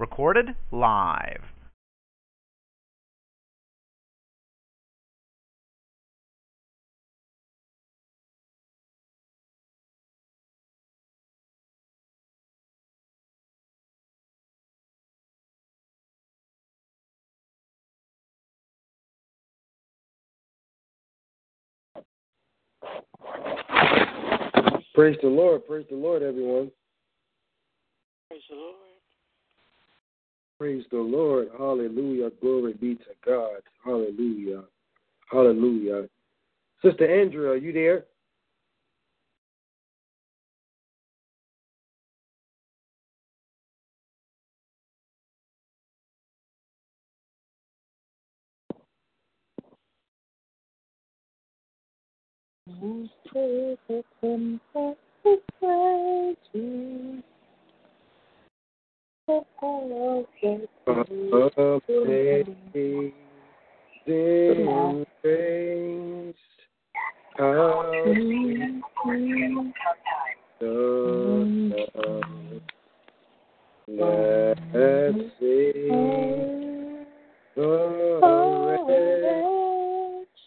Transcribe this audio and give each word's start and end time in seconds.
Recorded 0.00 0.56
live. 0.72 1.42
Praise 24.94 25.18
the 25.20 25.28
Lord. 25.28 25.66
Praise 25.66 25.84
the 25.90 25.96
Lord, 25.96 26.22
everyone. 26.22 26.70
Praise 28.30 28.40
the 28.48 28.56
Lord. 28.56 28.89
Praise 30.60 30.84
the 30.90 30.98
Lord. 30.98 31.48
Hallelujah. 31.56 32.28
Glory 32.42 32.74
be 32.74 32.94
to 32.94 33.14
God. 33.24 33.62
Hallelujah. 33.82 34.64
Hallelujah. 35.30 36.06
Sister 36.84 37.22
Andrea, 37.22 37.52
are 37.52 37.56
you 37.56 37.72
there? 37.72 38.04
Amazing 59.30 60.66
grace, 65.22 66.34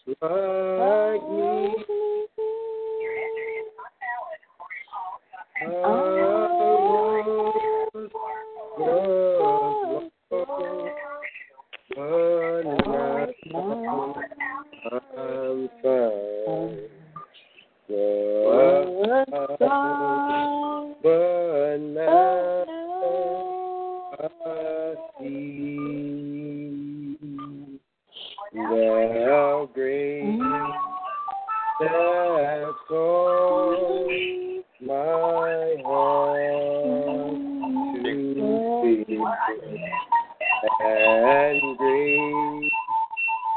sweet 0.04 0.18
the. 0.20 0.74
I 5.72 6.43
I'm. 13.54 14.14
Was 14.90 15.68
found, 19.42 20.96
but 21.02 21.76
now 21.78 22.64
I 24.12 24.94
see 25.20 25.76
thou 28.54 29.68
grace 29.74 30.40
that 31.80 32.74
calls 32.88 34.64
my 34.80 35.76
heart 35.84 37.34
to 38.02 38.12
thee, 39.06 39.18
and 40.80 41.62
grace 41.78 42.73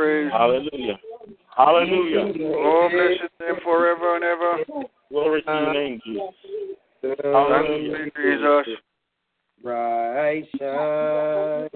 praise. 0.00 0.30
Hallelujah. 0.32 0.98
Hallelujah. 1.56 2.32
Oh, 2.56 2.88
bless 2.90 3.20
his 3.20 3.30
name 3.40 3.56
forever 3.62 4.16
and 4.16 4.24
ever. 4.24 4.86
Glory 5.10 5.42
to 5.42 5.50
your 5.50 5.74
name, 5.74 6.00
Jesus. 6.04 6.22
Thank 7.02 7.20
Hallelujah. 7.22 8.04
Jesus. 8.16 8.78
bright 9.62 10.44
shining 10.58 11.69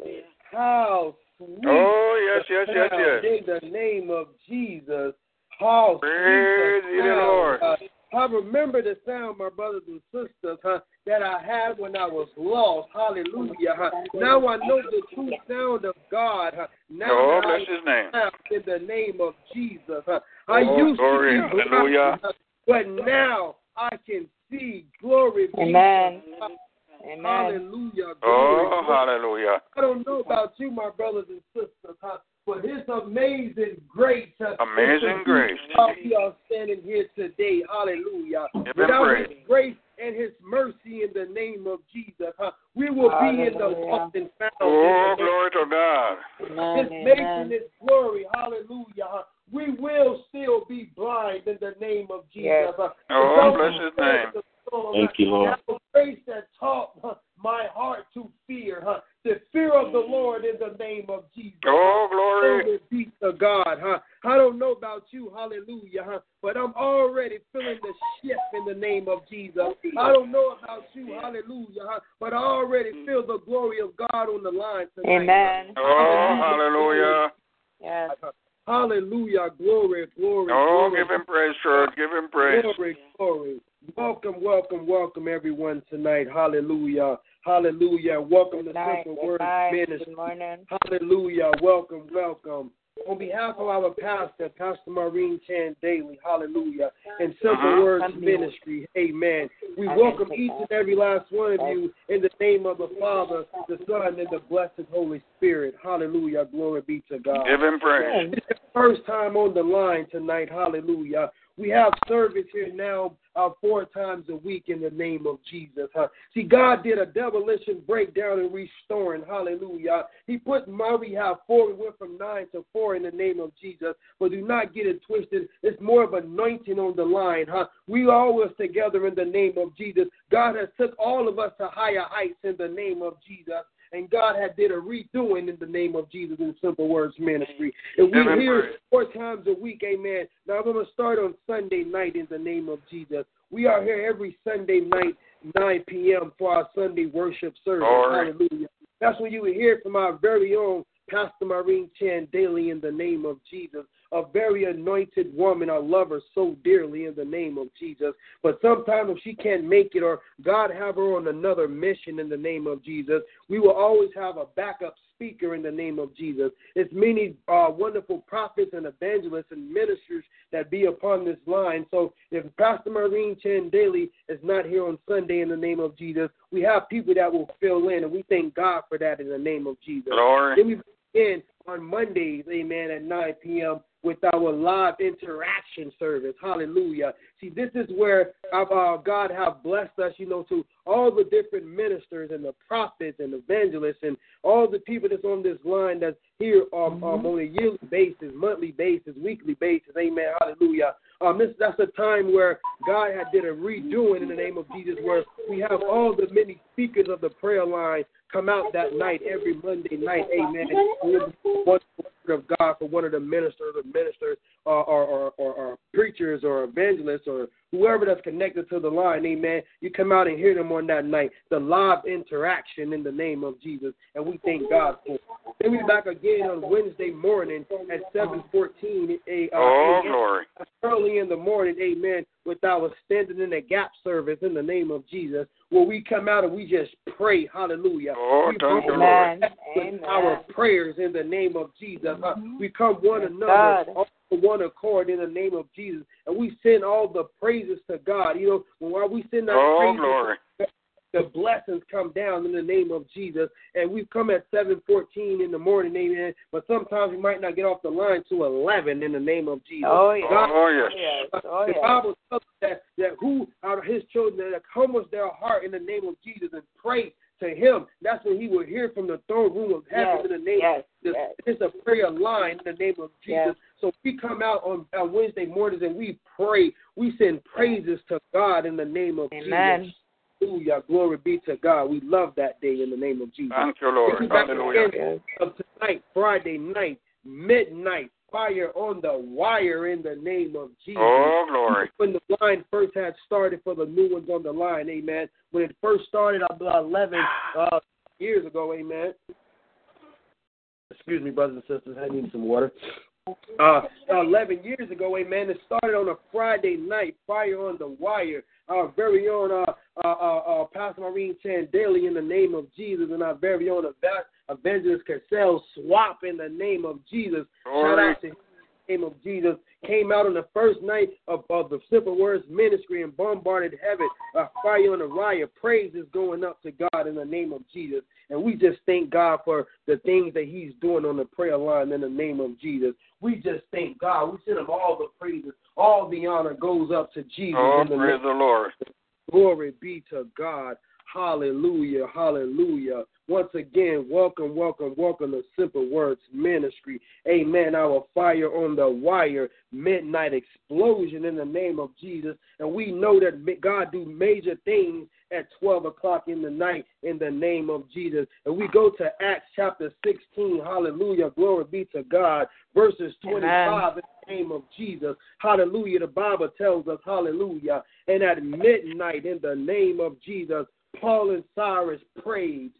How 0.50 1.14
sweet. 1.38 1.60
Oh, 1.66 2.34
yes, 2.36 2.44
yes, 2.50 2.68
yes, 2.74 2.90
yes. 2.92 3.24
In 3.24 3.46
the 3.46 3.60
name 3.70 4.10
of 4.10 4.28
Jesus. 4.48 5.14
How 5.58 5.98
Praise 6.00 6.82
sweet 6.82 6.96
ye 6.96 7.02
the. 7.02 7.14
Lord. 7.14 7.62
Uh, 7.62 7.76
I 8.12 8.24
remember 8.26 8.82
the 8.82 8.96
sound, 9.06 9.38
my 9.38 9.50
brothers 9.50 9.82
and 9.86 10.00
sisters, 10.12 10.58
huh, 10.64 10.80
that 11.06 11.22
I 11.22 11.40
had 11.40 11.78
when 11.78 11.96
I 11.96 12.06
was 12.06 12.28
lost. 12.36 12.88
Hallelujah. 12.92 13.74
Huh. 13.76 13.90
Now 14.14 14.48
I 14.48 14.56
know 14.66 14.82
the 14.82 15.02
true 15.14 15.30
sound 15.48 15.84
of 15.84 15.94
God. 16.10 16.54
Huh. 16.56 16.66
Now 16.88 17.10
Oh, 17.12 17.40
that 17.40 17.48
I 17.48 17.56
bless 17.58 17.68
his 17.68 17.86
name. 17.86 18.10
have 18.12 18.32
in 18.50 18.62
the 18.66 18.84
name 18.84 19.20
of 19.20 19.34
Jesus. 19.54 20.02
Huh. 20.06 20.20
I 20.48 20.62
Oh, 20.62 20.76
used 20.76 20.98
glory. 20.98 21.36
to 21.36 21.42
be 21.42 21.49
blind, 21.49 21.49
Hallelujah. 21.68 22.18
but 22.66 22.88
now 22.88 23.56
I 23.76 23.96
can 24.06 24.26
see. 24.50 24.86
Glory 25.00 25.48
be 25.48 25.52
to 25.52 25.60
Amen. 25.62 26.22
Amen. 27.04 27.24
Hallelujah. 27.24 28.14
Glory. 28.22 28.66
Oh, 28.70 28.82
hallelujah. 28.86 29.62
I 29.76 29.80
don't 29.80 30.06
know 30.06 30.20
about 30.20 30.54
you, 30.58 30.70
my 30.70 30.90
brothers 30.90 31.26
and 31.28 31.40
sisters, 31.54 31.96
huh? 32.02 32.18
but 32.46 32.62
His 32.64 32.86
amazing 32.88 33.80
grace. 33.88 34.28
huh, 34.38 34.56
Amazing 34.60 35.20
is 35.20 35.24
grace. 35.24 35.58
How 35.74 35.94
we 36.04 36.14
are 36.14 36.34
standing 36.46 36.82
here 36.82 37.06
today. 37.14 37.62
Hallelujah. 37.70 38.46
Give 38.54 38.76
Without 38.76 39.04
praise. 39.04 39.28
His 39.28 39.38
grace 39.46 39.76
and 40.02 40.16
His 40.16 40.30
mercy 40.42 41.02
in 41.04 41.10
the 41.14 41.32
name 41.32 41.66
of 41.66 41.80
Jesus, 41.92 42.34
huh, 42.38 42.50
we 42.74 42.90
will 42.90 43.10
be 43.20 43.46
in 43.46 43.52
the 43.54 43.58
Hallelujah. 43.58 43.86
lost 43.86 44.14
and 44.16 44.30
found. 44.38 44.52
Oh, 44.60 45.14
in 45.16 45.16
the 45.18 45.24
name 45.24 45.26
glory 45.26 45.50
to 45.50 45.64
God. 45.70 46.16
Amen. 46.42 46.84
his 46.84 47.16
making 47.16 47.50
his 47.50 47.70
glory. 47.86 48.26
Hallelujah. 48.34 49.06
huh. 49.06 49.22
We 49.52 49.72
will 49.72 50.24
still 50.28 50.64
be 50.68 50.92
blind 50.94 51.46
in 51.46 51.58
the 51.60 51.74
name 51.90 52.06
of 52.10 52.24
Jesus. 52.32 52.46
Yes. 52.46 52.74
Oh, 53.10 53.54
bless 53.56 53.72
his 53.72 53.92
name. 53.98 54.42
Thank 54.92 55.18
you, 55.18 55.26
Lord. 55.26 55.50
That 55.50 55.60
was 55.66 55.80
grace 55.92 56.18
that 56.26 56.46
taught 56.58 56.92
huh, 57.02 57.14
my 57.42 57.66
heart 57.74 58.04
to 58.14 58.30
fear. 58.46 58.82
Huh? 58.84 59.00
The 59.24 59.40
fear 59.52 59.72
of 59.72 59.92
the 59.92 59.98
Lord 59.98 60.44
in 60.44 60.54
the 60.60 60.76
name 60.78 61.06
of 61.08 61.24
Jesus. 61.34 61.58
Oh, 61.66 62.08
glory. 62.10 62.62
Glory 62.62 62.78
be 62.90 63.10
to 63.22 63.32
God, 63.32 63.78
huh? 63.80 63.98
I 64.24 64.36
don't 64.36 64.58
know 64.58 64.72
about 64.72 65.04
you, 65.10 65.32
hallelujah, 65.34 66.04
huh? 66.04 66.18
But 66.40 66.56
I'm 66.56 66.72
already 66.74 67.38
feeling 67.52 67.78
the 67.82 67.92
shift 68.22 68.40
in 68.54 68.64
the 68.64 68.78
name 68.78 69.08
of 69.08 69.28
Jesus. 69.28 69.62
I 69.98 70.12
don't 70.12 70.30
know 70.30 70.56
about 70.62 70.84
you, 70.94 71.18
hallelujah, 71.20 71.82
huh? 71.82 72.00
But 72.20 72.32
I 72.32 72.38
already 72.38 73.04
feel 73.04 73.26
the 73.26 73.38
glory 73.44 73.80
of 73.80 73.96
God 73.96 74.28
on 74.28 74.42
the 74.42 74.50
line 74.50 74.86
tonight. 74.94 75.22
Amen. 75.22 75.74
Oh, 75.76 76.38
hallelujah. 76.40 77.32
Yes. 77.80 78.10
Hallelujah, 78.66 79.48
glory, 79.58 80.06
glory, 80.16 80.52
Oh, 80.52 80.88
glory. 80.88 81.02
give 81.02 81.10
him 81.10 81.24
praise, 81.26 81.54
church. 81.62 81.90
Give 81.96 82.10
him 82.10 82.28
praise. 82.30 82.62
Glory, 82.62 82.96
glory. 83.16 83.60
Welcome, 83.96 84.42
welcome, 85.20 85.24
welcome 85.24 85.28
everyone 85.28 85.82
tonight. 85.90 86.26
Hallelujah. 86.32 87.16
Hallelujah. 87.44 88.20
Welcome 88.20 88.64
Good 88.64 88.68
to 88.68 88.72
night. 88.74 89.04
Simple 89.04 89.22
Good 89.22 89.26
Word 89.28 89.40
night. 89.40 89.72
Ministry. 89.72 90.04
Good 90.06 90.16
morning. 90.16 90.66
Hallelujah. 90.68 91.50
Welcome, 91.62 92.08
welcome. 92.12 92.70
On 93.08 93.16
behalf 93.16 93.56
of 93.58 93.66
our 93.66 93.90
pastor, 93.94 94.50
Pastor 94.50 94.90
Maureen 94.90 95.40
Chan 95.46 95.74
Daly, 95.80 96.18
hallelujah, 96.22 96.90
and 97.18 97.34
Simple 97.40 97.52
Uh-huh. 97.52 97.82
Words 97.82 98.04
Amen. 98.04 98.20
Ministry, 98.20 98.86
amen. 98.96 99.48
We 99.78 99.86
Amen. 99.88 99.98
welcome 99.98 100.32
each 100.34 100.50
and 100.50 100.70
every 100.70 100.94
last 100.94 101.32
one 101.32 101.58
of 101.58 101.60
you 101.68 101.94
in 102.10 102.20
the 102.20 102.28
name 102.40 102.66
of 102.66 102.76
the 102.76 102.88
Father, 103.00 103.44
the 103.68 103.78
Son, 103.88 104.20
and 104.20 104.28
the 104.30 104.40
blessed 104.50 104.86
Holy 104.90 105.22
Spirit. 105.36 105.76
Hallelujah. 105.82 106.44
Glory 106.52 106.82
be 106.82 107.02
to 107.10 107.18
God. 107.18 107.46
Give 107.46 107.62
him 107.62 107.80
praise. 107.80 108.34
It's 108.34 108.46
the 108.48 108.56
first 108.74 109.06
time 109.06 109.34
on 109.34 109.54
the 109.54 109.62
line 109.62 110.06
tonight. 110.10 110.50
Hallelujah. 110.50 111.30
We 111.60 111.68
have 111.68 111.92
service 112.08 112.46
here 112.54 112.72
now 112.72 113.16
uh, 113.36 113.50
four 113.60 113.84
times 113.84 114.24
a 114.30 114.36
week 114.36 114.64
in 114.68 114.80
the 114.80 114.88
name 114.88 115.26
of 115.26 115.38
Jesus. 115.48 115.90
Huh? 115.94 116.08
See, 116.32 116.42
God 116.42 116.82
did 116.82 116.98
a 116.98 117.04
demolition 117.04 117.82
breakdown 117.86 118.40
and 118.40 118.52
restoring. 118.52 119.22
Hallelujah. 119.28 120.04
He 120.26 120.38
put 120.38 120.68
my 120.68 120.96
we 120.98 121.12
have 121.12 121.36
four. 121.46 121.68
We 121.68 121.74
went 121.74 121.98
from 121.98 122.16
nine 122.16 122.46
to 122.52 122.64
four 122.72 122.96
in 122.96 123.02
the 123.02 123.10
name 123.10 123.40
of 123.40 123.52
Jesus. 123.60 123.92
But 124.18 124.30
do 124.30 124.40
not 124.40 124.74
get 124.74 124.86
it 124.86 125.02
twisted. 125.02 125.48
It's 125.62 125.80
more 125.82 126.02
of 126.02 126.14
anointing 126.14 126.78
on 126.78 126.96
the 126.96 127.04
line. 127.04 127.46
Huh? 127.46 127.66
We 127.86 128.08
always 128.08 128.52
together 128.58 129.06
in 129.06 129.14
the 129.14 129.24
name 129.26 129.58
of 129.58 129.76
Jesus. 129.76 130.06
God 130.30 130.56
has 130.56 130.68
took 130.78 130.98
all 130.98 131.28
of 131.28 131.38
us 131.38 131.52
to 131.58 131.68
higher 131.68 132.06
heights 132.08 132.38
in 132.42 132.56
the 132.56 132.68
name 132.68 133.02
of 133.02 133.18
Jesus 133.28 133.64
and 133.92 134.08
God 134.10 134.36
had 134.36 134.56
did 134.56 134.70
a 134.70 134.74
redoing 134.74 135.48
in 135.48 135.56
the 135.58 135.66
name 135.66 135.96
of 135.96 136.10
Jesus 136.10 136.36
in 136.38 136.54
Simple 136.60 136.88
Words 136.88 137.14
Ministry. 137.18 137.74
And 137.98 138.06
we 138.06 138.12
Give 138.12 138.26
him 138.26 138.40
here 138.40 138.72
four 138.90 139.04
times 139.12 139.46
a 139.46 139.60
week, 139.60 139.82
amen. 139.84 140.26
Now 140.46 140.58
I'm 140.58 140.64
going 140.64 140.84
to 140.84 140.92
start 140.92 141.18
on 141.18 141.34
Sunday 141.46 141.84
night 141.84 142.16
in 142.16 142.26
the 142.30 142.38
name 142.38 142.68
of 142.68 142.78
Jesus. 142.90 143.24
We 143.50 143.66
are 143.66 143.82
here 143.82 144.06
every 144.08 144.38
Sunday 144.44 144.80
night, 144.80 145.16
9 145.56 145.84
p.m. 145.88 146.32
for 146.38 146.54
our 146.54 146.68
Sunday 146.74 147.06
worship 147.06 147.54
service. 147.64 147.86
Glory. 147.86 148.26
Hallelujah. 148.26 148.68
That's 149.00 149.20
when 149.20 149.32
you 149.32 149.42
will 149.42 149.52
hear 149.52 149.80
from 149.82 149.96
our 149.96 150.16
very 150.18 150.54
own 150.54 150.84
Pastor 151.08 151.46
Maureen 151.46 151.90
Chan 151.98 152.28
Daly 152.32 152.70
in 152.70 152.80
the 152.80 152.92
name 152.92 153.24
of 153.24 153.38
Jesus. 153.50 153.84
A 154.12 154.22
very 154.32 154.64
anointed 154.64 155.34
woman. 155.34 155.70
I 155.70 155.76
love 155.76 156.10
her 156.10 156.20
so 156.34 156.56
dearly 156.64 157.06
in 157.06 157.14
the 157.14 157.24
name 157.24 157.58
of 157.58 157.68
Jesus. 157.78 158.12
But 158.42 158.58
sometimes 158.60 159.10
if 159.10 159.18
she 159.22 159.34
can't 159.34 159.64
make 159.64 159.94
it 159.94 160.02
or 160.02 160.20
God 160.42 160.70
have 160.70 160.96
her 160.96 161.16
on 161.16 161.28
another 161.28 161.68
mission 161.68 162.18
in 162.18 162.28
the 162.28 162.36
name 162.36 162.66
of 162.66 162.82
Jesus, 162.84 163.22
we 163.48 163.60
will 163.60 163.72
always 163.72 164.10
have 164.16 164.36
a 164.36 164.46
backup 164.56 164.94
speaker 165.20 165.54
in 165.54 165.62
the 165.62 165.70
name 165.70 165.98
of 165.98 166.16
Jesus. 166.16 166.50
It's 166.74 166.92
many 166.94 167.36
uh, 167.46 167.68
wonderful 167.68 168.18
prophets 168.26 168.70
and 168.72 168.86
evangelists 168.86 169.50
and 169.50 169.70
ministers 169.70 170.24
that 170.50 170.70
be 170.70 170.86
upon 170.86 171.26
this 171.26 171.36
line. 171.46 171.84
So 171.90 172.14
if 172.30 172.44
Pastor 172.56 172.90
Maureen 172.90 173.36
Chen 173.40 173.68
Daly 173.70 174.10
is 174.28 174.38
not 174.42 174.64
here 174.64 174.86
on 174.86 174.98
Sunday 175.06 175.42
in 175.42 175.50
the 175.50 175.56
name 175.56 175.78
of 175.78 175.96
Jesus, 175.96 176.30
we 176.50 176.62
have 176.62 176.88
people 176.88 177.14
that 177.14 177.30
will 177.30 177.50
fill 177.60 177.90
in, 177.90 178.04
and 178.04 178.10
we 178.10 178.24
thank 178.28 178.54
God 178.54 178.82
for 178.88 178.96
that 178.98 179.20
in 179.20 179.28
the 179.28 179.38
name 179.38 179.66
of 179.66 179.76
Jesus. 179.84 180.10
Glory. 180.10 180.56
Then 180.56 180.66
we 180.66 180.80
begin 181.12 181.42
on 181.68 181.84
Mondays, 181.84 182.44
amen, 182.50 182.90
at 182.90 183.04
9 183.04 183.32
p.m. 183.42 183.80
with 184.02 184.18
our 184.32 184.52
live 184.52 184.94
interaction 184.98 185.92
service. 185.98 186.34
Hallelujah. 186.40 187.12
See, 187.40 187.50
this 187.50 187.70
is 187.74 187.86
where 187.94 188.30
uh, 188.52 188.96
God 188.96 189.30
have 189.30 189.62
blessed 189.62 189.98
us, 189.98 190.12
you 190.16 190.28
know, 190.28 190.42
to 190.44 190.64
all 190.86 191.14
the 191.14 191.24
different 191.24 191.66
ministers 191.66 192.30
and 192.32 192.44
the 192.44 192.54
prophets 192.66 193.18
and 193.20 193.34
evangelists 193.34 194.02
and 194.02 194.16
all 194.42 194.70
the 194.70 194.78
people 194.80 195.08
that's 195.08 195.24
on 195.24 195.42
this 195.42 195.58
line 195.64 196.00
that's 196.00 196.16
here 196.38 196.64
um, 196.72 197.04
um, 197.04 197.26
on 197.26 197.38
a 197.40 197.42
yearly 197.42 197.78
basis, 197.90 198.32
monthly 198.34 198.72
basis, 198.72 199.14
weekly 199.22 199.54
basis. 199.54 199.92
Amen. 199.98 200.32
Hallelujah. 200.40 200.94
Um, 201.20 201.38
this, 201.38 201.50
that's 201.58 201.78
a 201.78 201.86
time 201.96 202.32
where 202.32 202.60
God 202.86 203.10
had 203.14 203.30
did 203.32 203.44
a 203.44 203.52
redoing 203.52 204.22
in 204.22 204.28
the 204.28 204.34
name 204.34 204.56
of 204.56 204.64
Jesus, 204.74 204.94
where 205.02 205.24
we 205.50 205.58
have 205.60 205.82
all 205.82 206.16
the 206.16 206.26
many 206.32 206.60
speakers 206.72 207.08
of 207.10 207.20
the 207.20 207.28
prayer 207.28 207.66
line 207.66 208.04
come 208.32 208.48
out 208.48 208.72
that 208.72 208.94
night 208.94 209.20
every 209.22 209.54
Monday 209.54 209.96
night. 209.96 210.24
Amen. 210.32 210.66
One 211.02 211.80
word 212.26 212.34
of 212.34 212.44
God 212.58 212.74
for 212.78 212.88
one 212.88 213.04
of 213.04 213.12
the 213.12 213.20
ministers 213.20 213.74
or 213.76 213.82
ministers 213.82 214.36
or, 214.64 214.84
or, 214.84 215.04
or, 215.04 215.32
or, 215.38 215.52
or 215.54 215.78
preachers 215.94 216.44
or 216.44 216.64
evangelists 216.64 217.26
or 217.26 217.48
whoever 217.72 218.04
that's 218.04 218.20
connected 218.20 218.68
to 218.70 218.78
the 218.78 218.88
line. 218.88 219.24
Amen. 219.26 219.62
You 219.80 219.90
come 219.90 220.12
out 220.12 220.26
and 220.28 220.38
hear 220.38 220.54
them 220.54 220.70
on 220.70 220.86
that 220.88 221.04
night. 221.04 221.30
The 221.50 221.58
live 221.58 222.04
interaction 222.06 222.92
in 222.92 223.02
the 223.02 223.12
name 223.12 223.42
of 223.42 223.60
Jesus, 223.60 223.92
and 224.14 224.24
we 224.24 224.38
thank 224.44 224.68
God 224.70 224.96
for. 225.06 225.14
it. 225.14 225.20
Then 225.60 225.72
we 225.72 225.78
back 225.86 226.06
again 226.06 226.42
on 226.50 226.70
Wednesday 226.70 227.10
morning 227.10 227.64
at 227.92 228.00
seven 228.12 228.42
fourteen. 228.52 229.18
A 229.28 229.44
uh, 229.52 229.58
Oh, 229.58 230.00
a.m 230.04 230.10
glory. 230.10 230.46
early 230.82 231.18
in 231.18 231.28
the 231.28 231.36
morning, 231.36 231.76
amen, 231.80 232.24
with 232.44 232.62
our 232.64 232.90
standing 233.06 233.40
in 233.40 233.50
the 233.50 233.60
gap 233.60 233.90
service 234.02 234.38
in 234.42 234.54
the 234.54 234.62
name 234.62 234.90
of 234.90 235.06
Jesus, 235.08 235.46
where 235.70 235.84
we 235.84 236.02
come 236.02 236.28
out 236.28 236.44
and 236.44 236.52
we 236.52 236.66
just 236.66 236.94
pray, 237.16 237.48
hallelujah. 237.52 238.14
Oh, 238.16 238.48
we 238.48 238.58
thank 238.60 238.86
you, 238.86 238.94
Amen. 238.94 239.40
with 239.76 239.86
Amen. 239.86 240.00
our 240.04 240.36
prayers 240.48 240.96
in 240.98 241.12
the 241.12 241.22
name 241.22 241.56
of 241.56 241.70
Jesus. 241.78 242.18
Uh, 242.22 242.34
we 242.58 242.68
come 242.68 242.96
one 242.96 243.22
Yes, 243.22 243.30
another 243.30 243.84
God. 243.86 243.88
all 243.94 244.06
for 244.28 244.38
one 244.38 244.62
accord 244.62 245.10
in 245.10 245.18
the 245.18 245.26
name 245.26 245.54
of 245.54 245.66
Jesus, 245.74 246.04
and 246.26 246.36
we 246.36 246.56
send 246.62 246.84
all 246.84 247.08
the 247.08 247.24
praises 247.40 247.78
to 247.90 247.98
God. 247.98 248.32
You 248.38 248.48
know, 248.48 248.64
while 248.78 249.08
we 249.08 249.24
send 249.30 249.48
that 249.48 249.56
Oh, 249.56 249.76
praises 249.78 250.00
glory. 250.00 250.36
The 251.12 251.30
blessings 251.34 251.82
come 251.90 252.12
down 252.12 252.46
in 252.46 252.52
the 252.52 252.62
name 252.62 252.90
of 252.92 253.04
Jesus. 253.12 253.48
And 253.74 253.90
we've 253.90 254.08
come 254.10 254.30
at 254.30 254.46
seven 254.50 254.80
fourteen 254.86 255.40
in 255.42 255.50
the 255.50 255.58
morning, 255.58 255.94
amen. 255.96 256.34
But 256.52 256.66
sometimes 256.66 257.12
we 257.12 257.18
might 257.18 257.40
not 257.40 257.56
get 257.56 257.64
off 257.64 257.82
the 257.82 257.90
line 257.90 258.22
to 258.28 258.44
eleven 258.44 259.02
in 259.02 259.12
the 259.12 259.20
name 259.20 259.48
of 259.48 259.64
Jesus. 259.64 259.88
Oh, 259.90 260.12
yes. 260.12 260.26
God- 260.30 260.50
Oh, 260.52 260.68
yes. 260.68 260.92
yes. 261.32 261.42
Oh, 261.44 261.66
the. 261.66 261.74
Bible 261.80 262.14
tells 262.28 262.42
us 262.42 262.48
that, 262.60 262.82
that 262.98 263.10
who 263.18 263.48
out 263.64 263.78
of 263.78 263.84
his 263.84 264.02
children 264.12 264.50
that 264.52 264.62
humbles 264.72 265.06
their 265.10 265.28
heart 265.30 265.64
in 265.64 265.70
the 265.70 265.78
name 265.78 266.06
of 266.06 266.14
Jesus 266.22 266.48
and 266.52 266.62
pray 266.76 267.12
to 267.40 267.48
him, 267.54 267.86
that's 268.02 268.22
when 268.24 268.38
he 268.38 268.48
will 268.48 268.64
hear 268.66 268.90
from 268.94 269.06
the 269.06 269.18
throne 269.26 269.54
room 269.54 269.72
of 269.72 269.82
heaven 269.90 270.16
Yes, 270.16 270.24
in 270.26 270.30
the 270.30 270.38
name 270.50 270.58
yes, 270.60 270.78
of 270.80 270.84
Jesus. 271.02 271.16
yes. 271.16 271.30
It's 271.46 271.60
a 271.62 271.82
prayer 271.82 272.10
line 272.10 272.58
in 272.64 272.72
the 272.72 272.78
name 272.78 272.94
of 273.00 273.10
Jesus. 273.24 273.46
Yes. 273.46 273.54
So 273.80 273.92
we 274.04 274.18
come 274.18 274.42
out 274.42 274.62
on, 274.62 274.84
on 274.94 275.12
Wednesday 275.12 275.46
mornings 275.46 275.82
and 275.82 275.96
we 275.96 276.18
pray. 276.36 276.72
We 276.96 277.14
send 277.16 277.42
praises 277.44 277.98
to 278.08 278.20
God 278.34 278.66
in 278.66 278.76
the 278.76 278.84
name 278.84 279.18
of 279.18 279.30
Amen. 279.32 279.84
Jesus. 279.84 279.96
Hallelujah. 280.40 280.82
Glory 280.86 281.16
be 281.18 281.38
to 281.46 281.56
God. 281.56 281.86
We 281.86 282.00
love 282.00 282.32
that 282.36 282.60
day 282.60 282.82
in 282.82 282.90
the 282.90 282.96
name 282.96 283.20
of 283.20 283.34
Jesus. 283.34 283.52
Thank 283.56 283.76
you, 283.80 283.94
Lord. 283.94 284.30
Hallelujah. 284.30 285.20
of 285.40 285.54
tonight 285.56 286.02
Friday 286.14 286.58
night, 286.58 287.00
midnight, 287.24 288.10
fire 288.30 288.70
on 288.74 289.00
the 289.00 289.18
wire 289.18 289.88
in 289.88 290.02
the 290.02 290.16
name 290.22 290.56
of 290.56 290.70
Jesus. 290.84 291.02
Oh, 291.02 291.46
glory. 291.48 291.90
When 291.96 292.12
the 292.12 292.20
line 292.40 292.64
first 292.70 292.94
had 292.94 293.14
started 293.26 293.60
for 293.64 293.74
the 293.74 293.86
new 293.86 294.12
ones 294.12 294.28
on 294.30 294.42
the 294.42 294.52
line, 294.52 294.88
amen. 294.88 295.28
When 295.50 295.64
it 295.64 295.76
first 295.82 296.06
started 296.08 296.42
about 296.48 296.84
11 296.84 297.18
uh, 297.58 297.80
years 298.18 298.46
ago, 298.46 298.72
amen. 298.72 299.14
Excuse 300.90 301.22
me, 301.22 301.30
brothers 301.30 301.62
and 301.68 301.78
sisters, 301.78 301.96
I 302.00 302.12
need 302.12 302.30
some 302.32 302.44
water. 302.44 302.72
Uh, 303.58 303.82
11 304.10 304.64
years 304.64 304.90
ago, 304.90 305.16
amen. 305.16 305.50
It 305.50 305.58
started 305.66 305.96
on 305.96 306.08
a 306.08 306.14
Friday 306.32 306.76
night, 306.76 307.16
fire 307.26 307.68
on 307.68 307.76
the 307.78 307.88
wire. 308.00 308.42
Our 308.70 308.92
very 308.94 309.28
own 309.28 309.50
uh, 309.50 309.72
uh, 310.04 310.08
uh, 310.08 310.38
uh, 310.38 310.64
Pastor 310.72 311.00
Maureen 311.00 311.36
Chan 311.42 311.68
Daly 311.72 312.06
in 312.06 312.14
the 312.14 312.22
name 312.22 312.54
of 312.54 312.72
Jesus, 312.76 313.08
and 313.10 313.22
our 313.22 313.34
very 313.34 313.68
own 313.68 313.84
Evangelist 314.48 315.04
Cassell 315.06 315.64
Swap 315.74 316.20
in 316.22 316.36
the 316.36 316.48
name 316.48 316.84
of 316.84 317.00
Jesus. 317.10 317.46
Shout 317.64 317.98
out 317.98 318.20
to 318.20 318.28
him 318.28 318.32
in 318.32 318.38
the 318.38 318.49
name 318.90 319.04
of 319.04 319.22
Jesus. 319.22 319.56
Came 319.86 320.12
out 320.12 320.26
on 320.26 320.34
the 320.34 320.46
first 320.52 320.82
night 320.82 321.10
of, 321.28 321.44
of 321.48 321.70
the 321.70 321.78
Simple 321.90 322.18
Words 322.18 322.44
ministry 322.50 323.02
and 323.02 323.16
bombarded 323.16 323.78
heaven. 323.82 324.08
A 324.34 324.48
fire 324.62 324.92
on 324.92 324.98
the 324.98 325.06
riot. 325.06 325.52
Praise 325.58 325.92
is 325.94 326.06
going 326.12 326.44
up 326.44 326.60
to 326.62 326.72
God 326.72 327.06
in 327.06 327.14
the 327.14 327.24
name 327.24 327.52
of 327.52 327.62
Jesus. 327.72 328.00
And 328.28 328.42
we 328.42 328.54
just 328.54 328.78
thank 328.86 329.10
God 329.10 329.40
for 329.44 329.66
the 329.86 329.96
things 329.98 330.34
that 330.34 330.44
He's 330.44 330.72
doing 330.80 331.04
on 331.04 331.16
the 331.16 331.24
prayer 331.24 331.56
line 331.56 331.92
in 331.92 332.00
the 332.00 332.08
name 332.08 332.40
of 332.40 332.58
Jesus. 332.60 332.92
We 333.20 333.36
just 333.36 333.62
thank 333.70 333.98
God. 333.98 334.32
We 334.32 334.38
send 334.44 334.58
Him 334.58 334.68
all 334.68 334.98
the 334.98 335.08
praises. 335.18 335.52
All 335.76 336.08
the 336.08 336.26
honor 336.26 336.54
goes 336.54 336.90
up 336.94 337.12
to 337.14 337.22
Jesus. 337.22 337.58
Oh, 337.58 337.82
in 337.82 337.88
the 337.88 337.96
praise 337.96 338.18
name. 338.18 338.22
the 338.22 338.28
Lord. 338.28 338.72
Glory 339.30 339.72
be 339.80 340.02
to 340.10 340.26
God. 340.36 340.76
Hallelujah. 341.12 342.06
Hallelujah. 342.12 343.02
Once 343.26 343.48
again, 343.54 344.06
welcome, 344.10 344.54
welcome, 344.54 344.94
welcome 344.96 345.30
to 345.32 345.42
Simple 345.58 345.88
Words 345.88 346.20
Ministry. 346.32 347.00
Amen. 347.28 347.74
Our 347.74 348.04
fire 348.14 348.48
on 348.48 348.76
the 348.76 348.88
wire, 348.88 349.48
midnight 349.72 350.32
explosion 350.34 351.24
in 351.24 351.36
the 351.36 351.44
name 351.44 351.78
of 351.78 351.90
Jesus. 352.00 352.36
And 352.58 352.72
we 352.72 352.90
know 352.90 353.20
that 353.20 353.60
God 353.60 353.92
do 353.92 354.04
major 354.04 354.56
things 354.64 355.06
at 355.32 355.46
12 355.60 355.84
o'clock 355.84 356.24
in 356.26 356.42
the 356.42 356.50
night 356.50 356.86
in 357.02 357.18
the 357.18 357.30
name 357.30 357.70
of 357.70 357.90
Jesus. 357.92 358.26
And 358.46 358.56
we 358.56 358.68
go 358.68 358.90
to 358.90 359.10
Acts 359.22 359.46
chapter 359.54 359.92
16. 360.04 360.60
Hallelujah. 360.64 361.30
Glory 361.30 361.64
be 361.70 361.84
to 361.94 362.02
God. 362.04 362.46
Verses 362.74 363.14
25 363.22 363.98
in 363.98 364.02
the 364.28 364.34
name 364.34 364.52
of 364.52 364.62
Jesus. 364.76 365.16
Hallelujah. 365.38 366.00
The 366.00 366.06
Bible 366.08 366.48
tells 366.56 366.86
us, 366.88 366.98
hallelujah. 367.04 367.82
And 368.08 368.22
at 368.22 368.42
midnight 368.42 369.24
in 369.24 369.38
the 369.42 369.54
name 369.54 370.00
of 370.00 370.20
Jesus, 370.20 370.66
Paul 371.00 371.30
and 371.30 371.44
Silas 371.54 372.00
prayed 372.22 372.72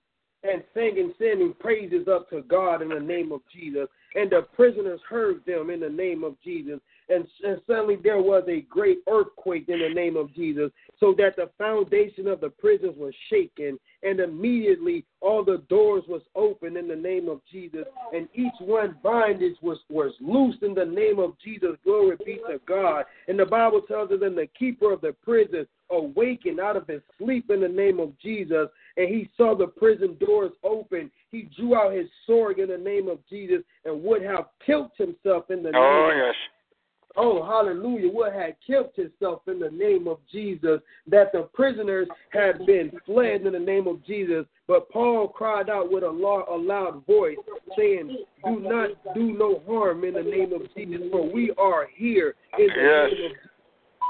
and 0.43 0.63
singing, 0.75 1.13
sending 1.19 1.55
praises 1.59 2.09
up 2.09 2.31
to 2.31 2.43
God 2.43 2.83
in 2.83 2.89
the 2.89 3.01
name 3.01 3.33
of 3.33 3.41
Jesus. 3.53 3.89
And 4.15 4.31
the 4.31 4.47
prisoners 4.55 5.01
heard 5.09 5.45
them 5.47 5.71
in 5.71 5.81
the 5.81 5.89
name 5.89 6.25
of 6.25 6.37
Jesus. 6.43 6.81
And, 7.11 7.27
and 7.43 7.61
suddenly 7.67 7.97
there 8.03 8.23
was 8.23 8.45
a 8.49 8.61
great 8.63 8.99
earthquake 9.09 9.69
in 9.69 9.81
the 9.81 9.93
name 9.93 10.17
of 10.17 10.33
Jesus, 10.35 10.71
so 10.99 11.15
that 11.19 11.37
the 11.37 11.51
foundation 11.59 12.29
of 12.29 12.41
the 12.41 12.51
prisons 12.51 12.97
was 12.97 13.13
shaken. 13.29 13.79
And 14.03 14.21
immediately 14.21 15.05
all 15.21 15.45
the 15.45 15.63
doors 15.69 16.05
was 16.09 16.23
open 16.35 16.77
in 16.79 16.89
the 16.89 16.97
name 16.97 17.29
of 17.29 17.41
Jesus, 17.53 17.85
and 18.15 18.29
each 18.35 18.55
one 18.61 18.97
bondage 19.03 19.57
was, 19.61 19.79
was 19.91 20.13
loosed 20.21 20.63
in 20.63 20.73
the 20.73 20.87
name 20.87 21.19
of 21.19 21.35
Jesus. 21.45 21.77
Glory 21.85 22.17
be 22.25 22.37
to 22.49 22.61
God. 22.67 23.05
And 23.29 23.39
the 23.39 23.45
Bible 23.45 23.83
tells 23.83 24.11
us, 24.11 24.21
and 24.23 24.39
the 24.39 24.49
keeper 24.59 24.93
of 24.93 25.03
the 25.03 25.15
prison 25.23 25.67
awakened 25.91 26.61
out 26.61 26.77
of 26.77 26.87
his 26.87 27.03
sleep 27.19 27.51
in 27.51 27.61
the 27.61 27.69
name 27.69 28.01
of 28.01 28.17
Jesus, 28.21 28.69
and 28.97 29.09
he 29.09 29.29
saw 29.37 29.55
the 29.55 29.67
prison 29.67 30.17
doors 30.21 30.53
open. 30.63 31.11
He 31.31 31.49
drew 31.57 31.75
out 31.75 31.93
his 31.93 32.09
sword 32.27 32.59
in 32.59 32.69
the 32.69 32.79
name 32.79 33.09
of 33.09 33.19
Jesus 33.29 33.63
and 33.85 34.03
would 34.03 34.23
have 34.23 34.47
killed 34.65 34.93
himself 34.97 35.51
in 35.51 35.63
the 35.63 35.71
Oh, 35.71 35.73
name 35.73 35.83
of 35.83 36.11
oh, 36.13 36.27
yes. 36.27 36.35
Oh, 37.17 37.45
hallelujah. 37.45 38.09
what 38.09 38.33
had 38.33 38.57
killed 38.65 38.91
himself 38.95 39.43
in 39.49 39.59
the 39.59 39.71
name 39.71 40.07
of 40.07 40.19
Jesus, 40.31 40.81
that 41.09 41.33
the 41.33 41.49
prisoners 41.53 42.09
had 42.31 42.65
been 42.67 42.93
fled 43.05 43.47
in 43.47 43.53
the 43.53 43.59
name 43.59 43.89
of 43.89 44.05
Jesus. 44.07 44.47
But 44.69 44.89
Paul 44.91 45.29
cried 45.29 45.69
out 45.69 45.91
with 45.91 46.05
a 46.05 46.11
loud, 46.11 46.47
a 46.49 46.57
loud 46.57 47.05
voice, 47.07 47.37
saying, 47.77 48.17
Do 48.45 48.61
not 48.61 48.91
do 49.15 49.33
no 49.33 49.63
harm 49.67 50.05
in 50.05 50.15
the 50.15 50.23
name 50.23 50.53
of 50.53 50.63
Jesus, 50.77 51.01
for 51.11 51.29
we 51.29 51.51
are 51.59 51.89
here 51.95 52.37
in 52.59 52.69
the 52.69 52.83
Yes. 52.83 53.13
name 53.13 53.25
of 53.25 53.33
Jesus. 53.33 53.51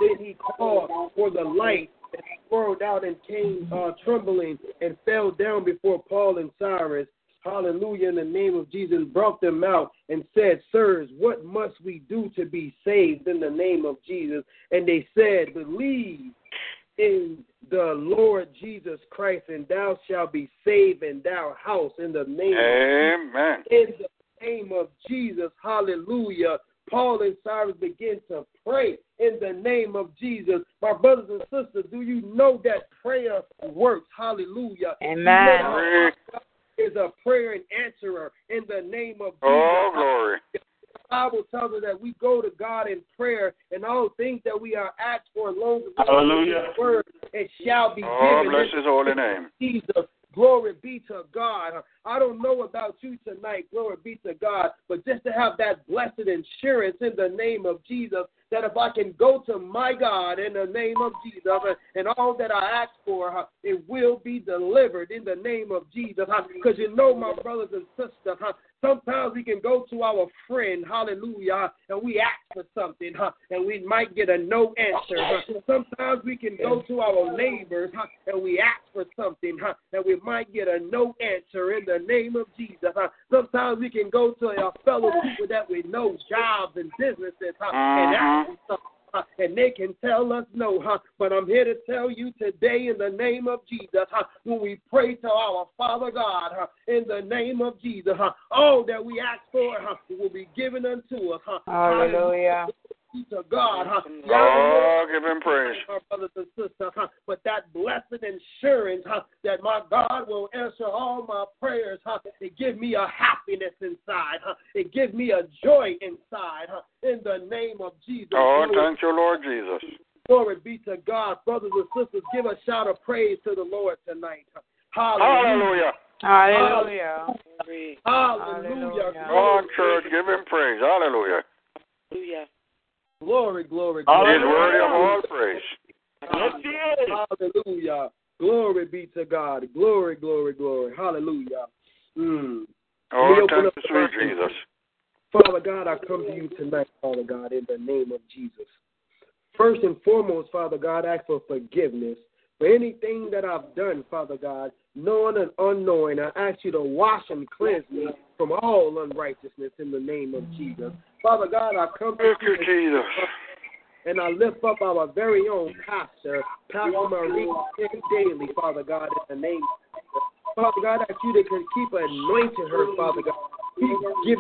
Then 0.00 0.26
he 0.26 0.34
called 0.34 0.90
for 1.14 1.30
the 1.30 1.42
light 1.44 1.90
and 2.14 2.22
swirled 2.48 2.82
out 2.82 3.04
and 3.04 3.16
came 3.26 3.68
uh, 3.72 3.92
trembling 4.04 4.58
and 4.80 4.96
fell 5.04 5.30
down 5.30 5.64
before 5.64 6.02
Paul 6.02 6.38
and 6.38 6.50
Silas. 6.58 7.06
Hallelujah, 7.42 8.10
in 8.10 8.16
the 8.16 8.24
name 8.24 8.54
of 8.54 8.70
Jesus, 8.70 9.04
brought 9.12 9.40
them 9.40 9.64
out 9.64 9.92
and 10.08 10.24
said, 10.34 10.60
Sirs, 10.70 11.08
what 11.18 11.44
must 11.44 11.74
we 11.82 12.00
do 12.08 12.30
to 12.36 12.44
be 12.44 12.74
saved 12.84 13.28
in 13.28 13.40
the 13.40 13.50
name 13.50 13.86
of 13.86 13.96
Jesus? 14.06 14.44
And 14.70 14.86
they 14.86 15.08
said, 15.14 15.54
Believe 15.54 16.32
in 16.98 17.38
the 17.70 17.94
Lord 17.96 18.48
Jesus 18.60 19.00
Christ, 19.10 19.44
and 19.48 19.66
thou 19.68 19.98
shalt 20.08 20.32
be 20.32 20.50
saved 20.64 21.02
in 21.02 21.22
thou 21.24 21.54
house 21.62 21.92
in 21.98 22.12
the 22.12 22.24
name 22.24 22.52
of 22.52 23.34
Amen. 23.34 23.64
in 23.70 23.86
the 23.98 24.46
name 24.46 24.72
of 24.72 24.88
Jesus. 25.08 25.50
Hallelujah. 25.62 26.58
Paul 26.90 27.22
and 27.22 27.36
Silas 27.44 27.76
begin 27.80 28.20
to 28.28 28.44
pray 28.66 28.98
in 29.18 29.38
the 29.40 29.52
name 29.52 29.94
of 29.94 30.10
Jesus. 30.18 30.60
My 30.82 30.92
brothers 30.92 31.28
and 31.30 31.42
sisters, 31.42 31.84
do 31.90 32.02
you 32.02 32.20
know 32.34 32.60
that 32.64 32.90
prayer 33.00 33.42
works? 33.62 34.08
Hallelujah. 34.16 34.96
You 35.00 35.16
know 35.16 35.24
that 35.24 35.62
Glory. 35.62 36.12
God 36.32 36.40
is 36.80 36.96
a 36.96 37.10
prayer 37.22 37.52
and 37.52 37.62
answerer 37.84 38.32
in 38.48 38.62
the 38.68 38.82
name 38.88 39.16
of 39.20 39.34
oh, 39.42 39.48
Jesus. 39.48 39.70
Oh, 39.72 39.90
glory. 39.94 40.38
The 40.52 40.60
Bible 41.10 41.42
tells 41.50 41.72
us 41.72 41.82
that 41.84 42.00
we 42.00 42.14
go 42.20 42.40
to 42.40 42.50
God 42.58 42.88
in 42.88 43.00
prayer, 43.16 43.54
and 43.72 43.84
all 43.84 44.10
things 44.16 44.40
that 44.44 44.60
we 44.60 44.76
are 44.76 44.92
asked 44.98 45.28
for, 45.34 45.50
long 45.52 45.82
as 45.98 46.06
Hallelujah. 46.06 46.66
His 46.68 46.78
word, 46.78 47.04
it 47.32 47.50
shall 47.64 47.94
be 47.94 48.02
Oh, 48.04 48.40
given. 48.40 48.52
bless 48.52 48.72
his 48.72 48.84
holy 48.84 49.14
name. 49.14 49.48
Jesus. 49.60 50.06
Glory 50.32 50.74
be 50.80 51.00
to 51.08 51.22
God. 51.34 51.82
I 52.04 52.18
don't 52.20 52.40
know 52.40 52.62
about 52.62 52.96
you 53.00 53.18
tonight. 53.26 53.66
Glory 53.72 53.96
be 54.02 54.14
to 54.26 54.34
God. 54.34 54.70
But 54.88 55.04
just 55.04 55.24
to 55.24 55.32
have 55.32 55.54
that 55.58 55.86
blessed 55.88 56.20
insurance 56.20 56.98
in 57.00 57.12
the 57.16 57.34
name 57.36 57.66
of 57.66 57.84
Jesus, 57.84 58.26
that 58.50 58.64
if 58.64 58.76
I 58.76 58.90
can 58.90 59.14
go 59.18 59.42
to 59.46 59.58
my 59.58 59.92
God 59.92 60.38
in 60.38 60.54
the 60.54 60.66
name 60.66 60.96
of 61.00 61.12
Jesus 61.24 61.76
and 61.94 62.08
all 62.16 62.36
that 62.38 62.50
I 62.50 62.82
ask 62.82 62.90
for, 63.04 63.46
it 63.62 63.82
will 63.88 64.20
be 64.24 64.38
delivered 64.40 65.10
in 65.10 65.24
the 65.24 65.36
name 65.36 65.70
of 65.72 65.84
Jesus. 65.92 66.26
Because 66.54 66.78
you 66.78 66.94
know, 66.94 67.14
my 67.14 67.32
brothers 67.42 67.70
and 67.72 67.86
sisters, 67.96 68.38
sometimes 68.80 69.34
we 69.34 69.44
can 69.44 69.60
go 69.62 69.84
to 69.90 70.02
our 70.02 70.26
friend, 70.48 70.84
hallelujah, 70.88 71.72
and 71.88 72.02
we 72.02 72.20
ask 72.20 72.38
for 72.52 72.64
something, 72.74 73.12
and 73.50 73.66
we 73.66 73.84
might 73.84 74.14
get 74.16 74.28
a 74.28 74.38
no 74.38 74.74
answer. 74.76 75.16
Sometimes 75.66 76.22
we 76.24 76.36
can 76.36 76.56
go 76.56 76.82
to 76.88 77.00
our 77.00 77.36
neighbors 77.36 77.92
and 78.26 78.42
we 78.42 78.58
ask 78.58 78.80
for 78.92 79.04
something, 79.16 79.56
and 79.92 80.04
we 80.04 80.16
might 80.20 80.52
get 80.52 80.66
a 80.66 80.80
no 80.90 81.14
answer 81.20 81.72
in 81.72 81.84
the 81.84 82.04
name 82.06 82.36
of 82.36 82.46
Jesus. 82.56 82.90
Sometimes 83.30 83.78
we 83.78 83.90
can 83.90 84.10
go 84.10 84.32
to 84.40 84.48
our 84.48 84.72
fellow 84.84 85.10
people 85.22 85.46
that 85.48 85.68
we 85.70 85.82
know, 85.82 86.16
jobs 86.28 86.76
and 86.76 86.90
businesses, 86.98 87.54
and 87.60 88.16
ask 88.16 88.39
huh, 88.68 89.22
And 89.38 89.56
they 89.56 89.70
can 89.70 89.94
tell 90.04 90.32
us 90.32 90.44
no, 90.54 90.80
huh? 90.80 90.98
But 91.18 91.32
I'm 91.32 91.46
here 91.46 91.64
to 91.64 91.74
tell 91.88 92.10
you 92.10 92.32
today 92.32 92.88
in 92.88 92.98
the 92.98 93.10
name 93.10 93.48
of 93.48 93.60
Jesus, 93.68 94.06
huh? 94.10 94.24
When 94.44 94.60
we 94.60 94.80
pray 94.88 95.14
to 95.16 95.30
our 95.30 95.66
Father 95.76 96.10
God, 96.10 96.52
huh? 96.54 96.66
In 96.88 97.04
the 97.06 97.20
name 97.20 97.60
of 97.60 97.80
Jesus, 97.80 98.14
huh? 98.16 98.32
All 98.50 98.84
that 98.86 99.04
we 99.04 99.20
ask 99.20 99.40
for, 99.52 99.76
huh? 99.80 99.96
Will 100.08 100.28
be 100.28 100.48
given 100.56 100.86
unto 100.86 101.30
us, 101.30 101.40
huh? 101.44 101.60
Hallelujah. 101.66 102.66
Be 102.68 102.96
To 103.30 103.44
God, 103.50 103.86
huh? 103.88 104.02
Oh, 104.06 105.06
give 105.10 105.24
him 105.24 105.40
praise. 105.40 105.76
Our 105.88 106.00
brothers 106.08 106.30
and 106.36 106.46
sisters, 106.56 106.92
huh? 106.94 107.08
But 107.26 107.40
that 107.44 107.72
blessed 107.72 108.22
insurance, 108.22 109.02
huh? 109.04 109.22
That 109.42 109.62
my 109.64 109.80
God 109.90 110.28
will 110.28 110.48
answer 110.54 110.86
all 110.86 111.26
my 111.26 111.44
prayers, 111.60 111.98
huh? 112.04 112.20
It 112.40 112.56
give 112.56 112.78
me 112.78 112.94
a 112.94 113.08
happiness 113.08 113.74
inside, 113.80 114.38
huh? 114.44 114.54
It 114.74 114.92
give 114.92 115.12
me 115.12 115.32
a 115.32 115.42
joy 115.64 115.94
inside, 116.00 116.68
huh? 116.70 116.82
In 117.02 117.20
the 117.24 117.46
name 117.50 117.80
of 117.80 117.94
Jesus. 118.06 118.28
Oh, 118.34 118.66
Glory 118.68 118.90
thank 118.90 119.02
you, 119.02 119.16
Lord 119.16 119.40
Jesus. 119.42 119.90
Glory 120.28 120.56
be 120.62 120.78
to 120.78 120.96
God. 120.98 121.38
Brothers 121.44 121.72
and 121.74 121.86
sisters, 121.96 122.22
give 122.32 122.46
a 122.46 122.54
shout 122.64 122.86
of 122.86 123.02
praise 123.02 123.38
to 123.42 123.56
the 123.56 123.64
Lord 123.64 123.98
tonight. 124.08 124.46
Hallelujah. 124.90 125.92
Hallelujah. 126.22 127.26
Hallelujah. 127.32 127.96
Hallelujah. 128.06 128.06
Hallelujah. 128.06 129.26
Oh, 129.30 129.62
church, 129.74 130.04
give 130.04 130.28
him 130.28 130.44
praise. 130.46 130.80
Hallelujah. 130.80 131.42
Hallelujah. 132.10 132.46
Glory, 133.22 133.64
glory, 133.64 134.02
He's 134.02 134.06
glory. 134.06 134.38
worthy 134.46 134.78
of 134.78 134.92
all 134.92 135.22
praise. 135.28 135.62
Yes, 136.22 136.52
he 136.62 136.68
is. 136.68 137.08
Hallelujah. 137.08 138.08
Glory 138.38 138.86
be 138.86 139.10
to 139.14 139.24
God. 139.24 139.66
Glory, 139.74 140.16
glory, 140.16 140.54
glory. 140.54 140.94
Hallelujah. 140.96 141.66
Mm. 142.16 142.64
Oh, 143.12 143.34
open 143.42 143.48
thank 143.48 143.66
up 143.66 143.72
you, 143.76 143.82
the 143.82 144.08
sweet 144.08 144.28
Jesus. 144.28 144.52
Father 145.32 145.60
God, 145.60 145.86
I 145.86 145.96
come 146.06 146.26
to 146.26 146.34
you 146.34 146.48
tonight, 146.56 146.88
Father 147.02 147.22
God, 147.22 147.52
in 147.52 147.66
the 147.68 147.78
name 147.78 148.10
of 148.12 148.20
Jesus. 148.34 148.66
First 149.56 149.82
and 149.82 149.96
foremost, 150.02 150.50
Father 150.50 150.78
God, 150.78 151.04
I 151.04 151.16
ask 151.16 151.26
for 151.26 151.42
forgiveness 151.46 152.16
for 152.60 152.66
anything 152.66 153.30
that 153.32 153.44
I've 153.44 153.74
done, 153.74 154.04
Father 154.10 154.36
God, 154.36 154.70
knowing 154.94 155.38
and 155.38 155.50
unknowing. 155.58 156.18
I 156.20 156.30
ask 156.36 156.58
you 156.62 156.70
to 156.72 156.82
wash 156.82 157.24
and 157.30 157.48
cleanse 157.50 157.84
me 157.90 158.08
from 158.36 158.52
all 158.52 159.02
unrighteousness 159.02 159.72
in 159.78 159.90
the 159.90 159.98
name 159.98 160.34
of 160.34 160.44
Jesus. 160.58 160.92
Father 161.22 161.46
God, 161.50 161.74
I 161.76 161.86
come 161.98 162.18
to 162.18 162.34
you, 162.42 162.56
Jesus. 162.58 163.04
and 164.04 164.20
I 164.20 164.28
lift 164.28 164.62
up 164.62 164.82
our 164.82 165.10
very 165.10 165.48
own 165.48 165.74
pastor, 165.88 166.42
Pastor 166.70 167.08
Marie 167.08 167.50
Daily, 168.12 168.48
Father 168.54 168.82
God, 168.82 169.08
in 169.30 169.36
the 169.36 169.40
name 169.40 169.60
of 169.62 169.80
Jesus. 169.96 170.54
Father 170.54 170.82
God, 170.82 171.00
I 171.00 171.12
ask 171.12 171.20
you 171.24 171.32
to 171.32 171.42
keep 171.42 171.92
anointing 171.92 172.68
her, 172.70 172.94
Father 172.94 173.22
God. 173.22 173.34
Give, 174.26 174.38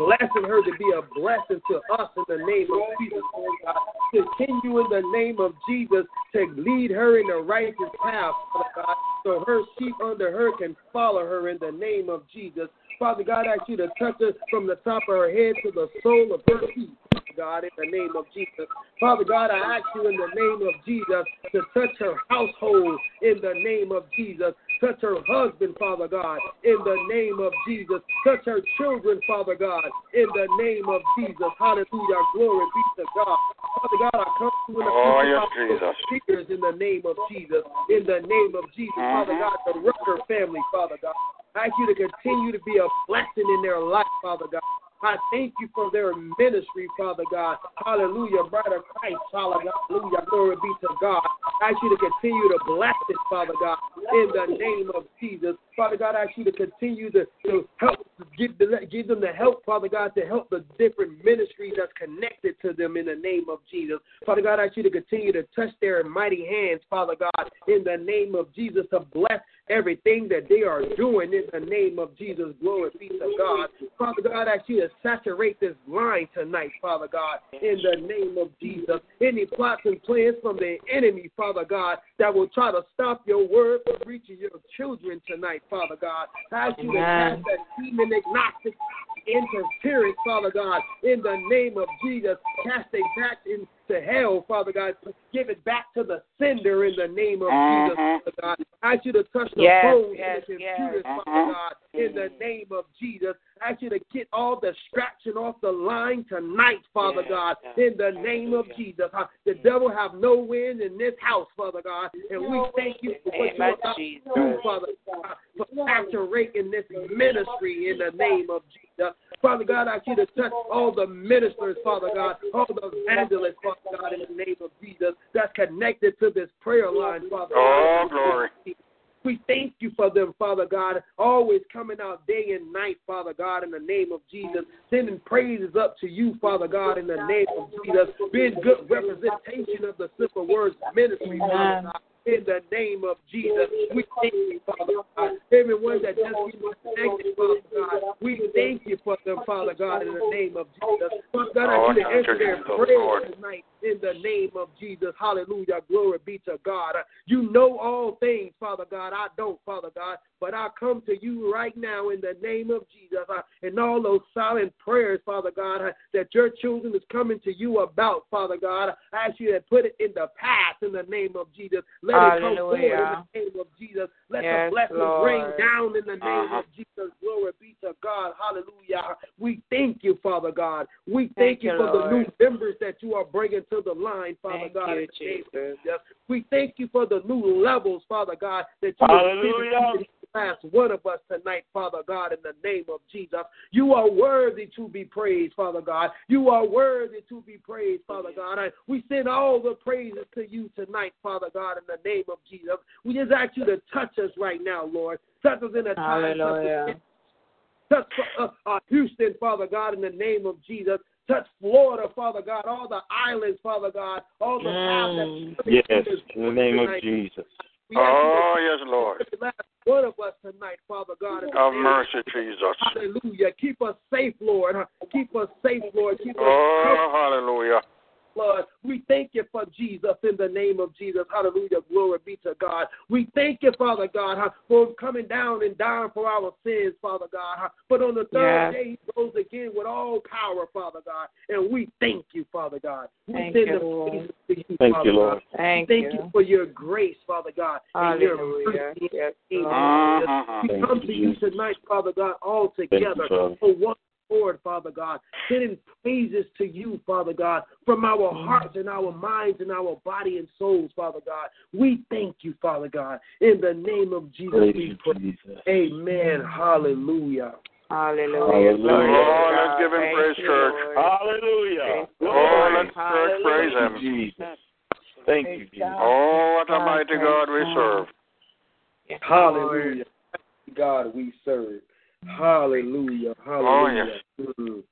blessing 0.00 0.48
her 0.48 0.64
to 0.64 0.72
be 0.78 0.88
a 0.96 1.02
blessing 1.14 1.60
to 1.68 1.80
us 2.00 2.10
in 2.16 2.24
the 2.26 2.40
name 2.44 2.68
of 2.72 2.80
Jesus, 3.00 3.20
God. 3.64 3.76
Continue 4.12 4.80
in 4.80 4.88
the 4.88 5.02
name 5.12 5.38
of 5.38 5.52
Jesus 5.68 6.06
to 6.32 6.54
lead 6.56 6.90
her 6.90 7.20
in 7.20 7.26
the 7.26 7.36
righteous 7.36 7.92
path, 8.02 8.32
God, 8.74 8.96
so 9.24 9.44
her 9.46 9.60
sheep 9.78 9.94
under 10.02 10.32
her 10.32 10.56
can 10.56 10.74
follow 10.92 11.20
her 11.20 11.50
in 11.50 11.58
the 11.60 11.70
name 11.70 12.08
of 12.08 12.22
Jesus. 12.32 12.68
Father 12.98 13.24
God, 13.24 13.46
I 13.46 13.54
ask 13.60 13.68
you 13.68 13.76
to 13.76 13.88
touch 13.98 14.16
her 14.20 14.32
from 14.50 14.66
the 14.66 14.76
top 14.76 15.02
of 15.08 15.16
her 15.16 15.30
head 15.30 15.54
to 15.64 15.70
the 15.70 15.88
sole 16.02 16.34
of 16.34 16.40
her 16.48 16.66
feet. 16.74 16.90
God, 17.36 17.64
in 17.64 17.70
the 17.78 17.86
name 17.86 18.16
of 18.16 18.24
Jesus. 18.34 18.66
Father 18.98 19.24
God, 19.24 19.50
I 19.50 19.78
ask 19.78 19.86
you 19.94 20.08
in 20.08 20.16
the 20.16 20.28
name 20.34 20.68
of 20.68 20.74
Jesus 20.84 21.24
to 21.52 21.60
touch 21.72 21.96
her 22.00 22.14
household 22.28 22.98
in 23.22 23.40
the 23.40 23.54
name 23.54 23.92
of 23.92 24.04
Jesus. 24.16 24.52
Touch 24.80 24.96
her 25.02 25.16
husband, 25.28 25.76
Father 25.78 26.08
God, 26.08 26.40
in 26.64 26.78
the 26.84 26.96
name 27.12 27.38
of 27.38 27.52
Jesus. 27.68 28.00
Touch 28.24 28.40
her 28.46 28.60
children, 28.78 29.20
Father 29.28 29.54
God, 29.54 29.84
in 30.14 30.24
the 30.32 30.48
name 30.56 30.88
of 30.88 31.02
Jesus. 31.18 31.52
Hallelujah. 31.58 32.20
Glory 32.32 32.64
be 32.64 33.02
to 33.02 33.04
God. 33.14 33.38
Father 33.76 33.98
God, 34.00 34.24
I 34.24 34.28
come 34.38 34.48
to 34.48 34.72
you 34.72 34.80
in 34.80 34.86
the 34.86 34.92
Oh, 34.92 35.20
yes, 35.20 35.44
Jesus. 35.52 35.96
speakers 36.08 36.46
in 36.48 36.60
the 36.60 36.72
name 36.72 37.02
of 37.04 37.16
Jesus. 37.28 37.60
In 37.92 38.08
the 38.08 38.24
name 38.24 38.56
of 38.56 38.64
Jesus, 38.72 38.96
mm-hmm. 38.96 39.20
Father 39.20 39.36
God, 39.36 39.56
the 39.68 39.80
Rucker 39.84 40.16
family, 40.24 40.60
Father 40.72 40.96
God. 41.02 41.12
I 41.54 41.66
ask 41.66 41.72
you 41.76 41.86
to 41.92 41.94
continue 41.94 42.52
to 42.52 42.60
be 42.64 42.78
a 42.80 42.88
blessing 43.06 43.44
in 43.44 43.60
their 43.60 43.80
life, 43.80 44.08
Father 44.22 44.46
God. 44.50 44.64
I 45.02 45.16
thank 45.32 45.54
you 45.60 45.68
for 45.74 45.90
their 45.90 46.14
ministry, 46.14 46.86
Father 46.98 47.24
God. 47.30 47.56
Hallelujah. 47.84 48.44
Brother 48.50 48.80
Christ, 48.94 49.16
hallelujah. 49.32 50.26
Glory 50.28 50.56
be 50.56 50.72
to 50.82 50.88
God. 51.00 51.22
I 51.62 51.70
ask 51.70 51.76
you 51.82 51.90
to 51.90 51.96
continue 51.96 52.48
to 52.50 52.58
bless 52.66 52.94
it, 53.08 53.16
Father 53.30 53.54
God, 53.60 53.78
in 54.12 54.28
the 54.28 54.56
name 54.58 54.90
of 54.94 55.04
Jesus. 55.18 55.56
Father 55.74 55.96
God, 55.96 56.14
I 56.14 56.24
ask 56.24 56.36
you 56.36 56.44
to 56.44 56.52
continue 56.52 57.10
to, 57.12 57.24
to 57.46 57.68
help 57.78 57.98
give, 58.36 58.58
the, 58.58 58.86
give 58.90 59.08
them 59.08 59.20
the 59.20 59.28
help, 59.28 59.64
Father 59.64 59.88
God, 59.88 60.12
to 60.16 60.26
help 60.26 60.50
the 60.50 60.64
different 60.78 61.24
ministries 61.24 61.74
that's 61.78 61.92
connected 61.98 62.56
to 62.62 62.74
them 62.74 62.98
in 62.98 63.06
the 63.06 63.14
name 63.14 63.46
of 63.50 63.60
Jesus. 63.70 63.98
Father 64.26 64.42
God, 64.42 64.60
I 64.60 64.66
ask 64.66 64.76
you 64.76 64.82
to 64.82 64.90
continue 64.90 65.32
to 65.32 65.44
touch 65.56 65.70
their 65.80 66.04
mighty 66.04 66.44
hands, 66.44 66.82
Father 66.90 67.14
God, 67.18 67.50
in 67.68 67.84
the 67.84 67.96
name 67.96 68.34
of 68.34 68.54
Jesus, 68.54 68.84
to 68.90 69.00
bless 69.00 69.40
everything 69.70 70.28
that 70.28 70.48
they 70.48 70.62
are 70.62 70.82
doing 70.96 71.32
in 71.32 71.44
the 71.52 71.64
name 71.64 71.98
of 71.98 72.16
Jesus. 72.18 72.46
Glory 72.60 72.90
be 72.98 73.08
to 73.08 73.34
God. 73.38 73.68
Father 73.98 74.22
God, 74.22 74.48
I 74.48 74.56
ask 74.56 74.68
you 74.68 74.80
to 74.80 74.88
saturate 75.02 75.60
this 75.60 75.74
line 75.86 76.28
tonight, 76.34 76.70
Father 76.82 77.08
God, 77.10 77.38
in 77.52 77.78
the 77.82 78.06
name 78.06 78.36
of 78.38 78.48
Jesus. 78.60 79.00
Any 79.20 79.46
plots 79.46 79.82
and 79.84 80.02
plans 80.02 80.36
from 80.42 80.56
the 80.56 80.78
enemy, 80.92 81.30
Father 81.36 81.64
God, 81.64 81.98
that 82.18 82.34
will 82.34 82.48
try 82.48 82.72
to 82.72 82.82
stop 82.94 83.22
your 83.26 83.46
word 83.46 83.80
from 83.84 83.96
reaching 84.06 84.38
your 84.38 84.50
children 84.76 85.22
tonight, 85.26 85.62
Father 85.70 85.96
God. 86.00 86.26
I 86.52 86.68
ask 86.68 86.78
you 86.82 86.92
to 86.92 86.98
cast 86.98 87.42
that 87.44 87.82
demon 87.82 88.10
agnostic 88.12 88.74
interference, 89.26 90.16
Father 90.24 90.50
God, 90.50 90.80
in 91.02 91.22
the 91.22 91.36
name 91.48 91.78
of 91.78 91.88
Jesus. 92.04 92.36
Cast 92.64 92.88
it 92.92 93.04
back 93.16 93.38
into 93.90 94.06
hell, 94.06 94.44
Father 94.46 94.72
God. 94.72 94.94
Give 95.32 95.50
it 95.50 95.64
back 95.64 95.86
to 95.96 96.04
the 96.04 96.22
sender 96.38 96.84
in 96.84 96.94
the 96.96 97.08
name 97.08 97.42
of 97.42 97.48
mm-hmm. 97.48 97.90
Jesus, 97.90 97.96
Father 97.96 98.56
God. 98.58 98.66
I 98.82 98.94
ask 98.94 99.04
you 99.04 99.12
to 99.12 99.24
touch 99.24 99.50
the 99.56 99.62
Yes, 99.62 99.84
phones 99.84 100.16
yes, 100.18 100.42
and 100.48 100.58
the 100.58 100.62
yes. 100.62 100.76
computers, 100.76 101.02
Father 101.04 101.30
mm-hmm. 101.30 101.52
God, 101.52 101.72
in 101.94 102.14
the 102.14 102.20
mm-hmm. 102.20 102.38
name 102.38 102.66
of 102.70 102.84
Jesus. 102.98 103.34
I 103.60 103.72
ask 103.72 103.82
you 103.82 103.90
to 103.90 104.00
get 104.12 104.28
all 104.32 104.58
distraction 104.58 105.32
off 105.32 105.56
the 105.60 105.70
line 105.70 106.24
tonight, 106.28 106.80
Father 106.94 107.22
God, 107.28 107.56
in 107.76 107.94
the 107.96 108.10
name 108.10 108.54
of 108.54 108.66
Jesus. 108.76 109.06
The 109.44 109.54
devil 109.54 109.90
have 109.90 110.14
no 110.14 110.36
win 110.36 110.80
in 110.82 110.96
this 110.96 111.14
house, 111.20 111.48
Father 111.56 111.82
God, 111.82 112.10
and 112.30 112.40
we 112.40 112.64
thank 112.76 112.98
you 113.00 113.14
for 113.22 113.30
what 113.38 113.56
you're 113.56 113.66
Amen, 113.66 113.74
about 113.82 113.96
to 113.96 114.18
do, 114.34 114.58
Father 114.62 114.86
God, 115.06 115.36
for 115.56 115.66
saturating 115.86 116.70
this 116.70 116.84
ministry 117.10 117.90
in 117.90 117.98
the 117.98 118.10
name 118.16 118.48
of 118.50 118.62
Jesus. 118.72 119.14
Father 119.42 119.64
God, 119.64 119.88
I 119.88 119.96
ask 119.96 120.06
you 120.06 120.16
to 120.16 120.26
touch 120.26 120.52
all 120.70 120.92
the 120.92 121.06
ministers, 121.06 121.76
Father 121.82 122.10
God, 122.14 122.36
all 122.54 122.66
the 122.68 122.90
evangelists, 122.92 123.56
Father 123.62 123.98
God, 123.98 124.12
in 124.12 124.20
the 124.20 124.44
name 124.44 124.56
of 124.62 124.70
Jesus, 124.82 125.14
that's 125.32 125.52
connected 125.54 126.18
to 126.20 126.30
this 126.30 126.48
prayer 126.60 126.90
line, 126.90 127.28
Father 127.30 127.54
Oh, 127.56 128.06
God. 128.10 128.10
glory. 128.10 128.76
We 129.22 129.40
thank 129.46 129.74
you 129.80 129.92
for 129.96 130.10
them, 130.10 130.34
Father 130.38 130.66
God, 130.66 131.02
always 131.18 131.60
coming 131.72 131.98
out 132.00 132.26
day 132.26 132.56
and 132.58 132.72
night, 132.72 132.96
Father 133.06 133.34
God, 133.34 133.62
in 133.64 133.70
the 133.70 133.78
name 133.78 134.12
of 134.12 134.20
Jesus, 134.30 134.62
sending 134.88 135.20
praises 135.20 135.76
up 135.78 135.98
to 135.98 136.08
you, 136.08 136.36
Father 136.40 136.66
God, 136.66 136.96
in 136.96 137.06
the 137.06 137.22
name 137.28 137.46
of 137.58 137.70
Jesus, 137.84 138.14
being 138.32 138.54
good 138.62 138.88
representation 138.88 139.84
of 139.84 139.96
the 139.98 140.08
simple 140.18 140.46
words 140.46 140.74
ministry, 140.94 141.38
Father 141.38 141.82
God. 141.82 142.00
In 142.26 142.44
the 142.44 142.60
name 142.70 143.02
of 143.04 143.16
Jesus, 143.30 143.68
we 143.94 144.04
thank 144.20 144.34
you, 144.34 144.60
Father 144.66 144.92
God. 145.16 145.30
Everyone 145.52 146.02
that 146.02 146.16
just 146.16 146.34
be 146.46 146.58
connected, 146.84 147.34
Father 147.34 147.60
God, 147.74 148.02
we 148.20 148.50
thank 148.54 148.82
you 148.84 148.98
for 149.02 149.16
them, 149.24 149.38
Father 149.46 149.72
God, 149.72 150.02
in 150.02 150.14
the 150.14 150.28
name 150.30 150.56
of 150.56 150.66
Jesus. 150.74 151.18
Father 151.32 151.50
God, 151.54 151.70
I 151.70 151.94
need 151.94 152.02
to 152.02 152.04
thank 152.04 152.12
you, 152.12 152.18
answer 152.18 152.38
their 152.38 152.62
prayers 152.62 153.34
tonight 153.34 153.64
in 153.82 153.98
the 154.02 154.20
name 154.22 154.50
of 154.54 154.68
Jesus. 154.78 155.14
Hallelujah. 155.18 155.80
Glory 155.88 156.18
be 156.24 156.38
to 156.44 156.58
God. 156.62 156.94
You 157.24 157.50
know 157.50 157.78
all 157.78 158.16
things, 158.20 158.52
Father 158.60 158.84
God. 158.90 159.14
I 159.14 159.28
don't, 159.38 159.58
Father 159.64 159.88
God, 159.94 160.18
but 160.40 160.54
I 160.54 160.68
come 160.78 161.02
to 161.06 161.16
you 161.22 161.52
right 161.52 161.76
now 161.76 162.08
in 162.10 162.20
the 162.20 162.36
name 162.42 162.70
of 162.70 162.82
Jesus. 162.90 163.18
Uh, 163.28 163.42
and 163.62 163.78
all 163.78 164.02
those 164.02 164.20
silent 164.32 164.72
prayers, 164.78 165.20
Father 165.24 165.50
God, 165.54 165.82
uh, 165.82 165.92
that 166.14 166.34
your 166.34 166.48
children 166.48 166.94
is 166.94 167.02
coming 167.12 167.38
to 167.40 167.52
you 167.54 167.80
about, 167.80 168.24
Father 168.30 168.56
God. 168.60 168.94
I 169.12 169.28
ask 169.28 169.38
you 169.38 169.52
to 169.52 169.60
put 169.60 169.84
it 169.84 169.96
in 170.00 170.12
the 170.14 170.28
past 170.38 170.82
in 170.82 170.92
the 170.92 171.02
name 171.02 171.36
of 171.36 171.48
Jesus. 171.54 171.80
Let 172.02 172.16
it 172.16 172.40
come 172.40 172.56
forward 172.56 172.82
in 172.82 172.88
the 172.88 173.40
name 173.40 173.60
of 173.60 173.66
Jesus. 173.78 174.08
Let 174.28 174.44
Yes, 174.44 174.66
the 174.66 174.70
blessings 174.70 174.98
Lord. 174.98 175.24
rain 175.24 175.52
down 175.58 175.96
in 175.96 176.04
the 176.06 176.16
name 176.16 176.20
Uh-huh. 176.22 176.58
of 176.60 176.64
Jesus. 176.74 177.12
Glory 177.20 177.52
be 177.60 177.76
to 177.82 177.94
God. 178.02 178.32
Hallelujah. 178.38 179.16
We 179.38 179.60
thank 179.70 180.02
you, 180.02 180.18
Father 180.22 180.52
God. 180.52 180.86
We 181.06 181.28
thank, 181.28 181.36
Thank 181.36 181.62
you 181.64 181.72
you, 181.72 181.76
for 181.76 181.98
the 181.98 182.08
new 182.10 182.26
members 182.40 182.76
that 182.80 183.02
you 183.02 183.14
are 183.14 183.24
bringing 183.24 183.64
to 183.70 183.82
the 183.84 183.92
line, 183.92 184.36
Father 184.42 184.58
Thank 184.60 184.74
God. 184.74 184.88
you, 184.88 184.98
in 184.98 185.08
the 185.18 185.24
name 185.24 185.40
of 185.40 185.78
Jesus. 185.82 186.00
We 186.28 186.44
thank 186.50 186.74
you 186.78 186.88
for 186.88 187.06
the 187.06 187.22
new 187.26 187.62
levels, 187.62 188.02
Father 188.08 188.36
God, 188.40 188.64
that 188.82 188.94
you 189.00 189.06
Hallelujah. 189.06 189.92
Given 190.32 190.48
last 190.48 190.64
one 190.72 190.90
of 190.90 191.04
us 191.06 191.18
tonight, 191.30 191.64
Father 191.72 192.00
God, 192.06 192.32
in 192.32 192.38
the 192.42 192.54
name 192.68 192.84
of 192.92 193.00
Jesus. 193.10 193.40
You 193.70 193.94
are 193.94 194.10
worthy 194.10 194.68
to 194.76 194.88
be 194.88 195.04
praised, 195.04 195.54
Father 195.54 195.80
God. 195.80 196.10
You 196.28 196.48
are 196.48 196.66
worthy 196.66 197.22
to 197.28 197.42
be 197.42 197.58
praised, 197.58 198.02
Father 198.06 198.30
God. 198.34 198.58
And 198.58 198.72
we 198.86 199.04
send 199.08 199.28
all 199.28 199.60
the 199.60 199.74
praises 199.74 200.24
to 200.34 200.48
you 200.48 200.70
tonight, 200.76 201.12
Father 201.22 201.48
God, 201.52 201.76
in 201.78 201.84
the 201.86 202.08
name 202.08 202.24
of 202.30 202.38
Jesus. 202.48 202.76
We 203.04 203.14
just 203.14 203.32
ask 203.32 203.56
you 203.56 203.64
to 203.66 203.80
touch 203.92 204.18
us 204.18 204.30
right 204.38 204.60
now, 204.62 204.86
Lord. 204.86 205.18
Touch 205.42 205.62
us 205.62 205.70
in 205.78 205.86
a 205.86 205.94
time 205.94 206.36
such 206.38 206.40
as 206.40 206.70
Hallelujah. 206.70 207.00
Touch 207.88 208.06
uh, 208.38 208.48
uh, 208.66 208.78
Houston, 208.88 209.34
Father 209.40 209.66
God, 209.66 209.94
in 209.94 210.00
the 210.00 210.10
name 210.10 210.46
of 210.46 210.56
Jesus. 210.64 210.98
Touch 211.26 211.46
Florida, 211.60 212.08
Father 212.14 212.42
God, 212.44 212.64
all 212.66 212.88
the 212.88 213.00
islands, 213.10 213.58
Father 213.62 213.90
God, 213.92 214.22
all 214.40 214.58
the 214.58 214.70
Mm. 214.70 215.56
Yes, 215.66 215.84
in 216.34 216.42
the 216.42 216.50
name 216.50 216.78
of 216.78 217.00
Jesus. 217.00 217.44
We 217.90 217.96
Oh, 217.98 218.54
yes, 218.60 218.86
Lord. 218.86 219.26
one 219.84 220.04
of 220.04 220.14
us 220.20 220.34
tonight, 220.42 220.78
Father 220.86 221.14
God. 221.20 221.42
Have 221.52 221.72
mercy, 221.72 222.18
Jesus. 222.32 222.76
Hallelujah. 222.78 223.50
Keep 223.60 223.82
us 223.82 223.96
safe, 224.14 224.34
Lord. 224.40 224.76
Keep 225.12 225.34
us 225.34 225.48
safe, 225.66 225.82
Lord. 225.92 226.18
Keep 226.22 226.36
us 226.36 226.42
Oh, 226.42 227.10
hallelujah. 227.12 227.80
Lord. 228.34 228.64
We 228.82 229.02
thank 229.08 229.30
you 229.32 229.44
for 229.50 229.64
Jesus 229.76 230.16
in 230.22 230.36
the 230.36 230.48
name 230.48 230.80
of 230.80 230.96
Jesus. 230.96 231.22
Hallelujah. 231.32 231.78
Glory 231.90 232.18
be 232.24 232.36
to 232.44 232.54
God. 232.60 232.86
We 233.08 233.28
thank 233.34 233.62
you, 233.62 233.72
Father 233.78 234.08
God, 234.12 234.50
for 234.68 234.94
coming 234.94 235.26
down 235.26 235.64
and 235.64 235.76
dying 235.78 236.10
for 236.14 236.26
our 236.26 236.52
sins, 236.64 236.94
Father 237.00 237.26
God. 237.32 237.70
But 237.88 238.02
on 238.02 238.14
the 238.14 238.24
third 238.32 238.72
Yes. 238.72 238.72
day, 238.72 238.84
he 238.90 238.98
rose 239.16 239.34
again 239.34 239.72
with 239.74 239.86
all 239.86 240.20
power, 240.20 240.66
Father 240.72 241.00
God. 241.04 241.28
And 241.48 241.70
we 241.70 241.88
thank 242.00 242.26
you, 242.32 242.44
Father 242.52 242.78
God. 242.78 243.08
We 243.26 243.34
Thank 243.34 243.56
send 243.56 243.66
you, 243.66 243.78
Lord. 243.80 244.34
to 244.48 244.56
you, 244.56 244.76
Thank 244.78 244.94
Father 244.94 245.10
you, 245.10 245.16
Lord. 245.16 245.34
God. 245.34 245.42
Thank, 245.56 245.88
Thank 245.88 246.12
you. 246.12 246.12
you 246.12 246.28
for 246.32 246.42
your 246.42 246.66
grace, 246.66 247.16
Father 247.26 247.52
God, 247.56 247.80
and 247.94 248.20
your 248.20 248.36
Hallelujah. 248.36 248.94
mercy. 248.94 249.08
Yes, 249.12 249.32
Uh-huh. 249.52 250.62
We 250.62 250.68
Thank 250.68 250.86
come 250.86 251.00
you, 251.02 251.06
to 251.06 251.12
you 251.12 251.34
tonight, 251.36 251.76
Father 251.86 252.12
God, 252.12 252.34
all 252.42 252.72
Thank 252.76 252.92
you, 252.92 252.98
together 252.98 253.28
for 253.58 253.74
one 253.74 253.96
Lord, 254.30 254.58
Father 254.62 254.90
God, 254.90 255.20
sending 255.48 255.76
praises 256.02 256.44
to 256.58 256.64
you, 256.64 257.00
Father 257.06 257.32
God, 257.32 257.64
from 257.84 258.04
our 258.04 258.32
hearts 258.32 258.76
and 258.76 258.88
our 258.88 259.12
minds 259.12 259.60
and 259.60 259.70
our 259.70 260.00
body 260.04 260.38
and 260.38 260.48
souls, 260.58 260.90
Father 260.94 261.20
God. 261.26 261.48
We 261.72 262.02
thank 262.10 262.36
you, 262.40 262.54
Father 262.62 262.88
God. 262.88 263.20
In 263.40 263.60
the 263.60 263.74
name 263.74 264.12
of 264.12 264.32
Jesus, 264.32 264.52
Praise 264.52 264.74
we 264.74 264.98
pray. 265.04 265.20
Jesus. 265.20 265.58
Amen. 265.68 266.42
Hallelujah. 266.44 267.54
Hallelujah. 267.90 268.38
Hallelujah. 268.38 269.18
Oh, 269.18 269.50
let's 269.50 269.80
give 269.80 269.92
him 269.92 270.00
Thank 270.00 270.16
praise, 270.16 270.36
you, 270.38 270.46
church. 270.46 270.74
Lord. 270.74 270.96
Hallelujah. 270.96 272.06
Praise 272.18 272.30
Oh, 272.30 272.70
let 272.76 272.86
the 272.86 272.92
church 272.94 273.42
praise 273.42 273.72
Thank 273.74 273.96
him. 273.96 274.02
you, 274.02 274.26
Jesus. 274.26 274.58
Thank 275.26 275.48
you, 275.48 275.64
Jesus. 275.66 275.88
Oh, 275.98 276.54
what 276.58 276.74
a 276.74 276.78
mighty 276.78 277.16
God 277.16 277.50
we 277.50 277.74
serve. 277.74 278.06
Hallelujah. 279.22 280.04
God 280.76 281.14
we 281.14 281.32
serve. 281.44 281.80
Hallelujah. 282.26 283.34
Hallelujah. 283.44 284.04
Oh, 284.38 284.46
yes. 284.46 284.56
Mm. 284.58 284.82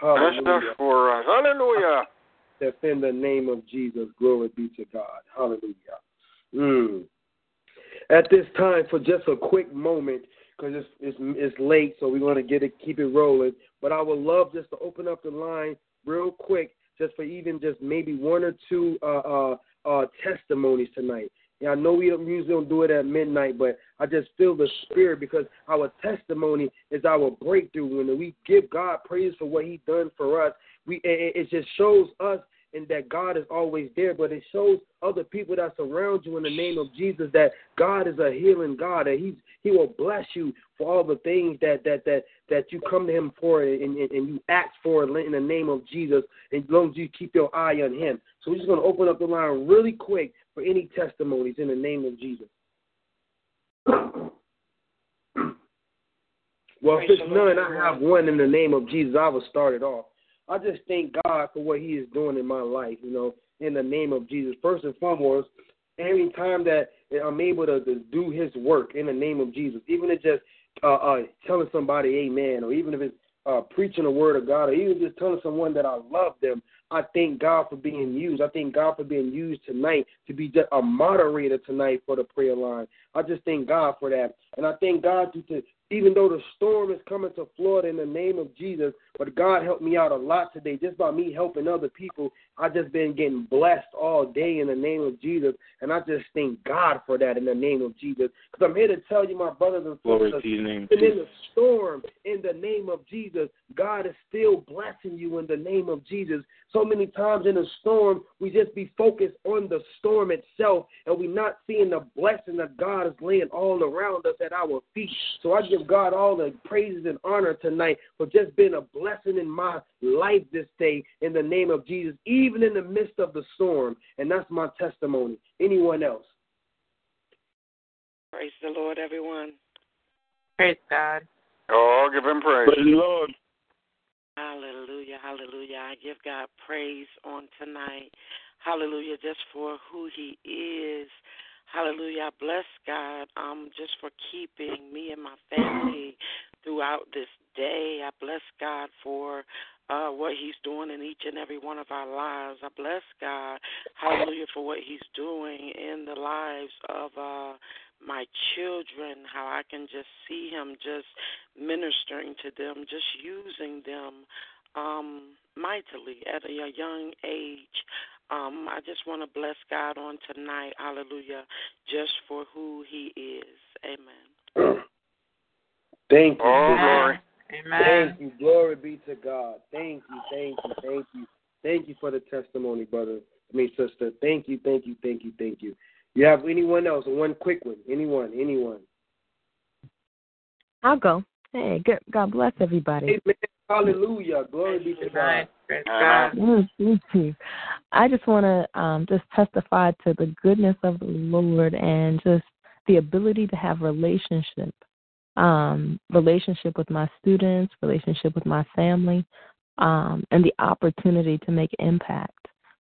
That's 0.00 0.38
enough 0.38 0.62
Hallelujah. 0.62 0.74
for 0.76 1.18
us. 1.18 1.24
Hallelujah. 1.26 2.02
That's 2.60 2.76
in 2.82 3.00
the 3.00 3.12
name 3.12 3.48
of 3.48 3.66
Jesus. 3.66 4.08
Glory 4.18 4.50
be 4.56 4.68
to 4.76 4.84
God. 4.92 5.20
Hallelujah. 5.36 5.98
Mm. 6.54 7.04
At 8.10 8.28
this 8.30 8.46
time, 8.56 8.84
for 8.90 8.98
just 8.98 9.28
a 9.28 9.36
quick 9.36 9.72
moment, 9.74 10.22
because 10.56 10.74
it's, 10.74 10.88
it's 11.00 11.16
it's 11.20 11.56
late, 11.60 11.96
so 12.00 12.08
we 12.08 12.20
want 12.20 12.36
to 12.36 12.42
get 12.42 12.62
it, 12.62 12.74
keep 12.84 12.98
it 12.98 13.06
rolling. 13.06 13.52
But 13.80 13.92
I 13.92 14.00
would 14.00 14.18
love 14.18 14.52
just 14.52 14.70
to 14.70 14.78
open 14.78 15.06
up 15.06 15.22
the 15.22 15.30
line 15.30 15.76
real 16.04 16.30
quick, 16.30 16.72
just 16.96 17.14
for 17.14 17.22
even 17.22 17.60
just 17.60 17.80
maybe 17.80 18.14
one 18.14 18.44
or 18.44 18.54
two 18.68 18.98
uh, 19.02 19.18
uh, 19.18 19.56
uh, 19.84 20.06
testimonies 20.24 20.88
tonight. 20.94 21.30
Yeah, 21.60 21.70
I 21.70 21.74
know 21.74 21.92
we 21.94 22.08
don't, 22.08 22.26
usually 22.26 22.54
don't 22.54 22.68
do 22.68 22.82
it 22.82 22.90
at 22.90 23.04
midnight, 23.04 23.58
but 23.58 23.78
I 23.98 24.06
just 24.06 24.28
feel 24.38 24.54
the 24.56 24.68
spirit 24.82 25.18
because 25.18 25.44
our 25.68 25.92
testimony 26.02 26.70
is 26.90 27.04
our 27.04 27.30
breakthrough. 27.30 27.98
When 27.98 28.18
we 28.18 28.34
give 28.46 28.70
God 28.70 29.00
praise 29.04 29.34
for 29.38 29.46
what 29.46 29.64
He 29.64 29.80
done 29.86 30.10
for 30.16 30.46
us, 30.46 30.52
we 30.86 31.00
it, 31.02 31.50
just 31.50 31.68
shows 31.76 32.08
us 32.20 32.38
and 32.74 32.86
that 32.88 33.08
God 33.08 33.36
is 33.36 33.44
always 33.50 33.90
there, 33.96 34.12
but 34.14 34.30
it 34.30 34.42
shows 34.52 34.78
other 35.02 35.24
people 35.24 35.56
that 35.56 35.74
surround 35.76 36.26
you 36.26 36.36
in 36.36 36.42
the 36.42 36.50
name 36.50 36.76
of 36.76 36.94
Jesus 36.94 37.28
that 37.32 37.52
God 37.76 38.06
is 38.06 38.18
a 38.18 38.30
healing 38.30 38.76
God, 38.76 39.06
and 39.08 39.18
He 39.18 39.36
He 39.62 39.70
will 39.70 39.94
bless 39.98 40.26
you 40.34 40.52
for 40.76 40.94
all 40.94 41.02
the 41.02 41.16
things 41.16 41.58
that 41.60 41.82
that 41.84 42.04
that 42.04 42.24
that 42.50 42.70
you 42.70 42.80
come 42.88 43.06
to 43.06 43.16
Him 43.16 43.32
for 43.40 43.62
and, 43.62 43.96
and, 43.96 44.10
and 44.10 44.28
you 44.28 44.42
ask 44.48 44.70
for 44.82 45.04
in 45.18 45.32
the 45.32 45.40
name 45.40 45.68
of 45.68 45.86
Jesus, 45.88 46.22
as 46.52 46.62
long 46.68 46.90
as 46.90 46.96
you 46.96 47.08
keep 47.08 47.34
your 47.34 47.54
eye 47.56 47.82
on 47.82 47.94
Him. 47.98 48.20
So 48.44 48.50
we're 48.50 48.58
just 48.58 48.68
to 48.68 48.74
open 48.74 49.08
up 49.08 49.18
the 49.18 49.26
line 49.26 49.66
really 49.66 49.92
quick 49.92 50.32
for 50.58 50.64
any 50.64 50.88
testimonies 50.96 51.54
in 51.58 51.68
the 51.68 51.74
name 51.74 52.04
of 52.04 52.18
Jesus. 52.18 52.48
Well, 56.80 56.98
if 56.98 57.08
it's 57.08 57.22
none, 57.28 57.58
I 57.58 57.74
have 57.76 58.00
one 58.00 58.28
in 58.28 58.36
the 58.36 58.46
name 58.46 58.74
of 58.74 58.88
Jesus. 58.88 59.14
I 59.18 59.28
will 59.28 59.44
start 59.50 59.74
it 59.74 59.84
off. 59.84 60.06
I 60.48 60.58
just 60.58 60.80
thank 60.88 61.14
God 61.24 61.48
for 61.54 61.62
what 61.62 61.78
He 61.78 61.92
is 61.92 62.08
doing 62.12 62.38
in 62.38 62.46
my 62.46 62.60
life, 62.60 62.98
you 63.02 63.12
know, 63.12 63.36
in 63.60 63.72
the 63.72 63.82
name 63.82 64.12
of 64.12 64.28
Jesus. 64.28 64.56
First 64.60 64.82
and 64.82 64.96
foremost, 64.96 65.48
any 66.00 66.30
time 66.32 66.64
that 66.64 66.90
I'm 67.24 67.40
able 67.40 67.66
to, 67.66 67.84
to 67.84 68.00
do 68.10 68.30
His 68.30 68.52
work 68.56 68.96
in 68.96 69.06
the 69.06 69.12
name 69.12 69.38
of 69.38 69.54
Jesus, 69.54 69.80
even 69.86 70.10
if 70.10 70.22
just 70.22 70.42
uh, 70.82 70.94
uh, 70.94 71.18
telling 71.46 71.68
somebody 71.70 72.08
amen, 72.26 72.64
or 72.64 72.72
even 72.72 72.94
if 72.94 73.00
it's 73.00 73.14
uh, 73.48 73.62
preaching 73.62 74.04
the 74.04 74.10
word 74.10 74.36
of 74.36 74.46
God, 74.46 74.68
or 74.68 74.72
even 74.74 75.00
just 75.00 75.16
telling 75.16 75.40
someone 75.42 75.72
that 75.74 75.86
I 75.86 75.96
love 76.10 76.34
them, 76.42 76.62
I 76.90 77.02
thank 77.14 77.40
God 77.40 77.66
for 77.68 77.76
being 77.76 78.14
used. 78.14 78.42
I 78.42 78.48
thank 78.48 78.74
God 78.74 78.96
for 78.96 79.04
being 79.04 79.32
used 79.32 79.64
tonight 79.66 80.06
to 80.26 80.34
be 80.34 80.48
just 80.48 80.68
a 80.72 80.82
moderator 80.82 81.58
tonight 81.58 82.02
for 82.06 82.16
the 82.16 82.24
prayer 82.24 82.54
line. 82.54 82.86
I 83.14 83.22
just 83.22 83.42
thank 83.44 83.68
God 83.68 83.94
for 83.98 84.10
that. 84.10 84.34
And 84.56 84.66
I 84.66 84.74
thank 84.80 85.02
God 85.02 85.32
to, 85.32 85.42
to 85.42 85.62
even 85.90 86.12
though 86.12 86.28
the 86.28 86.40
storm 86.56 86.92
is 86.92 87.00
coming 87.08 87.32
to 87.34 87.48
Florida 87.56 87.88
in 87.88 87.96
the 87.96 88.06
name 88.06 88.38
of 88.38 88.54
Jesus, 88.54 88.92
but 89.18 89.34
God 89.34 89.64
helped 89.64 89.82
me 89.82 89.96
out 89.96 90.12
a 90.12 90.16
lot 90.16 90.52
today 90.52 90.76
just 90.76 90.96
by 90.96 91.10
me 91.10 91.32
helping 91.32 91.66
other 91.66 91.88
people. 91.88 92.32
I 92.56 92.68
just 92.68 92.92
been 92.92 93.14
getting 93.14 93.44
blessed 93.44 93.88
all 93.98 94.24
day 94.24 94.60
in 94.60 94.68
the 94.68 94.74
name 94.74 95.02
of 95.02 95.20
Jesus, 95.20 95.54
and 95.82 95.92
I 95.92 95.98
just 96.00 96.24
thank 96.34 96.62
God 96.64 97.00
for 97.04 97.18
that 97.18 97.36
in 97.36 97.44
the 97.44 97.54
name 97.54 97.82
of 97.82 97.98
Jesus. 97.98 98.28
Because 98.52 98.70
I'm 98.70 98.76
here 98.76 98.86
to 98.86 99.00
tell 99.08 99.28
you, 99.28 99.36
my 99.36 99.50
brothers 99.50 99.84
and 99.86 99.98
sisters, 99.98 100.42
to 100.42 100.48
your 100.48 100.62
name. 100.62 100.88
even 100.92 101.04
in 101.04 101.18
the 101.18 101.26
storm, 101.52 102.02
in 102.24 102.40
the 102.42 102.52
name 102.52 102.88
of 102.88 103.06
Jesus, 103.08 103.48
God 103.74 104.06
is 104.06 104.14
still 104.28 104.58
blessing 104.68 105.18
you 105.18 105.38
in 105.38 105.46
the 105.46 105.56
name 105.56 105.88
of 105.88 106.06
Jesus. 106.06 106.42
So 106.72 106.84
many 106.84 107.06
times 107.06 107.46
in 107.46 107.56
the 107.56 107.66
storm, 107.80 108.22
we 108.40 108.50
just 108.50 108.74
be 108.74 108.92
focused 108.96 109.36
on 109.44 109.68
the 109.68 109.80
storm 109.98 110.30
itself, 110.30 110.86
and 111.06 111.18
we 111.18 111.26
not 111.26 111.58
seeing 111.66 111.90
the 111.90 112.04
blessing 112.16 112.56
that 112.58 112.76
God 112.76 113.06
is 113.06 113.14
laying 113.20 113.48
all 113.48 113.82
around 113.82 114.26
us 114.26 114.34
at 114.44 114.52
our 114.52 114.80
feet. 114.94 115.10
So 115.42 115.54
I 115.54 115.62
give 115.62 115.86
God 115.86 116.12
all 116.12 116.36
the 116.36 116.54
praises 116.64 117.06
and 117.06 117.18
honor 117.24 117.54
tonight 117.54 117.98
for 118.16 118.26
just 118.26 118.54
being 118.54 118.74
a 118.74 118.80
blessing 118.80 119.07
in 119.26 119.48
my 119.48 119.80
life 120.02 120.42
this 120.52 120.66
day 120.78 121.04
in 121.20 121.32
the 121.32 121.42
name 121.42 121.70
of 121.70 121.86
Jesus, 121.86 122.14
even 122.26 122.62
in 122.62 122.74
the 122.74 122.82
midst 122.82 123.18
of 123.18 123.32
the 123.32 123.42
storm. 123.54 123.96
And 124.18 124.30
that's 124.30 124.50
my 124.50 124.68
testimony. 124.78 125.38
Anyone 125.60 126.02
else? 126.02 126.24
Praise 128.32 128.52
the 128.62 128.68
Lord, 128.68 128.98
everyone. 128.98 129.52
Praise 130.58 130.76
God. 130.90 131.22
Oh, 131.70 132.08
give 132.12 132.24
him 132.24 132.40
praise. 132.40 132.68
Praise 132.72 132.84
the 132.84 132.96
Lord. 132.96 133.30
Hallelujah, 134.36 135.18
hallelujah. 135.20 135.78
I 135.78 135.94
give 136.02 136.16
God 136.24 136.46
praise 136.64 137.06
on 137.24 137.48
tonight. 137.58 138.10
Hallelujah, 138.64 139.16
just 139.16 139.40
for 139.52 139.78
who 139.90 140.08
He 140.14 140.38
is. 140.48 141.08
Hallelujah. 141.72 142.22
I 142.22 142.30
bless 142.40 142.64
God 142.86 143.28
um, 143.36 143.68
just 143.76 143.92
for 144.00 144.10
keeping 144.32 144.92
me 144.92 145.12
and 145.12 145.22
my 145.22 145.36
family 145.54 146.16
throughout 146.64 147.08
this 147.12 147.28
day. 147.56 148.00
I 148.04 148.10
bless 148.20 148.40
God 148.58 148.88
for 149.02 149.44
uh, 149.90 150.08
what 150.08 150.32
He's 150.40 150.54
doing 150.64 150.90
in 150.90 151.02
each 151.02 151.22
and 151.26 151.36
every 151.36 151.58
one 151.58 151.78
of 151.78 151.86
our 151.90 152.06
lives. 152.06 152.60
I 152.62 152.68
bless 152.76 153.02
God, 153.20 153.58
hallelujah, 153.94 154.46
for 154.52 154.64
what 154.64 154.78
He's 154.86 155.04
doing 155.14 155.72
in 155.76 156.06
the 156.06 156.18
lives 156.18 156.72
of 156.88 157.10
uh, 157.18 157.56
my 158.04 158.24
children, 158.54 159.24
how 159.32 159.46
I 159.46 159.62
can 159.68 159.86
just 159.92 160.08
see 160.28 160.50
Him 160.50 160.76
just 160.76 161.08
ministering 161.58 162.34
to 162.42 162.50
them, 162.56 162.84
just 162.88 163.06
using 163.22 163.82
them 163.84 164.24
um, 164.74 165.34
mightily 165.56 166.22
at 166.32 166.48
a 166.48 166.52
young 166.52 167.12
age. 167.24 167.84
Um, 168.30 168.66
I 168.68 168.80
just 168.84 169.06
want 169.06 169.22
to 169.22 169.38
bless 169.38 169.56
God 169.70 169.96
on 169.96 170.18
tonight, 170.32 170.74
hallelujah, 170.76 171.44
just 171.88 172.12
for 172.26 172.44
who 172.54 172.84
He 172.88 173.12
is. 173.16 173.44
Amen. 173.84 174.82
Thank 176.10 176.38
you. 176.38 176.44
Oh, 176.44 176.76
glory. 176.78 177.20
Amen. 177.52 178.16
Thank 178.18 178.20
you. 178.20 178.32
Glory 178.38 178.76
be 178.76 179.00
to 179.06 179.14
God. 179.14 179.56
Thank 179.72 180.02
you. 180.10 180.20
Thank 180.30 180.58
you. 180.64 180.74
Thank 180.82 181.06
you. 181.14 181.26
Thank 181.62 181.88
you 181.88 181.94
for 182.00 182.10
the 182.10 182.20
testimony, 182.20 182.84
brother. 182.84 183.18
I 183.52 183.56
mean, 183.56 183.70
sister. 183.76 184.10
Thank 184.20 184.48
you. 184.48 184.58
Thank 184.62 184.86
you. 184.86 184.94
Thank 185.02 185.24
you. 185.24 185.32
Thank 185.38 185.62
you. 185.62 185.74
You 186.14 186.26
have 186.26 186.44
anyone 186.44 186.86
else? 186.86 187.04
One 187.06 187.34
quick 187.34 187.64
one. 187.64 187.76
Anyone? 187.90 188.32
Anyone? 188.34 188.80
I'll 190.82 190.98
go. 190.98 191.24
Hey, 191.52 191.80
good. 191.84 191.98
God 192.10 192.32
bless 192.32 192.52
everybody. 192.60 193.06
Amen. 193.06 193.34
Hallelujah. 193.68 194.44
Glory 194.50 194.78
be 194.78 194.94
to 194.94 195.10
God. 195.10 195.20
Amen. 195.20 195.48
Praise 195.66 195.84
Amen. 195.88 196.30
God. 196.36 196.38
Mm, 196.38 196.68
thank 196.78 197.02
you. 197.14 197.34
I 197.92 198.08
just 198.08 198.26
want 198.26 198.44
to 198.44 198.80
um, 198.80 199.06
just 199.08 199.24
testify 199.34 199.92
to 200.04 200.14
the 200.18 200.34
goodness 200.42 200.76
of 200.82 200.98
the 201.00 201.06
Lord 201.06 201.74
and 201.74 202.20
just 202.22 202.44
the 202.86 202.96
ability 202.96 203.46
to 203.46 203.56
have 203.56 203.82
relationship, 203.82 204.74
um, 205.36 206.00
relationship 206.10 206.76
with 206.76 206.88
my 206.90 207.08
students, 207.20 207.74
relationship 207.82 208.34
with 208.34 208.46
my 208.46 208.64
family, 208.74 209.24
um, 209.78 210.24
and 210.30 210.44
the 210.44 210.54
opportunity 210.58 211.38
to 211.38 211.50
make 211.50 211.70
impact. 211.78 212.48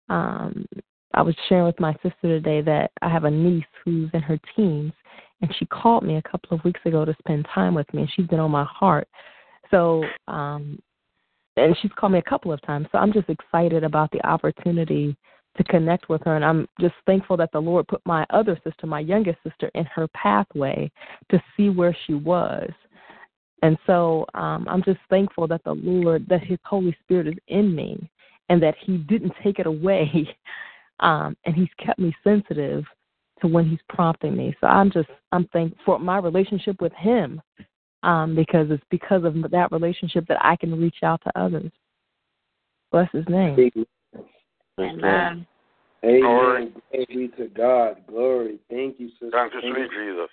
Um, 0.09 0.65
I 1.13 1.21
was 1.21 1.35
sharing 1.47 1.65
with 1.65 1.79
my 1.79 1.93
sister 1.93 2.13
today 2.23 2.61
that 2.61 2.91
I 3.01 3.09
have 3.09 3.23
a 3.23 3.31
niece 3.31 3.65
who's 3.83 4.09
in 4.13 4.21
her 4.21 4.39
teens, 4.55 4.93
and 5.41 5.53
she 5.57 5.65
called 5.65 6.03
me 6.03 6.17
a 6.17 6.21
couple 6.21 6.57
of 6.57 6.63
weeks 6.63 6.81
ago 6.85 7.05
to 7.05 7.15
spend 7.19 7.47
time 7.53 7.73
with 7.73 7.91
me, 7.93 8.01
and 8.01 8.11
she's 8.15 8.27
been 8.27 8.39
on 8.39 8.51
my 8.51 8.65
heart. 8.65 9.07
So, 9.71 10.03
um, 10.27 10.79
and 11.55 11.75
she's 11.81 11.91
called 11.97 12.13
me 12.13 12.19
a 12.19 12.29
couple 12.29 12.51
of 12.51 12.61
times. 12.63 12.87
So 12.91 12.97
I'm 12.97 13.13
just 13.13 13.29
excited 13.29 13.83
about 13.83 14.11
the 14.11 14.25
opportunity 14.25 15.15
to 15.57 15.63
connect 15.65 16.09
with 16.09 16.21
her, 16.25 16.35
and 16.35 16.45
I'm 16.45 16.67
just 16.79 16.95
thankful 17.05 17.37
that 17.37 17.51
the 17.51 17.59
Lord 17.59 17.87
put 17.87 18.01
my 18.05 18.25
other 18.29 18.59
sister, 18.63 18.87
my 18.87 18.99
youngest 18.99 19.39
sister, 19.43 19.69
in 19.75 19.85
her 19.85 20.07
pathway 20.09 20.91
to 21.31 21.41
see 21.55 21.69
where 21.69 21.95
she 22.05 22.13
was. 22.13 22.69
And 23.61 23.77
so 23.85 24.25
um, 24.35 24.67
I'm 24.69 24.83
just 24.83 24.99
thankful 25.09 25.47
that 25.47 25.63
the 25.65 25.73
Lord, 25.73 26.25
that 26.29 26.43
His 26.43 26.59
Holy 26.63 26.95
Spirit 27.03 27.27
is 27.27 27.35
in 27.47 27.75
me, 27.75 28.09
and 28.49 28.61
that 28.61 28.75
He 28.79 28.97
didn't 28.97 29.33
take 29.43 29.59
it 29.59 29.67
away, 29.67 30.27
um, 30.99 31.35
and 31.45 31.55
He's 31.55 31.69
kept 31.83 31.99
me 31.99 32.15
sensitive 32.23 32.85
to 33.41 33.47
when 33.47 33.67
He's 33.67 33.79
prompting 33.89 34.35
me. 34.35 34.55
So 34.61 34.67
I'm 34.67 34.91
just 34.91 35.09
I'm 35.31 35.47
thankful 35.47 35.79
for 35.85 35.99
my 35.99 36.17
relationship 36.17 36.81
with 36.81 36.93
Him, 36.93 37.41
um, 38.03 38.35
because 38.35 38.67
it's 38.69 38.83
because 38.89 39.23
of 39.23 39.35
that 39.51 39.71
relationship 39.71 40.25
that 40.27 40.43
I 40.43 40.55
can 40.55 40.79
reach 40.79 40.97
out 41.03 41.21
to 41.23 41.39
others. 41.39 41.71
Bless 42.91 43.09
His 43.11 43.25
name. 43.27 43.73
Amen. 44.79 45.45
Amen. 46.03 46.21
Glory. 46.21 46.73
Glory 46.91 47.05
be 47.09 47.27
to 47.37 47.49
God. 47.49 47.97
Glory. 48.07 48.59
Thank 48.69 48.99
you, 48.99 49.09
sister. 49.09 49.29
Thank 49.31 49.53
you, 49.53 49.61
Thank 49.61 49.75
sweet 49.75 49.89
Jesus. 49.91 50.29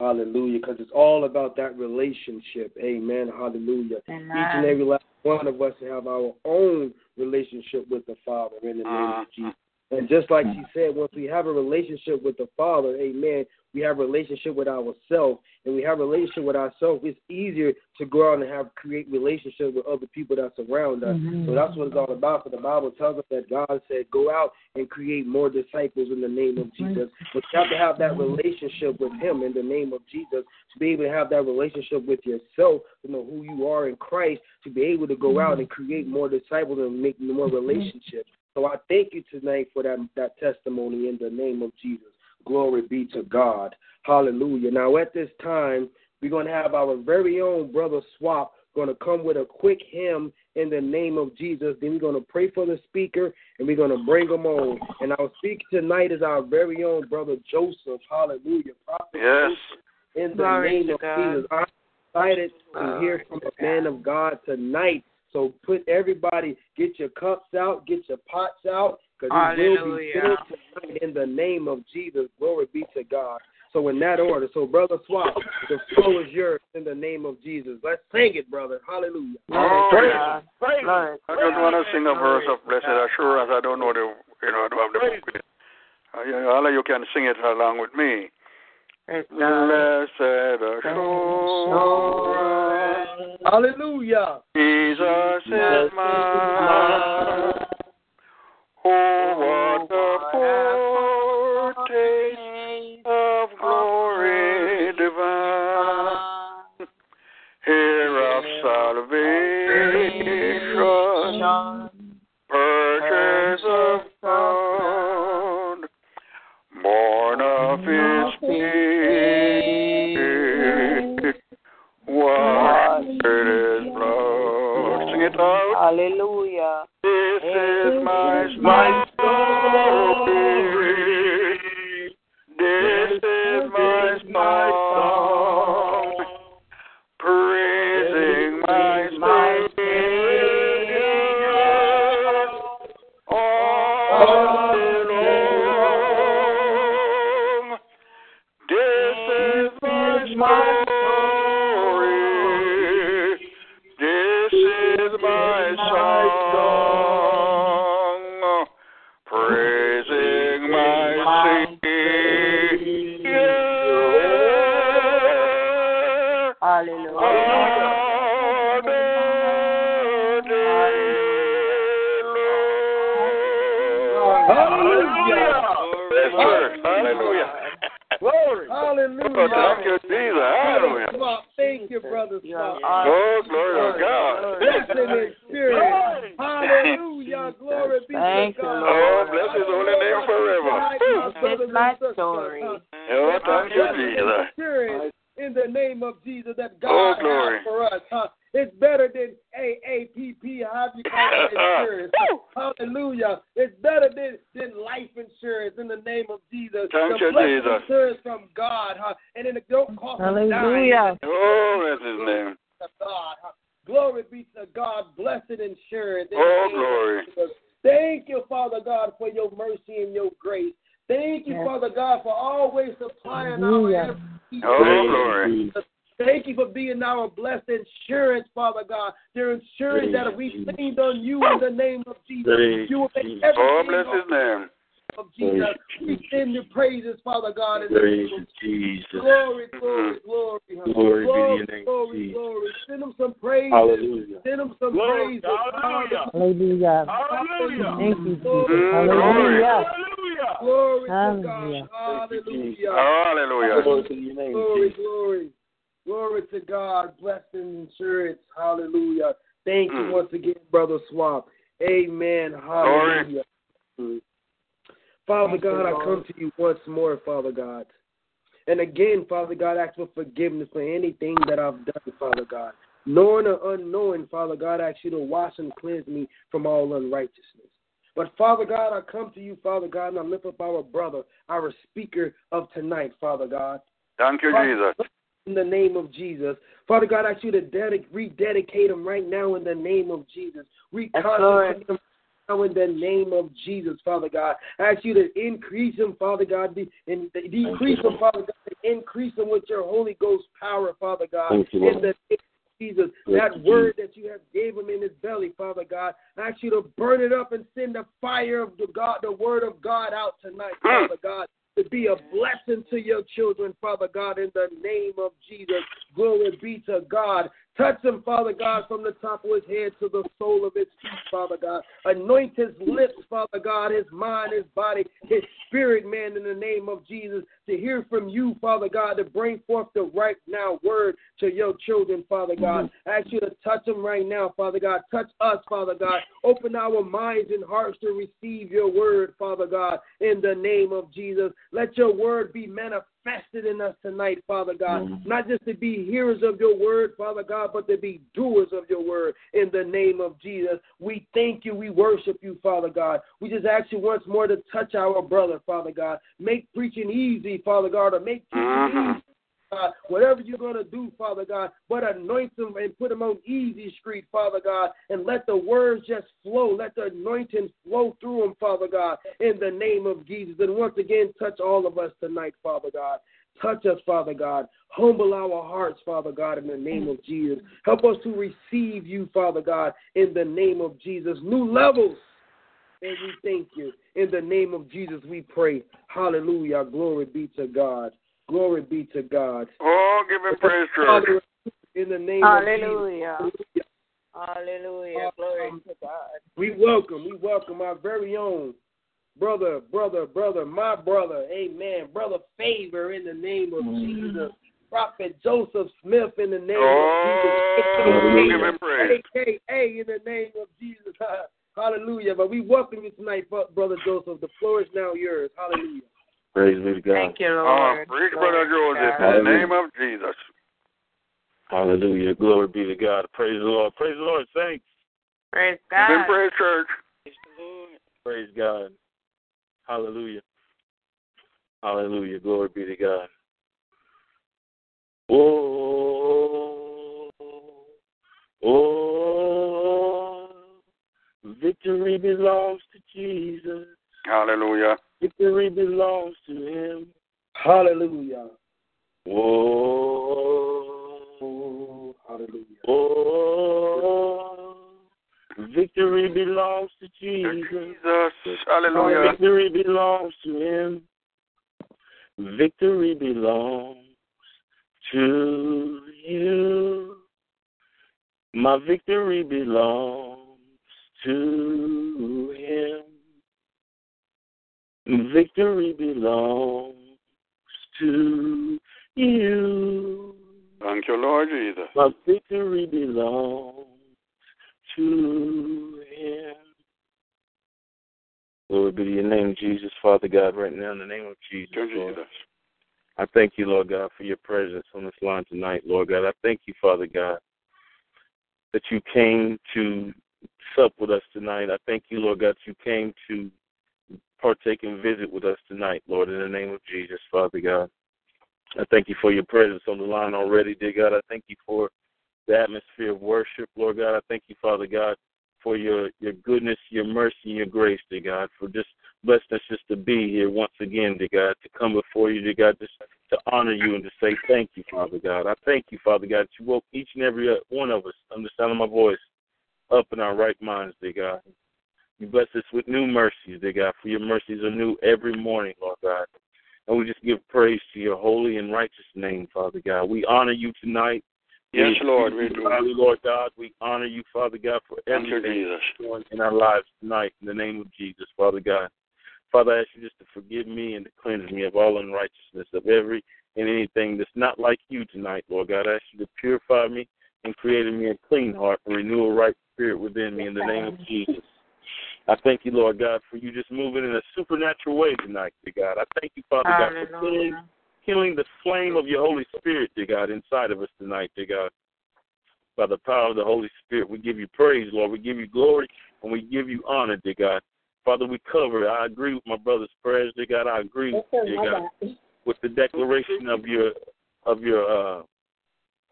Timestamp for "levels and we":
381.70-383.32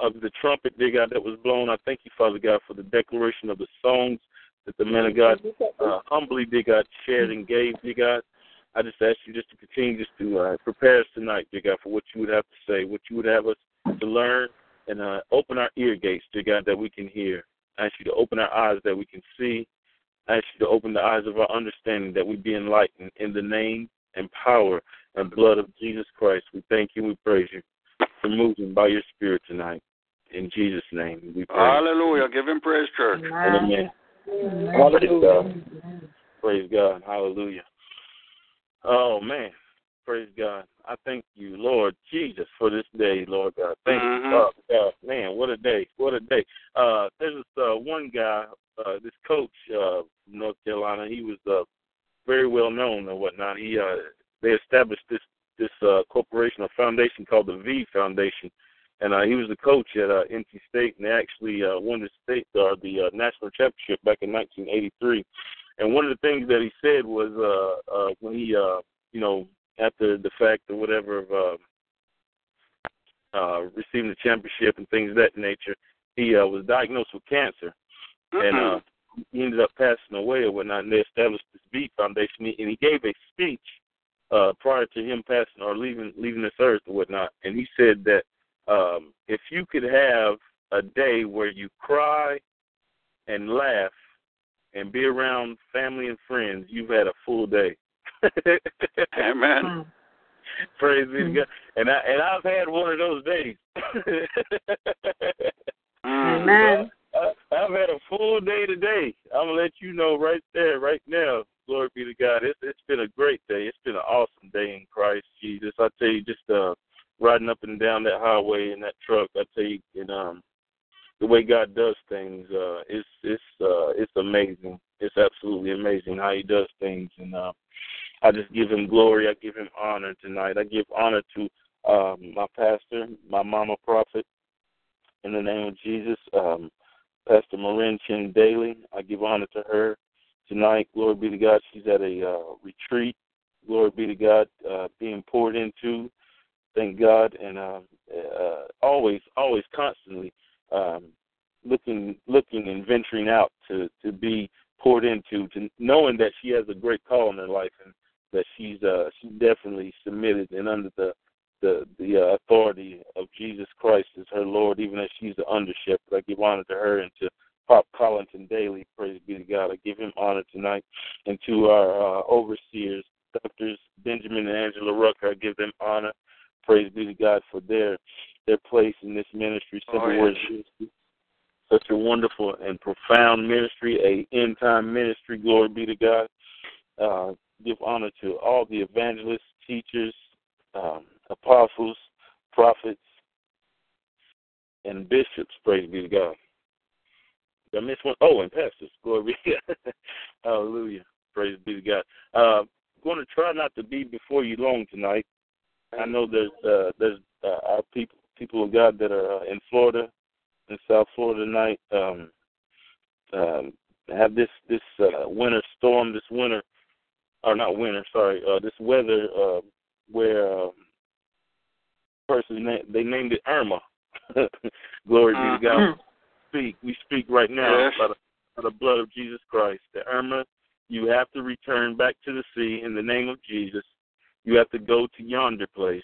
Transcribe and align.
of 0.00 0.14
the 0.20 0.30
trumpet, 0.40 0.78
dear 0.78 0.90
God, 0.90 1.10
that 1.10 1.22
was 1.22 1.38
blown. 1.42 1.68
I 1.68 1.76
thank 1.84 2.00
you, 2.04 2.10
Father 2.16 2.38
God, 2.38 2.60
for 2.66 2.74
the 2.74 2.82
declaration 2.82 3.50
of 3.50 3.58
the 3.58 3.66
songs 3.82 4.20
that 4.66 4.76
the 4.78 4.84
man 4.84 5.06
of 5.06 5.16
God 5.16 5.40
uh, 5.80 6.00
humbly, 6.06 6.44
dear 6.44 6.62
God, 6.62 6.86
shared 7.06 7.30
and 7.30 7.46
gave, 7.46 7.74
dear 7.82 7.94
God. 7.94 8.22
I 8.74 8.82
just 8.82 9.00
ask 9.02 9.18
you 9.26 9.34
just 9.34 9.50
to 9.50 9.56
continue 9.56 9.98
just 9.98 10.10
to 10.18 10.38
uh, 10.38 10.56
prepare 10.64 11.00
us 11.00 11.06
tonight, 11.14 11.46
dear 11.52 11.60
God, 11.62 11.76
for 11.82 11.90
what 11.90 12.04
you 12.14 12.20
would 12.22 12.30
have 12.30 12.44
to 12.44 12.72
say, 12.72 12.84
what 12.84 13.02
you 13.10 13.16
would 13.16 13.26
have 13.26 13.46
us 13.46 13.56
to 14.00 14.06
learn, 14.06 14.48
and 14.88 15.00
uh, 15.00 15.20
open 15.30 15.58
our 15.58 15.70
ear 15.76 15.94
gates, 15.94 16.24
dear 16.32 16.42
God, 16.42 16.64
that 16.66 16.78
we 16.78 16.88
can 16.88 17.08
hear. 17.08 17.44
I 17.78 17.86
ask 17.86 17.94
you 17.98 18.04
to 18.06 18.12
open 18.12 18.38
our 18.38 18.52
eyes 18.52 18.78
that 18.84 18.96
we 18.96 19.04
can 19.04 19.22
see. 19.38 19.66
I 20.28 20.36
ask 20.36 20.44
you 20.54 20.64
to 20.66 20.72
open 20.72 20.92
the 20.92 21.00
eyes 21.00 21.24
of 21.26 21.38
our 21.38 21.50
understanding 21.50 22.12
that 22.14 22.26
we 22.26 22.36
be 22.36 22.54
enlightened 22.54 23.10
in 23.16 23.32
the 23.32 23.42
name 23.42 23.90
and 24.14 24.28
power 24.32 24.80
and 25.16 25.30
blood 25.30 25.58
of 25.58 25.66
Jesus 25.78 26.06
Christ. 26.16 26.44
We 26.54 26.62
thank 26.68 26.90
you. 26.94 27.04
We 27.04 27.16
praise 27.24 27.48
you 27.52 27.60
for 28.20 28.28
moving 28.28 28.72
by 28.72 28.88
your 28.88 29.02
Spirit 29.14 29.42
tonight. 29.46 29.82
In 30.32 30.48
Jesus' 30.54 30.82
name, 30.92 31.32
we 31.36 31.44
pray. 31.44 31.56
Hallelujah. 31.56 32.28
Give 32.32 32.48
him 32.48 32.60
praise, 32.60 32.88
church. 32.96 33.20
Amen. 33.22 33.90
Praise 34.24 35.22
God. 35.22 35.64
Praise 36.40 36.70
God. 36.70 37.02
Hallelujah. 37.06 37.62
Oh, 38.84 39.20
man. 39.20 39.50
Praise 40.04 40.28
God. 40.36 40.64
I 40.84 40.96
thank 41.04 41.24
you, 41.36 41.56
Lord 41.56 41.94
Jesus, 42.10 42.46
for 42.58 42.70
this 42.70 42.84
day, 42.98 43.24
Lord 43.28 43.54
God. 43.56 43.76
Thank 43.84 44.02
Mhm. 44.02 44.30
you, 44.30 44.36
oh, 44.36 44.50
God. 44.68 44.94
Man, 45.04 45.36
what 45.36 45.50
a 45.50 45.56
day. 45.56 45.86
What 45.96 46.14
a 46.14 46.20
day. 46.20 46.44
Uh, 46.74 47.08
there's 47.20 47.36
this 47.36 47.64
uh, 47.64 47.76
one 47.76 48.08
guy, 48.08 48.46
uh, 48.84 48.98
this 48.98 49.14
coach, 49.24 49.50
uh, 49.70 50.02
from 50.24 50.38
North 50.38 50.56
Carolina. 50.64 51.06
He 51.06 51.22
was 51.22 51.38
uh, 51.46 51.64
very 52.26 52.48
well 52.48 52.70
known 52.70 53.08
and 53.08 53.18
whatnot. 53.18 53.58
He 53.58 53.78
uh, 53.78 53.96
they 54.40 54.50
established 54.50 55.04
this 55.08 55.20
this 55.58 55.70
uh, 55.82 56.02
corporation 56.08 56.64
or 56.64 56.68
foundation 56.76 57.24
called 57.24 57.46
the 57.46 57.58
V 57.58 57.86
Foundation, 57.92 58.50
and 59.03 59.12
uh, 59.12 59.22
he 59.22 59.34
was 59.34 59.48
the 59.48 59.57
coach 59.57 59.88
at 59.96 60.11
uh, 60.11 60.22
NC 60.32 60.61
State, 60.68 60.94
and 60.96 61.07
they 61.07 61.11
actually 61.11 61.62
uh, 61.64 61.78
won 61.78 62.00
the 62.00 62.09
state 62.22 62.46
or 62.55 62.76
the 62.82 63.00
uh, 63.00 63.11
national 63.12 63.50
championship 63.50 64.03
back 64.05 64.18
in 64.22 64.32
1983. 64.32 65.24
And 65.78 65.92
one 65.92 66.05
of 66.05 66.11
the 66.11 66.28
things 66.28 66.46
that 66.46 66.61
he 66.62 66.70
said 66.80 67.05
was 67.05 67.32
uh, 67.34 67.92
uh, 67.92 68.11
when 68.20 68.34
he, 68.34 68.55
uh, 68.55 68.80
you 69.12 69.20
know, 69.20 69.48
after 69.80 70.16
the 70.16 70.30
fact 70.38 70.62
or 70.70 70.76
whatever 70.76 71.18
of 71.18 71.30
uh, 71.32 71.57
uh, 73.36 73.61
receiving 73.74 74.11
the 74.11 74.16
championship 74.22 74.78
and 74.78 74.88
things 74.90 75.11
of 75.11 75.16
that 75.16 75.36
nature, 75.36 75.74
he 76.14 76.36
uh, 76.36 76.46
was 76.46 76.64
diagnosed 76.66 77.11
with 77.12 77.26
cancer, 77.26 77.74
and 78.32 78.57
uh, 78.57 78.80
he 79.32 79.42
ended 79.42 79.61
up 79.61 79.70
passing 79.76 80.14
away 80.16 80.42
or 80.42 80.53
whatnot. 80.53 80.84
And 80.84 80.92
they 80.92 80.98
established 80.98 81.44
this 81.53 81.62
V 81.72 81.90
Foundation, 81.96 82.46
and 82.46 82.68
he 82.70 82.78
gave 82.80 83.05
a 83.05 83.14
speech 83.32 83.61
uh, 84.30 84.53
prior 84.61 84.86
to 84.86 85.00
him 85.03 85.24
passing 85.26 85.62
or 85.62 85.76
leaving 85.76 86.12
leaving 86.16 86.42
this 86.42 86.53
earth 86.61 86.82
or 86.86 86.94
whatnot. 86.94 87.30
And 87.42 87.57
he 87.57 87.66
said 87.76 88.05
that 88.05 88.22
um, 88.68 89.12
if 89.28 89.40
you 89.50 89.66
could 89.66 89.82
have 89.82 90.36
a 90.72 90.82
day 90.82 91.24
where 91.24 91.50
you 91.50 91.68
cry 91.78 92.38
and 93.26 93.50
laugh 93.50 93.92
and 94.74 94.92
be 94.92 95.04
around 95.04 95.58
family 95.72 96.08
and 96.08 96.18
friends, 96.26 96.66
you've 96.68 96.90
had 96.90 97.06
a 97.06 97.12
full 97.24 97.46
day. 97.46 97.76
Amen. 99.18 99.86
Praise 100.78 101.06
be 101.08 101.24
to 101.24 101.30
God. 101.30 101.46
And 101.76 101.90
I 101.90 102.00
and 102.06 102.22
I've 102.22 102.44
had 102.44 102.68
one 102.68 102.92
of 102.92 102.98
those 102.98 103.24
days. 103.24 103.56
Amen. 106.04 106.90
I, 107.14 107.32
I've 107.52 107.70
had 107.70 107.90
a 107.90 107.98
full 108.08 108.40
day 108.40 108.66
today. 108.66 109.14
I'm 109.34 109.48
gonna 109.48 109.62
let 109.62 109.72
you 109.80 109.92
know 109.92 110.16
right 110.18 110.42
there, 110.54 110.78
right 110.80 111.02
now. 111.06 111.44
Glory 111.66 111.88
be 111.94 112.04
to 112.04 112.14
God. 112.14 112.44
It's 112.44 112.58
it's 112.62 112.80
been 112.88 113.00
a 113.00 113.08
great 113.08 113.40
day. 113.48 113.66
It's 113.66 113.78
been 113.84 113.94
an 113.94 114.02
awesome 114.02 114.50
day 114.52 114.74
in 114.76 114.86
Christ 114.90 115.26
Jesus. 115.40 115.72
I 115.78 115.88
tell 115.98 116.08
you, 116.08 116.22
just 116.22 116.48
uh 116.50 116.74
riding 117.22 117.48
up 117.48 117.58
and 117.62 117.78
down 117.78 118.02
that 118.04 118.20
highway 118.20 118.72
in 118.72 118.80
that 118.80 118.94
truck, 119.04 119.30
I 119.36 119.44
tell 119.54 119.64
you, 119.64 119.80
and 119.94 120.10
um 120.10 120.42
the 121.20 121.26
way 121.26 121.42
God 121.42 121.74
does 121.74 121.94
things, 122.08 122.46
uh 122.50 122.80
it's 122.88 123.08
it's 123.22 123.42
uh 123.60 123.90
it's 123.96 124.12
amazing. 124.16 124.78
It's 125.00 125.16
absolutely 125.16 125.72
amazing 125.72 126.18
how 126.18 126.32
he 126.32 126.42
does 126.42 126.68
things 126.80 127.10
and 127.18 127.34
uh 127.34 127.52
I 128.22 128.30
just 128.30 128.52
give 128.52 128.70
him 128.70 128.86
glory, 128.86 129.28
I 129.28 129.34
give 129.42 129.56
him 129.56 129.68
honor 129.80 130.14
tonight. 130.22 130.58
I 130.58 130.64
give 130.64 130.86
honor 130.96 131.22
to 131.36 131.42
um 131.90 132.34
my 132.34 132.46
pastor, 132.56 133.06
my 133.28 133.42
mama 133.42 133.76
prophet, 133.84 134.26
in 135.24 135.32
the 135.32 135.42
name 135.42 135.68
of 135.68 135.78
Jesus. 135.78 136.18
Um 136.34 136.70
Pastor 137.28 137.56
Marin 137.56 137.98
Chin 138.06 138.32
Daly. 138.34 138.76
I 138.92 139.02
give 139.02 139.22
honor 139.22 139.46
to 139.52 139.62
her 139.70 139.96
tonight. 140.48 140.88
Glory 140.94 141.14
be 141.14 141.30
to 141.30 141.38
God. 141.38 141.60
She's 141.72 141.86
at 141.86 142.00
a 142.00 142.28
uh, 142.28 142.54
retreat. 142.62 143.16
Glory 143.66 143.90
be 143.96 144.06
to 144.06 144.14
God, 144.14 144.48
uh, 144.68 144.88
being 144.98 145.22
poured 145.28 145.54
into. 145.54 146.10
Thank 146.74 146.98
God, 146.98 147.36
and 147.42 147.58
uh, 147.58 147.80
uh, 148.14 148.64
always, 148.82 149.20
always, 149.36 149.64
constantly 149.74 150.32
um, 150.70 151.04
looking, 151.64 152.16
looking, 152.26 152.68
and 152.68 152.86
venturing 152.86 153.28
out 153.28 153.52
to 153.68 153.88
to 154.04 154.12
be 154.12 154.50
poured 154.78 155.04
into, 155.04 155.48
to 155.48 155.68
knowing 155.78 156.16
that 156.16 156.32
she 156.40 156.48
has 156.50 156.64
a 156.68 156.74
great 156.74 157.04
call 157.04 157.30
in 157.30 157.36
her 157.36 157.48
life, 157.48 157.72
and 157.84 157.92
that 158.32 158.44
she's 158.56 158.82
uh, 158.82 159.10
she's 159.20 159.32
definitely 159.32 159.92
submitted 160.04 160.50
and 160.52 160.68
under 160.68 160.90
the 160.96 161.12
the 161.60 161.86
the 161.98 162.16
uh, 162.16 162.36
authority 162.36 163.02
of 163.16 163.26
Jesus 163.36 163.66
Christ 163.78 164.08
as 164.18 164.26
her 164.32 164.44
Lord, 164.44 164.80
even 164.80 164.98
as 164.98 165.08
she's 165.18 165.36
the 165.36 165.46
under 165.46 165.72
shepherd. 165.86 166.00
I 166.14 166.20
give 166.26 166.40
honor 166.40 166.64
to 166.64 166.74
her 166.74 167.00
and 167.00 167.10
to 167.20 167.28
Pop 167.68 167.86
Collington 167.98 168.48
Daly. 168.48 168.86
Praise 168.98 169.20
be 169.26 169.38
to 169.38 169.44
God. 169.44 169.70
I 169.70 169.76
give 169.84 169.98
him 169.98 170.12
honor 170.16 170.42
tonight, 170.52 170.84
and 171.26 171.38
to 171.46 171.66
our 171.66 172.18
uh, 172.18 172.22
overseers, 172.30 173.04
Doctors 173.42 173.78
Benjamin 174.04 174.48
and 174.48 174.56
Angela 174.56 174.92
Rucker. 174.92 175.30
I 175.30 175.34
give 175.34 175.56
them 175.56 175.72
honor. 175.80 176.12
Praise 176.64 176.90
be 176.94 177.06
to 177.06 177.14
God 177.14 177.42
for 177.50 177.60
their 177.60 177.98
their 178.46 178.58
place 178.68 178.94
in 179.02 179.14
this 179.14 179.26
ministry. 179.32 179.82
Simple 179.86 180.08
Oh, 180.08 180.10
yes. 180.10 180.36
Words 180.50 180.90
Such 181.70 181.86
a 181.90 181.96
wonderful 181.96 182.54
and 182.60 182.80
profound 182.80 183.48
ministry, 183.48 184.26
a 184.32 184.36
end 184.36 184.56
time 184.60 184.92
ministry. 184.92 185.38
Glory 185.38 185.68
be 185.68 185.86
to 185.86 185.96
God. 185.96 186.28
Uh, 187.00 187.32
give 187.64 187.76
honor 187.84 188.10
to 188.20 188.32
all 188.38 188.66
the 188.66 188.78
evangelists, 188.78 189.40
teachers, 189.66 190.14
um, 190.74 191.04
apostles, 191.30 191.96
prophets, 192.52 193.00
and 194.84 195.08
bishops. 195.08 195.54
Praise 195.64 195.90
be 195.90 196.02
to 196.02 196.08
God. 196.08 196.34
Did 197.72 197.82
I 197.82 197.86
miss 197.86 197.98
one? 198.02 198.14
Oh, 198.20 198.42
and 198.42 198.52
pastors. 198.52 198.90
Glory 199.02 199.34
be 199.44 199.52
to 199.52 199.56
God. 199.68 199.94
Hallelujah. 200.44 201.04
Praise 201.34 201.58
be 201.64 201.80
to 201.80 201.80
God. 201.80 202.02
Uh, 202.34 202.64
going 203.02 203.18
to 203.18 203.26
try 203.26 203.52
not 203.52 203.74
to 203.74 203.82
be 203.82 204.04
before 204.04 204.44
you 204.44 204.56
long 204.56 204.86
tonight. 204.90 205.26
I 206.01 206.07
know 206.07 206.26
there's 206.26 206.51
uh, 206.64 206.93
there's 206.99 207.18
uh, 207.45 207.59
our 207.68 207.82
people 207.93 208.18
people 208.38 208.64
of 208.64 208.72
God 208.72 208.99
that 208.99 209.12
are 209.12 209.40
uh, 209.40 209.45
in 209.45 209.61
Florida, 209.70 210.09
in 210.68 210.78
South 210.88 211.07
Florida 211.14 211.45
tonight. 211.45 211.80
Um, 211.93 212.30
um, 213.32 213.72
have 214.14 214.34
this 214.34 214.49
this 214.68 214.80
uh, 215.01 215.28
winter 215.28 215.62
storm, 215.78 216.12
this 216.12 216.22
winter, 216.30 216.62
or 217.45 217.55
not 217.57 217.76
winter, 217.76 218.05
sorry, 218.12 218.43
uh, 218.49 218.59
this 218.61 218.72
weather 218.80 219.28
uh, 219.36 219.61
where 220.11 220.66
uh, 220.66 220.68
person 222.28 222.64
na- 222.64 222.84
they 222.88 223.03
named 223.03 223.32
it 223.32 223.43
Irma. 223.47 223.80
Glory 225.09 225.34
be 225.34 225.59
to 225.59 225.59
God. 225.62 225.95
Speak, 226.49 226.76
we 226.82 226.97
speak 227.05 227.26
right 227.28 227.51
now 227.51 227.78
Yes. 227.78 227.93
by, 227.99 228.09
the, 228.09 228.14
by 228.57 228.68
the 228.68 228.74
blood 228.76 228.99
of 228.99 229.11
Jesus 229.11 229.40
Christ. 229.51 229.80
The 229.95 230.07
Irma, 230.07 230.45
you 230.88 231.07
have 231.07 231.30
to 231.32 231.43
return 231.43 231.97
back 231.97 232.16
to 232.24 232.32
the 232.32 232.45
sea 232.55 232.82
in 232.84 232.95
the 232.95 233.03
name 233.03 233.28
of 233.28 233.43
Jesus. 233.43 233.84
You 234.45 234.57
have 234.57 234.70
to 234.70 234.78
go 234.78 235.07
to 235.16 235.22
yonder 235.22 235.66
place 235.74 236.03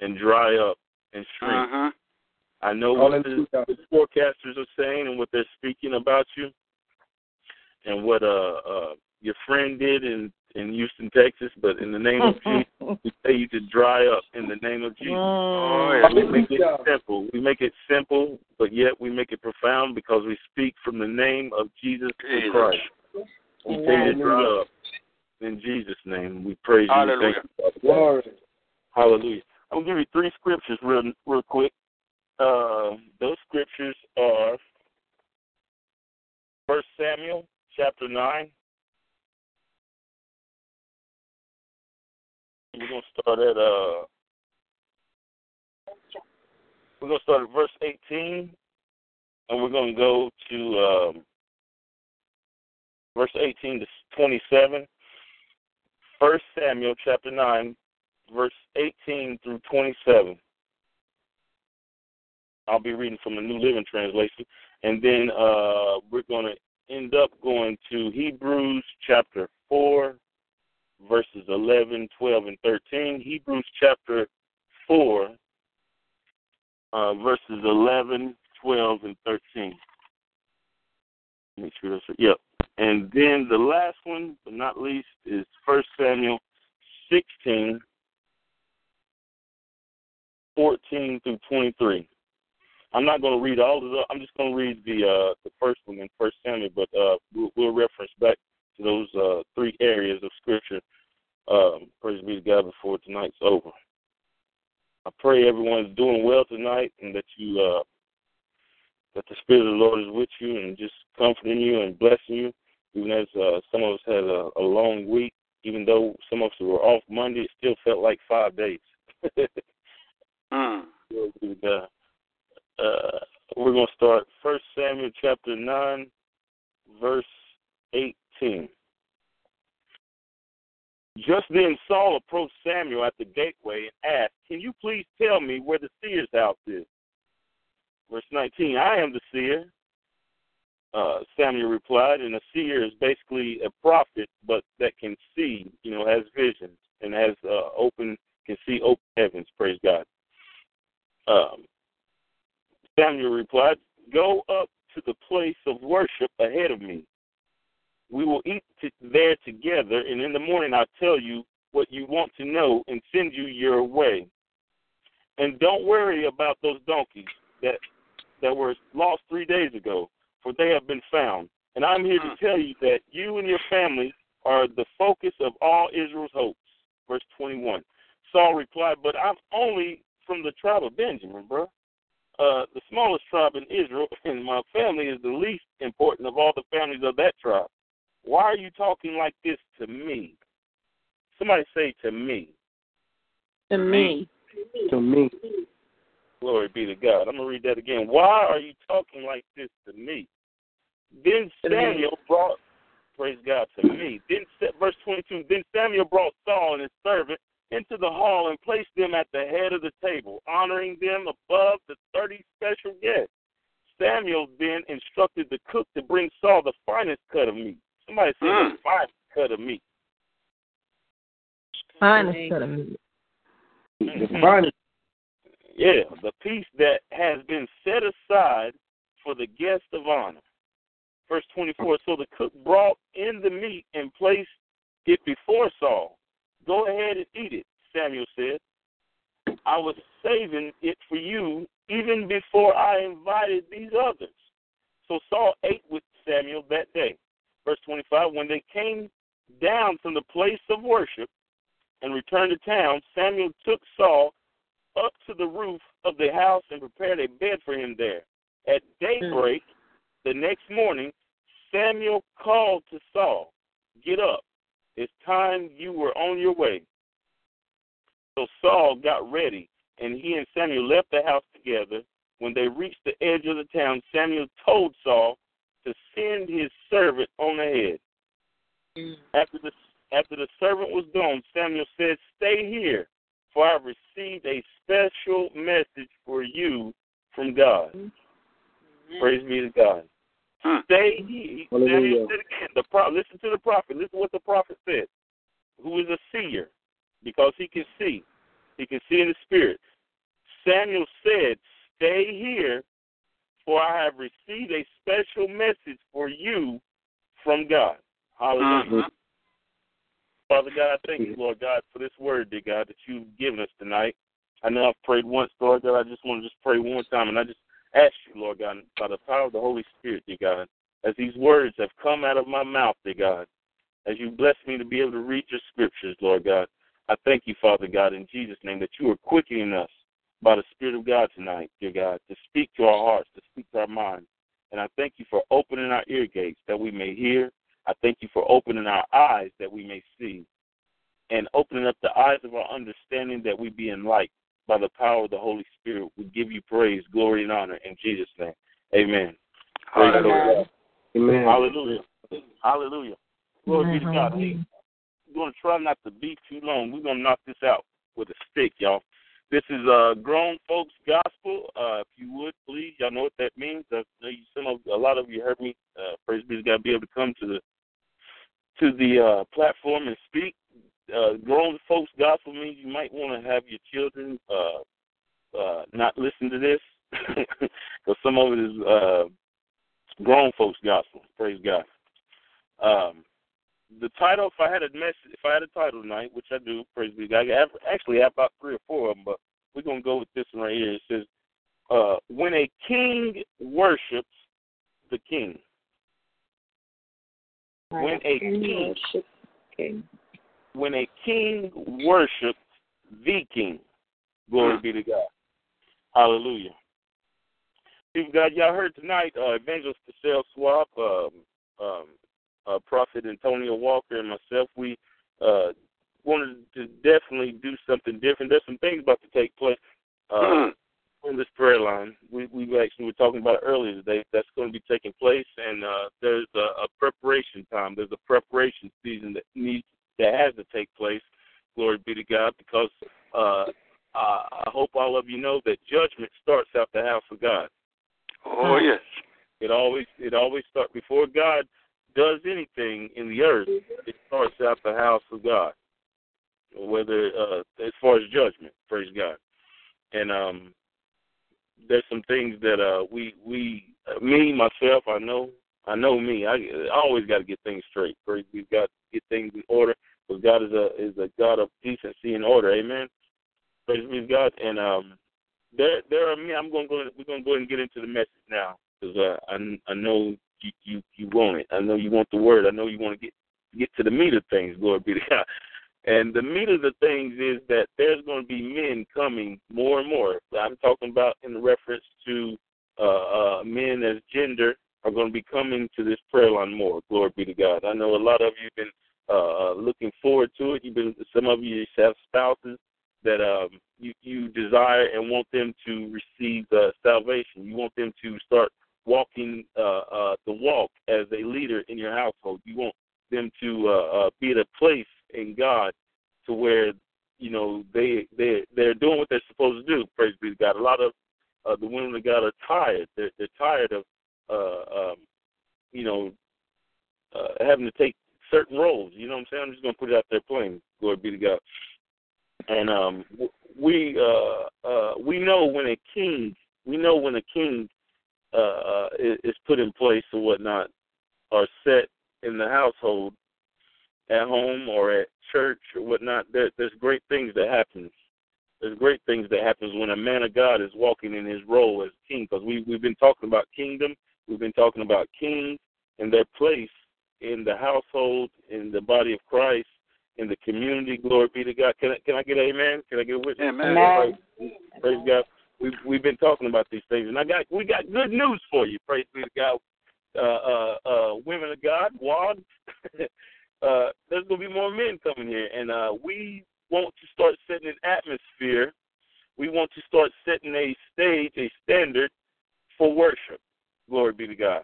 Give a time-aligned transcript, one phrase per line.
[0.00, 0.78] and dry up
[1.12, 1.52] and shrink.
[1.52, 1.90] Uh-huh.
[2.62, 6.50] I know what the, the forecasters are saying and what they're speaking about you,
[7.86, 8.26] and what uh,
[8.68, 11.50] uh, your friend did in in Houston, Texas.
[11.62, 14.82] But in the name of Jesus, we tell you to dry up in the name
[14.82, 15.14] of Jesus.
[15.16, 16.14] Oh, yeah.
[16.14, 17.28] We make it simple.
[17.32, 21.08] We make it simple, but yet we make it profound because we speak from the
[21.08, 22.50] name of Jesus Jesus.
[22.52, 22.78] Christ.
[23.66, 24.66] We tell you to dry up
[25.40, 26.44] in Jesus' name.
[26.44, 26.94] We praise you.
[26.94, 27.28] Hallelujah.
[27.28, 27.80] You, Father God.
[27.82, 28.22] Glory.
[28.94, 29.42] Hallelujah.
[29.70, 31.72] I'm gonna give you three scriptures real real quick.
[32.38, 34.56] Uh, those scriptures are
[36.66, 38.48] First Samuel chapter nine.
[42.78, 44.04] We're gonna start at uh
[47.00, 48.50] we're gonna start at verse eighteen
[49.48, 51.22] and we're gonna go to um
[53.16, 53.86] verse eighteen to
[54.16, 54.86] twenty seven.
[56.20, 57.74] First Samuel chapter nine,
[58.34, 60.38] verse 18 through 27.
[62.68, 64.44] I'll be reading from the New Living Translation.
[64.82, 70.16] And then uh, we're going to end up going to Hebrews chapter 4,
[71.08, 73.20] verses 11, 12, and 13.
[73.20, 74.26] Hebrews chapter
[74.86, 75.30] 4,
[76.92, 79.74] uh, verses 11, 12, and 13.
[81.56, 82.36] Make sure that's Yep.
[82.80, 86.38] And then the last one, but not least, is First Samuel
[87.12, 87.78] 16,
[90.56, 92.08] 14 through 23.
[92.94, 94.02] I'm not going to read all of them.
[94.08, 97.16] I'm just going to read the uh, the first one in First Samuel, but uh,
[97.34, 98.38] we'll, we'll reference back
[98.78, 100.80] to those uh, three areas of Scripture.
[101.48, 103.70] Um, praise be to God before tonight's over.
[105.04, 107.82] I pray everyone's doing well tonight, and that you uh,
[109.14, 112.36] that the Spirit of the Lord is with you and just comforting you and blessing
[112.36, 112.52] you.
[112.94, 115.32] Even as uh, some of us had a, a long week,
[115.64, 118.80] even though some of us were off Monday, it still felt like five days.
[120.52, 120.82] mm.
[121.40, 121.56] Be.
[121.62, 123.18] Uh,
[123.56, 126.06] we're going to start First Samuel chapter 9,
[127.00, 127.24] verse
[127.92, 128.68] 18.
[131.18, 135.60] Just then Saul approached Samuel at the gateway and asked, Can you please tell me
[135.60, 136.86] where the seer's house is?
[138.10, 139.66] Verse 19, I am the seer.
[140.92, 145.92] Uh, Samuel replied, and a seer is basically a prophet, but that can see, you
[145.92, 149.46] know, has visions and has uh, open, can see open heavens.
[149.56, 150.04] Praise God.
[151.28, 151.64] Um,
[152.98, 153.76] Samuel replied,
[154.12, 157.04] Go up to the place of worship ahead of me.
[158.10, 162.06] We will eat t- there together, and in the morning I'll tell you what you
[162.06, 164.26] want to know and send you your way.
[165.38, 167.24] And don't worry about those donkeys
[167.62, 167.76] that
[168.42, 170.10] that were lost three days ago,
[170.42, 171.48] for they have been found.
[171.76, 174.12] And I'm here to tell you that you and your family
[174.44, 176.58] are the focus of all Israel's hopes.
[177.08, 177.82] Verse 21.
[178.32, 181.64] Saul replied, But I'm only from the tribe of Benjamin, bro.
[182.38, 186.52] Uh, the smallest tribe in Israel, and my family is the least important of all
[186.56, 187.66] the families of that tribe.
[188.22, 190.34] Why are you talking like this to me?
[191.38, 192.48] Somebody say to me.
[193.70, 194.28] To me.
[194.90, 195.30] To me.
[196.40, 197.28] Glory be to God.
[197.28, 198.06] I'm going to read that again.
[198.08, 200.26] Why are you talking like this to me?
[201.24, 202.58] Then Samuel brought,
[203.16, 204.20] praise God, to me.
[204.28, 204.40] Then,
[204.78, 207.38] verse 22, then Samuel brought Saul and his servant
[207.70, 211.78] into the hall and placed them at the head of the table, honoring them above
[211.88, 213.32] the 30 special guests.
[214.00, 217.76] Samuel then instructed the cook to bring Saul the finest cut of meat.
[218.06, 218.70] Somebody say mm.
[218.72, 219.82] the finest cut of meat.
[221.98, 223.00] Finest cut of meat.
[224.00, 224.72] The finest.
[225.80, 228.72] Yeah, the piece that has been set aside
[229.24, 230.42] for the guest of honor.
[231.26, 234.50] Verse 24 So the cook brought in the meat and placed
[235.06, 236.18] it before Saul.
[236.66, 237.66] Go ahead and eat it,
[237.96, 238.58] Samuel said.
[239.64, 244.28] I was saving it for you even before I invited these others.
[245.08, 247.16] So Saul ate with Samuel that day.
[247.64, 249.08] Verse 25 When they came
[249.62, 251.30] down from the place of worship
[252.02, 254.34] and returned to town, Samuel took Saul
[254.96, 258.22] up to the roof of the house and prepared a bed for him there.
[258.68, 259.62] At daybreak
[260.24, 261.12] the next morning,
[261.72, 263.52] Samuel called to Saul,
[264.04, 264.40] Get up.
[264.96, 266.82] It's time you were on your way.
[268.36, 269.68] So Saul got ready,
[269.98, 272.02] and he and Samuel left the house together.
[272.38, 275.36] When they reached the edge of the town, Samuel told Saul
[275.86, 277.98] to send his servant on ahead.
[278.96, 279.14] Mm.
[279.34, 279.70] After the
[280.12, 283.08] after the servant was gone, Samuel said, "Stay here,
[283.52, 286.92] for I received a special message for you
[287.34, 289.20] from God." Mm-hmm.
[289.20, 290.04] Praise be to God.
[290.84, 291.66] Stay here.
[291.70, 292.28] Samuel
[292.74, 293.96] the pro- listen to the prophet.
[293.96, 295.06] Listen to what the prophet said.
[295.82, 296.68] Who is a seer,
[297.24, 298.22] because he can see.
[298.76, 299.80] He can see in the spirit.
[300.66, 301.56] Samuel said,
[301.96, 302.82] Stay here,
[303.64, 306.80] for I have received a special message for you
[307.44, 307.96] from God.
[308.38, 308.84] Hallelujah.
[308.84, 309.19] Mm-hmm.
[310.50, 311.40] Father God, I thank you, mm-hmm.
[311.40, 314.16] Lord God, for this word, dear God, that you've given us tonight.
[314.64, 315.96] I know I've prayed once, Lord God.
[315.96, 317.60] I just want to just pray one time, and I just
[317.94, 320.66] ask you, Lord God, by the power of the Holy Spirit, dear God,
[321.04, 323.46] as these words have come out of my mouth, dear God,
[324.08, 326.66] as you bless me to be able to read your scriptures, Lord God,
[327.08, 329.88] I thank you, Father God, in Jesus' name, that you are quickening us
[330.42, 333.70] by the Spirit of God tonight, dear God, to speak to our hearts, to speak
[333.70, 334.26] to our minds.
[334.72, 337.52] And I thank you for opening our ear gates that we may hear.
[337.86, 340.44] I thank you for opening our eyes that we may see.
[341.30, 344.30] And opening up the eyes of our understanding that we be enlightened
[344.66, 346.10] by the power of the Holy Spirit.
[346.16, 348.52] We give you praise, glory, and honor in Jesus' name.
[348.94, 349.36] Amen.
[349.92, 350.68] Hallelujah.
[351.16, 351.44] Amen.
[351.44, 352.00] Hallelujah.
[352.62, 353.14] Hallelujah.
[353.64, 354.34] Glory be to God.
[354.34, 354.64] We're
[355.34, 356.90] going to try not to be too long.
[356.90, 357.84] We're going to knock this out
[358.16, 359.02] with a stick, y'all.
[359.50, 361.70] This is uh, grown folks gospel.
[361.74, 363.84] Uh, if you would please, y'all know what that means.
[363.92, 364.02] Uh,
[364.54, 365.74] some of a lot of you heard me.
[365.98, 367.60] Uh, praise be to God, be able to come to the
[368.78, 370.54] to the uh, platform and speak.
[371.12, 376.16] Uh, grown folks gospel means you might want to have your children uh, uh, not
[376.16, 376.80] listen to this
[377.34, 379.24] because some of it is uh,
[380.22, 381.22] grown folks gospel.
[381.36, 381.84] Praise God.
[382.80, 383.24] Um,
[383.98, 386.58] the title, if I had a message, if I had a title tonight, which I
[386.58, 387.50] do, praise be God.
[387.50, 389.36] I have, actually have about three or four of them, but
[389.74, 390.92] we're gonna go with this one right here.
[390.92, 391.24] It says,
[391.90, 394.28] uh, "When a king worships
[395.10, 395.58] the king."
[397.88, 398.94] When a king,
[399.76, 400.08] king.
[400.74, 402.58] when a king worships
[403.24, 403.80] the king,
[404.48, 405.26] glory be to God.
[406.14, 406.74] Hallelujah.
[408.14, 411.30] People, God, y'all heard tonight, uh, Evangelist Michelle Swap, um,
[411.80, 412.06] um,
[412.70, 414.68] uh, Prophet Antonio Walker, and myself.
[414.76, 414.96] We
[415.40, 415.68] uh,
[416.24, 418.50] wanted to definitely do something different.
[418.50, 419.78] There's some things about to take place
[420.30, 420.36] uh,
[421.24, 422.16] on this prayer line.
[422.30, 424.24] We we actually were talking about it earlier today.
[424.32, 427.94] That's going to be taking place, and uh, there's a, a preparation time.
[427.96, 429.84] There's a preparation season that needs
[430.18, 431.22] that has to take place.
[431.76, 432.90] Glory be to God, because
[433.34, 433.66] uh,
[434.14, 437.68] I, I hope all of you know that judgment starts out the house of God.
[438.44, 439.00] Oh yes.
[439.60, 441.64] It always it always starts before God
[442.14, 443.68] does anything in the earth.
[443.68, 445.72] It starts out the house of God.
[446.76, 449.36] Whether uh, as far as judgment, praise God.
[450.12, 450.72] And um,
[451.88, 455.50] there's some things that uh, we we uh, me myself I know
[455.86, 458.16] I know me I, I always got to get things straight.
[458.26, 459.94] Praise we've got to get things in order
[460.28, 462.72] because God is a is a God of decency and order.
[462.72, 463.08] Amen.
[463.86, 464.52] Praise be God.
[464.62, 465.14] And um,
[465.76, 466.54] there there are me.
[466.54, 467.04] I'm going to go.
[467.18, 469.56] We're going to go ahead and get into the message now because uh, I
[469.90, 471.66] I know you, you you want it.
[471.70, 472.66] I know you want the word.
[472.66, 473.34] I know you want to get
[473.78, 474.76] get to the meat of things.
[474.78, 475.44] Glory be to God.
[476.06, 480.00] And the meat of the things is that there's going to be men coming more
[480.00, 480.40] and more.
[480.58, 482.56] I'm talking about in reference to
[482.98, 487.00] uh, uh, men as gender are going to be coming to this prayer line more.
[487.10, 487.84] Glory be to God.
[487.84, 488.90] I know a lot of you have been
[489.28, 490.84] uh, looking forward to it.
[490.84, 492.78] You've been some of you have spouses
[493.22, 497.64] that um, you you desire and want them to receive uh, salvation.
[497.64, 498.72] You want them to start
[499.10, 502.60] walking uh, uh, the walk as a leader in your household.
[502.64, 502.94] You want
[503.30, 505.92] them to uh, uh, be at a place in God
[506.46, 506.92] to where
[507.38, 510.04] you know they they they're doing what they're supposed to do.
[510.16, 510.76] Praise be to God.
[510.76, 511.12] A lot of
[511.66, 513.08] uh, the women of God are tired.
[513.16, 514.04] They're, they're tired of
[514.48, 515.16] uh, um,
[515.92, 516.30] you know
[517.34, 518.14] uh, having to take
[518.50, 519.12] certain roles.
[519.14, 519.62] You know what I'm saying?
[519.66, 520.80] I'm just gonna put it out there plain.
[521.00, 521.58] Glory be to God.
[522.68, 523.24] And um,
[523.76, 526.54] we uh, uh, we know when a king
[526.84, 527.88] we know when a king
[528.52, 530.90] uh, uh, is put in place or whatnot,
[531.52, 532.08] are set
[532.42, 533.34] in the household,
[534.30, 538.10] at home or at church or whatnot, there, there's great things that happens.
[538.80, 542.02] There's great things that happens when a man of God is walking in his role
[542.02, 542.46] as king.
[542.48, 544.14] Because we we've been talking about kingdom,
[544.48, 545.78] we've been talking about kings
[546.18, 546.88] and their place
[547.40, 549.88] in the household, in the body of Christ,
[550.38, 551.18] in the community.
[551.18, 551.94] Glory be to God.
[552.00, 553.02] Can I can I get amen?
[553.10, 553.68] Can I get a witness?
[553.68, 554.34] Amen.
[554.58, 554.72] Praise,
[555.02, 555.44] praise God.
[555.80, 558.86] We've we've been talking about these things, and I got we got good news for
[558.86, 558.98] you.
[559.06, 559.78] Praise be to God.
[560.36, 562.58] Uh, uh, uh, women of God, WAD,
[563.82, 567.88] uh, there's to be more men coming here, and uh, we want to start setting
[567.88, 568.92] an atmosphere.
[569.56, 572.30] We want to start setting a stage, a standard
[572.96, 573.60] for worship.
[574.08, 574.82] Glory be to God.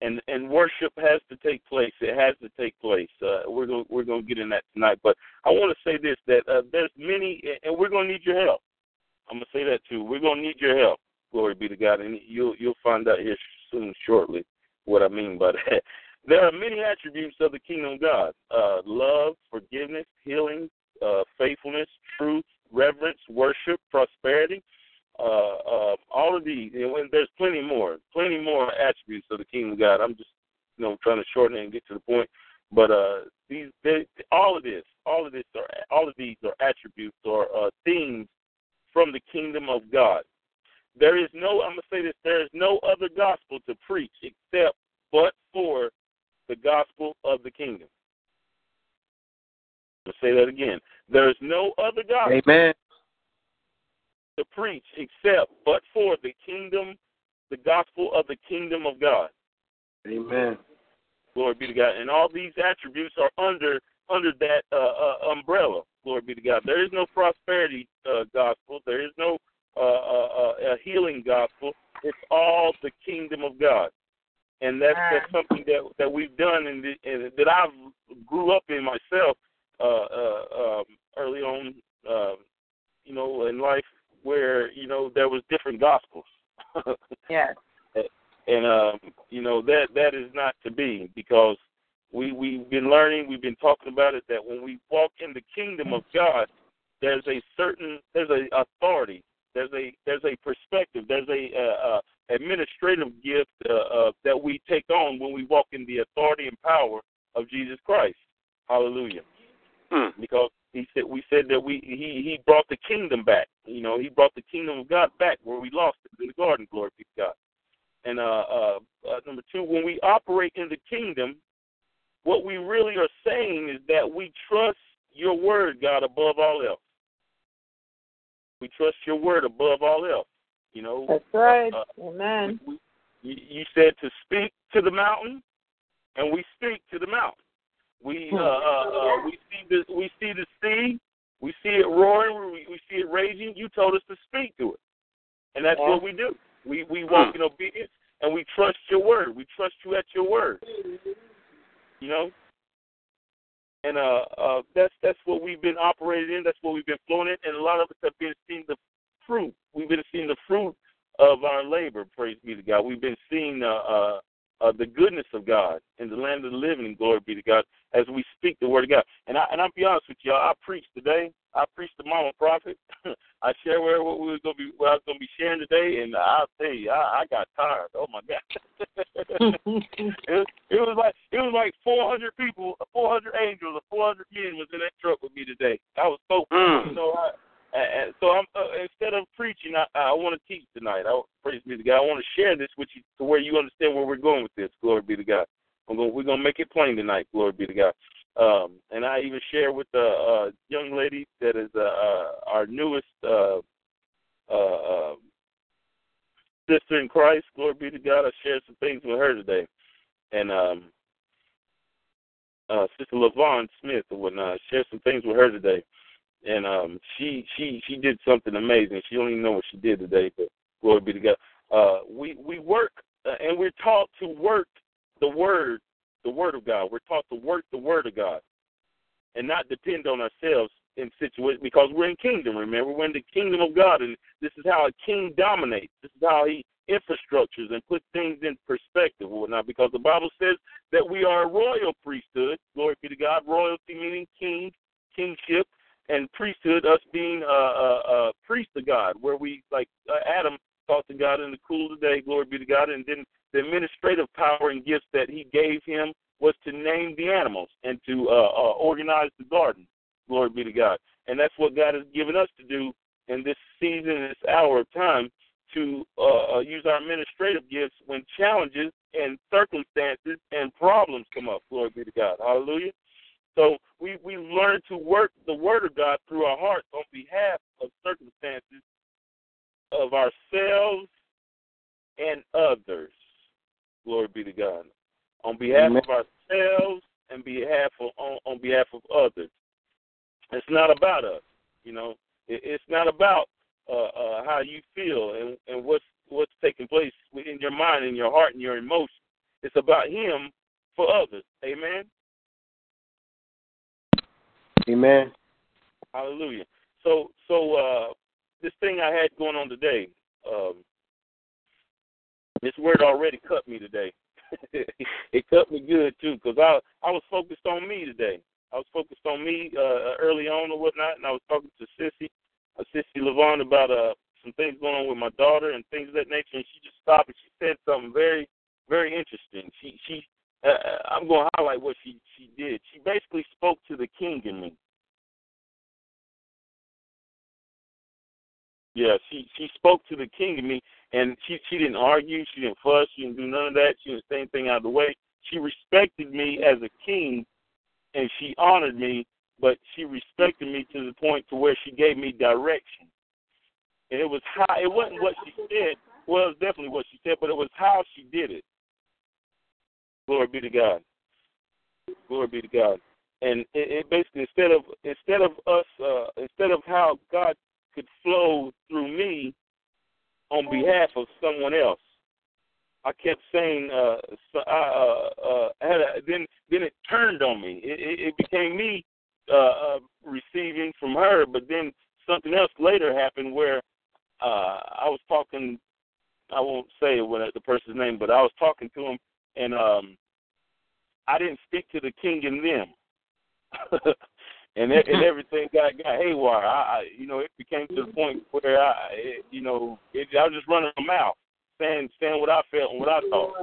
[0.00, 1.92] And and worship has to take place.
[2.00, 3.08] It has to take place.
[3.22, 4.98] Uh, we're gonna we're to get in that tonight.
[5.02, 8.44] But I want to say this: that uh, there's many, and we're to need your
[8.44, 8.62] help.
[9.32, 10.04] I'm to say that too.
[10.04, 11.00] We're to need your help.
[11.32, 13.36] Glory be to God, and you'll you'll find out here
[13.70, 14.44] soon, shortly,
[14.84, 15.82] what I mean by that.
[16.24, 20.70] There are many attributes of the kingdom of God uh, love, forgiveness, healing,
[21.04, 24.62] uh, faithfulness, truth, reverence, worship, prosperity.
[25.18, 29.72] Uh, uh, all of these, and there's plenty more, plenty more attributes of the kingdom
[29.72, 30.00] of God.
[30.00, 30.30] I'm just,
[30.78, 32.30] you know, trying to shorten it and get to the point.
[32.70, 36.54] But uh, these, they, all of this, all of this, are all of these are
[36.66, 38.28] attributes or uh, things
[38.92, 40.22] from the kingdom of God.
[40.98, 42.14] There is no, I'm gonna say this.
[42.24, 44.76] There is no other gospel to preach except
[45.10, 45.90] but for
[46.48, 47.88] the gospel of the kingdom.
[50.06, 50.80] I'll say that again.
[51.08, 52.74] There is no other gospel Amen.
[54.38, 56.96] to preach except but for the kingdom,
[57.50, 59.30] the gospel of the kingdom of God.
[60.06, 60.58] Amen.
[61.34, 61.96] Glory be to God.
[61.96, 63.80] And all these attributes are under
[64.10, 65.82] under that uh, uh, umbrella.
[66.04, 66.62] Glory be to God.
[66.64, 68.80] There is no prosperity uh, gospel.
[68.86, 69.38] There is no
[69.76, 71.72] uh, uh, uh, healing gospel.
[72.02, 73.90] It's all the kingdom of God
[74.62, 77.66] and that's, that's something that that we've done and, and that I
[78.26, 79.36] grew up in myself
[79.80, 80.84] uh, uh, um,
[81.18, 81.74] early on,
[82.08, 82.34] uh,
[83.04, 83.84] you know, in life
[84.22, 86.24] where you know there was different gospels.
[87.28, 87.54] yes.
[88.48, 88.98] And um,
[89.30, 91.56] you know that that is not to be because
[92.12, 95.42] we we've been learning, we've been talking about it that when we walk in the
[95.54, 96.46] kingdom of God,
[97.00, 99.22] there's a certain there's a authority,
[99.54, 102.00] there's a there's a perspective, there's a uh, uh,
[102.34, 106.60] administrative gift uh, uh, that we take on when we walk in the authority and
[106.62, 107.00] power
[107.34, 108.16] of Jesus Christ.
[108.68, 109.22] Hallelujah.
[109.90, 110.20] Hmm.
[110.20, 113.48] Because He said we said that we he he brought the kingdom back.
[113.64, 116.34] You know, he brought the kingdom of God back where we lost it in the
[116.34, 116.66] garden.
[116.70, 117.34] Glory be to God.
[118.04, 121.36] And uh, uh, uh, number two, when we operate in the kingdom,
[122.24, 124.78] what we really are saying is that we trust
[125.12, 126.80] your word, God, above all else.
[128.60, 130.28] We trust your word above all else.
[130.72, 131.06] You know.
[131.08, 131.72] That's right.
[131.72, 132.60] Uh, Amen.
[132.66, 132.78] We,
[133.22, 135.42] we, you said to speak to the mountain,
[136.16, 137.42] and we speak to the mountain.
[138.02, 141.00] We uh, uh, uh, we see the we see the sea,
[141.40, 143.52] we see it roaring, we, we see it raging.
[143.54, 144.80] You told us to speak to it,
[145.54, 145.88] and that's yeah.
[145.88, 146.34] what we do.
[146.66, 149.36] We we walk in obedience, and we trust your word.
[149.36, 150.64] We trust you at your word.
[152.02, 152.30] You know,
[153.84, 156.42] and uh, uh, that's that's what we've been operating in.
[156.42, 158.74] That's what we've been flowing in, and a lot of us have been seeing the
[159.24, 159.54] fruit.
[159.72, 160.74] We've been seeing the fruit
[161.20, 162.04] of our labor.
[162.16, 162.82] Praise be to God.
[162.82, 164.20] We've been seeing uh, uh,
[164.62, 166.94] uh, the goodness of God in the land of the living.
[166.96, 169.04] Glory be to God as we speak the word of God.
[169.26, 170.36] And I and I'll be honest with y'all.
[170.36, 171.32] I preached today.
[171.54, 172.78] I preached the mama prophet.
[173.42, 176.02] I share where what we were gonna be what I was gonna be sharing today,
[176.02, 177.88] and I'll tell you, I, I got tired.
[177.94, 178.40] Oh my God!
[179.66, 184.80] it, it was like it was like 400 people, 400 angels, 400 men was in
[184.80, 185.78] that truck with me today.
[185.98, 186.88] I was so mm.
[186.88, 187.12] you know.
[187.12, 187.30] I,
[187.74, 191.04] and so I'm uh, instead of preaching, I, I want to teach tonight.
[191.06, 191.96] I praise be to God.
[191.96, 194.54] I want to share this with you to where you understand where we're going with
[194.56, 194.70] this.
[194.82, 195.46] Glory be to God.
[195.88, 197.26] Going, we're gonna make it plain tonight.
[197.32, 197.92] Glory be to God.
[198.36, 202.66] Um, and I even share with the uh, young lady that is uh, uh, our
[202.66, 203.58] newest uh,
[204.52, 205.14] uh,
[206.68, 207.44] sister in Christ.
[207.56, 208.26] Glory be to God.
[208.26, 209.66] I shared some things with her today,
[210.32, 210.84] and um,
[212.68, 214.54] uh, Sister Lavon Smith or whatnot.
[214.54, 215.82] I shared some things with her today
[216.44, 219.00] and um, she she she did something amazing.
[219.08, 220.48] She don't even know what she did today, but
[220.82, 221.36] glory be to God.
[221.70, 222.92] Uh, we we work
[223.26, 224.68] uh, and we're taught to work
[225.20, 225.80] the word,
[226.24, 226.88] the word of God.
[226.90, 228.40] We're taught to work the word of God,
[229.34, 232.56] and not depend on ourselves in situations because we're in kingdom.
[232.56, 235.92] Remember, we're in the kingdom of God, and this is how a king dominates.
[236.02, 239.66] This is how he infrastructures and puts things in perspective or whatnot.
[239.66, 240.56] Because the Bible says
[240.90, 242.58] that we are a royal priesthood.
[242.74, 243.42] Glory be to God.
[243.46, 244.72] Royalty meaning king,
[245.14, 245.66] kingship
[246.08, 250.56] and priesthood, us being a, a, a priest of God, where we, like uh, Adam,
[250.86, 253.24] talked to God in the cool of the day, glory be to God, and then
[253.52, 258.00] the administrative power and gifts that He gave him was to name the animals and
[258.06, 259.86] to uh, uh, organize the garden,
[260.28, 260.98] glory be to God.
[261.28, 262.92] And that's what God has given us to do
[263.28, 265.30] in this season, this hour of time,
[265.74, 271.62] to uh, uh use our administrative gifts when challenges and circumstances and problems come up,
[271.70, 272.36] glory be to God.
[272.40, 272.92] Hallelujah.
[273.56, 277.60] So we, we learn to work the word of God through our hearts on behalf
[277.82, 278.82] of circumstances
[279.92, 281.08] of ourselves
[282.18, 283.10] and others.
[284.04, 284.84] Glory be to God.
[285.44, 286.02] On behalf Amen.
[286.08, 289.50] of ourselves and behalf of on, on behalf of others.
[290.52, 291.42] It's not about us,
[291.84, 292.14] you know.
[292.48, 293.46] It, it's not about
[293.90, 298.16] uh, uh, how you feel and, and what's what's taking place in your mind and
[298.16, 299.10] your heart and your emotions.
[299.62, 300.50] It's about Him
[300.96, 301.44] for others.
[301.64, 302.04] Amen.
[304.88, 305.32] Amen.
[306.12, 306.64] Hallelujah.
[307.02, 308.12] So, so uh,
[308.62, 310.08] this thing I had going on today,
[310.50, 310.74] um,
[312.62, 314.12] this word already cut me today.
[314.72, 318.40] it cut me good too, because I I was focused on me today.
[318.72, 321.86] I was focused on me uh, early on or whatnot, and I was talking to
[321.98, 322.28] Sissy,
[322.78, 326.14] uh, Sissy Levon about uh, some things going on with my daughter and things of
[326.14, 326.56] that nature.
[326.56, 328.48] And she just stopped and she said something very,
[328.88, 329.70] very interesting.
[329.80, 330.24] She she
[330.64, 330.68] uh,
[331.10, 332.80] I'm going to highlight what she she did.
[332.92, 334.74] She basically spoke to the king in me.
[338.94, 340.82] Yeah, she she spoke to the king in me,
[341.12, 343.94] and she she didn't argue, she didn't fuss, she didn't do none of that.
[344.02, 345.16] She didn't say anything out of the way.
[345.50, 347.44] She respected me as a king,
[348.14, 349.26] and she honored me,
[349.60, 353.08] but she respected me to the point to where she gave me direction.
[354.10, 355.96] And it was how it wasn't what she said.
[356.26, 358.64] Well, it was definitely what she said, but it was how she did it.
[360.32, 361.02] Glory be to God.
[362.26, 362.98] Glory be to God.
[363.42, 367.54] And it, it basically instead of instead of us uh, instead of how God
[367.94, 369.52] could flow through me
[370.50, 372.00] on behalf of someone else,
[373.04, 374.16] I kept saying, uh,
[374.54, 377.82] so I, uh, uh, had a, then then it turned on me.
[377.84, 379.04] It, it, it became me
[379.52, 381.92] uh, uh, receiving from her, but then
[382.26, 383.82] something else later happened where
[384.40, 385.78] uh, I was talking.
[386.50, 389.18] I won't say what the person's name, but I was talking to him,
[389.56, 390.16] and um,
[391.28, 392.86] I didn't stick to the king in them,
[394.76, 396.66] and and everything got got haywire.
[396.66, 400.28] I, I, you know, it became to the point where I, it, you know, it,
[400.38, 401.34] I was just running my mouth,
[401.80, 403.54] saying saying what I felt and what I thought,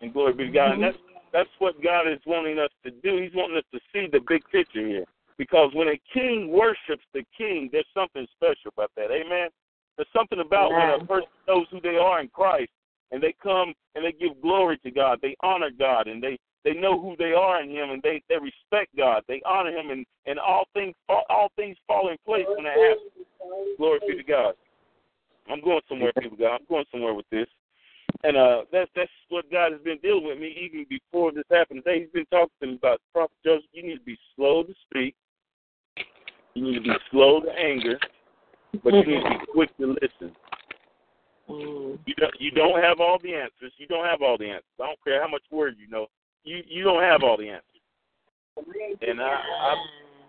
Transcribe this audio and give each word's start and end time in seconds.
and 0.00 0.12
glory 0.12 0.32
be 0.32 0.46
to 0.46 0.52
God. 0.52 0.72
And 0.72 0.82
that's 0.82 0.96
that's 1.32 1.50
what 1.58 1.82
God 1.82 2.08
is 2.08 2.20
wanting 2.26 2.58
us 2.58 2.70
to 2.84 2.90
do. 2.90 3.20
He's 3.20 3.34
wanting 3.34 3.58
us 3.58 3.64
to 3.72 3.80
see 3.92 4.06
the 4.10 4.20
big 4.26 4.42
picture 4.50 4.86
here. 4.86 5.04
Because 5.36 5.70
when 5.74 5.88
a 5.88 6.00
king 6.12 6.52
worships 6.52 7.04
the 7.12 7.24
king, 7.36 7.68
there's 7.72 7.86
something 7.92 8.24
special 8.36 8.70
about 8.76 8.92
that. 8.96 9.10
Amen. 9.10 9.48
There's 9.96 10.08
something 10.14 10.38
about 10.38 10.70
when 10.70 11.00
a 11.00 11.04
person 11.04 11.28
knows 11.48 11.66
who 11.70 11.80
they 11.80 11.96
are 11.96 12.20
in 12.20 12.28
Christ 12.28 12.70
and 13.10 13.22
they 13.22 13.34
come 13.42 13.74
and 13.94 14.04
they 14.04 14.12
give 14.12 14.40
glory 14.42 14.78
to 14.78 14.90
God. 14.90 15.18
They 15.22 15.36
honor 15.42 15.70
God 15.76 16.06
and 16.06 16.22
they 16.22 16.38
they 16.64 16.72
know 16.72 17.00
who 17.00 17.14
they 17.18 17.32
are 17.32 17.62
in 17.62 17.70
Him 17.70 17.90
and 17.90 18.02
they 18.02 18.22
they 18.28 18.36
respect 18.36 18.96
God. 18.96 19.22
They 19.28 19.42
honor 19.44 19.70
Him 19.70 19.90
and 19.90 20.06
and 20.26 20.38
all 20.38 20.64
things 20.74 20.94
all 21.08 21.50
things 21.56 21.76
fall 21.86 22.08
in 22.08 22.16
place 22.24 22.46
when 22.48 22.64
that 22.64 22.76
happens. 22.76 23.26
Glory 23.76 24.00
be 24.08 24.16
to 24.16 24.22
God. 24.22 24.54
I'm 25.50 25.60
going 25.60 25.80
somewhere, 25.88 26.12
people. 26.18 26.38
God, 26.38 26.54
I'm 26.54 26.66
going 26.68 26.86
somewhere 26.90 27.14
with 27.14 27.28
this. 27.30 27.46
And 28.22 28.36
uh, 28.36 28.62
that's 28.72 28.90
that's 28.96 29.10
what 29.28 29.50
God 29.50 29.72
has 29.72 29.80
been 29.82 29.98
dealing 29.98 30.26
with 30.26 30.38
me 30.38 30.56
even 30.58 30.86
before 30.88 31.32
this 31.32 31.44
happened 31.50 31.82
today. 31.84 32.00
He's 32.00 32.12
been 32.12 32.26
talking 32.26 32.54
to 32.60 32.66
me 32.68 32.74
about 32.76 33.00
Prophet 33.12 33.36
Joseph. 33.44 33.66
You 33.72 33.82
need 33.82 33.98
to 33.98 34.04
be 34.04 34.18
slow 34.34 34.62
to 34.62 34.74
speak. 34.88 35.14
You 36.54 36.64
need 36.64 36.74
to 36.74 36.80
be 36.80 36.94
slow 37.10 37.40
to 37.40 37.50
anger, 37.50 37.98
but 38.82 38.94
you 38.94 39.06
need 39.06 39.22
to 39.22 39.30
be 39.30 39.46
quick 39.52 39.76
to 39.78 39.88
listen. 40.00 40.34
Mm. 41.50 41.98
You 42.06 42.14
don't 42.16 42.34
you 42.38 42.50
don't 42.52 42.82
have 42.82 43.00
all 43.00 43.18
the 43.22 43.34
answers. 43.34 43.72
You 43.76 43.86
don't 43.86 44.06
have 44.06 44.22
all 44.22 44.38
the 44.38 44.48
answers. 44.48 44.64
I 44.80 44.86
don't 44.86 45.04
care 45.04 45.20
how 45.20 45.28
much 45.28 45.42
word 45.50 45.76
you 45.78 45.88
know. 45.88 46.06
You 46.44 46.62
you 46.68 46.84
don't 46.84 47.02
have 47.02 47.22
all 47.22 47.36
the 47.36 47.48
answers. 47.48 47.80
And 49.00 49.20
I 49.20 49.40
I, 49.60 49.74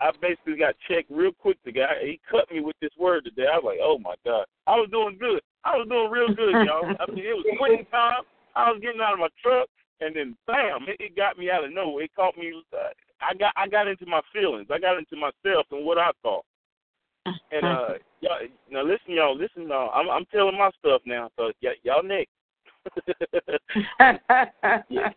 I 0.07 0.11
basically 0.21 0.57
got 0.57 0.75
checked 0.87 1.11
real 1.11 1.31
quick. 1.31 1.57
The 1.65 1.71
guy 1.71 1.87
he 2.01 2.19
cut 2.29 2.51
me 2.51 2.61
with 2.61 2.75
this 2.81 2.91
word 2.97 3.25
today. 3.25 3.47
I 3.51 3.57
was 3.57 3.63
like, 3.65 3.79
oh 3.81 3.97
my 3.97 4.15
god. 4.25 4.45
I 4.67 4.75
was 4.75 4.89
doing 4.91 5.17
good. 5.19 5.41
I 5.63 5.77
was 5.77 5.87
doing 5.87 6.11
real 6.11 6.33
good, 6.35 6.55
y'all. 6.65 6.95
I 6.99 7.11
mean, 7.11 7.25
it 7.25 7.35
was 7.35 7.45
quick 7.57 7.89
time. 7.91 8.23
I 8.55 8.71
was 8.71 8.79
getting 8.81 9.01
out 9.01 9.13
of 9.13 9.19
my 9.19 9.29
truck, 9.43 9.67
and 9.99 10.15
then 10.15 10.37
bam, 10.47 10.87
it, 10.87 10.97
it 10.99 11.15
got 11.15 11.37
me 11.37 11.49
out 11.49 11.65
of 11.65 11.73
nowhere. 11.73 12.05
It 12.05 12.15
caught 12.15 12.37
me. 12.37 12.53
Uh, 12.73 12.89
I 13.21 13.33
got 13.33 13.53
I 13.55 13.67
got 13.67 13.87
into 13.87 14.05
my 14.05 14.21
feelings. 14.33 14.67
I 14.71 14.79
got 14.79 14.97
into 14.97 15.15
myself 15.15 15.65
and 15.71 15.85
what 15.85 15.97
I 15.97 16.11
thought. 16.23 16.45
And 17.51 17.65
uh, 17.65 17.93
y'all, 18.21 18.39
now 18.71 18.83
listen, 18.83 19.13
y'all, 19.13 19.37
listen, 19.37 19.67
y'all. 19.67 19.91
I'm 19.93 20.09
I'm 20.09 20.25
telling 20.31 20.57
my 20.57 20.71
stuff 20.79 21.01
now, 21.05 21.29
so 21.37 21.51
y- 21.61 21.75
y'all 21.83 22.03
next. 22.03 22.31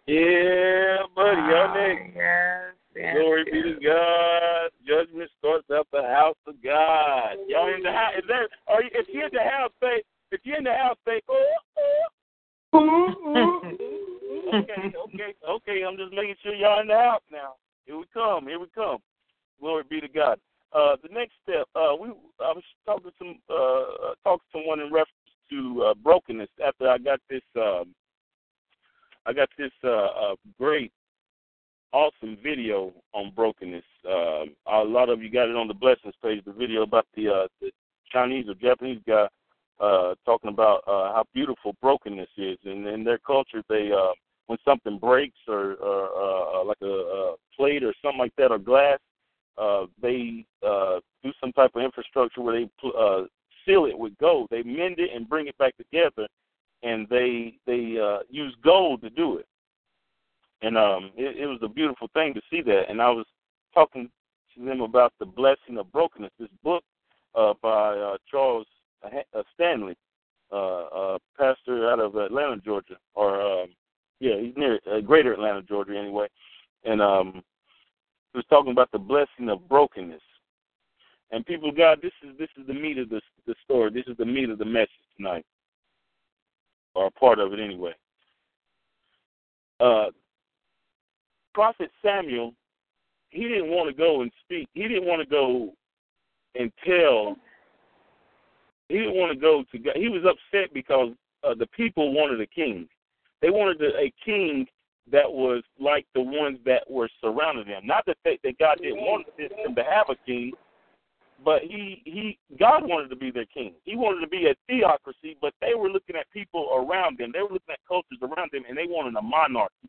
yeah, 0.06 0.96
buddy, 1.14 1.42
y'all 1.48 1.74
next. 1.74 2.16
Yes, 2.16 2.74
yes, 2.96 3.14
Glory 3.14 3.44
yes. 3.46 3.52
be 3.52 3.62
to 3.62 3.74
God. 3.84 4.70
Judgment 4.86 5.30
starts 5.38 5.66
at 5.70 5.86
the 5.92 6.02
house 6.02 6.36
of 6.46 6.54
God. 6.62 7.36
Y'all 7.46 7.74
in 7.74 7.82
the 7.82 7.92
house? 7.92 8.14
Is 8.18 8.24
there? 8.26 8.48
Are 8.66 8.82
you? 8.82 8.90
If 8.92 9.08
you're 9.08 9.26
in 9.26 9.32
the 9.32 9.42
house, 9.42 9.72
say. 9.82 10.02
If 10.30 10.40
you're 10.44 10.58
in 10.58 10.64
the 10.64 10.72
house, 10.72 10.96
say. 11.06 11.20
Oh, 11.28 11.44
oh. 11.78 12.78
Ooh. 12.78 13.60
okay, 14.54 14.92
okay, 15.06 15.34
okay. 15.48 15.84
I'm 15.86 15.96
just 15.96 16.12
making 16.12 16.36
sure 16.42 16.54
y'all 16.54 16.80
in 16.80 16.88
the 16.88 16.94
house 16.94 17.22
now. 17.30 17.54
Here 17.86 17.96
we 17.96 18.04
come. 18.12 18.46
Here 18.46 18.58
we 18.58 18.66
come. 18.74 18.98
Glory 19.60 19.84
be 19.88 20.00
to 20.00 20.08
God. 20.08 20.38
Uh, 20.72 20.96
the 21.02 21.08
next 21.08 21.32
step, 21.42 21.66
uh, 21.74 21.96
we 21.98 22.08
I 22.40 22.52
was 22.52 22.62
talking 22.84 23.10
to 23.10 23.16
some 23.18 23.38
uh, 23.48 24.12
talking 24.22 24.44
to 24.52 24.58
someone 24.58 24.80
in 24.80 24.92
reference 24.92 25.17
to 25.50 25.84
uh, 25.84 25.94
brokenness 25.94 26.48
after 26.64 26.88
I 26.88 26.98
got 26.98 27.20
this 27.28 27.42
um, 27.56 27.94
I 29.26 29.32
got 29.32 29.50
this 29.58 29.72
uh, 29.84 29.88
uh, 29.88 30.34
great, 30.58 30.90
awesome 31.92 32.38
video 32.42 32.92
on 33.12 33.30
brokenness. 33.36 33.84
Uh, 34.08 34.44
a 34.66 34.84
lot 34.84 35.10
of 35.10 35.22
you 35.22 35.30
got 35.30 35.48
it 35.50 35.56
on 35.56 35.68
the 35.68 35.74
blessings 35.74 36.14
page. 36.22 36.42
The 36.46 36.52
video 36.52 36.82
about 36.82 37.06
the 37.14 37.28
uh, 37.28 37.48
the 37.60 37.70
Chinese 38.10 38.46
or 38.48 38.54
Japanese 38.54 39.00
guy 39.06 39.28
uh, 39.80 40.14
talking 40.24 40.50
about 40.50 40.82
uh, 40.86 41.12
how 41.12 41.24
beautiful 41.34 41.74
brokenness 41.82 42.28
is, 42.38 42.56
and 42.64 42.86
in 42.86 43.04
their 43.04 43.18
culture, 43.18 43.62
they 43.68 43.90
uh, 43.92 44.12
when 44.46 44.58
something 44.64 44.98
breaks 44.98 45.38
or, 45.46 45.74
or 45.74 46.60
uh, 46.60 46.64
like 46.64 46.80
a, 46.82 46.86
a 46.86 47.34
plate 47.54 47.84
or 47.84 47.92
something 48.02 48.18
like 48.18 48.34
that 48.38 48.50
or 48.50 48.58
glass, 48.58 48.98
uh, 49.58 49.84
they 50.00 50.46
uh, 50.66 51.00
do 51.22 51.32
some 51.38 51.52
type 51.52 51.72
of 51.74 51.82
infrastructure 51.82 52.40
where 52.40 52.60
they 52.60 52.70
uh, 52.98 53.24
seal 53.68 53.84
it 53.84 53.98
with 53.98 54.16
gold. 54.18 54.48
They 54.50 54.62
mend 54.62 54.98
it 54.98 55.10
and 55.14 55.28
bring 55.28 55.46
it 55.46 55.58
back 55.58 55.76
together, 55.76 56.26
and 56.82 57.06
they 57.08 57.58
they 57.66 57.98
uh, 57.98 58.20
use 58.30 58.54
gold 58.64 59.02
to 59.02 59.10
do 59.10 59.36
it. 59.36 59.46
And 60.62 60.76
um, 60.76 61.10
it, 61.16 61.36
it 61.36 61.46
was 61.46 61.60
a 61.62 61.68
beautiful 61.68 62.08
thing 62.14 62.34
to 62.34 62.40
see 62.50 62.62
that. 62.62 62.84
And 62.88 63.00
I 63.00 63.10
was 63.10 63.26
talking 63.74 64.10
to 64.56 64.64
them 64.64 64.80
about 64.80 65.12
the 65.20 65.26
blessing 65.26 65.78
of 65.78 65.92
brokenness. 65.92 66.32
This 66.38 66.48
book 66.64 66.82
uh, 67.34 67.54
by 67.62 67.96
uh, 67.96 68.16
Charles 68.28 68.66
uh, 69.04 69.42
Stanley, 69.54 69.96
uh, 70.50 70.84
uh, 70.86 71.18
pastor 71.38 71.90
out 71.90 72.00
of 72.00 72.16
Atlanta, 72.16 72.56
Georgia, 72.64 72.96
or 73.14 73.40
um, 73.40 73.68
yeah, 74.20 74.40
he's 74.40 74.56
near 74.56 74.80
uh, 74.90 75.00
Greater 75.00 75.32
Atlanta, 75.32 75.62
Georgia, 75.62 75.96
anyway. 75.96 76.26
And 76.84 77.00
um, 77.00 77.42
he 78.32 78.38
was 78.38 78.46
talking 78.50 78.72
about 78.72 78.90
the 78.90 78.98
blessing 78.98 79.48
of 79.48 79.68
brokenness. 79.68 80.22
And 81.30 81.44
people, 81.44 81.70
God, 81.70 81.98
this 82.02 82.12
is 82.22 82.36
this 82.38 82.48
is 82.58 82.66
the 82.66 82.74
meat 82.74 82.98
of 82.98 83.10
the 83.10 83.20
the 83.46 83.54
story. 83.64 83.90
This 83.90 84.06
is 84.06 84.16
the 84.16 84.24
meat 84.24 84.50
of 84.50 84.58
the 84.58 84.64
message 84.64 84.90
tonight, 85.16 85.44
or 86.94 87.06
a 87.06 87.10
part 87.10 87.38
of 87.38 87.52
it 87.52 87.60
anyway. 87.60 87.92
Uh, 89.80 90.06
Prophet 91.54 91.90
Samuel, 92.02 92.54
he 93.30 93.42
didn't 93.42 93.70
want 93.70 93.88
to 93.88 93.94
go 93.94 94.22
and 94.22 94.30
speak. 94.44 94.68
He 94.74 94.82
didn't 94.82 95.06
want 95.06 95.20
to 95.20 95.28
go 95.28 95.72
and 96.54 96.72
tell. 96.84 97.36
He 98.88 98.98
didn't 98.98 99.16
want 99.16 99.32
to 99.32 99.38
go 99.38 99.64
to 99.70 99.78
God. 99.78 99.96
He 99.96 100.08
was 100.08 100.22
upset 100.24 100.72
because 100.72 101.10
uh, 101.44 101.54
the 101.54 101.66
people 101.68 102.12
wanted 102.12 102.40
a 102.40 102.46
king. 102.46 102.88
They 103.42 103.50
wanted 103.50 103.82
a, 103.82 104.12
king 104.24 104.66
that 105.12 105.30
was 105.30 105.62
like 105.78 106.06
the 106.14 106.20
ones 106.20 106.58
that 106.64 106.90
were 106.90 107.08
surrounding 107.20 107.66
them. 107.66 107.86
Not 107.86 108.04
that 108.06 108.16
they, 108.24 108.38
that 108.42 108.58
God 108.58 108.78
didn't 108.82 109.00
want 109.00 109.26
them 109.36 109.74
to 109.74 109.82
have 109.84 110.06
a 110.08 110.16
king, 110.26 110.52
but 111.44 111.62
he 111.62 112.02
he 112.04 112.38
God 112.58 112.88
wanted 112.88 113.08
to 113.10 113.16
be 113.16 113.30
their 113.30 113.46
king. 113.46 113.74
He 113.84 113.96
wanted 113.96 114.20
to 114.20 114.28
be 114.28 114.46
a 114.46 114.54
theocracy, 114.66 115.36
but 115.40 115.54
they 115.60 115.74
were 115.74 115.88
looking 115.88 116.16
at 116.16 116.30
people 116.32 116.68
around 116.74 117.18
them. 117.18 117.30
They 117.32 117.40
were 117.40 117.52
looking 117.52 117.72
at 117.72 117.78
cultures 117.86 118.18
around 118.22 118.50
them, 118.52 118.64
and 118.68 118.76
they 118.76 118.86
wanted 118.86 119.16
a 119.16 119.22
monarchy. 119.22 119.88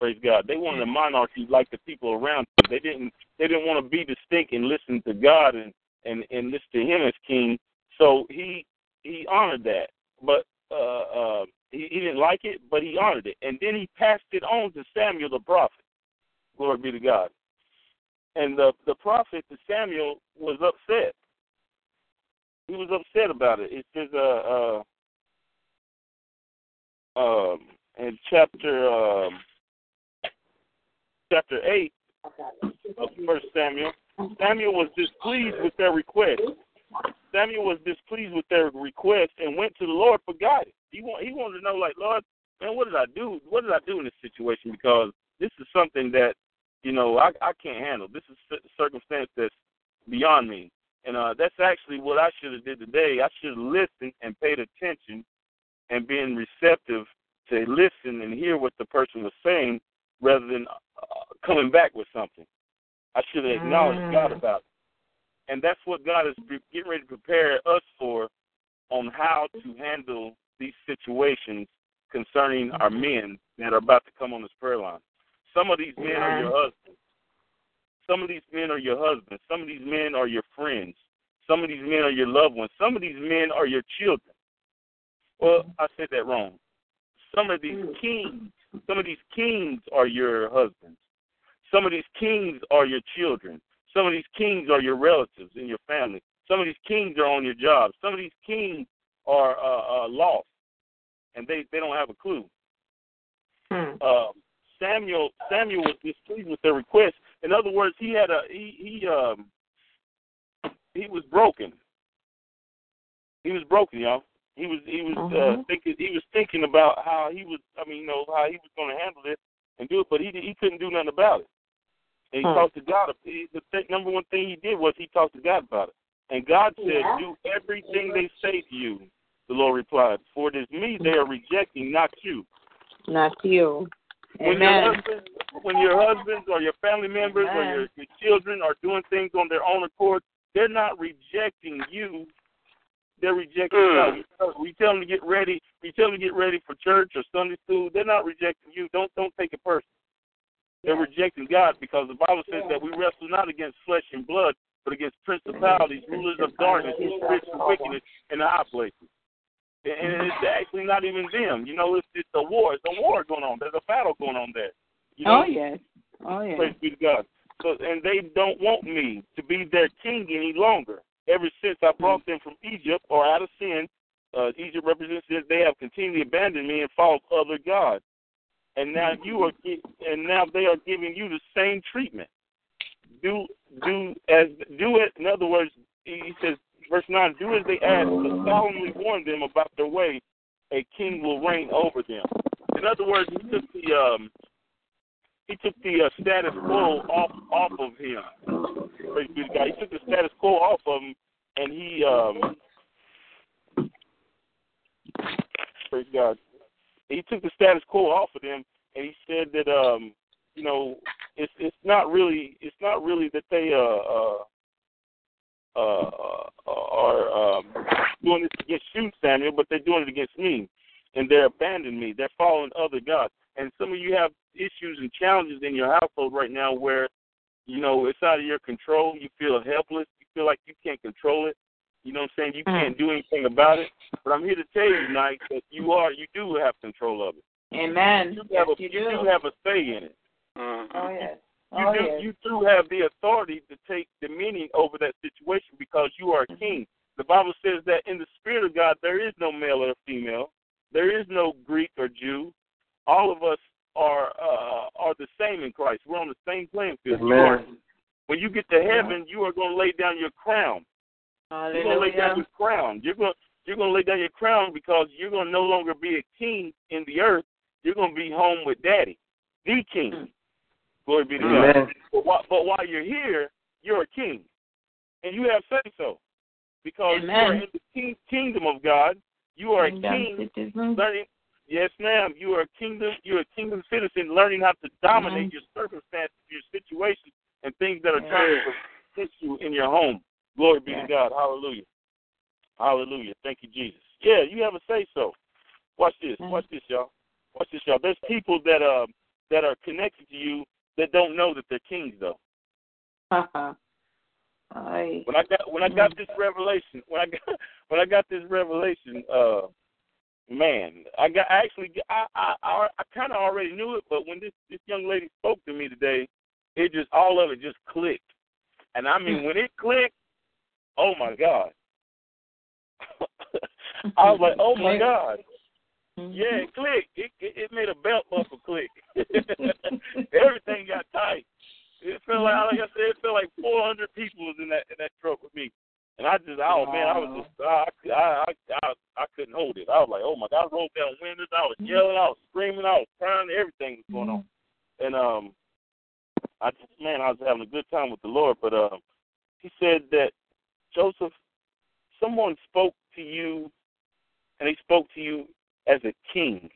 Praise 0.00 0.18
God. 0.22 0.44
They 0.46 0.56
wanted 0.56 0.82
a 0.82 0.86
monarchy 0.86 1.46
like 1.48 1.68
the 1.70 1.78
people 1.78 2.12
around 2.12 2.46
them. 2.56 2.70
They 2.70 2.78
didn't 2.78 3.12
they 3.38 3.48
didn't 3.48 3.66
want 3.66 3.84
to 3.84 3.88
be 3.88 4.04
distinct 4.04 4.52
and 4.52 4.68
listen 4.68 5.02
to 5.06 5.14
God 5.14 5.54
and 5.54 5.72
and 6.04 6.24
and 6.30 6.50
listen 6.50 6.68
to 6.74 6.80
Him 6.80 7.02
as 7.02 7.14
king. 7.26 7.58
So 7.96 8.26
he 8.30 8.64
he 9.02 9.26
honored 9.30 9.64
that, 9.64 9.88
but 10.22 10.44
uh, 10.70 10.74
uh, 10.74 11.44
he, 11.70 11.88
he 11.90 12.00
didn't 12.00 12.18
like 12.18 12.40
it, 12.44 12.60
but 12.70 12.82
he 12.82 12.98
honored 12.98 13.26
it, 13.26 13.36
and 13.42 13.58
then 13.60 13.74
he 13.74 13.88
passed 13.98 14.24
it 14.32 14.42
on 14.42 14.72
to 14.72 14.84
Samuel 14.94 15.30
the 15.30 15.40
prophet. 15.40 15.80
Glory 16.56 16.78
be 16.78 16.92
to 16.92 17.00
God. 17.00 17.30
And 18.36 18.56
the 18.58 18.72
the 18.86 18.94
prophet 18.94 19.44
to 19.50 19.56
Samuel 19.68 20.16
was 20.38 20.58
upset. 20.62 21.14
He 22.68 22.74
was 22.74 22.88
upset 22.92 23.30
about 23.30 23.60
it. 23.60 23.70
It 23.72 23.86
says 23.94 24.08
uh, 24.14 24.82
uh 27.16 27.52
um 27.54 27.60
in 27.98 28.18
chapter 28.30 28.88
um 28.88 29.40
chapter 31.32 31.60
eight 31.64 31.92
of 32.98 33.08
First 33.26 33.46
Samuel, 33.54 33.92
Samuel 34.38 34.74
was 34.74 34.88
displeased 34.96 35.56
with 35.62 35.76
their 35.76 35.92
request. 35.92 36.42
Samuel 37.32 37.64
was 37.64 37.78
displeased 37.84 38.34
with 38.34 38.46
their 38.48 38.70
request 38.70 39.32
and 39.38 39.56
went 39.56 39.74
to 39.78 39.86
the 39.86 39.92
Lord 39.92 40.20
for 40.24 40.34
guidance. 40.34 40.74
He 40.90 41.02
want, 41.02 41.24
he 41.24 41.32
wanted 41.32 41.58
to 41.58 41.64
know, 41.64 41.74
like, 41.74 41.94
Lord, 41.98 42.22
man, 42.60 42.74
what 42.74 42.86
did 42.86 42.96
I 42.96 43.04
do? 43.14 43.40
What 43.48 43.62
did 43.62 43.72
I 43.72 43.78
do 43.86 43.98
in 43.98 44.04
this 44.04 44.14
situation? 44.22 44.72
Because 44.72 45.12
this 45.38 45.50
is 45.60 45.66
something 45.72 46.10
that, 46.12 46.34
you 46.82 46.92
know, 46.92 47.18
I, 47.18 47.30
I 47.42 47.52
can't 47.62 47.84
handle. 47.84 48.08
This 48.12 48.22
is 48.30 48.36
a 48.52 48.56
circumstance 48.76 49.28
that's 49.36 49.54
beyond 50.08 50.48
me. 50.48 50.70
And 51.04 51.16
uh, 51.16 51.34
that's 51.38 51.54
actually 51.62 52.00
what 52.00 52.18
I 52.18 52.30
should 52.40 52.52
have 52.52 52.64
did 52.64 52.80
today. 52.80 53.18
I 53.22 53.28
should 53.40 53.56
have 53.56 53.58
listened 53.58 54.12
and 54.20 54.38
paid 54.40 54.58
attention 54.58 55.24
and 55.90 56.06
been 56.06 56.36
receptive 56.36 57.06
to 57.50 57.64
listen 57.66 58.22
and 58.22 58.34
hear 58.34 58.58
what 58.58 58.74
the 58.78 58.84
person 58.84 59.22
was 59.22 59.32
saying 59.44 59.80
rather 60.20 60.46
than 60.46 60.66
uh, 60.68 61.34
coming 61.46 61.70
back 61.70 61.94
with 61.94 62.06
something. 62.12 62.44
I 63.14 63.22
should 63.32 63.44
have 63.44 63.54
acknowledged 63.54 64.00
mm. 64.00 64.12
God 64.12 64.32
about 64.32 64.60
it. 64.60 65.52
And 65.52 65.62
that's 65.62 65.80
what 65.86 66.04
God 66.04 66.26
is 66.26 66.34
getting 66.72 66.90
ready 66.90 67.02
to 67.02 67.08
prepare 67.08 67.56
us 67.66 67.82
for 67.98 68.28
on 68.90 69.10
how 69.14 69.48
to 69.54 69.82
handle 69.82 70.34
these 70.60 70.74
situations 70.86 71.66
concerning 72.12 72.70
our 72.72 72.90
men 72.90 73.38
that 73.58 73.72
are 73.72 73.78
about 73.78 74.04
to 74.04 74.10
come 74.18 74.32
on 74.32 74.42
this 74.42 74.50
prayer 74.60 74.78
line. 74.78 75.00
Some 75.58 75.72
of 75.72 75.78
these 75.78 75.94
men 75.98 76.16
are 76.16 76.40
your 76.40 76.52
husbands. 76.54 77.00
Some 78.08 78.22
of 78.22 78.28
these 78.28 78.42
men 78.52 78.70
are 78.70 78.78
your 78.78 78.96
husbands. 78.96 79.42
Some 79.50 79.62
of 79.62 79.66
these 79.66 79.82
men 79.84 80.14
are 80.14 80.28
your 80.28 80.44
friends. 80.54 80.94
Some 81.48 81.64
of 81.64 81.68
these 81.68 81.82
men 81.82 82.04
are 82.04 82.12
your 82.12 82.28
loved 82.28 82.54
ones. 82.54 82.70
Some 82.80 82.94
of 82.94 83.02
these 83.02 83.16
men 83.18 83.50
are 83.50 83.66
your 83.66 83.82
children. 83.98 84.34
Well, 85.40 85.64
I 85.80 85.86
said 85.96 86.06
that 86.12 86.26
wrong. 86.26 86.52
Some 87.34 87.50
of 87.50 87.60
these 87.60 87.84
kings, 88.00 88.52
some 88.86 88.98
of 88.98 89.04
these 89.04 89.18
kings 89.34 89.80
are 89.92 90.06
your 90.06 90.48
husbands. 90.48 90.96
Some 91.72 91.84
of 91.84 91.90
these 91.90 92.04
kings 92.18 92.60
are 92.70 92.86
your 92.86 93.00
children. 93.16 93.60
Some 93.92 94.06
of 94.06 94.12
these 94.12 94.30
kings 94.36 94.70
are 94.70 94.80
your 94.80 94.96
relatives 94.96 95.50
in 95.56 95.66
your 95.66 95.78
family. 95.88 96.22
Some 96.46 96.60
of 96.60 96.66
these 96.66 96.76
kings 96.86 97.18
are 97.18 97.26
on 97.26 97.44
your 97.44 97.54
job. 97.54 97.90
Some 98.00 98.12
of 98.12 98.18
these 98.20 98.30
kings 98.46 98.86
are 99.26 99.58
uh, 99.58 100.04
uh, 100.04 100.08
lost, 100.08 100.46
and 101.34 101.48
they, 101.48 101.64
they 101.72 101.80
don't 101.80 101.96
have 101.96 102.10
a 102.10 102.14
clue. 102.14 102.44
Hmm. 103.72 103.96
Uh, 104.00 104.28
Samuel 104.80 105.30
Samuel 105.50 105.82
was 105.82 105.96
displeased 106.02 106.48
with 106.48 106.60
their 106.62 106.74
request 106.74 107.14
In 107.42 107.52
other 107.52 107.70
words, 107.70 107.94
he 107.98 108.12
had 108.12 108.30
a 108.30 108.42
he 108.50 108.74
he 108.78 109.06
um 109.06 109.46
he 110.94 111.06
was 111.08 111.24
broken. 111.30 111.72
He 113.44 113.52
was 113.52 113.62
broken, 113.64 114.00
y'all. 114.00 114.24
He 114.56 114.66
was 114.66 114.80
he 114.84 115.02
was 115.02 115.16
uh, 115.32 115.62
thinking 115.68 115.94
he 115.98 116.10
was 116.12 116.22
thinking 116.32 116.64
about 116.64 117.04
how 117.04 117.30
he 117.32 117.44
was. 117.44 117.60
I 117.78 117.88
mean, 117.88 118.02
you 118.02 118.06
know 118.06 118.24
how 118.28 118.46
he 118.50 118.56
was 118.56 118.70
going 118.76 118.94
to 118.96 119.02
handle 119.02 119.22
it 119.24 119.38
and 119.78 119.88
do 119.88 120.00
it, 120.00 120.06
but 120.10 120.20
he 120.20 120.30
he 120.32 120.56
couldn't 120.58 120.80
do 120.80 120.90
nothing 120.90 121.08
about 121.08 121.40
it. 121.40 121.46
And 122.32 122.42
he 122.42 122.48
Hmm. 122.48 122.54
talked 122.54 122.74
to 122.74 122.80
God. 122.80 123.14
He, 123.24 123.46
the 123.54 123.62
th- 123.72 123.88
number 123.88 124.10
one 124.10 124.24
thing 124.24 124.48
he 124.48 124.56
did 124.56 124.78
was 124.78 124.94
he 124.98 125.06
talked 125.08 125.34
to 125.36 125.40
God 125.40 125.64
about 125.64 125.88
it. 125.88 125.94
And 126.30 126.44
God 126.44 126.74
said, 126.76 126.86
Yeah. 126.86 127.18
"Do 127.18 127.36
everything 127.44 128.12
they 128.12 128.28
say 128.42 128.62
to 128.62 128.74
you." 128.74 129.00
The 129.48 129.54
Lord 129.54 129.76
replied, 129.76 130.18
"For 130.34 130.48
it 130.48 130.56
is 130.56 130.68
me 130.70 130.98
they 130.98 131.16
are 131.16 131.24
rejecting, 131.24 131.92
not 131.92 132.12
you." 132.22 132.44
Not 133.06 133.32
you. 133.44 133.88
When 134.36 134.60
your 134.60 134.94
husband, 134.94 135.28
when 135.62 135.78
your 135.78 135.96
husbands 135.96 136.46
or 136.50 136.60
your 136.60 136.74
family 136.80 137.08
members 137.08 137.48
or 137.50 137.64
your, 137.64 137.88
your 137.96 138.06
children 138.22 138.60
are 138.62 138.76
doing 138.82 139.02
things 139.10 139.30
on 139.34 139.48
their 139.48 139.64
own 139.64 139.84
accord, 139.84 140.22
they're 140.54 140.68
not 140.68 140.98
rejecting 140.98 141.80
you. 141.90 142.26
They're 143.20 143.34
rejecting 143.34 143.78
Mm. 143.78 144.24
God. 144.38 144.54
We 144.60 144.74
tell 144.74 144.92
them 144.92 145.00
to 145.00 145.06
get 145.06 145.24
ready. 145.24 145.60
We 145.82 145.92
tell 145.92 146.10
them 146.10 146.20
to 146.20 146.24
get 146.26 146.34
ready 146.34 146.60
for 146.66 146.74
church 146.76 147.12
or 147.16 147.24
Sunday 147.32 147.56
school. 147.64 147.90
They're 147.92 148.04
not 148.04 148.24
rejecting 148.24 148.72
you. 148.72 148.88
Don't 148.92 149.10
don't 149.16 149.34
take 149.38 149.52
it 149.52 149.64
personal. 149.64 149.88
They're 150.84 150.96
rejecting 150.96 151.46
God 151.50 151.74
because 151.80 152.06
the 152.06 152.14
Bible 152.14 152.42
says 152.50 152.62
that 152.70 152.80
we 152.80 152.90
wrestle 152.90 153.28
not 153.28 153.48
against 153.48 153.76
flesh 153.84 154.04
and 154.12 154.24
blood, 154.26 154.54
but 154.84 154.94
against 154.94 155.16
principalities, 155.24 156.04
rulers 156.08 156.38
of 156.40 156.56
darkness, 156.56 156.94
and 157.00 157.12
spiritual 157.16 157.66
wickedness 157.66 158.02
in 158.30 158.38
the 158.38 158.46
high 158.46 158.62
places. 158.70 159.08
And 159.84 160.26
it's 160.26 160.44
actually 160.46 160.84
not 160.84 161.04
even 161.04 161.26
them. 161.32 161.66
You 161.66 161.74
know, 161.76 161.96
it's 161.96 162.06
it's 162.14 162.28
a 162.34 162.42
war. 162.42 162.74
It's 162.74 162.84
a 162.86 163.00
war 163.00 163.24
going 163.24 163.44
on. 163.44 163.58
There's 163.60 163.72
a 163.74 163.84
battle 163.86 164.14
going 164.18 164.36
on 164.36 164.52
there. 164.54 164.72
You 165.16 165.24
know? 165.24 165.42
Oh 165.42 165.48
yes. 165.48 165.78
Oh 166.26 166.40
yes. 166.42 166.56
Praise 166.58 166.74
be 166.80 166.90
to 166.90 166.96
God. 166.96 167.24
So, 167.62 167.76
and 167.80 168.02
they 168.02 168.28
don't 168.34 168.60
want 168.60 168.84
me 168.84 169.22
to 169.36 169.42
be 169.42 169.64
their 169.70 169.88
king 170.02 170.26
any 170.30 170.52
longer. 170.54 171.02
Ever 171.28 171.50
since 171.62 171.76
I 171.82 171.92
brought 171.98 172.24
them 172.26 172.38
from 172.42 172.54
Egypt 172.62 173.04
or 173.08 173.26
out 173.26 173.42
of 173.42 173.48
sin, 173.58 173.88
uh, 174.36 174.50
Egypt 174.56 174.86
represents 174.86 175.26
that 175.28 175.48
they 175.48 175.60
have 175.60 175.78
continually 175.78 176.22
abandoned 176.22 176.68
me 176.68 176.82
and 176.82 176.90
followed 176.96 177.20
other 177.32 177.58
gods. 177.64 178.04
And 178.76 178.92
now 178.94 179.12
you 179.24 179.42
are, 179.42 179.52
and 180.06 180.24
now 180.24 180.44
they 180.52 180.66
are 180.66 180.76
giving 180.86 181.14
you 181.16 181.28
the 181.28 181.40
same 181.56 181.82
treatment. 181.90 182.28
Do 183.22 183.46
do 183.84 184.14
as 184.28 184.46
do 184.78 184.98
it. 184.98 185.12
In 185.18 185.26
other 185.26 185.46
words, 185.46 185.70
he 186.04 186.32
says, 186.40 186.56
verse 186.90 187.04
nine: 187.08 187.34
Do 187.38 187.54
as 187.54 187.64
they 187.66 187.78
ask, 187.84 188.08
but 188.08 188.44
solemnly 188.44 188.92
warn 188.94 189.24
them 189.24 189.42
about 189.42 189.70
their 189.76 189.86
way. 189.86 190.20
A 190.72 190.84
king 190.96 191.22
will 191.22 191.40
reign 191.40 191.70
over 191.72 192.02
them. 192.06 192.24
In 192.76 192.84
other 192.84 193.06
words, 193.06 193.28
he 193.30 193.38
took 193.48 193.64
the 193.72 193.94
um, 193.94 194.30
he 195.46 195.56
took 195.56 195.74
the 195.82 196.02
uh, 196.02 196.10
status 196.20 196.52
quo 196.66 197.00
off 197.08 197.32
off 197.52 197.72
of 197.78 197.96
him. 197.96 198.22
Praise 199.12 199.28
be 199.34 199.42
to 199.42 199.48
God. 199.54 199.68
He 199.68 199.80
took 199.80 199.90
the 199.90 199.98
status 200.06 200.30
quo 200.38 200.56
off 200.56 200.80
of 200.86 201.02
him, 201.02 201.14
and 201.56 201.72
he 201.72 202.04
um, 202.04 202.56
praise 205.90 206.06
God. 206.12 206.38
He 207.08 207.22
took 207.22 207.42
the 207.42 207.50
status 207.54 207.82
quo 207.88 208.10
off 208.10 208.28
of 208.36 208.42
them, 208.42 208.62
and 208.94 209.04
he 209.06 209.14
said 209.26 209.48
that 209.54 209.70
um, 209.70 210.12
you 210.58 210.64
know, 210.64 210.96
it's 211.36 211.52
it's 211.58 211.76
not 211.84 212.10
really 212.10 212.56
it's 212.60 212.76
not 212.80 213.02
really 213.04 213.30
that 213.32 213.44
they 213.50 213.70
uh 213.72 213.78
uh 213.78 214.38
uh 215.78 216.10
are 216.66 217.58
um 217.58 217.64
doing 218.24 218.42
this 218.42 218.50
against 218.60 218.84
you, 218.94 219.10
Samuel, 219.22 219.52
but 219.52 219.66
they're 219.70 219.78
doing 219.78 220.02
it 220.02 220.08
against 220.08 220.36
me, 220.38 220.68
and 221.14 221.30
they're 221.30 221.46
abandoning 221.46 222.00
me. 222.00 222.14
They're 222.16 222.28
following 222.36 222.70
other 222.78 223.00
gods. 223.00 223.32
And 223.56 223.70
some 223.78 223.92
of 223.92 223.98
you 223.98 224.14
have 224.14 224.30
issues 224.54 224.98
and 225.00 225.10
challenges 225.12 225.62
in 225.62 225.74
your 225.74 225.92
household 225.92 226.32
right 226.32 226.50
now 226.50 226.72
where, 226.72 227.08
you 227.66 227.80
know, 227.80 228.06
it's 228.06 228.22
out 228.22 228.38
of 228.38 228.44
your 228.46 228.60
control. 228.60 229.16
You 229.18 229.28
feel 229.38 229.60
helpless. 229.62 230.06
You 230.20 230.26
feel 230.34 230.46
like 230.46 230.60
you 230.66 230.74
can't 230.84 231.00
control 231.02 231.46
it. 231.46 231.56
You 232.04 232.12
know 232.12 232.20
what 232.20 232.30
I'm 232.38 232.44
saying? 232.44 232.52
You 232.54 232.64
can't 232.64 232.96
do 232.96 233.10
anything 233.10 233.46
about 233.46 233.78
it. 233.80 233.88
But 234.24 234.32
I'm 234.32 234.44
here 234.44 234.54
to 234.54 234.64
tell 234.72 234.84
you 234.88 235.06
tonight 235.08 235.40
that 235.50 235.62
you 235.70 235.90
are, 235.92 236.12
you 236.12 236.26
do 236.34 236.54
have 236.54 236.74
control 236.80 237.28
of 237.28 237.34
it. 237.36 237.44
Amen. 237.76 238.32
You 238.32 238.42
Yes, 238.48 238.58
have 238.60 238.68
a, 238.68 238.82
you 238.82 238.88
you 238.88 239.10
do. 239.10 239.10
do 239.22 239.28
have 239.28 239.44
a 239.44 239.50
say 239.64 239.80
in 239.80 240.04
it. 240.04 240.16
Oh 240.56 241.08
yes. 241.20 241.38
You 241.72 241.86
Oh 241.86 241.92
do 241.92 242.02
yes. 242.02 242.22
you 242.22 242.34
do 242.42 242.64
have 242.66 242.88
the 242.88 243.06
authority 243.06 243.62
to 243.68 243.76
take 243.86 244.08
dominion 244.22 244.68
over 244.74 244.96
that 245.00 245.14
situation 245.22 245.76
because 245.78 246.10
you 246.18 246.30
are 246.32 246.42
a 246.42 246.46
mm-hmm. 246.46 246.58
king. 246.58 246.86
The 247.16 247.24
Bible 247.24 247.52
says 247.64 247.82
that 247.86 248.02
in 248.06 248.18
the 248.18 248.26
spirit 248.36 248.64
of 248.64 248.74
God 248.74 248.96
there 249.02 249.26
is 249.26 249.34
no 249.38 249.52
male 249.52 249.82
or 249.82 249.94
female. 250.06 250.50
There 250.92 251.18
is 251.18 251.26
no 251.28 251.52
Greek 251.66 251.90
or 251.98 252.08
Jew. 252.08 252.52
All 253.06 253.30
of 253.30 253.42
us 253.42 253.58
are 253.96 254.32
uh, 254.40 254.88
are 254.96 255.14
the 255.18 255.26
same 255.38 255.62
in 255.62 255.72
Christ. 255.72 256.02
We're 256.06 256.18
on 256.18 256.28
the 256.28 256.34
same 256.46 256.68
playing 256.68 256.96
field. 257.04 257.20
Are, 257.32 257.64
when 258.28 258.38
you 258.38 258.48
get 258.50 258.68
to 258.70 258.76
mm-hmm. 258.76 259.08
heaven, 259.08 259.26
you 259.28 259.42
are 259.42 259.52
going 259.52 259.72
to 259.72 259.76
lay 259.76 259.92
down 259.92 260.18
your 260.18 260.30
crown. 260.30 260.84
You're 261.50 261.84
going 261.84 261.96
to 261.96 262.00
lay 262.00 262.16
down 262.16 262.36
your 262.36 262.46
crown. 262.56 263.00
You're 263.02 263.14
going 263.14 263.32
you're 263.64 263.76
going 263.76 263.90
to 263.90 263.94
lay 263.94 264.02
down 264.02 264.18
your 264.18 264.30
crown 264.30 264.72
because 264.72 265.08
you're 265.16 265.30
going 265.30 265.46
to 265.46 265.52
no 265.52 265.62
longer 265.62 265.92
be 265.94 266.16
a 266.16 266.24
king 266.38 266.72
in 266.90 267.04
the 267.06 267.20
earth. 267.20 267.44
You're 267.82 267.94
going 267.94 268.14
to 268.14 268.16
be 268.16 268.30
home 268.30 268.58
with 268.64 268.80
Daddy, 268.82 269.18
the 269.66 269.84
King. 269.92 270.12
Mm. 270.12 270.28
Glory 271.08 271.24
be 271.24 271.38
to 271.38 271.44
God. 271.44 271.88
But 272.12 272.26
while, 272.26 272.44
but 272.50 272.66
while 272.66 272.86
you're 272.86 273.02
here, 273.02 273.48
you're 273.82 274.02
a 274.02 274.06
king, 274.08 274.42
and 275.24 275.34
you 275.34 275.48
have 275.50 275.62
say 275.70 275.90
so 275.96 276.18
because 276.84 277.22
you 277.22 277.30
are 277.30 277.54
in 277.54 277.62
the 277.72 277.80
king, 277.94 278.14
kingdom 278.28 278.66
of 278.66 278.82
God. 278.82 279.16
You 279.56 279.72
are 279.72 279.86
a 279.86 279.90
king 279.90 280.50
citizen. 280.54 280.94
learning. 280.96 281.24
Yes, 281.66 281.88
ma'am. 281.98 282.34
You 282.36 282.52
are 282.52 282.60
a 282.60 282.68
kingdom. 282.78 283.12
You're 283.22 283.40
a 283.40 283.44
kingdom 283.56 283.82
citizen, 283.88 284.34
learning 284.34 284.60
how 284.60 284.72
to 284.84 284.90
dominate 285.02 285.48
Mhm. 285.48 285.52
your 285.52 285.62
circumstances, 285.74 286.36
your 286.50 286.60
situation, 286.72 287.32
and 287.62 287.74
things 287.78 288.02
that 288.02 288.14
are 288.14 288.20
trying 288.20 288.62
to 288.64 288.74
hit 289.16 289.30
you 289.40 289.56
in 289.58 289.72
your 289.72 289.88
home. 289.88 290.22
Glory 290.58 290.80
be 290.80 290.92
to 290.94 291.06
God. 291.06 291.32
Hallelujah. 291.32 291.84
Hallelujah. 292.78 293.32
Thank 293.42 293.62
you, 293.62 293.70
Jesus. 293.70 294.02
Yeah, 294.20 294.42
you 294.42 294.62
have 294.62 294.74
a 294.74 294.80
say 294.86 295.06
so. 295.14 295.34
Watch 295.96 296.18
this. 296.20 296.38
Watch 296.38 296.68
this, 296.68 296.82
y'all. 296.88 297.12
Watch 297.54 297.70
this, 297.70 297.80
y'all. 297.86 297.98
There's 297.98 298.18
people 298.26 298.60
that 298.66 298.82
uh 298.82 299.06
that 299.48 299.64
are 299.64 299.76
connected 299.76 300.28
to 300.28 300.36
you 300.36 300.66
that 300.98 301.12
don't 301.12 301.36
know 301.36 301.54
that 301.54 301.64
they're 301.70 301.78
kings 301.88 302.14
though. 302.20 302.38
Uh-huh. 303.30 303.46
Haha. 303.54 303.72
Aye. 304.74 305.22
When 305.24 305.36
I 305.36 305.44
got 305.44 305.72
when 305.72 305.82
I 305.82 305.88
got 305.88 306.12
mm. 306.12 306.18
this 306.18 306.28
revelation, 306.38 307.02
when 307.08 307.22
I 307.22 307.26
got 307.26 307.40
when 307.88 308.00
I 308.00 308.04
got 308.04 308.28
this 308.28 308.42
revelation, 308.50 309.24
uh, 309.32 309.62
man, 310.50 311.04
I 311.18 311.28
got 311.28 311.46
I 311.50 311.60
actually 311.64 311.90
I 312.10 312.26
I 312.34 312.54
I, 312.62 312.88
I 312.98 313.02
kind 313.14 313.32
of 313.32 313.38
already 313.38 313.72
knew 313.72 313.96
it, 313.96 314.04
but 314.10 314.26
when 314.26 314.40
this 314.40 314.52
this 314.68 314.80
young 314.86 315.08
lady 315.08 315.30
spoke 315.38 315.58
to 315.66 315.72
me 315.72 315.88
today, 315.88 316.28
it 316.76 316.92
just 316.92 317.08
all 317.12 317.42
of 317.42 317.50
it 317.50 317.62
just 317.62 317.78
clicked, 317.88 318.30
and 318.94 319.08
I 319.08 319.18
mean 319.18 319.38
mm. 319.38 319.46
when 319.46 319.56
it 319.56 319.70
clicked, 319.80 320.14
oh 320.98 321.14
my 321.18 321.34
god, 321.34 321.70
I 324.18 324.30
was 324.30 324.40
like, 324.40 324.56
oh 324.58 324.76
my 324.76 324.98
god. 324.98 325.38
Mm-hmm. 326.18 326.32
Yeah, 326.34 326.66
it 326.66 326.74
clicked. 326.74 327.14
It, 327.16 327.30
it 327.38 327.54
it 327.56 327.72
made 327.72 327.88
a 327.88 327.94
belt 327.94 328.26
buckle 328.30 328.58
click. 328.58 328.90
Everything 329.14 330.90
got 330.90 331.06
tight. 331.14 331.46
It 332.02 332.22
felt 332.26 332.42
like, 332.42 332.54
like 332.54 332.82
I 332.82 332.90
said, 332.94 333.14
it 333.14 333.22
felt 333.22 333.34
like 333.34 333.50
400 333.60 334.14
people 334.14 334.46
was 334.46 334.56
in 334.58 334.68
that 334.70 334.86
in 334.90 334.96
that 334.98 335.10
truck 335.20 335.42
with 335.42 335.54
me, 335.54 335.70
and 336.18 336.26
I 336.26 336.38
just, 336.38 336.58
oh 336.58 336.86
man, 336.90 337.06
I 337.06 337.18
was 337.18 337.42
just, 337.42 337.54
I, 337.62 337.86
I, 338.10 338.18
I, 338.18 338.52
I, 338.82 338.92
I 339.18 339.24
couldn't 339.34 339.54
hold 339.54 339.78
it. 339.78 339.88
I 339.88 339.98
was 340.02 340.10
like, 340.10 340.22
oh 340.24 340.34
my 340.34 340.46
god, 340.50 340.66
I 340.66 340.74
rolled 340.74 340.90
down 340.94 341.14
windows, 341.22 341.50
I 341.54 341.66
was 341.66 341.76
yelling, 341.78 342.18
I 342.18 342.30
was 342.34 342.38
screaming, 342.50 342.86
I 342.86 343.02
was 343.02 343.10
crying, 343.18 343.48
everything 343.50 344.02
was 344.02 344.10
going 344.10 344.30
on, 344.30 344.44
and 344.98 345.14
um, 345.14 345.54
I 346.60 346.70
just, 346.70 346.90
man, 347.00 347.20
I 347.20 347.30
was 347.30 347.38
having 347.44 347.62
a 347.62 347.70
good 347.70 347.86
time 347.90 348.10
with 348.10 348.22
the 348.22 348.28
Lord. 348.28 348.56
But 348.60 348.74
um, 348.74 348.98
he 349.58 349.70
said 349.78 350.02
that 350.10 350.30
Joseph, 350.94 351.32
someone 352.20 352.56
spoke 352.68 352.94
to 353.14 353.22
you, 353.22 353.70
and 354.58 354.68
they 354.68 354.76
spoke 354.82 355.06
to 355.14 355.20
you 355.20 355.46
as 355.88 356.00
a 356.04 356.14
king. 356.32 356.68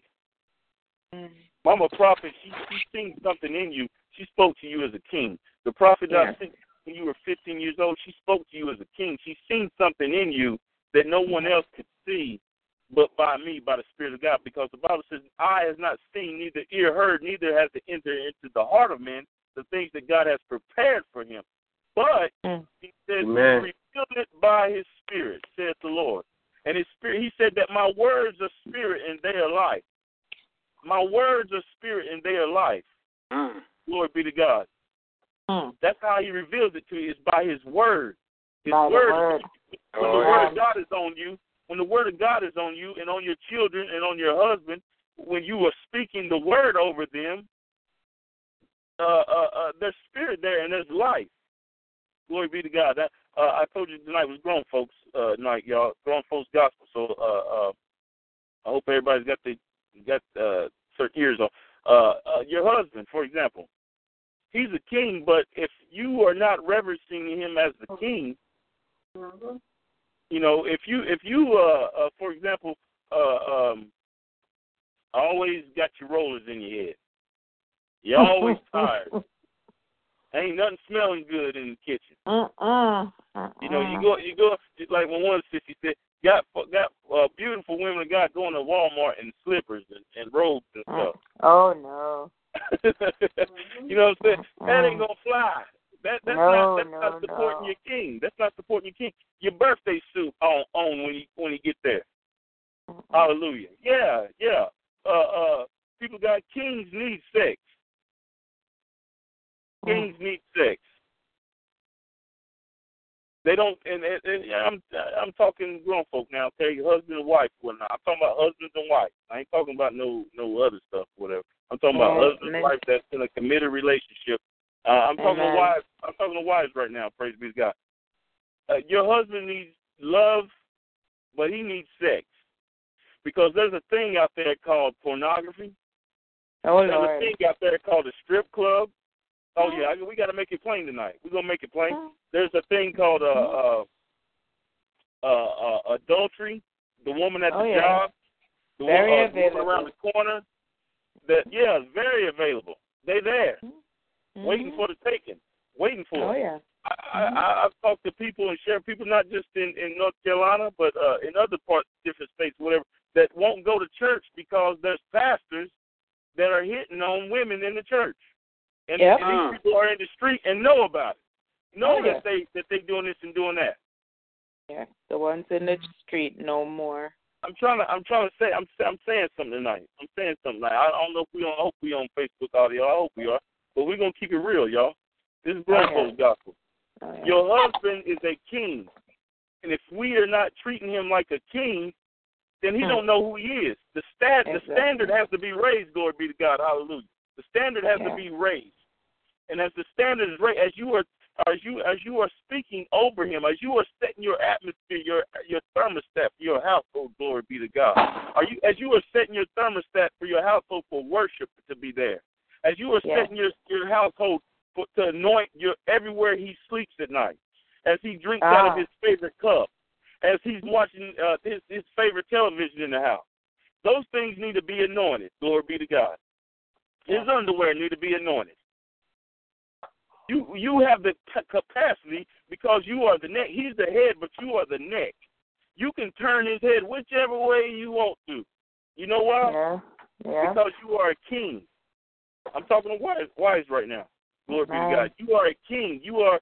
Mm. 1.14 1.28
Mama 1.64 1.88
prophet, 1.96 2.32
she 2.42 2.50
she 2.70 2.78
seen 2.94 3.14
something 3.22 3.54
in 3.54 3.70
you. 3.72 3.86
She 4.12 4.24
spoke 4.26 4.56
to 4.60 4.66
you 4.66 4.84
as 4.84 4.92
a 4.94 5.10
king. 5.10 5.38
The 5.64 5.72
prophet 5.72 6.10
that 6.10 6.16
I 6.18 6.36
Yes. 6.40 6.50
when 6.84 6.96
you 6.96 7.04
were 7.04 7.14
15 7.24 7.60
years 7.60 7.76
old, 7.78 7.98
she 8.04 8.12
spoke 8.12 8.48
to 8.50 8.56
you 8.56 8.70
as 8.70 8.80
a 8.80 8.86
king. 8.96 9.16
She 9.24 9.36
seen 9.48 9.70
something 9.78 10.12
in 10.12 10.32
you 10.32 10.58
that 10.92 11.06
no 11.06 11.20
one 11.20 11.46
else 11.46 11.66
could 11.74 11.86
see, 12.04 12.40
but 12.90 13.14
by 13.16 13.36
me, 13.36 13.60
by 13.60 13.76
the 13.76 13.84
Spirit 13.92 14.14
of 14.14 14.20
God, 14.20 14.40
because 14.44 14.68
the 14.72 14.78
Bible 14.78 15.04
says, 15.08 15.20
"Eye 15.38 15.64
has 15.66 15.78
not 15.78 16.00
seen, 16.12 16.38
neither 16.38 16.64
ear 16.72 16.92
heard, 16.92 17.22
neither 17.22 17.58
has 17.58 17.70
it 17.74 17.84
entered 17.88 18.18
into 18.18 18.52
the 18.54 18.64
heart 18.64 18.90
of 18.90 19.00
man 19.00 19.24
the 19.54 19.64
things 19.64 19.90
that 19.92 20.08
God 20.08 20.26
has 20.26 20.40
prepared 20.48 21.04
for 21.12 21.22
him." 21.22 21.44
But 21.94 22.32
mm. 22.44 22.66
he 22.80 22.92
says, 23.06 23.24
Amen. 23.24 23.62
"Revealed 23.62 24.16
it 24.16 24.28
by 24.40 24.70
His 24.70 24.86
Spirit," 25.02 25.44
saith 25.56 25.76
the 25.82 25.88
Lord. 25.88 26.24
And 26.64 26.76
His 26.76 26.86
Spirit, 26.96 27.22
He 27.22 27.30
said 27.36 27.52
that 27.56 27.68
my 27.72 27.90
words 27.96 28.38
are 28.40 28.50
spirit 28.66 29.02
and 29.08 29.18
they 29.22 29.38
are 29.38 29.50
life. 29.50 29.82
My 30.84 31.02
words 31.02 31.50
are 31.52 31.62
spirit 31.76 32.06
and 32.12 32.22
they 32.22 32.36
are 32.36 32.48
life. 32.48 32.84
Glory 33.88 34.08
be 34.14 34.22
to 34.22 34.32
God. 34.32 34.66
That's 35.82 35.98
how 36.00 36.18
He 36.20 36.30
reveals 36.30 36.72
it 36.74 36.84
to 36.90 36.96
you. 36.96 37.10
Is 37.10 37.16
by 37.24 37.44
His 37.44 37.62
word. 37.64 38.16
His 38.64 38.72
By 38.72 38.88
word. 38.88 39.12
word. 39.12 39.42
When 39.98 40.10
the 40.10 40.18
word 40.18 40.48
of 40.48 40.56
God 40.56 40.76
is 40.78 40.90
on 40.92 41.14
you, 41.16 41.38
when 41.66 41.78
the 41.78 41.84
word 41.84 42.08
of 42.08 42.18
God 42.18 42.44
is 42.44 42.56
on 42.56 42.76
you 42.76 42.94
and 43.00 43.08
on 43.08 43.24
your 43.24 43.36
children 43.50 43.88
and 43.92 44.04
on 44.04 44.18
your 44.18 44.36
husband, 44.36 44.82
when 45.16 45.44
you 45.44 45.58
are 45.66 45.72
speaking 45.86 46.28
the 46.28 46.38
word 46.38 46.76
over 46.76 47.06
them, 47.12 47.48
uh, 48.98 49.22
uh, 49.28 49.46
uh, 49.56 49.72
there's 49.80 49.94
spirit 50.10 50.40
there 50.42 50.62
and 50.64 50.72
there's 50.72 50.86
life. 50.90 51.26
Glory 52.28 52.48
be 52.48 52.62
to 52.62 52.68
God. 52.68 52.96
That 52.96 53.10
uh, 53.36 53.40
I 53.40 53.64
told 53.72 53.88
you 53.88 53.98
tonight 53.98 54.24
was 54.24 54.38
grown 54.42 54.62
folks 54.70 54.94
uh, 55.14 55.32
night, 55.38 55.64
y'all. 55.66 55.92
Grown 56.04 56.22
folks 56.28 56.48
gospel. 56.52 56.86
So 56.92 57.14
uh, 57.18 57.68
uh, 57.68 57.72
I 58.66 58.70
hope 58.70 58.84
everybody's 58.88 59.26
got 59.26 59.38
the 59.44 59.56
got 60.06 60.22
uh, 60.40 60.68
certain 60.96 61.20
ears 61.20 61.38
on. 61.40 61.48
Uh, 61.84 62.14
uh, 62.28 62.40
your 62.46 62.64
husband, 62.64 63.06
for 63.10 63.24
example, 63.24 63.68
he's 64.52 64.68
a 64.74 64.90
king, 64.90 65.24
but 65.26 65.46
if 65.54 65.70
you 65.90 66.22
are 66.22 66.34
not 66.34 66.64
reverencing 66.66 67.40
him 67.40 67.58
as 67.58 67.72
the 67.80 67.96
king, 67.96 68.36
Mm-hmm. 69.16 69.56
you 70.30 70.40
know, 70.40 70.64
if 70.64 70.80
you 70.86 71.02
if 71.02 71.20
you 71.22 71.52
uh, 71.58 72.04
uh 72.04 72.08
for 72.18 72.32
example, 72.32 72.74
uh 73.10 73.70
um 73.70 73.88
always 75.12 75.64
got 75.76 75.90
your 76.00 76.08
rollers 76.08 76.42
in 76.50 76.60
your 76.60 76.86
head. 76.86 76.94
You're 78.02 78.20
always 78.20 78.56
tired. 78.72 79.10
Ain't 80.34 80.56
nothing 80.56 80.78
smelling 80.88 81.24
good 81.30 81.56
in 81.56 81.76
the 81.76 81.76
kitchen. 81.84 82.16
Uh-uh. 82.26 83.04
uh-uh. 83.34 83.48
You 83.60 83.68
know, 83.68 83.80
you 83.82 84.00
go 84.00 84.16
you 84.16 84.34
go 84.34 84.56
like 84.88 85.08
when 85.08 85.22
one 85.22 85.42
sister 85.52 85.74
said, 85.84 85.94
got 86.24 86.44
got 86.72 86.92
uh, 87.12 87.28
beautiful 87.36 87.78
women 87.78 88.02
of 88.02 88.10
God 88.10 88.32
going 88.34 88.54
to 88.54 88.60
Walmart 88.60 89.20
in 89.20 89.32
slippers 89.44 89.84
and, 89.90 90.04
and 90.16 90.32
robes 90.32 90.64
and 90.74 90.84
stuff. 90.84 91.16
Oh 91.42 91.74
no. 91.74 92.30
you 93.84 93.96
know 93.96 94.08
what 94.08 94.16
I'm 94.20 94.24
saying? 94.24 94.44
That 94.66 94.84
ain't 94.84 94.98
gonna 94.98 95.14
fly. 95.22 95.62
That 96.02 96.20
that's 96.24 96.36
No, 96.36 96.50
not 96.50 96.76
that's 96.76 96.90
no, 96.90 97.00
not 97.00 97.20
supporting 97.20 97.60
no. 97.60 97.66
your 97.66 97.76
king. 97.86 98.18
That's 98.22 98.38
not 98.38 98.54
supporting 98.56 98.92
your 98.98 99.10
king. 99.10 99.12
Your 99.40 99.52
birthday 99.52 100.00
suit 100.14 100.34
on 100.40 100.64
on 100.74 101.02
when 101.02 101.14
you 101.14 101.24
when 101.36 101.52
you 101.52 101.58
get 101.58 101.76
there. 101.84 102.02
Hallelujah. 103.10 103.68
Yeah, 103.82 104.26
yeah. 104.40 104.66
Uh 105.06 105.10
uh 105.10 105.64
people 106.00 106.18
got 106.18 106.40
kings 106.52 106.88
need 106.92 107.20
sex. 107.34 107.56
Kings 109.84 110.14
need 110.20 110.40
sex. 110.56 110.80
They 113.44 113.56
don't, 113.56 113.76
and, 113.84 114.04
and, 114.04 114.20
and 114.24 114.54
I'm 114.54 114.82
I'm 115.20 115.32
talking 115.32 115.80
grown 115.84 116.04
folk 116.12 116.28
now. 116.30 116.48
Okay, 116.54 116.78
husband 116.84 117.18
and 117.18 117.26
wife. 117.26 117.50
Well, 117.60 117.74
I'm 117.80 117.98
talking 118.04 118.22
about 118.22 118.36
husbands 118.38 118.72
and 118.76 118.88
wife. 118.88 119.10
I 119.30 119.40
ain't 119.40 119.48
talking 119.50 119.74
about 119.74 119.94
no 119.94 120.24
no 120.36 120.62
other 120.62 120.78
stuff, 120.88 121.08
whatever. 121.16 121.42
I'm 121.70 121.78
talking 121.78 121.96
about 121.96 122.18
Amen. 122.18 122.30
husband 122.30 122.54
and 122.54 122.62
wife 122.62 122.78
that's 122.86 123.02
in 123.10 123.22
a 123.22 123.28
committed 123.28 123.72
relationship. 123.72 124.40
Uh, 124.86 125.10
I'm 125.10 125.16
talking 125.16 125.42
Amen. 125.42 125.54
to 125.54 125.58
wives. 125.58 125.84
I'm 126.04 126.14
talking 126.14 126.34
to 126.34 126.46
wives 126.46 126.72
right 126.76 126.90
now. 126.90 127.10
Praise 127.18 127.34
be 127.40 127.48
to 127.48 127.58
God. 127.58 127.74
Uh, 128.68 128.78
your 128.88 129.12
husband 129.12 129.48
needs 129.48 129.70
love, 130.00 130.44
he 131.68 131.84
sex 132.00 132.26
because 133.24 133.52
there's 133.54 133.72
a 133.72 133.82
thing 133.90 134.16
out 134.16 134.32
there 134.36 134.54
called 134.64 134.94
pornography. 135.02 135.72
Oh 136.64 136.78
There's 136.80 136.92
Lord. 136.92 137.16
a 137.16 137.18
thing 137.20 137.34
out 137.48 137.56
there 137.60 137.78
called 137.78 138.06
a 138.06 138.12
strip 138.24 138.50
club. 138.52 138.90
Oh 139.56 139.70
yeah, 139.76 139.88
I- 139.88 140.02
we 140.02 140.16
got 140.16 140.26
to 140.26 140.32
make 140.32 140.52
it 140.52 140.62
plain 140.62 140.86
tonight. 140.86 141.16
We're 141.24 141.30
gonna 141.30 141.46
make 141.48 141.62
it 141.62 141.72
plain. 141.72 142.10
There's 142.32 142.50
a 142.54 142.62
thing 142.68 142.92
called 142.94 143.22
uh, 143.22 143.26
uh, 143.26 143.84
uh, 145.22 145.26
uh, 145.26 145.94
adultery. 145.94 146.62
The 147.04 147.12
woman 147.12 147.42
at 147.42 147.52
the 147.52 147.58
Oh, 147.58 147.64
yeah. 147.64 147.80
job, 147.80 148.10
the 148.78 148.86
Very 148.86 149.12
uh, 149.12 149.28
the 149.28 149.34
woman 149.34 149.38
available. 149.52 149.70
around 149.70 149.84
the 149.86 150.10
corner. 150.12 150.40
That 151.28 151.44
yeah, 151.50 151.78
it's 151.80 151.90
very 151.94 152.28
available. 152.28 152.76
They 153.06 153.20
there, 153.20 153.58
waiting 154.36 154.72
Mhm. 154.72 154.76
for 154.76 154.88
the 154.88 154.94
taking, 155.04 155.40
waiting 155.76 156.04
for. 156.08 156.18
Oh 156.22 156.30
it. 156.32 156.40
yeah. 156.40 156.58
I, 156.84 157.18
I, 157.20 157.64
I've 157.64 157.72
talked 157.82 158.04
to 158.04 158.12
people 158.12 158.48
and 158.50 158.58
shared 158.66 158.84
people 158.86 159.06
not 159.06 159.30
just 159.30 159.46
in, 159.54 159.74
in 159.76 159.96
North 159.98 160.14
Carolina, 160.24 160.70
but 160.78 160.92
uh, 160.96 161.18
in 161.26 161.36
other 161.40 161.56
parts, 161.68 161.88
different 162.04 162.30
states, 162.34 162.56
whatever, 162.58 162.84
that 163.14 163.30
won't 163.36 163.64
go 163.64 163.78
to 163.78 163.86
church 163.98 164.24
because 164.34 164.76
there's 164.82 165.00
pastors 165.12 165.70
that 166.36 166.50
are 166.50 166.64
hitting 166.64 167.00
on 167.02 167.30
women 167.30 167.62
in 167.62 167.74
the 167.74 167.82
church, 167.82 168.16
and, 168.88 169.00
Yep. 169.00 169.18
and 169.20 169.30
these 169.54 169.60
people 169.60 169.78
are 169.78 169.88
in 169.92 169.98
the 169.98 170.08
street 170.16 170.40
and 170.44 170.62
know 170.62 170.82
about 170.84 171.16
it, 171.16 171.78
know 171.78 171.98
Oh, 172.00 172.04
yeah. 172.04 172.14
that 172.14 172.24
they 172.24 172.46
that 172.54 172.64
they're 172.70 172.80
doing 172.80 173.04
this 173.04 173.16
and 173.22 173.34
doing 173.34 173.56
that. 173.56 173.76
Yeah. 174.68 174.86
The 175.10 175.18
ones 175.18 175.44
in 175.50 175.66
the 175.66 175.76
street 176.06 176.40
no 176.40 176.64
more. 176.64 177.12
I'm 177.44 177.54
trying 177.58 177.78
to 177.78 177.84
I'm 177.90 178.02
trying 178.04 178.28
to 178.28 178.34
say 178.38 178.52
I'm 178.56 178.66
I'm 178.84 178.98
saying 179.06 179.28
something 179.36 179.52
tonight. 179.52 179.82
I'm 180.00 180.06
saying 180.16 180.36
something 180.42 180.60
tonight. 180.62 180.76
I 180.78 180.88
don't 180.90 181.12
know 181.12 181.22
if 181.22 181.28
we 181.34 181.42
on 181.42 181.52
I 181.58 181.62
hope 181.62 181.74
we 181.82 181.92
on 181.92 182.08
Facebook 182.18 182.54
audio. 182.54 182.84
I 182.86 182.92
hope 182.92 183.12
we 183.16 183.26
are, 183.26 183.40
but 183.76 183.84
we're 183.84 183.96
gonna 183.98 184.12
keep 184.18 184.32
it 184.32 184.38
real, 184.38 184.68
y'all. 184.68 184.94
This 185.44 185.56
is 185.56 185.64
grown 185.64 185.84
Okay. 185.84 185.94
folks 185.94 186.16
gospel. 186.18 186.54
Your 187.24 187.56
husband 187.56 188.02
is 188.06 188.18
a 188.24 188.38
king. 188.50 188.88
And 189.62 189.72
if 189.72 189.80
we 189.92 190.16
are 190.16 190.26
not 190.26 190.52
treating 190.62 190.90
him 190.90 191.08
like 191.08 191.30
a 191.30 191.40
king, 191.50 191.92
then 192.62 192.74
he 192.74 192.82
Hmm. 192.82 192.88
don't 192.88 193.06
know 193.06 193.22
who 193.22 193.36
he 193.36 193.66
is. 193.68 193.76
The 193.94 194.02
stat 194.14 194.46
the 194.46 194.60
standard 194.60 195.10
has 195.10 195.28
to 195.30 195.38
be 195.38 195.52
raised, 195.52 195.92
glory 195.94 196.14
be 196.18 196.28
to 196.28 196.34
God, 196.34 196.60
hallelujah. 196.60 197.06
The 197.36 197.42
standard 197.44 197.84
has 197.84 198.00
Yeah. 198.00 198.10
to 198.10 198.14
be 198.14 198.30
raised. 198.30 198.74
And 199.48 199.60
as 199.60 199.72
the 199.74 199.84
standard 199.92 200.30
is 200.30 200.38
raised, 200.40 200.58
as 200.58 200.76
you 200.76 200.94
are 200.94 201.04
as 201.46 201.64
you 201.64 201.82
as 201.82 202.04
you 202.04 202.20
are 202.20 202.28
speaking 202.44 202.86
over 202.92 203.24
him, 203.24 203.44
as 203.44 203.60
you 203.62 203.76
are 203.78 203.86
setting 204.00 204.22
your 204.22 204.40
atmosphere, 204.42 204.98
your 204.98 205.24
your 205.46 205.60
thermostat 205.74 206.28
for 206.36 206.42
your 206.42 206.60
household, 206.60 207.16
glory 207.18 207.42
be 207.48 207.58
to 207.58 207.68
God. 207.68 207.96
Are 208.34 208.44
you 208.44 208.58
as 208.62 208.78
you 208.78 208.94
are 208.94 209.02
setting 209.12 209.34
your 209.34 209.46
thermostat 209.56 210.10
for 210.18 210.26
your 210.26 210.42
household 210.42 210.84
for 210.90 211.02
worship 211.02 211.48
to 211.68 211.76
be 211.76 211.90
there, 211.90 212.22
as 212.64 212.78
you 212.78 212.94
are 212.94 213.00
Yeah. 213.04 213.16
setting 213.16 213.36
your 213.36 213.50
your 213.68 213.88
household 213.88 214.42
for, 214.74 214.86
to 214.96 215.08
anoint 215.08 215.50
your 215.54 215.74
everywhere 215.88 216.36
he 216.36 216.56
sleeps 216.68 216.94
at 217.00 217.10
night, 217.10 217.36
as 217.86 217.98
he 218.02 218.14
drinks 218.16 218.44
out 218.44 218.66
of 218.68 218.72
Ah. 218.72 218.76
his 218.78 218.88
favorite 219.02 219.34
cup, 219.40 219.68
as 220.22 220.38
he's 220.42 220.62
watching 220.64 221.12
uh, 221.22 221.36
his 221.44 221.60
his 221.68 221.84
favorite 221.96 222.26
television 222.30 222.82
in 222.82 222.90
the 222.90 223.00
house. 223.00 223.24
Those 223.84 224.04
things 224.12 224.36
need 224.38 224.54
to 224.54 224.62
be 224.62 224.84
anointed. 224.84 225.30
Glory 225.40 225.62
be 225.66 225.78
to 225.78 225.86
God. 225.86 226.16
His 227.06 227.26
underwear 227.28 227.74
need 227.74 227.90
to 227.90 227.96
be 227.96 228.14
anointed. 228.14 228.54
You 230.28 230.46
you 230.56 230.80
have 230.80 231.02
the 231.02 231.14
c- 231.34 231.40
capacity 231.50 232.26
because 232.48 232.82
you 232.84 233.02
are 233.04 233.18
the 233.18 233.28
neck. 233.28 233.48
He's 233.48 233.76
the 233.76 233.86
head, 233.86 234.14
but 234.20 234.30
you 234.40 234.54
are 234.54 234.66
the 234.68 234.78
neck. 234.78 235.14
You 235.76 235.90
can 235.92 236.12
turn 236.12 236.46
his 236.46 236.60
head 236.62 236.82
whichever 236.84 237.36
way 237.36 237.68
you 237.74 237.90
want 237.90 238.18
to. 238.28 238.44
You 238.96 239.06
know 239.08 239.22
why? 239.22 239.50
Yeah. 239.50 239.78
Yeah. 240.24 240.48
Because 240.50 240.70
you 240.86 240.94
are 240.96 241.10
a 241.10 241.14
king. 241.28 241.62
I'm 242.54 242.64
talking 242.64 242.96
to 242.96 243.02
wise, 243.02 243.26
wives 243.36 243.66
right 243.70 243.88
now. 243.88 244.06
Glory 244.52 244.66
be 244.66 244.72
to 244.72 244.96
God. 244.96 245.10
You 245.18 245.34
are 245.34 245.48
a 245.48 245.56
king. 245.66 246.00
You 246.02 246.18
are 246.18 246.38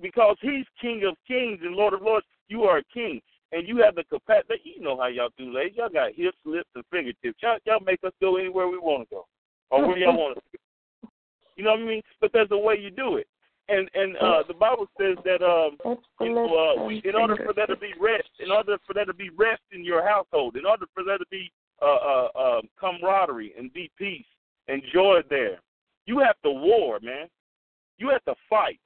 because 0.00 0.36
he's 0.40 0.66
King 0.80 1.04
of 1.08 1.16
Kings 1.26 1.60
and 1.62 1.74
Lord 1.74 1.94
of 1.94 2.02
Lords. 2.02 2.26
You 2.48 2.64
are 2.64 2.78
a 2.78 2.84
king, 2.92 3.20
and 3.52 3.66
you 3.68 3.78
have 3.78 3.94
the 3.94 4.04
capacity. 4.04 4.74
You 4.76 4.82
know 4.82 4.96
how 4.96 5.06
y'all 5.06 5.30
do, 5.38 5.52
ladies. 5.52 5.76
Y'all 5.76 5.88
got 5.88 6.12
hips, 6.14 6.36
lips, 6.44 6.68
and 6.74 6.84
fingertips. 6.90 7.38
Y'all, 7.42 7.58
y'all 7.64 7.80
make 7.84 8.00
us 8.04 8.12
go 8.20 8.36
anywhere 8.36 8.68
we 8.68 8.78
want 8.78 9.08
to 9.08 9.14
go, 9.14 9.26
or 9.70 9.86
where 9.86 9.98
y'all 9.98 10.16
want 10.16 10.36
to 10.36 10.42
go. 10.52 11.10
You 11.56 11.64
know 11.64 11.72
what 11.72 11.80
I 11.80 11.84
mean? 11.84 12.02
But 12.20 12.32
there's 12.32 12.48
a 12.50 12.58
way 12.58 12.78
you 12.80 12.90
do 12.90 13.16
it, 13.16 13.26
and 13.68 13.88
and 13.94 14.16
uh, 14.16 14.42
the 14.48 14.54
Bible 14.54 14.86
says 14.98 15.16
that 15.24 15.42
um, 15.42 15.76
you 16.20 16.34
know, 16.34 16.76
uh, 16.78 16.88
and 16.88 17.04
in 17.04 17.14
order 17.14 17.36
for 17.36 17.52
there 17.54 17.66
to 17.66 17.76
be 17.76 17.92
rest, 18.00 18.28
in 18.40 18.50
order 18.50 18.76
for 18.86 18.94
there 18.94 19.04
to 19.04 19.14
be 19.14 19.30
rest 19.30 19.62
in 19.72 19.84
your 19.84 20.06
household, 20.06 20.56
in 20.56 20.66
order 20.66 20.86
for 20.94 21.04
there 21.04 21.18
to 21.18 21.26
be 21.30 21.52
uh, 21.80 21.84
uh, 21.84 22.28
uh, 22.38 22.60
camaraderie 22.78 23.52
and 23.58 23.72
be 23.72 23.90
peace 23.98 24.26
and 24.68 24.82
joy 24.92 25.20
there, 25.28 25.58
you 26.06 26.18
have 26.18 26.36
to 26.44 26.50
war, 26.50 26.98
man. 27.02 27.28
You 28.02 28.08
have 28.08 28.24
to 28.24 28.34
fight. 28.50 28.80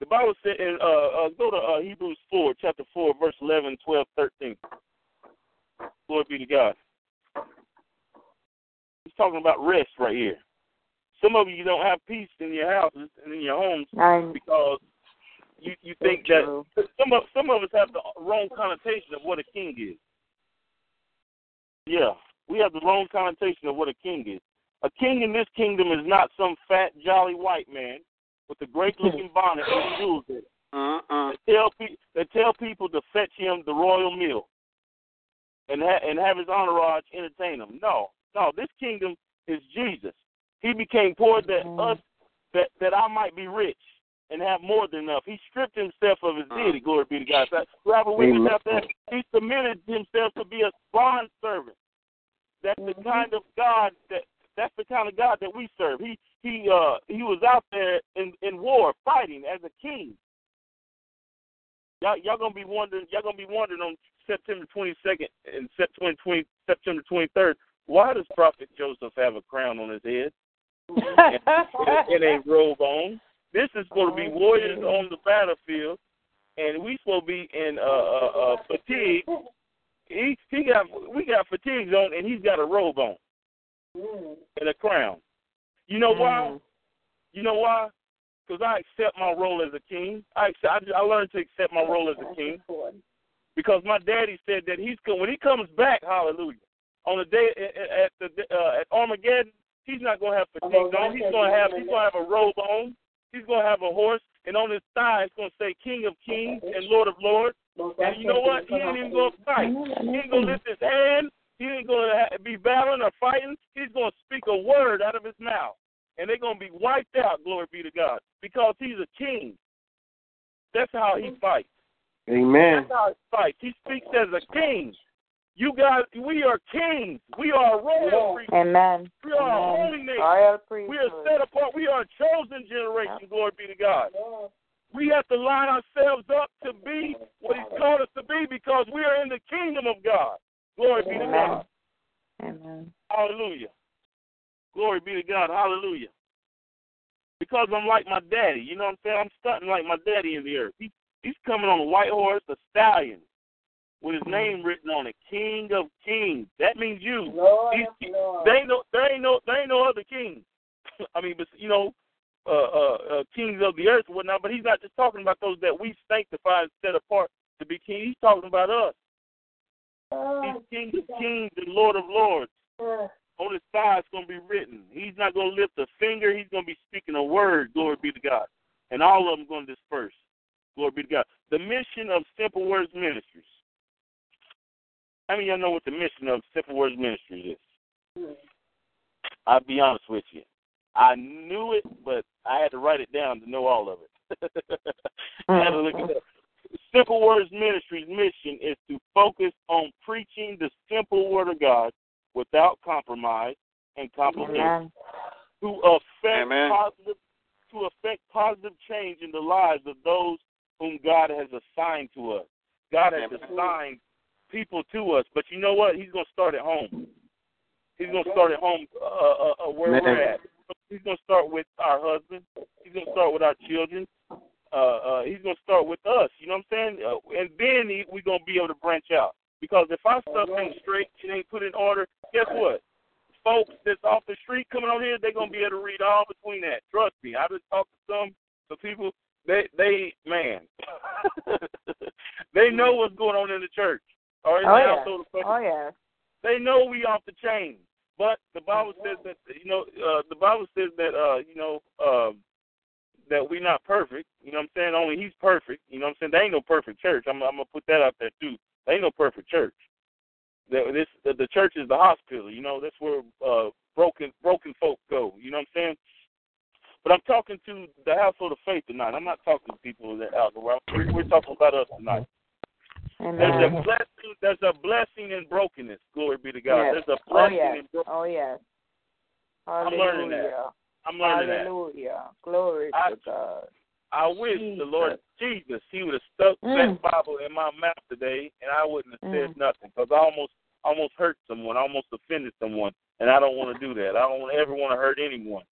The 0.00 0.06
Bible 0.06 0.34
said, 0.42 0.56
in, 0.60 0.76
uh, 0.82 0.84
uh, 0.84 1.28
go 1.38 1.50
to 1.50 1.56
uh, 1.56 1.80
Hebrews 1.80 2.18
4, 2.30 2.52
chapter 2.60 2.82
4, 2.92 3.14
verse 3.18 3.34
11, 3.40 3.78
12, 3.82 4.06
13. 4.16 4.56
Glory 6.06 6.24
be 6.28 6.38
to 6.38 6.44
God. 6.44 6.74
He's 9.04 9.14
talking 9.16 9.40
about 9.40 9.64
rest 9.66 9.88
right 9.98 10.14
here. 10.14 10.36
Some 11.22 11.36
of 11.36 11.48
you 11.48 11.64
don't 11.64 11.86
have 11.86 12.00
peace 12.06 12.28
in 12.38 12.52
your 12.52 12.70
houses 12.70 13.08
and 13.24 13.32
in 13.32 13.40
your 13.40 13.56
homes 13.56 13.86
I'm 13.98 14.34
because 14.34 14.78
you 15.58 15.72
you 15.82 15.94
think 16.02 16.26
that 16.28 16.44
some 16.98 17.12
of 17.12 17.22
some 17.34 17.50
of 17.50 17.62
us 17.62 17.68
have 17.74 17.92
the 17.92 18.00
wrong 18.18 18.48
connotation 18.54 19.14
of 19.14 19.22
what 19.22 19.38
a 19.38 19.44
king 19.54 19.74
is. 19.78 19.96
Yeah, 21.86 22.12
we 22.48 22.58
have 22.58 22.72
the 22.72 22.80
wrong 22.80 23.06
connotation 23.10 23.68
of 23.68 23.76
what 23.76 23.88
a 23.88 23.94
king 24.02 24.24
is. 24.26 24.40
A 24.82 24.90
king 24.98 25.22
in 25.22 25.32
this 25.32 25.46
kingdom 25.54 25.88
is 25.88 26.06
not 26.06 26.30
some 26.38 26.56
fat, 26.68 26.92
jolly 27.02 27.34
white 27.34 27.68
man 27.72 27.98
with 28.50 28.60
a 28.60 28.66
great-looking 28.66 29.30
bonnet 29.34 29.64
and 29.66 29.98
jewels 29.98 30.24
in 30.28 30.36
it. 30.36 30.44
Uh-uh. 30.72 31.30
That 31.30 31.38
tell 31.48 31.70
pe- 31.80 31.96
that 32.14 32.30
tell 32.32 32.52
people 32.52 32.88
to 32.90 33.00
fetch 33.12 33.32
him 33.36 33.62
the 33.64 33.72
royal 33.72 34.14
meal 34.14 34.48
and 35.68 35.80
ha- 35.82 36.00
and 36.06 36.18
have 36.18 36.36
his 36.36 36.48
entourage 36.48 37.04
entertain 37.16 37.60
him. 37.60 37.80
No, 37.82 38.08
no, 38.34 38.52
this 38.56 38.68
kingdom 38.78 39.14
is 39.48 39.60
Jesus. 39.74 40.12
He 40.60 40.72
became 40.72 41.14
poor 41.16 41.42
that 41.42 41.64
mm-hmm. 41.64 41.80
us 41.80 41.98
that 42.52 42.68
that 42.80 42.94
I 42.94 43.08
might 43.08 43.34
be 43.34 43.48
rich 43.48 43.78
and 44.30 44.40
have 44.42 44.60
more 44.62 44.86
than 44.86 45.00
enough. 45.00 45.24
He 45.26 45.40
stripped 45.50 45.76
himself 45.76 46.18
of 46.22 46.36
his 46.36 46.46
uh-huh. 46.50 46.62
deity. 46.62 46.80
Glory 46.80 47.04
be 47.08 47.18
to 47.18 47.24
God. 47.24 47.48
Have 47.52 48.06
a 48.06 48.10
out 48.10 48.62
there. 48.64 48.82
He 49.10 49.22
submitted 49.34 49.80
himself 49.86 50.34
to 50.34 50.44
be 50.44 50.62
a 50.62 50.70
bond 50.92 51.28
servant. 51.42 51.76
That's 52.62 52.78
the 52.78 52.92
mm-hmm. 52.92 53.08
kind 53.08 53.34
of 53.34 53.42
God 53.56 53.92
that 54.10 54.22
that's 54.60 54.74
the 54.76 54.84
kind 54.84 55.08
of 55.08 55.16
God 55.16 55.38
that 55.40 55.54
we 55.54 55.68
serve. 55.78 56.00
He 56.00 56.18
he 56.42 56.68
uh 56.70 56.96
he 57.08 57.22
was 57.22 57.40
out 57.48 57.64
there 57.72 58.00
in 58.16 58.32
in 58.42 58.58
war 58.58 58.92
fighting 59.04 59.44
as 59.52 59.60
a 59.64 59.70
king. 59.80 60.12
Y'all 62.02 62.18
y'all 62.22 62.36
gonna 62.36 62.52
be 62.52 62.66
wondering 62.66 63.06
y'all 63.10 63.22
gonna 63.22 63.36
be 63.38 63.46
wondering 63.48 63.80
on 63.80 63.96
September 64.26 64.66
twenty 64.70 64.94
second 65.02 65.28
and 65.50 65.70
September 65.78 66.14
twenty 66.22 66.44
September 66.66 67.02
twenty 67.08 67.28
third. 67.34 67.56
Why 67.86 68.12
does 68.12 68.26
Prophet 68.34 68.68
Joseph 68.76 69.14
have 69.16 69.34
a 69.34 69.40
crown 69.42 69.78
on 69.78 69.90
his 69.90 70.02
head? 70.04 70.30
and, 70.90 72.22
and 72.22 72.24
a 72.24 72.50
robe 72.50 72.80
on. 72.80 73.18
This 73.54 73.68
is 73.74 73.86
supposed 73.88 74.16
to 74.16 74.22
be 74.22 74.28
warriors 74.28 74.78
on 74.78 75.08
the 75.08 75.16
battlefield, 75.24 75.98
and 76.58 76.84
we 76.84 76.98
supposed 77.02 77.22
to 77.22 77.26
be 77.26 77.48
in 77.54 77.78
uh, 77.78 77.82
uh, 77.82 78.52
uh, 78.52 78.56
fatigue. 78.66 79.24
He 80.04 80.36
he 80.50 80.64
got 80.64 80.84
we 81.14 81.24
got 81.24 81.48
fatigues 81.48 81.94
on, 81.94 82.12
and 82.14 82.26
he's 82.26 82.42
got 82.42 82.58
a 82.58 82.64
robe 82.64 82.98
on 82.98 83.16
and 83.94 84.68
a 84.68 84.74
crown. 84.74 85.16
You 85.86 85.98
know 85.98 86.12
why? 86.12 86.56
You 87.32 87.42
know 87.42 87.54
why? 87.54 87.88
Because 88.46 88.62
I 88.64 88.80
accept 88.80 89.18
my 89.18 89.32
role 89.32 89.62
as 89.62 89.72
a 89.74 89.80
king. 89.88 90.24
I 90.36 90.48
accept, 90.48 90.90
I, 90.94 90.98
I 90.98 91.00
learned 91.02 91.30
to 91.32 91.38
accept 91.38 91.72
my 91.72 91.82
role 91.82 92.10
as 92.10 92.16
a 92.18 92.34
king 92.34 92.58
because 93.56 93.82
my 93.84 93.98
daddy 93.98 94.38
said 94.46 94.62
that 94.66 94.78
he's 94.78 94.96
when 95.06 95.30
he 95.30 95.36
comes 95.36 95.68
back, 95.76 96.00
hallelujah, 96.02 96.58
on 97.06 97.18
the 97.18 97.24
day 97.24 97.50
at 97.56 98.12
the 98.18 98.26
uh, 98.54 98.80
at 98.80 98.86
Armageddon, 98.90 99.52
he's 99.84 100.00
not 100.00 100.20
going 100.20 100.32
to 100.32 100.38
have 100.38 100.48
fatigue 100.52 100.94
on. 100.94 101.12
He's 101.12 101.30
going 101.30 101.50
to 101.50 101.56
have 101.56 101.70
he's 101.76 101.86
going 101.86 102.02
to 102.02 102.10
have 102.10 102.18
a 102.18 102.28
robe 102.28 102.58
on. 102.58 102.96
He's 103.32 103.46
going 103.46 103.62
to 103.62 103.68
have 103.68 103.82
a 103.82 103.92
horse, 103.94 104.22
and 104.46 104.56
on 104.56 104.70
his 104.70 104.82
thigh 104.94 105.24
it's 105.24 105.34
going 105.36 105.50
to 105.50 105.58
say 105.60 105.74
King 105.82 106.06
of 106.06 106.14
Kings 106.24 106.62
and 106.62 106.86
Lord 106.86 107.08
of 107.08 107.14
Lords. 107.20 107.56
And 107.78 108.20
you 108.20 108.26
know 108.26 108.40
what? 108.40 108.64
He 108.68 108.74
ain't 108.74 108.96
even 108.96 109.12
going 109.12 109.32
to 109.32 109.44
fight. 109.44 109.70
He 109.70 110.08
ain't 110.08 110.30
to 110.30 110.38
lift 110.38 110.66
his 110.66 110.80
hand. 110.80 111.30
He 111.58 111.66
ain't 111.66 111.86
going 111.86 112.08
to 112.08 112.38
be 112.40 112.56
battling 112.56 113.02
or 113.02 113.12
fighting. 113.20 113.54
He's 113.74 113.92
going 113.92 114.10
to 114.10 114.16
speak 114.24 114.44
a 114.48 114.49
word 114.60 115.02
out 115.02 115.14
of 115.14 115.24
his 115.24 115.34
mouth, 115.38 115.76
and 116.18 116.28
they're 116.28 116.38
going 116.38 116.58
to 116.58 116.64
be 116.64 116.70
wiped 116.72 117.16
out. 117.16 117.42
Glory 117.44 117.66
be 117.72 117.82
to 117.82 117.90
God, 117.90 118.20
because 118.42 118.74
he's 118.78 118.98
a 119.02 119.06
king. 119.18 119.54
That's 120.74 120.92
how 120.92 121.16
he 121.16 121.30
fights. 121.40 121.68
Amen. 122.28 122.86
That's 122.88 122.92
how 122.92 123.08
he 123.08 123.36
fights. 123.36 123.58
He 123.60 123.72
speaks 123.84 124.06
as 124.14 124.28
a 124.32 124.52
king. 124.52 124.94
You 125.56 125.72
guys, 125.76 126.04
we 126.16 126.42
are 126.42 126.58
kings. 126.72 127.20
We 127.36 127.52
are 127.52 127.82
royal 127.82 128.34
priests. 128.34 128.52
Amen. 128.54 129.10
We 129.24 129.32
are 129.32 129.48
a 129.48 129.62
Amen. 129.62 129.76
holy 129.76 130.02
nation. 130.02 130.88
We 130.88 130.96
are 130.96 131.10
set 131.24 131.42
apart. 131.42 131.72
We 131.74 131.86
are 131.86 132.02
a 132.02 132.06
chosen 132.16 132.66
generation. 132.68 133.28
Glory 133.28 133.52
be 133.58 133.66
to 133.66 133.74
God. 133.74 134.10
We 134.94 135.08
have 135.14 135.26
to 135.28 135.36
line 135.36 135.68
ourselves 135.68 136.24
up 136.34 136.50
to 136.64 136.72
be 136.84 137.14
what 137.40 137.56
He's 137.56 137.78
called 137.78 138.00
us 138.00 138.08
to 138.16 138.22
be 138.22 138.46
because 138.48 138.86
we 138.92 139.02
are 139.02 139.22
in 139.22 139.28
the 139.28 139.38
kingdom 139.50 139.86
of 139.86 140.02
God. 140.02 140.36
Glory 140.76 141.02
be 141.02 141.18
to 141.18 141.26
God. 141.26 141.64
Amen. 142.42 142.92
Hallelujah. 143.10 143.68
Glory 144.74 145.00
be 145.00 145.14
to 145.14 145.22
God. 145.22 145.50
Hallelujah. 145.50 146.08
Because 147.38 147.68
I'm 147.74 147.86
like 147.86 148.06
my 148.06 148.20
daddy. 148.30 148.60
You 148.60 148.76
know 148.76 148.84
what 148.84 148.90
I'm 148.90 148.96
saying? 149.04 149.18
I'm 149.18 149.30
stunting 149.40 149.68
like 149.68 149.84
my 149.84 149.96
daddy 150.04 150.36
in 150.36 150.44
the 150.44 150.56
earth. 150.56 150.74
He, 150.78 150.90
he's 151.22 151.34
coming 151.46 151.68
on 151.68 151.80
a 151.80 151.84
white 151.84 152.10
horse, 152.10 152.42
a 152.48 152.56
stallion, 152.70 153.20
with 154.02 154.14
his 154.14 154.22
name 154.26 154.62
written 154.62 154.90
on 154.90 155.06
it, 155.06 155.16
King 155.28 155.70
of 155.72 155.86
Kings. 156.04 156.46
That 156.58 156.76
means 156.76 157.00
you. 157.02 157.32
Lord, 157.34 157.76
He's, 157.76 158.10
Lord. 158.12 158.46
there 158.46 158.56
ain't 158.56 158.68
no, 158.68 158.82
there 158.92 159.12
ain't 159.12 159.22
no, 159.22 159.40
there 159.46 159.60
ain't 159.60 159.68
no 159.70 159.88
other 159.88 160.04
king. 160.08 160.42
I 161.14 161.20
mean, 161.20 161.34
but 161.36 161.48
you 161.56 161.68
know, 161.68 161.94
uh, 162.46 162.50
uh, 162.50 162.98
uh, 163.10 163.24
kings 163.34 163.60
of 163.64 163.76
the 163.76 163.88
earth 163.88 164.04
and 164.08 164.16
whatnot. 164.16 164.42
But 164.42 164.52
he's 164.52 164.64
not 164.64 164.80
just 164.80 164.96
talking 164.96 165.22
about 165.22 165.38
those 165.40 165.58
that 165.62 165.78
we 165.78 165.94
sanctify 166.10 166.62
and 166.62 166.70
set 166.84 166.94
apart 166.94 167.30
to 167.58 167.66
be 167.66 167.80
king. 167.84 168.04
He's 168.06 168.16
talking 168.20 168.48
about 168.48 168.70
us. 168.70 168.94
He's 170.10 170.62
King 170.70 170.92
of 170.98 171.18
Kings 171.18 171.50
and 171.56 171.68
Lord 171.68 171.96
of 171.96 172.04
Lords. 172.08 172.50
On 173.40 173.54
his 173.54 173.62
thigh 173.72 173.98
it's 173.98 174.08
going 174.12 174.26
to 174.26 174.28
be 174.28 174.38
written. 174.46 174.82
He's 174.90 175.14
not 175.16 175.32
going 175.32 175.56
to 175.56 175.60
lift 175.60 175.78
a 175.78 175.86
finger. 175.98 176.36
He's 176.36 176.48
going 176.50 176.64
to 176.64 176.66
be 176.66 176.78
speaking 176.88 177.14
a 177.14 177.24
word. 177.24 177.72
Glory 177.72 177.96
be 178.02 178.12
to 178.12 178.20
God. 178.20 178.44
And 178.90 179.02
all 179.02 179.32
of 179.32 179.38
them 179.38 179.48
going 179.48 179.66
to 179.66 179.74
disperse. 179.74 180.12
Glory 180.76 180.92
be 180.96 181.02
to 181.04 181.08
God. 181.08 181.24
The 181.50 181.58
mission 181.58 182.10
of 182.12 182.22
Simple 182.38 182.66
Words 182.66 182.90
Ministries. 182.94 183.48
I 185.30 185.38
mean, 185.38 185.46
y'all 185.46 185.58
know 185.58 185.70
what 185.70 185.84
the 185.86 185.90
mission 185.90 186.28
of 186.28 186.42
Simple 186.54 186.76
Words 186.76 186.96
Ministries 186.98 187.56
is. 187.56 188.24
I'll 189.46 189.60
be 189.60 189.80
honest 189.80 190.04
with 190.10 190.24
you. 190.32 190.42
I 190.94 191.14
knew 191.14 191.72
it, 191.72 191.84
but 192.04 192.24
I 192.44 192.58
had 192.58 192.72
to 192.72 192.78
write 192.78 193.00
it 193.00 193.10
down 193.10 193.40
to 193.40 193.48
know 193.48 193.66
all 193.66 193.90
of 193.90 194.00
it. 194.02 194.52
I 195.48 195.58
had 195.58 195.70
to 195.70 195.80
look 195.80 195.94
it 195.94 196.16
up. 196.16 196.22
Simple 196.94 197.26
Words 197.26 197.50
Ministries' 197.52 198.06
mission 198.06 198.58
is 198.60 198.76
to 198.88 198.98
focus 199.14 199.52
on 199.68 199.90
preaching 200.04 200.58
the 200.60 200.68
simple 200.90 201.30
word 201.30 201.48
of 201.48 201.58
God 201.58 201.90
without 202.34 202.78
compromise 202.84 203.56
and 203.96 204.12
complication. 204.12 204.60
Amen. 204.60 204.92
To 205.62 205.68
affect 205.84 206.46
Amen. 206.46 206.70
positive 206.70 207.16
to 207.70 207.86
affect 207.86 208.20
positive 208.32 208.72
change 208.88 209.18
in 209.22 209.30
the 209.30 209.38
lives 209.38 209.82
of 209.86 209.96
those 210.04 210.38
whom 210.80 210.98
God 211.04 211.30
has 211.30 211.46
assigned 211.48 212.08
to 212.14 212.32
us. 212.32 212.46
God 212.92 213.12
has 213.12 213.30
assigned 213.30 213.98
people 214.50 214.82
to 214.92 215.12
us, 215.12 215.24
but 215.34 215.44
you 215.50 215.60
know 215.60 215.74
what? 215.74 215.94
He's 215.94 216.10
going 216.10 216.24
to 216.24 216.32
start 216.32 216.54
at 216.54 216.62
home. 216.62 217.06
He's 217.96 218.08
going 218.08 218.24
to 218.24 218.30
start 218.32 218.50
at 218.52 218.58
home 218.58 218.86
uh, 219.00 219.04
uh, 219.04 219.68
uh, 219.68 219.70
where 219.70 219.92
Man. 219.92 220.02
we're 220.02 220.22
at. 220.22 220.40
He's 220.88 221.00
going 221.04 221.16
to 221.16 221.22
start 221.22 221.50
with 221.50 221.66
our 221.78 222.00
husband. 222.02 222.42
He's 222.82 222.92
going 222.92 223.06
to 223.06 223.12
start 223.12 223.32
with 223.32 223.42
our 223.42 223.54
children. 223.68 224.06
Uh, 224.72 224.74
uh, 224.74 225.22
he's 225.24 225.42
going 225.42 225.54
to 225.54 225.62
start 225.62 225.86
with 225.86 226.00
us. 226.06 226.30
You 226.38 226.48
know 226.48 226.54
what 226.54 226.78
I'm 226.78 226.96
saying? 226.96 226.98
Uh, 227.04 227.38
and 227.38 227.50
then 227.58 227.88
he, 227.88 228.04
we're 228.10 228.22
going 228.22 228.38
to 228.38 228.44
be 228.44 228.56
able 228.56 228.68
to 228.68 228.74
branch 228.74 229.06
out. 229.12 229.34
Because 229.60 229.86
if 229.90 230.00
our 230.04 230.22
stuff 230.22 230.48
ain't 230.58 230.76
straight, 230.80 231.08
it 231.22 231.30
ain't 231.30 231.48
put 231.48 231.62
in 231.62 231.74
order, 231.74 232.06
guess 232.32 232.46
what? 232.50 232.82
Folks 233.44 233.72
that's 233.84 234.02
off 234.04 234.22
the 234.28 234.36
street 234.42 234.66
coming 234.70 234.90
on 234.90 235.02
here, 235.02 235.18
they're 235.20 235.32
going 235.32 235.48
to 235.48 235.52
be 235.52 235.64
able 235.64 235.78
to 235.78 235.84
read 235.84 236.02
all 236.02 236.24
between 236.28 236.60
that. 236.62 236.82
Trust 236.90 237.14
me. 237.22 237.34
I've 237.34 237.48
been 237.48 237.60
talking 237.70 237.92
to 238.08 238.12
some, 238.12 238.34
some 238.68 238.78
people, 238.78 239.12
they, 239.46 239.68
they 239.76 240.12
man, 240.26 240.60
they 242.54 242.70
know 242.70 242.94
what's 242.94 243.16
going 243.16 243.36
on 243.36 243.50
in 243.50 243.60
the 243.60 243.68
church. 243.74 244.02
Or 244.44 244.62
in 244.62 244.68
Oh 244.68 244.76
yeah. 244.76 244.96
household. 244.96 245.26
Oh 245.34 245.58
yeah. 245.58 245.90
They 246.42 246.58
know 246.58 246.84
we 246.84 247.04
off 247.04 247.22
the 247.26 247.32
chain. 247.42 247.76
But 248.18 248.38
the 248.54 248.60
Bible 248.60 248.92
says 249.02 249.16
that 249.24 249.36
you 249.62 249.70
know 249.70 249.84
uh, 249.96 250.22
the 250.28 250.36
Bible 250.36 250.66
says 250.76 250.90
that 250.98 251.14
uh, 251.14 251.38
you 251.38 251.56
know 251.56 251.80
um, 252.04 252.38
that 253.30 253.48
we're 253.48 253.62
not 253.62 253.82
perfect. 253.84 254.26
You 254.42 254.52
know 254.52 254.58
what 254.58 254.64
I'm 254.64 254.70
saying? 254.76 254.94
Only 254.94 255.16
He's 255.16 255.32
perfect. 255.40 255.82
You 255.88 255.98
know 255.98 256.06
what 256.06 256.10
I'm 256.10 256.16
saying? 256.20 256.32
There 256.32 256.42
ain't 256.44 256.52
no 256.52 256.60
perfect 256.60 257.00
church. 257.00 257.24
I'm, 257.28 257.42
I'm 257.42 257.52
gonna 257.56 257.64
put 257.72 257.84
that 257.86 258.02
out 258.02 258.14
there 258.20 258.30
too. 258.40 258.56
There 258.86 258.94
ain't 258.94 259.02
no 259.02 259.10
perfect 259.10 259.48
church. 259.48 259.74
The, 260.70 260.84
this 260.92 261.06
the, 261.24 261.32
the 261.34 261.48
church 261.48 261.74
is 261.76 261.88
the 261.88 261.96
hospital. 261.96 262.50
You 262.50 262.62
know 262.62 262.80
that's 262.80 262.96
where 263.00 263.20
uh, 263.46 263.70
broken 263.96 264.32
broken 264.42 264.72
folk 264.80 264.98
go. 265.10 265.34
You 265.40 265.50
know 265.50 265.58
what 265.58 265.66
I'm 265.76 265.82
saying? 265.82 265.96
But 267.02 267.12
I'm 267.12 267.20
talking 267.26 267.58
to 267.66 267.86
the 268.04 268.14
household 268.14 268.52
of 268.52 268.58
faith 268.64 268.84
tonight. 268.86 269.14
I'm 269.14 269.24
not 269.24 269.40
talking 269.44 269.72
to 269.72 269.78
people 269.82 270.16
that 270.18 270.34
out 270.34 270.52
the 270.54 270.60
world. 270.60 270.82
We're, 270.92 271.10
we're 271.12 271.22
talking 271.24 271.54
about 271.56 271.74
us 271.74 271.86
tonight. 271.96 272.26
There's 273.18 273.72
a 273.72 273.82
blessing. 273.82 274.34
There's 274.40 274.58
a 274.62 274.72
blessing 274.78 275.32
in 275.32 275.46
brokenness. 275.48 275.98
Glory 276.14 276.36
be 276.42 276.52
to 276.52 276.60
God. 276.60 276.82
Yes. 276.82 276.94
There's 277.06 277.18
a 277.18 277.20
Oh 277.28 277.32
blessing 277.32 277.56
yes. 277.56 277.76
in 277.80 277.86
brokenness. 277.92 278.14
Oh 278.16 278.24
yes. 278.24 278.58
I'm 279.66 279.92
learning 279.92 280.30
that. 280.30 280.36
Hallelujah. 280.36 280.72
I'm 281.06 281.18
learning 281.18 281.48
that. 281.48 281.66
Hallelujah. 281.66 282.22
Glory 282.42 282.90
I- 282.94 283.10
to 283.10 283.16
God. 283.24 283.64
I 284.12 284.26
wish 284.26 284.58
the 284.58 284.84
Lord 284.84 285.18
Jesus 285.38 285.80
He 285.90 286.02
would 286.02 286.14
have 286.14 286.22
stuck 286.34 286.58
Mm. 286.62 286.74
that 287.00 287.02
Bible 287.02 287.38
in 287.38 287.52
my 287.52 287.70
mouth 287.78 287.98
today, 288.08 288.50
and 288.60 288.70
I 288.70 288.84
wouldn't 288.84 289.14
have 289.14 289.30
said 289.32 289.50
Mm. 289.50 289.56
nothing 289.56 289.92
because 289.94 290.10
I 290.10 290.16
almost 290.18 290.52
almost 290.82 291.12
hurt 291.18 291.36
someone, 291.46 291.76
I 291.76 291.80
almost 291.80 292.06
offended 292.10 292.54
someone, 292.58 292.92
and 293.20 293.28
I 293.30 293.38
don't 293.38 293.56
want 293.56 293.78
to 293.78 293.86
do 293.86 293.92
that. 293.94 294.16
I 294.16 294.20
don't 294.26 294.50
ever 294.50 294.74
want 294.74 294.92
to 294.92 294.96
hurt 294.96 295.18
anyone. 295.18 295.64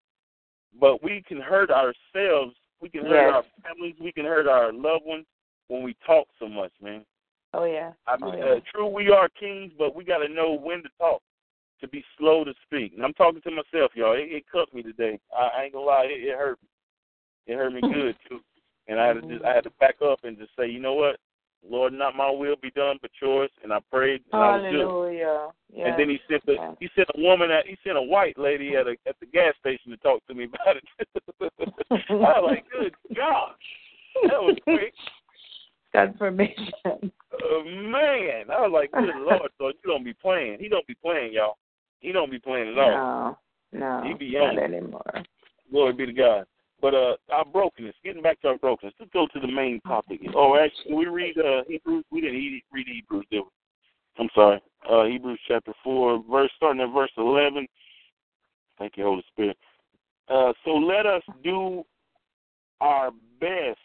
But 0.79 1.03
we 1.03 1.23
can 1.23 1.41
hurt 1.41 1.71
ourselves. 1.71 2.55
We 2.81 2.91
can 2.91 3.07
hurt 3.07 3.15
Yes. 3.15 3.35
our 3.35 3.45
families. 3.63 3.99
We 3.99 4.13
can 4.13 4.27
hurt 4.27 4.47
our 4.47 4.71
loved 4.71 5.07
ones 5.07 5.27
when 5.69 5.83
we 5.83 5.95
talk 6.07 6.29
so 6.39 6.47
much, 6.49 6.73
man. 6.81 7.07
Oh 7.55 7.65
yeah. 7.65 7.93
I 8.07 8.17
Oh, 8.21 8.31
mean, 8.31 8.39
yeah. 8.39 8.45
uh, 8.45 8.61
true, 8.71 8.87
we 8.87 9.09
are 9.11 9.29
kings, 9.31 9.73
but 9.79 9.95
we 9.95 10.05
got 10.05 10.19
to 10.19 10.29
know 10.29 10.53
when 10.53 10.83
to 10.83 10.91
talk, 10.99 11.23
to 11.81 11.89
be 11.89 12.05
slow 12.19 12.45
to 12.45 12.53
speak. 12.65 12.93
And 12.95 13.03
I'm 13.03 13.15
talking 13.15 13.41
to 13.41 13.51
myself, 13.51 13.93
y'all. 13.97 14.13
It, 14.13 14.31
it 14.31 14.45
cut 14.53 14.73
me 14.75 14.83
today. 14.83 15.19
I, 15.35 15.49
I 15.57 15.63
ain't 15.65 15.73
gonna 15.73 15.87
lie, 15.87 16.05
it, 16.05 16.23
it 16.23 16.37
hurt 16.37 16.59
me. 16.63 16.69
It 17.49 17.57
hurt 17.57 17.73
me 17.73 17.81
good 17.81 18.15
too. 18.29 18.41
And 18.87 19.01
I 19.01 19.07
had 19.09 19.15
to 19.15 19.23
just, 19.23 19.45
I 19.45 19.55
had 19.55 19.65
to 19.65 19.71
back 19.81 19.97
up 20.05 20.21
and 20.23 20.39
just 20.39 20.51
say, 20.57 20.69
you 20.69 20.81
know 20.81 20.95
what, 20.95 21.17
Lord, 21.69 21.93
not 21.93 22.15
my 22.15 22.31
will 22.31 22.57
be 22.63 22.71
done, 22.71 22.99
but 23.03 23.11
yours. 23.21 23.51
And 23.63 23.73
I 23.73 23.79
prayed, 23.91 24.23
and 24.33 24.43
I 24.43 24.57
was 24.57 24.63
good. 24.71 24.81
Hallelujah. 24.81 25.49
Yes. 25.73 25.87
And 25.89 25.99
then 25.99 26.09
he 26.09 26.19
sent 26.31 26.47
the, 26.47 26.53
Yes. 26.53 26.77
he 26.79 26.89
sent 26.95 27.09
a 27.15 27.21
woman 27.21 27.51
at, 27.51 27.67
he 27.67 27.77
sent 27.85 27.99
a 27.99 28.03
white 28.03 28.39
lady 28.39 28.77
at 28.77 28.87
a 28.87 28.97
at 29.07 29.19
the 29.21 29.27
gas 29.27 29.55
station 29.61 29.91
to 29.91 29.97
talk 29.99 30.25
to 30.27 30.35
me 30.35 30.45
about 30.45 30.77
it. 30.77 30.85
I 31.91 32.15
was 32.15 32.51
like, 32.51 32.65
good 32.71 32.95
gosh, 33.17 33.51
that 34.23 34.41
was 34.41 34.57
quick. 34.65 34.95
Confirmation. 35.93 36.69
Uh, 36.85 37.65
man, 37.65 38.51
I 38.51 38.61
was 38.61 38.71
like, 38.73 38.93
good 38.93 39.15
lord, 39.17 39.51
so 39.59 39.69
you 39.69 39.75
don't 39.87 40.05
be 40.05 40.15
playing. 40.15 40.59
He 40.61 40.69
don't 40.69 40.87
be 40.87 40.95
playing, 40.95 41.33
y'all. 41.33 41.57
He 42.01 42.13
don't 42.13 42.31
be 42.31 42.39
playing 42.39 42.73
at 42.73 42.79
all. 42.79 43.39
No. 43.73 44.01
No. 44.03 44.03
He 44.07 44.15
be 44.15 44.33
not 44.33 44.59
anymore. 44.59 45.23
Glory 45.71 45.93
be 45.93 46.07
to 46.07 46.13
God. 46.13 46.47
But 46.81 46.95
uh, 46.95 47.17
our 47.33 47.45
brokenness. 47.45 47.95
Getting 48.05 48.23
back 48.23 48.41
to 48.43 48.49
our 48.49 48.59
brokenness. 48.59 48.95
Let's 49.01 49.13
go 49.13 49.27
to 49.33 49.41
the 49.41 49.51
main 49.51 49.81
topic. 49.81 50.21
Oh, 50.35 50.57
actually, 50.57 50.95
we 50.95 51.07
read 51.07 51.37
uh, 51.39 51.63
Hebrews. 51.67 52.05
We 52.11 52.21
didn't 52.21 52.63
read 52.73 52.87
Hebrews, 52.87 53.27
did 53.31 53.41
we? 53.41 53.47
I'm 54.19 54.29
sorry. 54.35 54.63
Uh, 54.89 55.05
Hebrews 55.05 55.41
chapter 55.47 55.73
four, 55.83 56.23
verse 56.31 56.51
starting 56.57 56.83
at 56.83 56.93
verse 56.95 57.11
eleven. 57.17 57.67
Thank 58.79 58.97
you, 58.97 59.05
Holy 59.05 59.25
Spirit. 59.33 59.57
Uh, 60.29 60.53
so 60.65 60.71
let 60.71 61.07
us 61.07 61.23
do 61.43 61.83
our 62.81 63.11
best. 63.41 63.79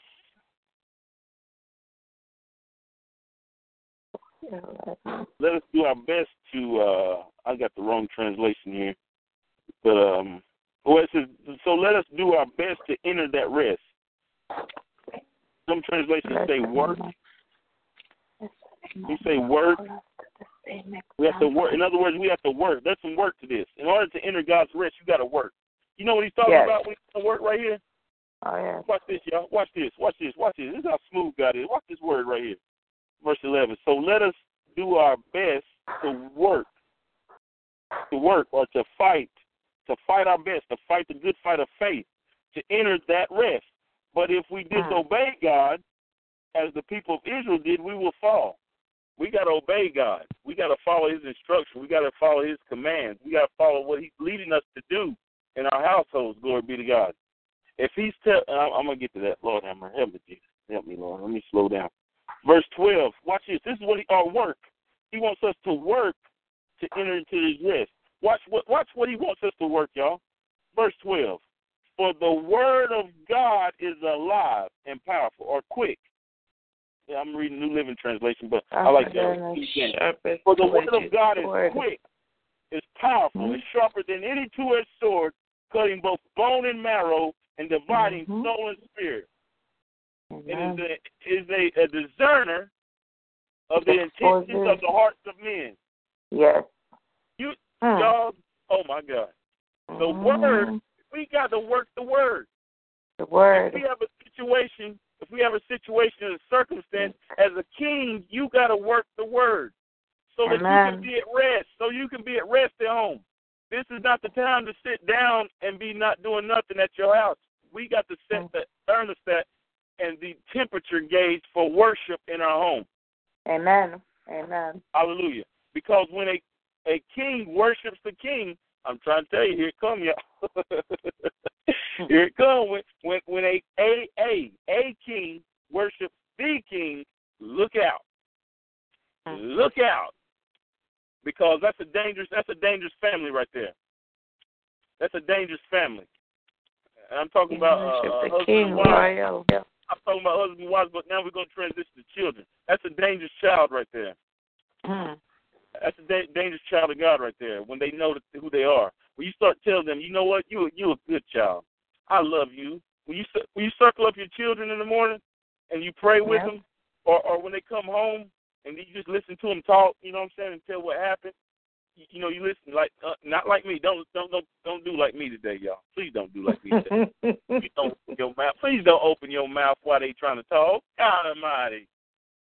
Let 5.40 5.54
us 5.54 5.62
do 5.74 5.84
our 5.84 5.96
best 5.96 6.30
to. 6.54 6.80
Uh, 6.80 7.24
I 7.46 7.56
got 7.56 7.72
the 7.76 7.82
wrong 7.82 8.08
translation 8.14 8.72
here, 8.72 8.96
but 9.84 9.98
um, 9.98 10.44
Well, 10.86 11.04
it 11.04 11.10
says, 11.14 11.58
so 11.64 11.76
let 11.76 11.96
us 11.96 12.06
do 12.18 12.34
our 12.34 12.46
best 12.58 12.80
to 12.88 12.98
enter 13.06 13.28
that 13.32 13.50
rest. 13.50 13.82
Some 15.70 15.82
translations 15.88 16.34
say 16.48 16.60
work. 16.60 17.00
We 19.08 19.18
say 19.24 19.38
work. 19.38 19.80
We 21.18 21.26
have 21.26 21.40
to 21.40 21.48
work. 21.48 21.74
In 21.74 21.82
other 21.82 21.98
words, 21.98 22.18
we 22.20 22.28
have 22.28 22.42
to 22.42 22.52
work. 22.52 22.84
There's 22.84 22.98
some 23.02 23.16
work 23.16 23.40
to 23.42 23.48
this. 23.48 23.66
In 23.78 23.86
order 23.86 24.08
to 24.08 24.20
enter 24.26 24.44
God's 24.44 24.72
rest, 24.76 24.96
you 25.00 25.06
got 25.06 25.18
to 25.18 25.26
work. 25.26 25.54
You 25.98 26.06
know 26.06 26.16
what 26.16 26.26
he's 26.26 26.34
talking 26.34 26.54
Yes. 26.54 26.66
about 26.66 26.86
when 26.86 26.96
he's 27.16 27.24
work 27.24 27.42
right 27.42 27.60
here? 27.60 27.80
Oh, 28.46 28.58
yeah. 28.58 28.82
Watch 28.88 29.02
this, 29.08 29.22
y'all. 29.26 29.48
Watch 29.52 29.70
this. 29.74 29.92
Watch 29.98 30.16
this. 30.20 30.34
Watch 30.36 30.56
this. 30.58 30.72
This 30.72 30.80
is 30.80 30.86
how 30.86 30.98
smooth 31.10 31.34
God 31.38 31.56
is. 31.56 31.66
Watch 31.70 31.84
this 31.88 32.02
word 32.02 32.28
right 32.28 32.44
here. 32.44 32.56
Verse 33.24 33.38
11. 33.44 33.78
So 33.86 33.96
let 33.96 34.22
us 34.22 34.34
do 34.76 34.96
our 34.96 35.16
best 35.32 35.66
to 36.02 36.30
work, 36.36 36.68
to 38.10 38.18
work 38.18 38.48
or 38.52 38.66
to 38.74 38.84
fight, 38.98 39.30
to 39.88 39.96
fight 40.08 40.28
our 40.28 40.38
best, 40.38 40.68
to 40.70 40.78
fight 40.88 41.08
the 41.08 41.16
good 41.16 41.36
fight 41.44 41.60
of 41.60 41.68
faith, 41.80 42.06
to 42.56 42.62
enter 42.70 42.98
that 43.08 43.28
rest. 43.32 43.66
But 44.14 44.30
if 44.30 44.46
we 44.52 44.64
disobey 44.64 45.38
God, 45.42 45.82
as 46.56 46.74
the 46.76 46.84
people 46.84 47.16
of 47.16 47.22
Israel 47.26 47.58
did, 47.58 47.82
we 47.82 47.96
will 47.96 48.14
fall. 48.22 48.60
We 49.18 49.30
got 49.30 49.46
to 49.46 49.52
obey 49.52 49.92
God. 49.94 50.26
We 50.44 50.56
got 50.56 50.68
to 50.68 50.76
follow 50.84 51.10
His 51.10 51.22
instruction. 51.26 51.82
We 51.82 51.88
got 51.88 52.02
to 52.02 52.12
follow 52.20 52.46
His 52.46 52.58
commands. 52.70 53.20
We 53.26 53.32
got 53.32 53.42
to 53.42 53.52
follow 53.58 53.82
what 53.82 54.00
He's 54.00 54.12
leading 54.20 54.54
us 54.54 54.64
to 54.76 54.82
do 54.90 55.16
in 55.56 55.66
our 55.68 55.84
households. 55.84 56.40
Glory 56.42 56.62
be 56.62 56.78
to 56.78 56.84
God. 56.84 57.14
If 57.78 57.92
He's 57.96 58.14
tell, 58.24 58.42
I'm, 58.48 58.74
I'm 58.74 58.86
gonna 58.86 58.96
get 58.96 59.14
to 59.14 59.20
that. 59.22 59.38
Lord, 59.42 59.64
have 59.64 59.78
mercy. 59.78 59.98
help 59.98 60.14
me, 60.14 60.20
Jesus. 60.28 60.44
Help 60.70 60.88
me, 60.88 60.96
Lord. 60.98 61.22
Let 61.22 61.32
me 61.32 61.44
slow 61.52 61.70
down. 61.70 61.90
Verse 62.46 62.66
12. 62.76 63.14
Watch 63.26 63.44
this. 63.48 63.60
This 63.66 63.76
is 63.76 63.82
what 63.82 64.00
he, 64.00 64.06
our 64.10 64.28
work. 64.28 64.58
He 65.12 65.20
wants 65.20 65.42
us 65.44 65.56
to 65.66 65.74
work 65.74 66.16
to 66.80 66.88
enter 66.98 67.18
into 67.18 67.36
His 67.36 67.58
rest. 67.64 67.92
Watch 68.24 68.42
what. 68.50 68.68
Watch 68.70 68.88
what 68.96 69.10
He 69.10 69.16
wants 69.16 69.42
us 69.44 69.52
to 69.60 69.68
work, 69.68 69.92
y'all. 69.94 70.22
Verse 70.76 70.94
12. 71.04 71.40
For 71.96 72.14
the 72.20 72.32
word 72.32 72.90
of 72.92 73.06
God 73.30 73.74
is 73.80 73.96
alive 74.02 74.70
and 74.88 75.04
powerful, 75.06 75.46
or 75.46 75.62
quick. 75.70 76.00
Yeah, 77.08 77.18
I'm 77.18 77.36
reading 77.36 77.60
New 77.60 77.76
Living 77.76 77.96
Translation, 78.02 78.48
but 78.50 78.64
I 78.72 78.90
like 78.90 79.14
that. 79.14 79.40
one. 79.40 79.56
King 79.56 79.68
James. 79.76 79.94
For 80.44 80.56
the 80.56 80.66
word 80.66 80.88
of 80.92 81.12
God 81.12 81.38
is 81.38 81.44
quick, 81.74 82.00
is 82.72 82.82
powerful, 83.00 83.54
is 83.54 83.62
sharper 83.74 84.02
than 84.08 84.24
any 84.24 84.50
two-edged 84.56 84.88
sword, 85.00 85.34
cutting 85.72 86.00
both 86.02 86.20
bone 86.36 86.66
and 86.66 86.82
marrow, 86.82 87.34
and 87.58 87.70
dividing 87.70 88.26
soul 88.26 88.70
and 88.70 88.78
spirit. 88.92 89.28
It 90.32 90.50
is 90.50 90.80
a, 90.80 91.32
is 91.32 91.48
a, 91.50 91.82
a 91.82 91.88
discerner 91.88 92.72
of 93.70 93.86
the 93.86 93.92
intentions 93.92 94.66
of 94.68 94.80
the 94.82 94.88
hearts 94.88 95.20
of 95.28 95.36
men. 95.44 95.76
Yes. 96.32 96.64
Y'all, 97.84 98.32
oh 98.70 98.84
my 98.88 99.02
God. 99.02 99.30
The 99.88 100.06
oh. 100.06 100.12
word, 100.12 100.80
we 101.12 101.28
got 101.32 101.48
to 101.48 101.60
work 101.60 101.88
the 101.96 102.04
word. 102.04 102.48
The 103.20 103.26
word. 103.26 103.68
If 103.68 103.74
we 103.76 103.82
have 103.82 104.02
a 104.02 104.08
situation, 104.24 105.00
if 105.22 105.30
we 105.32 105.40
have 105.42 105.54
a 105.54 105.62
situation 105.68 106.24
and 106.24 106.36
a 106.36 106.40
circumstance, 106.50 107.14
as 107.38 107.52
a 107.58 107.64
king, 107.78 108.24
you 108.30 108.50
got 108.50 108.68
to 108.68 108.76
work 108.76 109.06
the 109.18 109.26
word 109.26 109.74
so 110.36 110.46
that 110.50 110.60
you 110.60 110.60
can 110.60 111.02
be 111.02 111.16
at 111.16 111.24
rest. 111.34 111.68
So 111.78 111.90
you 111.90 112.08
can 112.08 112.24
be 112.24 112.38
at 112.38 112.50
rest 112.50 112.74
at 112.82 112.88
home. 112.88 113.20
This 113.70 113.86
is 113.90 114.04
not 114.04 114.22
the 114.22 114.30
time 114.30 114.66
to 114.66 114.74
sit 114.86 115.06
down 115.08 115.48
and 115.62 115.80
be 115.80 115.94
not 115.94 116.22
doing 116.24 116.48
nothing 116.48 116.80
at 116.82 116.92
your 116.98 117.16
house. 117.16 117.38
We 117.74 117.90
got 117.90 118.08
to 118.08 118.16
set 118.32 118.52
the 118.52 118.66
thermostat 118.88 119.44
and 120.00 120.18
the 120.20 120.36
temperature 120.54 121.00
gauge 121.00 121.44
for 121.54 121.70
worship 121.70 122.22
in 122.28 122.42
our 122.42 122.60
home. 122.60 122.86
Amen. 123.48 124.02
Amen. 124.30 124.82
Hallelujah. 124.94 125.44
Because 125.74 126.08
when 126.12 126.28
a 126.28 126.42
a 126.88 127.02
king 127.16 127.54
worships 127.54 128.00
the 128.04 128.12
king, 128.12 128.58
I'm 128.86 129.00
trying 129.04 129.24
to 129.24 129.30
tell 129.30 129.48
you, 129.48 129.56
here 129.56 129.68
it 129.70 129.76
come, 129.80 130.02
y'all. 130.04 130.64
here 132.10 132.26
it 132.26 132.36
come. 132.36 132.70
When 132.70 132.82
when 133.04 133.20
when 133.26 133.44
a 133.46 133.64
a 133.80 134.10
a 134.20 134.52
a 134.70 134.96
king 135.06 135.42
worships 135.72 136.14
the 136.38 136.62
king, 136.70 137.06
look 137.40 137.74
out. 137.76 138.02
Look 139.26 139.78
out. 139.78 140.14
Because 141.24 141.60
that's 141.62 141.80
a 141.80 141.86
dangerous 141.86 142.28
that's 142.32 142.50
a 142.50 142.56
dangerous 142.56 142.94
family 143.00 143.32
right 143.32 143.48
there. 143.54 143.74
That's 145.00 145.14
a 145.16 145.22
dangerous 145.22 145.62
family. 145.72 146.06
And 147.10 147.20
I'm 147.20 147.30
talking 147.30 147.58
about 147.58 147.80
uh, 147.80 148.02
the 148.02 148.30
husband 148.30 148.46
King 148.46 148.68
and 148.68 148.76
wives. 148.76 148.90
Royal. 148.90 149.46
I'm 149.90 149.98
talking 150.06 150.22
about 150.22 150.40
husband 150.40 150.62
and 150.62 150.70
wives, 150.70 150.90
but 150.94 151.06
now 151.10 151.24
we're 151.24 151.32
going 151.32 151.48
to 151.48 151.54
transition 151.54 151.92
to 151.96 152.04
children. 152.20 152.46
That's 152.68 152.84
a 152.86 152.90
dangerous 152.90 153.32
child 153.42 153.72
right 153.72 153.88
there. 153.94 154.16
Hmm. 154.86 155.14
That's 155.82 155.98
a 156.00 156.04
da- 156.04 156.28
dangerous 156.34 156.62
child 156.70 156.92
of 156.92 157.00
God 157.00 157.22
right 157.22 157.36
there. 157.40 157.62
When 157.64 157.80
they 157.80 157.92
know 157.92 158.14
that, 158.14 158.40
who 158.40 158.50
they 158.50 158.64
are, 158.64 158.92
when 159.16 159.28
you 159.28 159.34
start 159.34 159.58
telling 159.64 159.86
them, 159.86 160.00
you 160.00 160.12
know 160.12 160.24
what, 160.24 160.46
you 160.48 160.70
you 160.76 160.92
a 160.92 160.96
good 161.10 161.24
child. 161.34 161.64
I 162.08 162.22
love 162.22 162.50
you. 162.54 162.82
When 163.06 163.18
you 163.18 163.26
when 163.54 163.66
you 163.66 163.72
circle 163.78 164.06
up 164.08 164.18
your 164.18 164.28
children 164.38 164.70
in 164.70 164.80
the 164.80 164.86
morning 164.86 165.20
and 165.72 165.84
you 165.84 165.92
pray 165.94 166.22
with 166.22 166.42
Yeah. 166.42 166.52
them, 166.52 166.64
or 167.06 167.20
or 167.26 167.42
when 167.42 167.54
they 167.54 167.62
come 167.62 167.86
home 167.86 168.26
and 168.66 168.78
you 168.78 168.86
just 168.94 169.08
listen 169.08 169.36
to 169.42 169.48
them 169.48 169.62
talk, 169.64 169.96
you 170.02 170.12
know 170.12 170.20
what 170.20 170.26
I'm 170.26 170.32
saying, 170.38 170.54
and 170.54 170.62
tell 170.66 170.82
what 170.82 170.98
happened. 170.98 171.34
You, 171.96 172.06
you 172.10 172.22
know, 172.22 172.30
you 172.30 172.42
listen 172.42 172.74
like 172.74 172.92
uh, 173.06 173.14
not 173.24 173.48
like 173.48 173.66
me. 173.66 173.80
Don't 173.82 174.08
don't 174.14 174.32
don't 174.32 174.46
don't 174.66 174.86
do 174.86 174.96
like 174.98 175.16
me 175.16 175.30
today, 175.30 175.58
y'all. 175.62 175.82
Please 175.94 176.12
don't 176.14 176.34
do 176.34 176.46
like 176.46 176.64
me 176.64 176.72
today. 176.72 177.12
Please 177.50 177.72
don't 177.76 177.92
open 177.92 178.16
your 178.18 178.34
mouth. 178.36 178.56
Please 178.60 178.84
don't 178.84 179.04
open 179.04 179.30
your 179.30 179.48
mouth 179.48 179.78
while 179.84 180.00
they 180.00 180.14
trying 180.14 180.38
to 180.38 180.44
talk. 180.44 180.82
God 180.98 181.26
Almighty. 181.28 181.88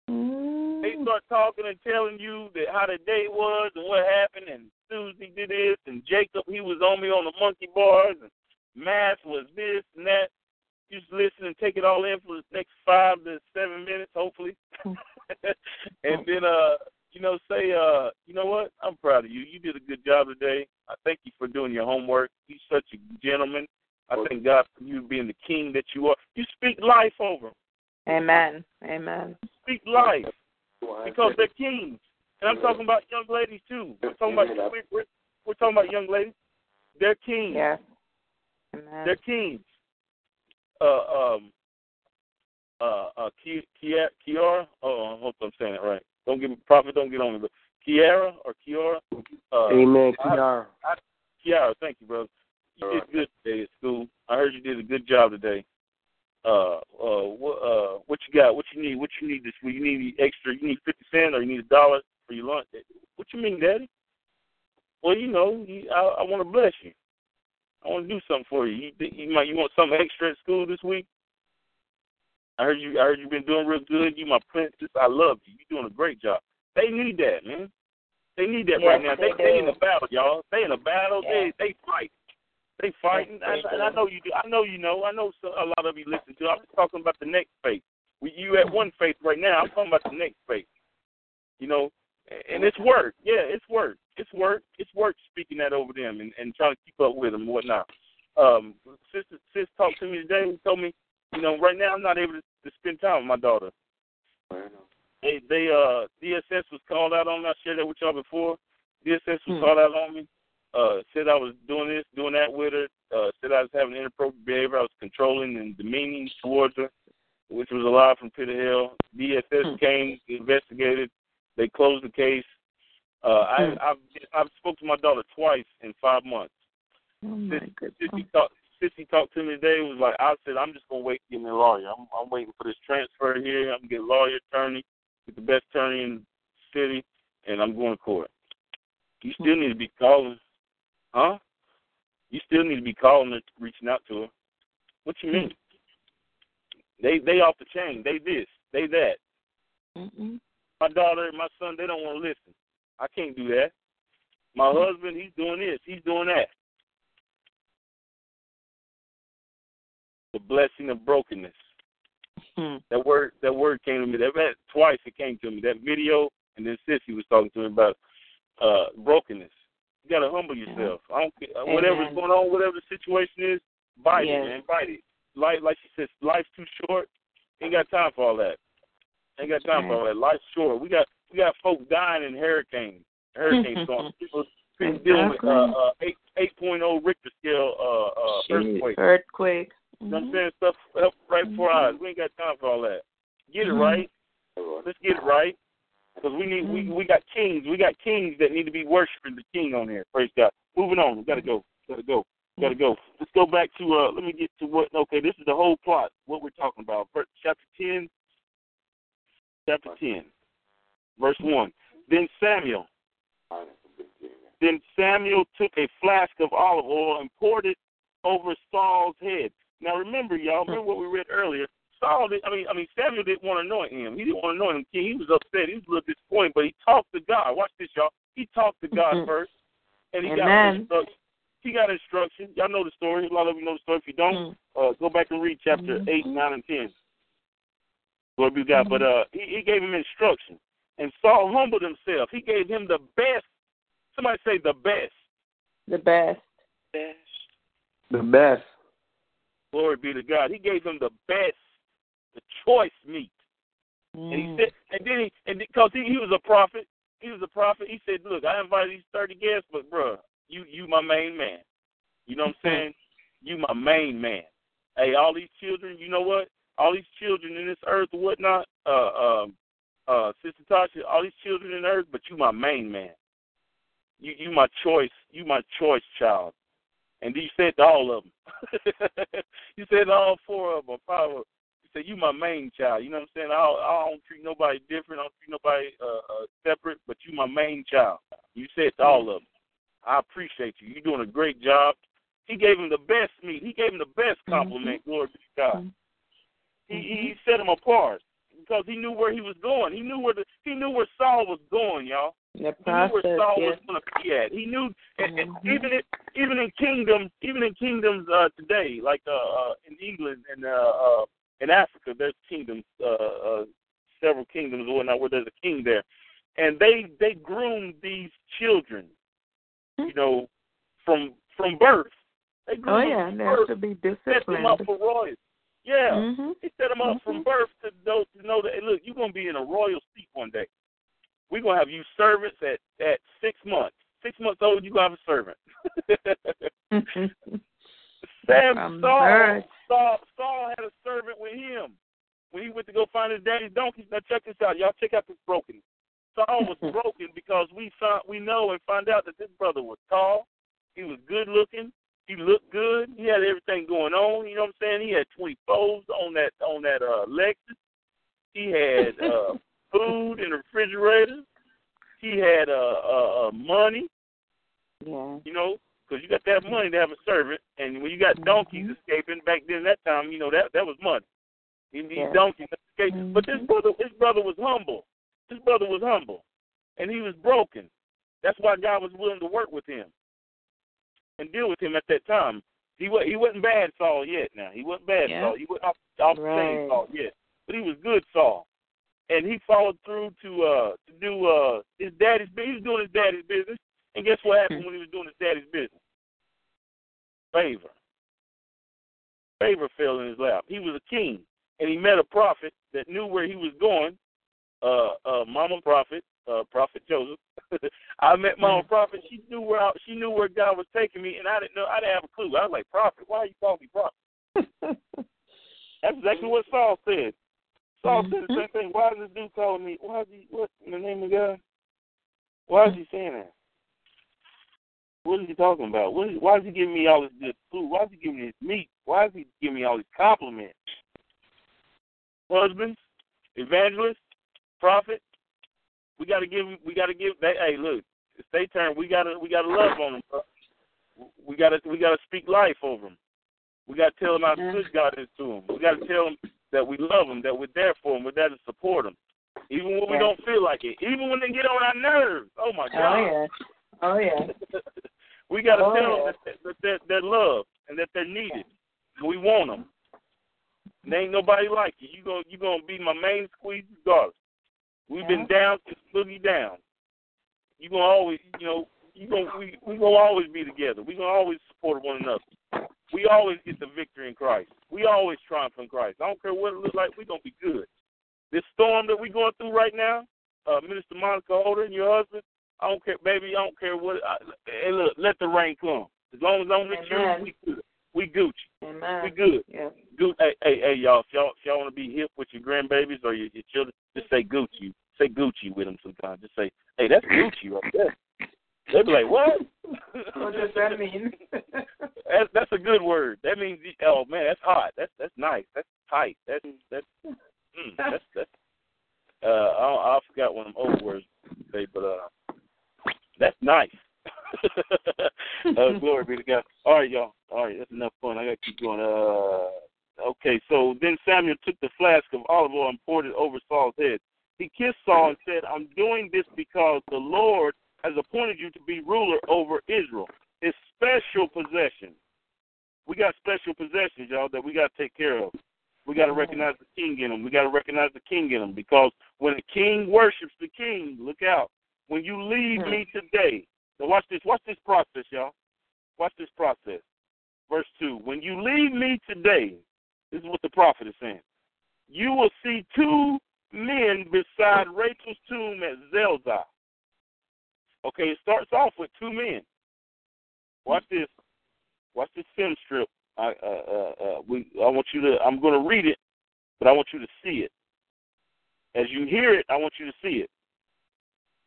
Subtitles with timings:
[0.09, 4.67] They start talking and telling you that how the day was and what happened, and
[4.91, 8.31] Susie did this, and Jacob he was on me on the monkey bars, and
[8.77, 10.29] math was this and that.
[10.89, 14.13] You just listen and take it all in for the next five to seven minutes,
[14.15, 16.77] hopefully, and then uh,
[17.11, 18.71] you know, say uh, you know what?
[18.81, 19.41] I'm proud of you.
[19.41, 20.67] You did a good job today.
[20.89, 22.31] I thank you for doing your homework.
[22.47, 23.67] You're such a gentleman.
[24.11, 26.17] I thank God for you being the king that you are.
[26.37, 27.51] You speak life over.
[28.09, 28.65] Amen.
[28.85, 29.35] Amen.
[29.67, 30.25] Speak life
[31.05, 31.99] because they're kings.
[32.41, 33.95] And I'm talking about young ladies too.
[34.03, 35.05] We're talking about we're, we're,
[35.45, 36.35] we're talking about young ladies.
[37.01, 37.55] They're kings.
[37.57, 37.79] Yes.
[38.75, 39.05] Amen.
[39.05, 39.61] They're kings.
[40.81, 41.53] Uh um
[42.81, 44.67] uh uh Ki- Kia- Kiara.
[44.83, 46.03] Oh, I hope I'm saying it right.
[46.27, 46.95] Don't get me prophet.
[46.95, 47.39] Don't get on me.
[47.39, 47.51] But
[47.87, 48.99] Kiara or Kiara.
[49.53, 50.15] Uh, Amen.
[50.21, 50.67] I- Kiara.
[50.85, 50.95] I,
[51.45, 52.29] Kiara, thank you, brother.
[52.77, 54.07] You did good today at school.
[54.29, 55.65] I heard you did a good job today.
[56.47, 58.55] Uh, uh, what, uh, what you got?
[58.55, 58.95] What you need?
[58.95, 59.75] What you need this week?
[59.75, 60.55] You need extra?
[60.55, 62.69] You need fifty cent, or you need a dollar for your lunch?
[63.17, 63.91] What you mean, Daddy?
[65.03, 66.93] Well, you know, you, I, I want to bless you.
[67.85, 68.77] I want to do something for you.
[68.77, 71.07] You, think you might, you want something extra at school this week?
[72.59, 72.99] I heard you.
[72.99, 74.15] I heard you've been doing real good.
[74.17, 74.89] You my princess.
[75.01, 75.55] I love you.
[75.59, 76.41] You're doing a great job.
[76.75, 77.71] They need that, man.
[78.37, 79.17] They need that Yes, right now.
[79.17, 80.43] They they they in a battle, y'all.
[80.53, 81.23] They in a battle.
[81.25, 81.53] Yes.
[81.59, 82.13] They they fight.
[82.83, 83.41] They fighting.
[83.45, 84.31] And, and I know you do.
[84.33, 85.05] I know you know.
[85.05, 86.49] I know so, a lot of you listen to.
[86.49, 87.83] I'm just talking about the next faith.
[88.21, 89.61] We, you at one faith right now.
[89.61, 90.67] I'm talking about the next faith.
[91.59, 91.91] You know,
[92.29, 93.15] and it's work.
[93.25, 93.97] Yeah, it's work.
[94.17, 94.63] It's work.
[94.79, 97.51] It's work speaking that over them and, and trying to keep up with them and
[97.51, 97.89] whatnot.
[98.37, 98.75] Um,
[99.13, 99.25] sis,
[99.55, 100.93] sis talked to me today and told me,
[101.35, 103.71] you know, right now I'm not able to, to spend time with my daughter.
[105.23, 107.49] They, they, uh, DSS was called out on me.
[107.49, 108.57] I shared that with y'all before.
[109.07, 109.61] DSS was Hmm.
[109.61, 110.27] called out on me.
[110.77, 112.87] Uh, said I was doing this, doing that with her.
[113.15, 114.79] Uh, said I was having inappropriate behavior.
[114.79, 116.91] I was controlling and demeaning towards her,
[117.49, 118.97] which was a lie from pit of hell.
[119.19, 121.11] DSS came, investigated.
[121.57, 122.45] They closed the case.
[123.25, 123.97] Uh, I, I've
[124.35, 126.53] I've spoke to my daughter twice in five months.
[127.25, 128.55] Oh my Sissy talked.
[128.83, 129.81] Sissy talked to me today.
[129.81, 131.89] Was like, I said, I'm just gonna wait to get me a lawyer.
[131.89, 133.73] I'm, I'm waiting for this transfer here.
[133.73, 134.85] I'm gonna get a lawyer, attorney,
[135.25, 137.05] get the best attorney in the city,
[137.47, 138.31] and I'm going to court.
[139.23, 140.39] You still need to be calling,
[141.17, 141.39] huh?
[142.31, 144.27] You still need to be calling her, reaching out to her.
[145.05, 145.55] What you mean?
[147.03, 148.03] They they off the chain.
[148.05, 148.47] They this.
[148.73, 149.15] They that.
[149.97, 150.39] Mm-mm.
[150.81, 152.55] My daughter and my son, they don't want to listen.
[153.01, 153.71] I can't do that.
[154.55, 155.79] My husband, he's doing this.
[155.85, 156.49] He's doing that.
[160.33, 161.53] The blessing of brokenness.
[162.57, 162.77] Hmm.
[162.91, 164.19] That word that word came to me.
[164.19, 165.61] That, that twice it came to me.
[165.63, 167.97] That video and then Sissy was talking to me about
[168.61, 169.51] uh brokenness.
[170.07, 171.01] You gotta humble yourself.
[171.13, 173.61] I don't care uh, whatever's going on, whatever the situation is,
[174.05, 174.43] bite Yes.
[174.45, 174.63] it, man.
[174.69, 175.01] Bite it.
[175.35, 177.09] Like like she says, life's too short.
[177.61, 178.57] Ain't got time for all that.
[179.41, 180.17] Ain't got time for all that.
[180.17, 180.81] Life's short.
[180.81, 183.03] We got we got folks dying in hurricanes.
[183.35, 184.15] Hurricane storms.
[184.21, 184.45] People,
[184.79, 188.99] people dealing with uh, uh eight eight point oh Richter scale uh uh earthquake.
[188.99, 189.73] Earthquake.
[190.01, 190.51] You know what I'm saying?
[190.59, 191.95] Stuff up right before our eyes.
[192.01, 193.01] We ain't got time for all that.
[193.53, 194.09] Get it right.
[194.57, 195.57] Let's get it right.
[196.17, 197.65] Because we need we we got kings.
[197.69, 200.05] We got kings that need to be worshiping the king on here.
[200.13, 200.51] Praise God.
[200.77, 201.19] Moving on.
[201.19, 201.63] We gotta go.
[201.89, 202.25] Gotta go.
[202.61, 202.97] Gotta go.
[203.21, 205.77] Let's go back to uh let me get to what okay, this is the whole
[205.85, 207.09] plot, what we're talking about.
[207.43, 208.09] Chapter ten
[209.69, 210.25] chapter ten.
[211.21, 211.71] Verse one.
[212.09, 212.87] Then Samuel
[214.61, 217.77] then Samuel took a flask of olive oil and poured it
[218.25, 219.51] over Saul's head.
[219.81, 221.67] Now remember, y'all, remember what we read earlier.
[222.01, 224.17] Saul, did, I mean, I mean, Samuel didn't want to anoint him.
[224.17, 225.05] He didn't want to anoint him king.
[225.05, 225.69] He was upset.
[225.69, 227.57] He was a little disappointed, but he talked to God.
[227.57, 228.13] Watch this, y'all.
[228.35, 229.27] He talked to God Mhm.
[229.27, 229.53] first,
[230.13, 231.15] and he got instruction.
[231.63, 232.53] He got instruction.
[232.55, 233.27] Y'all know the story.
[233.27, 233.99] A lot of you know the story.
[233.99, 236.93] If you don't, uh, go back and read chapter eight, nine, and ten.
[238.37, 238.89] Glory be to God.
[238.89, 240.61] But uh, he, he gave him instruction,
[240.99, 242.31] and Saul humbled himself.
[242.31, 243.47] He gave him the best.
[244.15, 245.13] Somebody say the best.
[245.89, 246.41] The best.
[246.93, 247.17] Best.
[248.11, 248.63] The best.
[249.73, 250.51] Glory be to God.
[250.51, 251.57] He gave him the best,
[252.37, 253.33] the choice meat.
[254.15, 254.57] And he Mm.
[254.57, 256.87] said, and then he, and because he, he was a prophet,
[257.21, 257.89] he was a prophet.
[257.89, 260.19] He said, "Look, I invited these thirty guests, but bruh,
[260.49, 261.59] you you my main man.
[262.27, 262.95] You know what I'm saying?
[263.43, 264.43] You my main man.
[264.97, 266.49] Hey, all these children, you know what?
[266.79, 269.55] All these children in this earth or whatnot, uh, um,
[270.09, 273.11] uh, Sister Tasha, all these children in the earth, but you my main man.
[274.21, 275.11] You you my choice.
[275.31, 276.53] You my choice child.
[277.23, 278.33] And you said to all of them.
[279.77, 281.45] you said to all four of them, five of them.
[281.97, 283.05] You you my main child.
[283.05, 283.49] You know what I'm saying?
[283.51, 285.21] I don't, I don't treat nobody different.
[285.21, 286.99] I don't treat nobody uh, uh, separate.
[287.07, 288.19] But you my main child.
[288.55, 289.47] You said to all of them.
[290.07, 290.89] I appreciate you.
[290.89, 291.97] You're doing a great job.
[292.47, 293.63] He gave him the best meat.
[293.63, 295.05] He gave him the best compliment.
[295.05, 295.91] Glory to God.
[296.89, 298.23] He, he set him apart
[298.61, 299.93] because he knew where he was going.
[299.93, 302.35] He knew where the he knew where Saul was going, y'all.
[302.55, 303.71] The He knew where Saul Yes.
[303.71, 304.53] was going to be at.
[304.53, 306.03] He knew, and, and even in,
[306.37, 310.69] even in kingdoms, even in kingdoms uh, today, like uh, uh, in England and uh,
[310.69, 311.25] uh,
[311.61, 313.65] in Africa, there's kingdoms, uh, uh,
[314.21, 316.03] several kingdoms or whatnot, where there's a king there,
[316.57, 319.07] and they they groom these children,
[320.09, 320.49] you know,
[321.05, 322.07] from from birth.
[322.67, 324.21] They groom Oh them yeah, from they have to be disciplined.
[324.27, 325.37] set them up for royalty.
[325.85, 326.57] Yeah, Mhm.
[326.61, 329.33] he set them up from birth to know to know that hey, look, you're gonna
[329.33, 330.67] be in a royal seat one day.
[331.51, 333.97] We're gonna have you servants at at six months.
[334.23, 335.57] Six months old, you gonna have a servant.
[338.47, 339.63] Sam Saul.
[339.89, 341.93] Saul Saul had a servant with him
[342.51, 344.07] when he went to go find his daddy's donkeys.
[344.11, 344.93] Now check this out, y'all.
[345.01, 345.83] Check out this broken.
[346.35, 349.99] Saul was broken because we found we know and find out that this brother was
[350.09, 350.47] tall.
[350.95, 351.93] He was good looking.
[352.27, 353.11] He looked good.
[353.17, 354.49] He had everything going on.
[354.49, 355.09] You know what I'm saying?
[355.09, 357.77] He had 20 foes on that on that uh, Lexus.
[358.53, 359.55] He had uh,
[359.93, 361.43] food in the refrigerator.
[362.21, 364.09] He had uh, uh, uh, money.
[365.05, 365.39] Yeah.
[365.45, 368.19] You know, because you got to have money to have a servant, and when you
[368.19, 371.25] got donkeys escaping back then, that time, you know that that was money.
[371.93, 372.33] He these Yeah.
[372.33, 373.33] donkeys escaping.
[373.33, 375.07] But this brother, his brother was humble.
[375.49, 376.45] His brother was humble,
[376.99, 377.89] and he was broken.
[378.43, 380.07] That's why God was willing to work with him
[381.39, 382.63] and deal with him at that time.
[382.99, 384.51] He was he wasn't bad Saul yet.
[384.55, 385.43] Now he wasn't bad Yeah.
[385.43, 385.55] Saul.
[385.57, 387.35] He wasn't off, off the chain Saul yet,
[387.67, 388.67] but he was good Saul.
[389.29, 392.67] And he followed through to uh to do uh his daddy's business.
[392.67, 393.79] He was doing his daddy's business.
[394.17, 396.03] And guess what happened when he was doing his daddy's business?
[397.53, 397.91] Favor.
[399.61, 400.65] Favor fell in his lap.
[400.67, 401.41] He was a king,
[401.81, 404.17] and he met a prophet that knew where he was going.
[404.83, 407.39] Uh, uh, Mama Prophet, uh, Prophet Joseph.
[408.21, 409.21] I met Mama Prophet.
[409.31, 411.87] She knew where I, she knew where God was taking me, and I didn't know.
[411.87, 412.57] I didn't have a clue.
[412.57, 414.73] I was like, Prophet, why are you calling me Prophet?
[416.03, 417.33] That's exactly what Saul said.
[418.03, 418.89] Saul said the same thing.
[418.93, 419.97] Why is this dude calling me?
[420.01, 420.47] Why is he?
[420.51, 421.59] What in the name of God?
[422.67, 423.53] Why is he saying that?
[425.27, 426.15] What is he talking about?
[426.15, 427.89] What is, why is he giving me all this good food?
[427.89, 428.89] Why is he giving me this meat?
[429.07, 430.75] Why is he giving me all these compliments?
[432.49, 432.97] Husbands,
[433.57, 434.23] evangelists,
[434.79, 435.21] prophet,
[436.21, 438.05] we gotta give we gotta give they hey look,
[438.39, 440.43] it's their turn, we gotta we gotta love on them, bro.
[441.45, 443.17] We gotta we gotta speak life over them.
[443.89, 445.63] We gotta tell them how good God is to them.
[445.69, 446.37] We gotta tell them
[446.71, 449.17] that we love them, that we're there for them, we're there to support them,
[449.71, 452.51] even when we don't feel like it, even when they get on our nerves.
[452.59, 453.49] Oh my oh, God!
[454.03, 454.47] Oh yeah, oh
[454.79, 454.81] yeah.
[455.51, 456.25] we got to Oh, tell yeah.
[456.25, 458.65] them that, that they're, they're loved and that they're needed.
[459.27, 459.85] We want them.
[461.05, 462.09] And ain't nobody like you.
[462.13, 464.35] You gonna you gonna be my main squeeze regardless.
[465.09, 466.79] We've been down since boogie down.
[467.79, 471.03] You gonna always you know you gonna we we gonna always be together.
[471.03, 472.89] We gonna always support one another.
[473.13, 474.71] We always get the victory in Christ.
[474.91, 476.17] We always triumph in Christ.
[476.21, 477.17] I don't care what it looks like.
[477.17, 477.87] We gonna be good.
[478.51, 480.25] This storm that we going through right now,
[480.67, 482.43] uh, Minister Monica Holder and your husband.
[482.81, 483.55] I don't care, baby.
[483.57, 484.17] I don't care what.
[484.27, 484.37] I,
[484.67, 486.07] hey, look, let the rain come.
[486.35, 487.47] As long as I'm with Amen.
[487.47, 487.83] you, we good.
[488.15, 488.53] We Gucci.
[488.83, 489.25] Amen.
[489.25, 489.63] We good.
[489.69, 489.89] Yeah.
[490.19, 491.21] Gu- hey, hey, hey, y'all.
[491.21, 493.93] If y'all, if y'all want to be hip with your grandbabies or your, your children,
[494.17, 494.93] just say Gucci.
[495.19, 496.41] Say Gucci with them sometimes.
[496.41, 498.17] Just say, hey, that's Gucci right there.
[498.93, 499.61] They be like, what?
[500.35, 501.31] What does that mean?
[501.53, 503.39] that's that's a good word.
[503.45, 504.93] That means, oh man, that's hot.
[504.97, 505.65] That's that's nice.
[505.75, 506.37] That's tight.
[506.47, 508.51] That's that's mm, that's that's.
[509.45, 511.25] Uh, I, I forgot one of them old words
[511.73, 512.29] say, but uh,
[513.39, 513.91] that's nice.
[515.67, 516.63] uh, glory be to God.
[516.85, 517.35] All right, y'all.
[517.51, 518.39] All right, that's enough fun.
[518.39, 519.01] I gotta keep going.
[519.01, 520.61] Uh, okay.
[520.69, 524.19] So then Samuel took the flask of olive oil and poured it over Saul's head.
[524.59, 528.81] He kissed Saul and said, "I'm doing this because the Lord has appointed you to
[528.87, 530.29] be ruler over Israel,
[530.61, 532.15] His special possession.
[533.07, 535.53] We got special possessions, y'all, that we got to take care of.
[536.07, 537.43] We got to recognize the king in them.
[537.43, 541.19] We got to recognize the king in them because when the king worships the king,
[541.21, 541.71] look out.
[542.09, 543.67] When you leave me today,
[543.99, 544.41] now watch this.
[544.45, 545.53] Watch this process, y'all.
[546.19, 547.01] Watch this process.
[547.71, 548.21] Verse two.
[548.25, 549.75] When you leave me today,
[550.31, 551.41] this is what the prophet is saying.
[552.09, 553.39] You will see two
[553.73, 556.65] men beside Rachel's tomb at Zelzah.
[558.05, 559.63] Okay, it starts off with two men.
[560.85, 561.27] Watch this.
[562.15, 563.09] Watch this film strip.
[563.37, 565.39] I uh, uh, uh, we I want you to.
[565.45, 566.19] I'm going to read it,
[566.79, 567.73] but I want you to see it.
[568.95, 570.51] As you hear it, I want you to see it.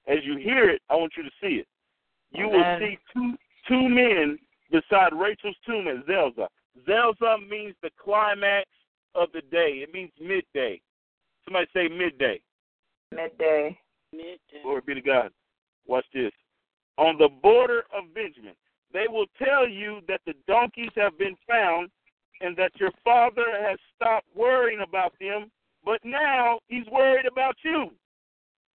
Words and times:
As 0.07 0.17
you 0.23 0.37
hear 0.37 0.69
it, 0.69 0.81
I 0.89 0.95
want 0.95 1.13
you 1.17 1.23
to 1.23 1.29
see 1.41 1.55
it. 1.55 1.67
You 2.31 2.47
will 2.49 2.77
see 2.79 2.97
two 3.13 3.33
two 3.67 3.89
men 3.89 4.37
beside 4.71 5.13
Rachel's 5.13 5.55
tomb 5.65 5.87
at 5.87 6.05
Zelzah. 6.05 6.47
Zelzah 6.85 7.37
means 7.49 7.75
the 7.81 7.89
climax 8.01 8.67
of 9.15 9.29
the 9.33 9.41
day. 9.41 9.83
It 9.83 9.93
means 9.93 10.11
midday. 10.19 10.81
Somebody 11.45 11.67
say 11.73 11.87
midday. 11.87 12.39
Midday. 13.11 13.77
Midday. 14.11 14.61
Glory 14.63 14.81
be 14.85 14.93
to 14.95 15.01
God. 15.01 15.31
Watch 15.87 16.05
this. 16.13 16.31
On 16.97 17.17
the 17.17 17.29
border 17.41 17.83
of 17.95 18.13
Benjamin, 18.13 18.53
they 18.93 19.05
will 19.09 19.25
tell 19.37 19.67
you 19.67 19.99
that 20.07 20.21
the 20.25 20.33
donkeys 20.47 20.91
have 20.95 21.17
been 21.17 21.35
found 21.47 21.89
and 22.41 22.55
that 22.57 22.71
your 22.79 22.91
father 23.03 23.45
has 23.67 23.77
stopped 23.95 24.27
worrying 24.35 24.81
about 24.81 25.13
them, 25.19 25.51
but 25.83 25.99
now 26.03 26.59
he's 26.67 26.85
worried 26.91 27.25
about 27.25 27.55
you. 27.63 27.89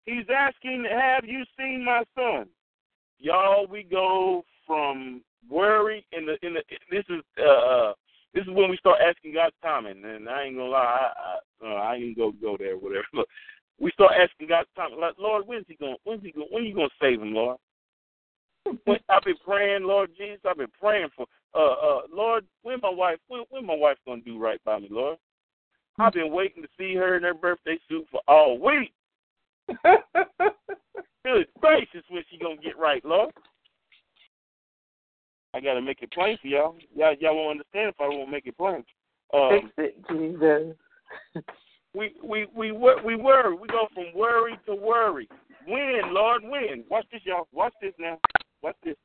He's 0.05 0.25
asking, 0.35 0.85
Have 0.89 1.25
you 1.25 1.43
seen 1.57 1.83
my 1.85 2.03
son? 2.15 2.47
Y'all, 3.19 3.67
we 3.67 3.83
go 3.83 4.43
from 4.65 5.21
worry 5.49 6.05
in 6.11 6.25
the 6.25 6.37
in 6.45 6.53
the 6.53 6.61
this 6.89 7.03
is 7.09 7.21
uh 7.37 7.93
this 8.33 8.43
is 8.43 8.49
when 8.49 8.69
we 8.69 8.77
start 8.77 8.99
asking 9.05 9.33
God's 9.33 9.55
timing, 9.61 10.03
and 10.03 10.29
I 10.29 10.43
ain't 10.43 10.55
gonna 10.55 10.69
lie, 10.69 11.11
I 11.61 11.65
I, 11.65 11.69
uh, 11.69 11.75
I 11.75 11.95
ain't 11.95 12.17
gonna 12.17 12.31
go 12.41 12.57
there, 12.57 12.77
whatever. 12.77 13.05
But 13.13 13.27
we 13.79 13.91
start 13.91 14.13
asking 14.19 14.47
God's 14.47 14.69
timing, 14.75 14.99
like 14.99 15.15
Lord, 15.17 15.47
when's 15.47 15.65
he 15.67 15.75
gonna, 15.75 15.95
When's 16.03 16.23
he 16.23 16.31
gonna, 16.31 16.45
When 16.49 16.63
you 16.63 16.75
gonna 16.75 16.89
save 17.01 17.21
him, 17.21 17.33
Lord? 17.33 17.57
When, 18.85 18.99
I've 19.09 19.23
been 19.23 19.35
praying, 19.43 19.83
Lord 19.83 20.11
Jesus. 20.17 20.39
I've 20.47 20.57
been 20.57 20.67
praying 20.79 21.09
for, 21.15 21.25
uh, 21.55 21.73
uh, 21.73 22.01
Lord, 22.13 22.45
when 22.61 22.79
my 22.81 22.91
wife, 22.91 23.17
when, 23.27 23.41
when 23.49 23.65
my 23.65 23.75
wife 23.75 23.97
gonna 24.05 24.21
do 24.21 24.39
right 24.39 24.63
by 24.63 24.79
me, 24.79 24.87
Lord? 24.89 25.17
I've 25.99 26.13
been 26.13 26.31
waiting 26.31 26.63
to 26.63 26.69
see 26.77 26.95
her 26.95 27.17
in 27.17 27.23
her 27.23 27.33
birthday 27.33 27.77
suit 27.89 28.07
for 28.11 28.21
all 28.27 28.57
week. 28.57 28.93
Good 31.23 31.47
gracious, 31.59 32.03
when 32.09 32.23
she 32.29 32.37
gonna 32.37 32.57
get 32.57 32.77
right, 32.77 33.03
Lord? 33.05 33.31
I 35.53 35.59
gotta 35.59 35.81
make 35.81 36.01
it 36.01 36.11
plain 36.11 36.37
for 36.41 36.47
y'all. 36.47 36.75
Y'all, 36.95 37.15
y'all 37.19 37.35
won't 37.35 37.59
understand 37.59 37.89
if 37.89 37.95
I 37.99 38.07
won't 38.07 38.31
make 38.31 38.47
it 38.47 38.57
plain. 38.57 38.83
Um, 39.33 39.71
Fix 39.75 39.95
it, 39.95 40.05
Jesus. 40.09 40.75
we 41.93 42.13
we 42.23 42.47
we 42.55 42.71
we 42.71 43.15
worry. 43.15 43.55
We 43.55 43.67
go 43.67 43.87
from 43.93 44.05
worry 44.15 44.57
to 44.65 44.75
worry. 44.75 45.27
When, 45.67 46.13
Lord, 46.13 46.43
when? 46.43 46.83
Watch 46.89 47.05
this, 47.11 47.21
y'all. 47.25 47.47
Watch 47.51 47.73
this 47.81 47.93
now. 47.99 48.17
Watch 48.63 48.77
this. 48.83 48.95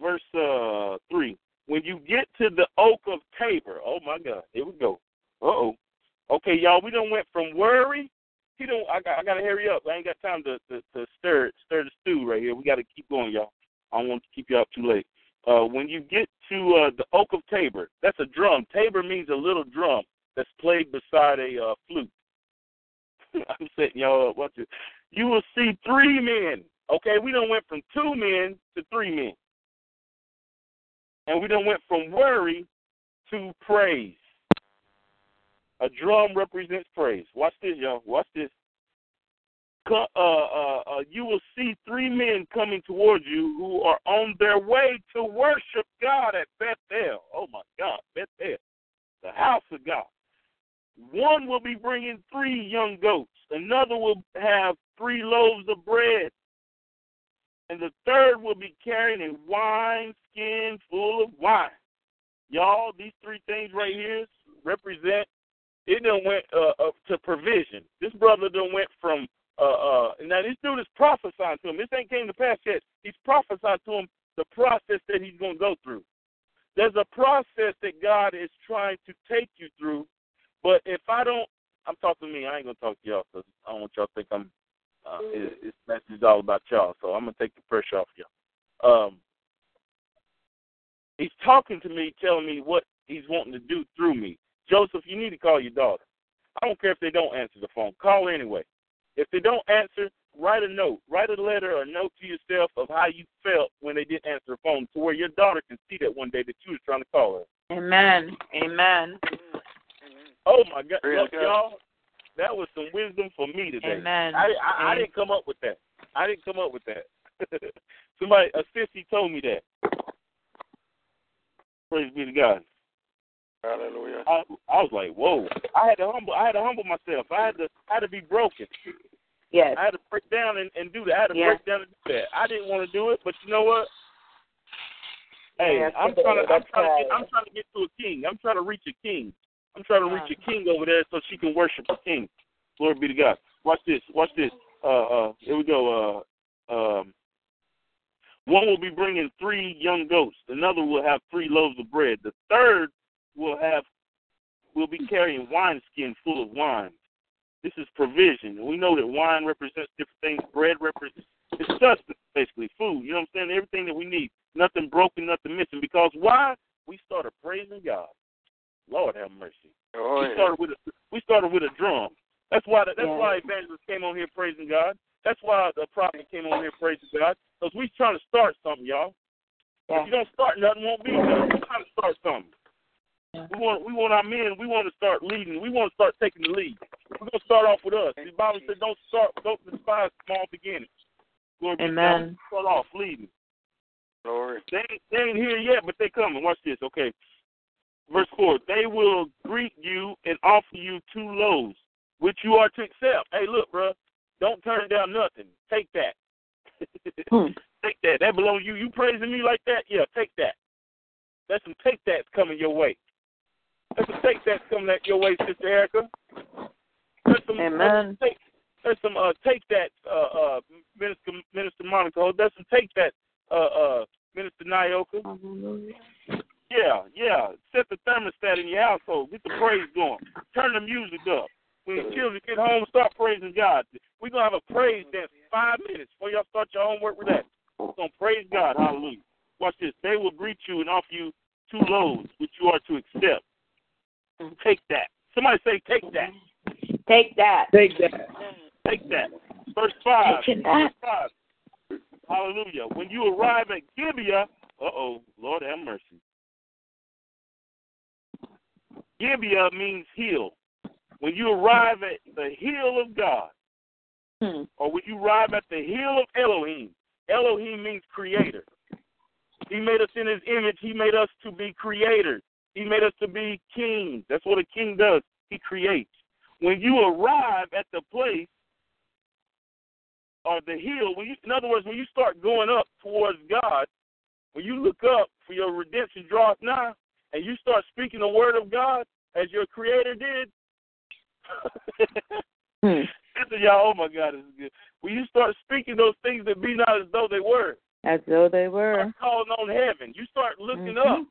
Verse 0.00 0.22
uh 0.34 0.96
three. 1.10 1.36
When 1.66 1.82
you 1.84 2.00
get 2.06 2.26
to 2.38 2.50
the 2.54 2.66
oak 2.78 3.00
of 3.06 3.20
Tabor, 3.38 3.78
oh 3.84 3.98
my 4.04 4.18
God, 4.18 4.42
here 4.52 4.66
we 4.66 4.72
go. 4.72 5.00
Uh 5.42 5.46
oh. 5.46 5.74
Okay, 6.30 6.54
y'all, 6.60 6.80
we 6.82 6.90
done 6.90 7.10
went 7.10 7.26
from 7.32 7.56
worry. 7.56 8.10
He 8.60 8.66
don't. 8.66 8.86
I 8.90 9.00
got. 9.00 9.18
I 9.18 9.22
gotta 9.22 9.40
hurry 9.40 9.70
up. 9.70 9.82
I 9.90 9.96
ain't 9.96 10.04
got 10.04 10.20
time 10.20 10.42
to 10.44 10.58
to, 10.68 10.82
to 10.94 11.06
stir 11.18 11.50
stir 11.64 11.84
the 11.84 11.90
stew 12.02 12.30
right 12.30 12.42
here. 12.42 12.54
We 12.54 12.62
got 12.62 12.74
to 12.74 12.84
keep 12.94 13.08
going, 13.08 13.32
y'all. 13.32 13.52
I 13.90 13.98
don't 13.98 14.08
want 14.08 14.22
to 14.22 14.28
keep 14.34 14.50
you 14.50 14.58
up 14.58 14.68
too 14.74 14.86
late. 14.86 15.06
Uh, 15.48 15.64
when 15.64 15.88
you 15.88 16.00
get 16.00 16.28
to 16.50 16.74
uh, 16.74 16.90
the 16.98 17.06
oak 17.14 17.28
of 17.32 17.40
Tabor, 17.50 17.88
that's 18.02 18.20
a 18.20 18.26
drum. 18.26 18.66
Tabor 18.70 19.02
means 19.02 19.30
a 19.30 19.34
little 19.34 19.64
drum 19.64 20.02
that's 20.36 20.48
played 20.60 20.92
beside 20.92 21.38
a 21.38 21.70
uh, 21.70 21.74
flute. 21.88 22.10
I'm 23.34 23.66
setting 23.76 24.02
y'all 24.02 24.28
up. 24.28 24.36
Watch 24.36 24.52
it. 24.58 24.68
You 25.10 25.26
will 25.26 25.42
see 25.56 25.70
three 25.86 26.20
men. 26.20 26.62
Okay, 26.94 27.16
we 27.22 27.32
done 27.32 27.48
went 27.48 27.64
from 27.66 27.80
two 27.94 28.14
men 28.14 28.58
to 28.76 28.84
three 28.92 29.16
men, 29.16 29.32
and 31.28 31.40
we 31.40 31.48
done 31.48 31.64
went 31.64 31.80
from 31.88 32.10
worry 32.10 32.66
to 33.30 33.52
praise. 33.62 34.19
A 35.80 35.88
drum 35.88 36.36
represents 36.36 36.88
praise. 36.94 37.26
Watch 37.34 37.54
this, 37.62 37.76
y'all. 37.76 38.02
Watch 38.04 38.28
this. 38.34 38.50
Uh, 39.90 40.04
uh, 40.14 40.82
uh, 40.86 41.00
you 41.10 41.24
will 41.24 41.40
see 41.56 41.74
three 41.88 42.08
men 42.08 42.46
coming 42.52 42.82
towards 42.86 43.24
you 43.26 43.56
who 43.58 43.82
are 43.82 43.98
on 44.04 44.36
their 44.38 44.58
way 44.58 45.00
to 45.16 45.24
worship 45.24 45.86
God 46.00 46.34
at 46.34 46.46
Bethel. 46.58 47.22
Oh 47.34 47.46
my 47.52 47.62
God, 47.78 47.98
Bethel, 48.14 48.56
the 49.22 49.32
house 49.32 49.64
of 49.72 49.84
God. 49.84 50.04
One 51.10 51.46
will 51.48 51.60
be 51.60 51.74
bringing 51.74 52.22
three 52.30 52.62
young 52.68 52.98
goats. 53.00 53.30
Another 53.50 53.96
will 53.96 54.22
have 54.36 54.76
three 54.98 55.24
loaves 55.24 55.66
of 55.68 55.84
bread. 55.84 56.30
And 57.70 57.80
the 57.80 57.90
third 58.04 58.40
will 58.40 58.54
be 58.54 58.74
carrying 58.84 59.22
a 59.22 59.50
wine 59.50 60.12
skin 60.30 60.78
full 60.90 61.24
of 61.24 61.30
wine. 61.40 61.70
Y'all, 62.50 62.92
these 62.96 63.12
three 63.24 63.40
things 63.46 63.70
right 63.72 63.94
here 63.94 64.26
represent 64.64 65.26
it 65.90 66.04
done 66.04 66.20
went 66.24 66.44
uh, 66.54 66.72
uh, 66.78 66.92
to 67.08 67.18
provision. 67.18 67.82
This 68.00 68.12
brother 68.12 68.48
done 68.48 68.72
went 68.72 68.88
from 69.00 69.26
uh 69.58 69.64
uh 69.64 70.12
now 70.22 70.40
this 70.40 70.56
dude 70.62 70.78
is 70.78 70.86
prophesying 70.94 71.58
to 71.62 71.70
him. 71.70 71.76
This 71.76 71.88
ain't 71.92 72.08
came 72.08 72.28
to 72.28 72.32
pass 72.32 72.58
yet. 72.64 72.80
He's 73.02 73.18
prophesying 73.24 73.82
to 73.86 73.92
him 73.92 74.08
the 74.36 74.44
process 74.52 75.00
that 75.08 75.20
he's 75.20 75.38
going 75.38 75.54
to 75.54 75.58
go 75.58 75.74
through. 75.82 76.02
There's 76.76 76.94
a 76.94 77.04
process 77.12 77.74
that 77.82 78.00
God 78.00 78.34
is 78.34 78.48
trying 78.64 78.96
to 79.06 79.12
take 79.28 79.50
you 79.56 79.68
through, 79.78 80.06
but 80.62 80.80
if 80.86 81.00
I 81.08 81.24
don't, 81.24 81.48
I'm 81.86 81.96
talking 82.00 82.28
to 82.28 82.32
me. 82.32 82.46
I 82.46 82.58
ain't 82.58 82.66
gonna 82.66 82.76
talk 82.80 82.96
to 83.02 83.08
y'all 83.08 83.24
because 83.32 83.44
I 83.66 83.72
don't 83.72 83.80
want 83.80 83.92
y'all 83.96 84.06
to 84.06 84.12
think 84.14 84.28
I'm. 84.30 84.50
Uh, 85.04 85.18
it, 85.22 85.62
this 85.62 85.72
message 85.88 86.18
is 86.18 86.22
all 86.22 86.40
about 86.40 86.62
y'all, 86.70 86.94
so 87.00 87.14
I'm 87.14 87.22
gonna 87.22 87.34
take 87.40 87.54
the 87.56 87.62
pressure 87.68 87.98
off 87.98 88.08
y'all. 88.16 89.06
Um, 89.06 89.16
he's 91.18 91.30
talking 91.44 91.80
to 91.80 91.88
me, 91.88 92.14
telling 92.20 92.46
me 92.46 92.60
what 92.64 92.84
he's 93.06 93.24
wanting 93.28 93.52
to 93.52 93.58
do 93.58 93.84
through 93.96 94.14
me. 94.14 94.38
Joseph, 94.70 95.02
you 95.04 95.18
need 95.18 95.30
to 95.30 95.36
call 95.36 95.60
your 95.60 95.72
daughter. 95.72 96.04
I 96.62 96.66
don't 96.66 96.80
care 96.80 96.92
if 96.92 97.00
they 97.00 97.10
don't 97.10 97.36
answer 97.36 97.58
the 97.60 97.68
phone. 97.74 97.92
Call 98.00 98.28
anyway. 98.28 98.62
If 99.16 99.28
they 99.32 99.40
don't 99.40 99.62
answer, 99.68 100.10
write 100.38 100.62
a 100.62 100.68
note. 100.68 101.00
Write 101.10 101.30
a 101.30 101.42
letter 101.42 101.76
or 101.76 101.82
a 101.82 101.86
note 101.86 102.12
to 102.20 102.26
yourself 102.26 102.70
of 102.76 102.88
how 102.88 103.06
you 103.06 103.24
felt 103.42 103.70
when 103.80 103.96
they 103.96 104.04
didn't 104.04 104.26
answer 104.26 104.48
the 104.48 104.56
phone 104.62 104.86
to 104.94 105.00
where 105.00 105.14
your 105.14 105.28
daughter 105.30 105.62
can 105.68 105.78
see 105.88 105.98
that 106.00 106.16
one 106.16 106.30
day 106.30 106.42
that 106.44 106.56
you 106.64 106.72
was 106.72 106.80
trying 106.84 107.00
to 107.00 107.08
call 107.12 107.38
her. 107.38 107.76
Amen. 107.76 108.36
Amen. 108.54 109.18
Oh 110.46 110.64
my 110.74 110.82
God, 110.82 111.00
Look, 111.04 111.32
y'all, 111.32 111.74
that 112.36 112.54
was 112.56 112.66
some 112.74 112.86
wisdom 112.94 113.28
for 113.36 113.46
me 113.48 113.70
today. 113.70 113.98
Amen. 113.98 114.34
I, 114.34 114.48
I, 114.62 114.92
I 114.92 114.94
didn't 114.94 115.14
come 115.14 115.30
up 115.30 115.44
with 115.46 115.58
that. 115.62 115.78
I 116.14 116.26
didn't 116.26 116.44
come 116.44 116.58
up 116.58 116.72
with 116.72 116.82
that. 116.86 117.04
Somebody, 118.18 118.50
a 118.54 118.60
sissy, 118.76 119.04
told 119.10 119.32
me 119.32 119.40
that. 119.42 119.62
Praise 121.90 122.10
be 122.14 122.24
to 122.24 122.32
God. 122.32 122.62
Hallelujah. 123.62 124.24
I, 124.26 124.42
I 124.68 124.82
was 124.82 124.90
like, 124.92 125.12
whoa. 125.14 125.46
I 125.76 125.88
had 125.88 125.96
to 125.96 126.10
humble. 126.10 126.32
I 126.32 126.46
had 126.46 126.52
to 126.52 126.62
humble 126.62 126.84
myself. 126.84 127.26
I 127.30 127.46
had 127.46 127.56
to. 127.58 127.68
I 127.90 127.94
had 127.94 128.00
to 128.00 128.08
be 128.08 128.20
broken. 128.20 128.66
Yes. 129.52 129.76
I 129.78 129.84
had 129.84 129.90
to 129.90 129.98
break 130.10 130.28
down 130.30 130.58
and, 130.58 130.70
and 130.74 130.92
do 130.92 131.04
that. 131.04 131.14
I 131.14 131.20
had 131.22 131.26
to 131.28 131.36
Yes. 131.36 131.58
break 131.58 131.64
down 131.66 131.82
and 131.82 131.90
do 132.06 132.12
that. 132.14 132.24
I 132.34 132.46
didn't 132.46 132.68
want 132.68 132.86
to 132.86 132.92
do 132.92 133.10
it, 133.10 133.20
but 133.24 133.34
you 133.44 133.50
know 133.52 133.64
what? 133.64 133.88
Hey, 135.58 135.80
Yes, 135.80 135.92
I'm 135.98 136.14
trying 136.14 136.46
to. 136.46 136.52
I'm 136.52 136.62
trying 136.72 136.88
to 136.88 137.04
get. 137.04 137.12
I'm 137.12 137.26
trying 137.28 137.44
to 137.44 137.50
get 137.50 137.66
to 137.76 137.82
a 137.84 137.88
king. 138.00 138.22
I'm 138.26 138.38
trying 138.38 138.56
to 138.56 138.62
reach 138.62 138.82
a 138.88 138.94
king. 139.02 139.32
I'm 139.76 139.84
trying 139.84 140.08
to 140.08 140.14
reach 140.14 140.30
a 140.30 140.50
king 140.50 140.66
over 140.74 140.86
there 140.86 141.04
so 141.10 141.20
she 141.28 141.36
can 141.36 141.54
worship 141.54 141.84
a 141.90 141.96
king. 142.02 142.28
Glory 142.78 142.94
be 142.94 143.08
to 143.08 143.14
God. 143.14 143.36
Watch 143.64 143.80
this. 143.86 144.00
Watch 144.14 144.30
this. 144.36 144.50
Uh, 144.82 145.04
uh, 145.04 145.32
here 145.38 145.56
we 145.56 145.64
go. 145.64 146.24
Uh, 146.70 146.74
um, 146.74 147.12
one 148.46 148.66
will 148.66 148.80
be 148.80 148.90
bringing 148.90 149.30
three 149.38 149.76
young 149.78 150.08
goats. 150.08 150.36
Another 150.48 150.82
will 150.82 151.02
have 151.02 151.20
three 151.30 151.48
loaves 151.48 151.78
of 151.78 151.90
bread. 151.90 152.18
The 152.24 152.32
third 152.48 152.88
will 153.36 153.58
have 153.58 153.84
will 154.74 154.86
be 154.86 154.98
carrying 155.06 155.48
wineskin 155.50 156.14
full 156.22 156.42
of 156.42 156.50
wine. 156.50 156.92
This 157.62 157.72
is 157.76 157.86
provision. 157.94 158.58
And 158.58 158.66
we 158.66 158.76
know 158.76 158.96
that 158.96 159.06
wine 159.06 159.44
represents 159.44 159.90
different 159.98 160.20
things. 160.22 160.40
Bread 160.54 160.76
represents 160.80 161.26
it's 161.58 161.68
sustenance, 161.72 162.18
basically 162.34 162.70
food. 162.78 163.04
You 163.04 163.12
know 163.12 163.20
what 163.20 163.28
I'm 163.40 163.48
saying? 163.48 163.50
Everything 163.50 163.86
that 163.86 163.94
we 163.94 164.04
need. 164.04 164.30
Nothing 164.54 164.88
broken, 164.88 165.26
nothing 165.26 165.56
missing. 165.56 165.80
Because 165.80 166.10
why? 166.14 166.54
We 166.86 166.98
started 167.06 167.32
praising 167.42 167.80
God. 167.84 168.08
Lord 168.90 169.14
have 169.16 169.30
mercy. 169.30 169.70
Oh, 169.94 170.22
we 170.22 170.34
started 170.34 170.58
with 170.58 170.70
a 170.70 170.90
we 171.12 171.20
started 171.20 171.52
with 171.52 171.62
a 171.62 171.68
drum. 171.76 172.10
That's 172.50 172.66
why 172.66 172.84
that's 172.84 172.98
Yeah. 172.98 173.16
why 173.16 173.36
evangelists 173.36 173.84
came 173.86 174.02
on 174.02 174.16
here 174.16 174.26
praising 174.34 174.68
God. 174.68 174.96
That's 175.24 175.40
why 175.42 175.70
the 175.76 175.86
prophet 175.92 176.26
came 176.30 176.46
on 176.46 176.62
here 176.62 176.72
praising 176.72 177.08
God. 177.16 177.36
Because 177.60 177.74
we 177.74 177.88
trying 177.90 178.18
to 178.18 178.24
start 178.26 178.56
something, 178.62 178.86
y'all. 178.86 179.14
If 179.88 180.06
you 180.06 180.12
don't 180.12 180.28
start 180.32 180.58
nothing, 180.58 180.84
won't 180.84 181.04
be 181.04 181.12
nothing. 181.12 181.50
We're 181.50 181.66
trying 181.66 181.84
to 181.84 181.90
start 181.90 182.16
something. 182.22 182.52
We 183.34 183.58
want 183.58 183.86
we 183.86 183.92
want 183.92 184.12
our 184.12 184.24
men. 184.24 184.56
We 184.58 184.66
want 184.66 184.88
to 184.88 184.96
start 184.96 185.22
leading. 185.22 185.60
We 185.62 185.70
want 185.70 185.90
to 185.90 185.94
start 185.94 186.14
taking 186.20 186.42
the 186.42 186.50
lead. 186.50 186.76
We're 187.12 187.30
gonna 187.30 187.44
start 187.44 187.66
off 187.66 187.78
with 187.84 187.94
us. 187.94 188.14
The 188.16 188.32
Bible 188.36 188.60
says, 188.66 188.76
"Don't 188.80 188.98
start, 189.06 189.30
don't 189.44 189.60
despise 189.70 190.10
small 190.26 190.46
beginnings." 190.50 190.90
Glory 191.60 191.76
be 191.76 191.84
to 191.84 191.88
Amen. 191.90 192.38
Start 192.48 192.66
off 192.66 192.86
leading. 192.94 193.28
Glory. 194.24 194.60
They 194.72 194.78
ain't, 194.78 195.02
they 195.10 195.18
ain't 195.18 195.36
here 195.36 195.58
yet, 195.58 195.84
but 195.86 195.94
they 195.98 196.08
coming. 196.08 196.42
Watch 196.42 196.58
this. 196.64 196.78
Okay. 196.82 197.12
Verse 198.12 198.26
4 198.36 198.58
They 198.66 198.86
will 198.86 199.26
greet 199.46 199.72
you 199.80 200.14
and 200.24 200.36
offer 200.42 200.66
you 200.72 200.98
two 201.12 201.28
loaves, 201.28 201.76
which 202.18 202.38
you 202.42 202.54
are 202.54 202.68
to 202.70 202.82
accept. 202.82 203.28
Hey, 203.32 203.46
look, 203.48 203.70
bro, 203.70 203.92
don't 204.40 204.62
turn 204.62 204.88
down 204.88 205.12
nothing. 205.12 205.46
Take 205.70 205.88
that. 205.94 206.14
Hmm. 207.30 207.48
take 207.84 207.98
that. 208.02 208.18
That 208.20 208.34
belongs 208.34 208.62
to 208.62 208.66
you. 208.66 208.74
You 208.74 208.90
praising 208.90 209.30
me 209.30 209.42
like 209.42 209.60
that? 209.66 209.84
Yeah, 209.88 210.04
take 210.16 210.30
that. 210.38 210.54
That's 211.48 211.62
some 211.62 211.74
take 211.84 212.00
that's 212.06 212.26
coming 212.34 212.58
your 212.58 212.74
way. 212.74 212.96
That's 213.96 214.08
some 214.10 214.20
take 214.22 214.44
that's 214.44 214.62
coming 214.70 214.90
at 214.90 215.06
your 215.06 215.18
way, 215.18 215.36
Sister 215.46 215.68
Erica. 215.68 216.08
There's 217.26 217.42
some, 217.46 217.60
Amen. 217.60 218.16
Take, 218.22 218.38
there's 218.84 218.98
some 219.02 219.16
uh, 219.16 219.32
take 219.44 219.62
that, 219.68 219.90
uh, 220.10 220.56
uh, 220.56 220.60
Minister 220.98 221.32
Minister 221.54 221.84
Monica. 221.84 222.32
There's 222.36 222.52
some 222.56 222.66
take 222.72 222.90
that, 222.96 223.12
uh, 223.50 223.54
uh, 223.54 224.04
Minister 224.34 224.64
Nyoka. 224.64 225.20
Yeah, 226.70 227.02
yeah. 227.14 227.48
Set 227.74 227.86
the 227.90 227.98
thermostat 228.06 228.60
in 228.60 228.68
your 228.68 228.82
household. 228.82 229.30
Get 229.32 229.42
the 229.42 229.50
praise 229.58 229.88
going. 229.94 230.18
Turn 230.54 230.72
the 230.74 230.80
music 230.80 231.20
up. 231.28 231.46
When 231.84 231.96
your 231.96 232.12
children 232.12 232.40
get 232.46 232.58
home, 232.58 232.84
start 232.88 233.12
praising 233.16 233.52
God. 233.56 233.84
We're 234.20 234.30
going 234.30 234.46
to 234.46 234.50
have 234.50 234.62
a 234.68 234.72
praise 234.72 235.04
dance 235.12 235.30
five 235.50 235.78
minutes 235.88 236.12
before 236.14 236.30
y'all 236.30 236.46
start 236.50 236.68
your 236.72 236.84
homework 236.84 237.18
with 237.18 237.26
that. 237.26 237.44
We're 237.78 237.92
going 237.96 238.10
to 238.10 238.18
praise 238.20 238.46
God. 238.52 238.76
Hallelujah. 238.78 239.18
Watch 239.58 239.74
this. 239.80 239.92
They 240.02 240.14
will 240.16 240.30
greet 240.30 240.58
you 240.68 240.80
and 240.80 240.88
offer 240.88 241.10
you 241.10 241.32
two 241.70 241.80
loads, 241.88 242.28
which 242.38 242.50
you 242.60 242.68
are 242.68 242.78
to 242.86 242.96
accept. 242.96 243.42
Take 244.64 244.80
that. 244.88 245.08
Somebody 245.34 245.58
say, 245.64 245.80
take 245.88 246.12
that. 246.12 246.30
Take 247.08 247.36
that. 247.36 247.66
Take 247.72 247.98
that. 247.98 248.28
Take 248.88 249.08
that. 249.10 249.28
Verse 249.74 249.92
5. 250.02 250.44
Taking 250.44 250.62
that. 250.62 250.92
Verse 251.00 251.30
5. 251.90 252.00
Hallelujah. 252.28 252.86
When 252.94 253.10
you 253.10 253.34
arrive 253.34 253.66
at 253.70 253.82
Gibeah, 253.96 254.46
uh 254.80 254.84
oh, 254.84 255.22
Lord 255.40 255.62
have 255.62 255.78
mercy. 255.84 256.20
Gibeah 259.18 259.70
means 259.76 260.06
hill. 260.14 260.50
When 261.18 261.34
you 261.34 261.50
arrive 261.52 261.98
at 262.02 262.34
the 262.34 262.50
hill 262.58 263.00
of 263.00 263.14
God, 263.14 263.50
Hmm. 264.42 264.62
or 264.78 264.90
when 264.90 265.02
you 265.04 265.22
arrive 265.22 265.52
at 265.52 265.64
the 265.68 265.82
hill 265.84 266.18
of 266.18 266.24
Elohim, 266.34 266.90
Elohim 267.28 267.82
means 267.82 268.02
creator. 268.08 268.64
He 269.68 269.76
made 269.78 270.00
us 270.00 270.08
in 270.16 270.26
his 270.26 270.40
image. 270.46 270.78
He 270.80 270.94
made 270.94 271.14
us 271.14 271.28
to 271.42 271.52
be 271.52 271.74
creators. 271.74 272.42
He 272.74 272.84
made 272.84 273.02
us 273.02 273.12
to 273.20 273.28
be 273.28 273.60
kings. 273.74 274.24
That's 274.28 274.44
what 274.46 274.58
a 274.58 274.64
king 274.72 274.96
does. 274.96 275.22
He 275.50 275.58
creates. 275.58 276.10
When 276.60 276.80
you 276.80 276.98
arrive 277.00 277.68
at 277.76 277.86
the 277.92 278.02
place 278.12 278.48
or 280.44 280.60
the 280.66 280.76
hill, 280.78 281.16
when 281.16 281.26
you, 281.26 281.34
in 281.44 281.50
other 281.50 281.68
words, 281.68 281.86
when 281.86 281.96
you 281.96 282.04
start 282.06 282.40
going 282.42 282.70
up 282.70 282.86
towards 283.02 283.38
God, 283.50 283.86
when 284.52 284.64
you 284.64 284.82
look 284.82 285.02
up 285.04 285.28
for 285.46 285.52
your 285.52 285.72
redemption 285.72 286.26
draweth 286.28 286.58
nigh, 286.60 286.92
and 287.32 287.44
you 287.44 287.56
start 287.56 287.84
speaking 287.90 288.20
the 288.20 288.28
word 288.28 288.56
of 288.60 288.70
God 288.70 289.04
as 289.36 289.50
your 289.52 289.66
creator 289.66 290.14
did, 290.14 290.50
Hmm. 292.82 293.04
listen, 293.36 293.60
y'all, 293.62 293.92
oh 293.92 293.94
my 293.94 294.08
God, 294.08 294.32
this 294.32 294.40
is 294.40 294.54
good. 294.58 294.70
When 295.02 295.12
you 295.12 295.26
start 295.26 295.54
speaking 295.64 295.96
those 295.96 296.14
things 296.22 296.46
that 296.46 296.62
be 296.62 296.74
not 296.74 296.98
as 296.98 297.06
though 297.12 297.28
they 297.30 297.40
were, 297.40 297.76
As 298.04 298.20
though 298.26 298.48
they 298.48 298.68
were. 298.68 298.94
start 298.94 299.14
calling 299.20 299.50
on 299.50 299.68
heaven. 299.68 300.14
You 300.16 300.24
start 300.26 300.58
looking 300.58 300.94
Mhm. 300.94 301.06
up 301.20 301.26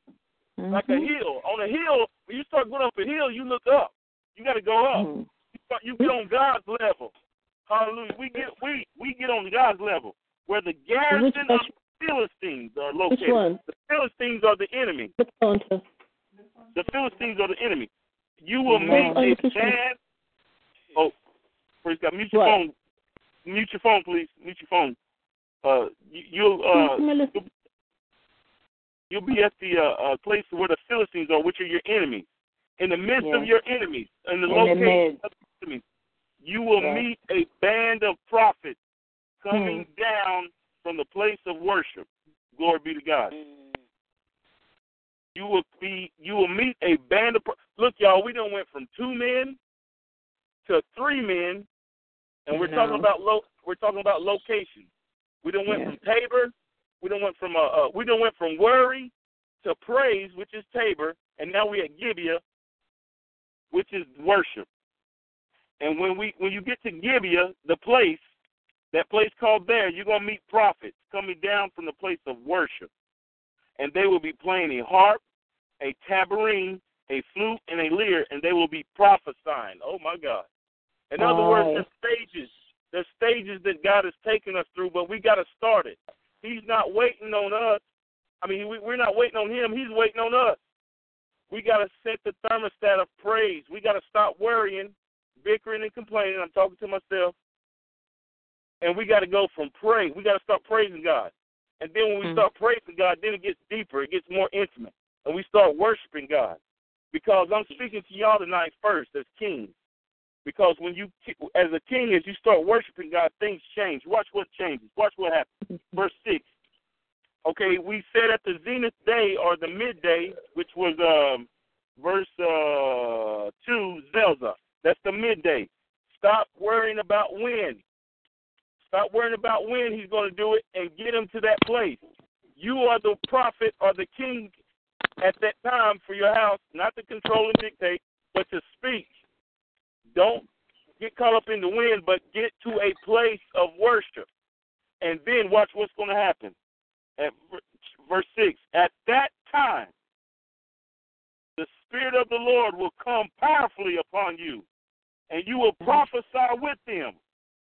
like 0.71 0.89
a 0.89 0.93
Mhm. 0.93 1.07
hill. 1.07 1.41
On 1.43 1.61
a 1.61 1.67
hill, 1.67 2.07
when 2.25 2.37
you 2.37 2.43
start 2.43 2.69
going 2.69 2.83
up 2.83 2.97
a 2.97 3.05
hill, 3.05 3.31
you 3.31 3.43
look 3.43 3.65
up. 3.67 3.93
You 4.35 4.43
got 4.43 4.53
to 4.53 4.61
go 4.61 4.85
up. 4.85 5.07
Mhm. 5.07 5.27
You, 5.53 5.59
start, 5.65 5.83
you 5.83 5.95
get 5.97 6.09
on 6.09 6.27
God's 6.27 6.67
level. 6.67 7.13
Hallelujah. 7.67 8.15
We 8.17 8.29
get 8.29 8.49
we 8.61 8.85
we 8.97 9.13
get 9.13 9.29
on 9.29 9.49
God's 9.49 9.79
level 9.79 10.15
where 10.47 10.61
the 10.61 10.73
garrison 10.73 11.49
of 11.49 11.61
the 11.61 12.05
Philistines 12.05 12.71
are 12.77 12.93
located. 12.93 13.21
Which 13.21 13.29
one? 13.29 13.59
The 13.67 13.73
Philistines 13.87 14.43
are 14.43 14.55
the 14.55 14.67
enemy. 14.73 15.11
The 16.75 16.83
Philistines 16.91 17.39
are 17.39 17.47
the 17.47 17.59
enemy. 17.61 17.89
You 18.41 18.61
will 18.61 18.79
meet 18.79 19.13
a 19.17 19.49
band. 19.49 19.97
Oh, 20.95 21.11
praise 21.83 21.99
God. 22.01 22.13
Mute 22.13 22.31
your 22.33 22.41
What? 22.41 22.49
phone. 22.49 22.73
Mute 23.45 23.69
your 23.71 23.79
phone, 23.81 24.03
please. 24.03 24.27
Mute 24.43 24.57
your 24.61 24.67
phone. 24.67 24.95
Uh, 25.63 25.89
you, 26.09 26.23
you'll 26.29 26.61
uh, 26.63 26.95
Come 26.95 27.05
here, 27.05 27.15
listen. 27.15 27.51
You'll 29.09 29.21
be 29.25 29.41
at 29.43 29.53
the 29.59 29.77
uh, 29.77 30.13
uh, 30.13 30.17
place 30.23 30.43
where 30.51 30.67
the 30.67 30.77
Philistines 30.87 31.29
are, 31.31 31.41
which 31.41 31.59
are 31.59 31.65
your 31.65 31.81
enemies. 31.85 32.25
In 32.79 32.89
the 32.91 32.97
midst 32.97 33.27
of 33.33 33.43
your 33.45 33.61
enemies, 33.67 34.07
in 34.31 34.39
the 34.41 34.47
In 34.47 34.53
location 34.53 34.79
midst. 34.85 35.23
of 35.25 35.31
the 35.31 35.65
enemies, 35.67 35.83
you 36.41 36.61
will 36.61 36.81
Yes. 36.81 36.95
meet 36.95 37.19
a 37.29 37.45
band 37.59 38.03
of 38.03 38.15
prophets 38.27 38.79
coming 39.43 39.83
Hmm. 39.83 39.93
down 40.01 40.49
from 40.83 40.95
the 40.95 41.05
place 41.05 41.39
of 41.45 41.57
worship. 41.57 42.07
Glory 42.57 42.79
be 42.79 42.93
to 42.93 43.01
God. 43.01 43.33
You 45.35 45.45
will 45.47 45.63
be. 45.79 46.11
You 46.17 46.35
will 46.35 46.47
meet 46.47 46.75
a 46.81 46.97
band 47.09 47.35
of. 47.35 47.43
Pro- 47.43 47.55
Look, 47.77 47.95
y'all, 47.99 48.23
we 48.23 48.33
done 48.33 48.51
went 48.51 48.67
from 48.69 48.87
two 48.97 49.13
men 49.13 49.57
to 50.67 50.81
three 50.95 51.21
men, 51.21 51.65
and 52.47 52.59
we're 52.59 52.67
No. 52.67 52.75
talking 52.77 52.99
about 52.99 53.21
lo- 53.21 53.45
We're 53.65 53.75
talking 53.75 53.99
about 53.99 54.21
location. 54.23 54.89
We 55.43 55.51
done 55.51 55.67
went 55.67 55.81
Yes. 55.81 55.89
from 55.89 56.13
Tabor. 56.13 56.51
We 57.01 57.09
done 57.09 57.21
went 57.21 57.37
from 57.37 57.55
uh, 57.55 57.59
uh 57.67 57.87
we 57.93 58.05
done 58.05 58.19
went 58.19 58.35
from 58.37 58.57
worry 58.57 59.11
to 59.63 59.75
praise, 59.81 60.31
which 60.35 60.53
is 60.53 60.63
Tabor, 60.73 61.13
and 61.39 61.51
now 61.51 61.67
we 61.67 61.81
at 61.81 61.97
Gibeah, 61.99 62.39
which 63.71 63.91
is 63.93 64.05
worship. 64.19 64.67
And 65.81 65.99
when 65.99 66.17
we 66.17 66.33
when 66.37 66.51
you 66.51 66.61
get 66.61 66.81
to 66.83 66.91
Gibeah, 66.91 67.53
the 67.67 67.77
place, 67.77 68.19
that 68.93 69.09
place 69.09 69.31
called 69.39 69.67
there, 69.67 69.89
you're 69.89 70.05
gonna 70.05 70.25
meet 70.25 70.41
prophets 70.49 70.97
coming 71.11 71.39
down 71.41 71.69
from 71.75 71.85
the 71.85 71.93
place 71.93 72.19
of 72.27 72.37
worship. 72.45 72.91
and 73.79 73.93
they 73.93 74.05
will 74.07 74.19
be 74.19 74.33
playing 74.33 74.77
a 74.79 74.83
harp, 74.83 75.21
a 75.81 75.95
tambourine, 76.05 76.81
a 77.09 77.23
flute, 77.33 77.61
and 77.69 77.79
a 77.79 77.95
lyre, 77.95 78.25
and 78.29 78.41
they 78.41 78.51
will 78.51 78.67
be 78.67 78.85
prophesying. 78.93 79.79
Oh 79.83 79.97
my 80.03 80.17
God! 80.17 80.43
In 81.11 81.21
other 81.21 81.41
Oh. 81.43 81.49
words, 81.49 81.69
the 81.75 81.85
stages. 81.97 82.49
the 82.91 83.05
stages 83.15 83.61
that 83.63 83.81
God 83.83 84.03
has 84.03 84.13
taken 84.25 84.55
us 84.57 84.65
through, 84.75 84.89
but 84.89 85.07
we 85.09 85.19
got 85.19 85.35
to 85.35 85.45
start 85.55 85.85
it. 85.85 85.99
He's 86.41 86.61
not 86.65 86.93
waiting 86.93 87.33
on 87.33 87.53
us. 87.53 87.81
I 88.41 88.47
mean, 88.47 88.69
we, 88.69 88.79
we're 88.79 88.95
not 88.95 89.15
waiting 89.15 89.37
on 89.37 89.49
Him. 89.49 89.75
He's 89.75 89.89
waiting 89.89 90.21
on 90.21 90.33
us. 90.33 90.57
We 91.51 91.61
got 91.61 91.77
to 91.77 91.87
set 92.03 92.19
the 92.23 92.33
thermostat 92.47 93.01
of 93.01 93.07
praise. 93.21 93.63
We 93.71 93.81
got 93.81 93.93
to 93.93 94.01
stop 94.09 94.39
worrying, 94.39 94.89
bickering, 95.43 95.81
and 95.81 95.93
complaining. 95.93 96.39
I'm 96.41 96.51
talking 96.51 96.77
to 96.79 96.87
myself. 96.87 97.35
And 98.81 98.95
we 98.95 99.05
got 99.05 99.19
to 99.19 99.27
go 99.27 99.47
from 99.55 99.69
praise. 99.71 100.13
We 100.15 100.23
got 100.23 100.37
to 100.37 100.43
start 100.43 100.63
praising 100.63 101.03
God. 101.03 101.31
And 101.81 101.89
then 101.93 102.09
when 102.09 102.19
we 102.19 102.25
mm. 102.27 102.33
start 102.33 102.53
praising 102.55 102.95
God, 102.97 103.17
then 103.21 103.33
it 103.33 103.43
gets 103.43 103.59
deeper. 103.69 104.03
It 104.03 104.11
gets 104.11 104.27
more 104.29 104.49
intimate. 104.53 104.93
And 105.25 105.35
we 105.35 105.43
start 105.49 105.77
worshiping 105.77 106.27
God. 106.29 106.57
Because 107.11 107.47
I'm 107.53 107.65
speaking 107.65 108.03
to 108.07 108.13
y'all 108.15 108.39
tonight 108.39 108.71
first 108.81 109.09
as 109.17 109.25
kings. 109.37 109.69
Because 110.45 110.75
when 110.79 110.95
you, 110.95 111.07
as 111.55 111.67
a 111.73 111.79
king, 111.89 112.13
as 112.15 112.25
you 112.25 112.33
start 112.33 112.65
worshiping 112.65 113.11
God, 113.11 113.29
things 113.39 113.61
change. 113.77 114.03
Watch 114.05 114.27
what 114.31 114.47
changes. 114.57 114.89
Watch 114.95 115.13
what 115.17 115.33
happens. 115.33 115.79
Verse 115.93 116.13
6. 116.25 116.43
Okay, 117.47 117.77
we 117.77 118.03
said 118.13 118.29
at 118.33 118.41
the 118.45 118.53
zenith 118.63 118.93
day 119.05 119.35
or 119.41 119.57
the 119.57 119.67
midday, 119.67 120.33
which 120.53 120.69
was 120.75 120.95
um, 120.99 121.47
verse 122.01 122.27
uh, 122.39 123.51
2, 123.65 124.01
Zelzah. 124.13 124.53
That's 124.83 124.99
the 125.03 125.11
midday. 125.11 125.67
Stop 126.17 126.47
worrying 126.59 126.99
about 126.99 127.33
when. 127.33 127.77
Stop 128.87 129.13
worrying 129.13 129.35
about 129.37 129.69
when 129.69 129.93
he's 129.93 130.09
going 130.09 130.29
to 130.29 130.35
do 130.35 130.55
it 130.55 130.65
and 130.73 130.89
get 130.97 131.13
him 131.13 131.27
to 131.31 131.39
that 131.41 131.57
place. 131.65 131.97
You 132.55 132.77
are 132.79 132.99
the 132.99 133.15
prophet 133.27 133.73
or 133.79 133.93
the 133.93 134.07
king 134.17 134.51
at 135.23 135.35
that 135.41 135.55
time 135.63 135.99
for 136.05 136.13
your 136.13 136.33
house, 136.33 136.59
not 136.73 136.95
to 136.95 137.03
control 137.03 137.45
and 137.45 137.55
dictate, 137.61 138.01
but 138.33 138.49
to 138.49 138.59
speak. 138.77 139.07
Don't 140.15 140.47
get 140.99 141.15
caught 141.15 141.35
up 141.35 141.49
in 141.53 141.61
the 141.61 141.67
wind, 141.67 142.03
but 142.05 142.19
get 142.33 142.51
to 142.63 142.69
a 142.79 142.93
place 143.05 143.39
of 143.55 143.69
worship. 143.79 144.27
And 145.01 145.19
then 145.25 145.49
watch 145.49 145.71
what's 145.73 145.93
going 145.97 146.09
to 146.09 146.15
happen. 146.15 146.53
At 147.17 147.31
verse 148.09 148.25
6 148.37 148.57
At 148.73 148.91
that 149.07 149.29
time, 149.51 149.87
the 151.57 151.65
Spirit 151.87 152.15
of 152.15 152.29
the 152.29 152.37
Lord 152.37 152.75
will 152.75 152.93
come 153.03 153.27
powerfully 153.39 153.97
upon 153.99 154.37
you, 154.37 154.63
and 155.29 155.43
you 155.45 155.57
will 155.57 155.73
mm-hmm. 155.73 155.85
prophesy 155.85 156.59
with 156.61 156.77
them. 156.85 157.13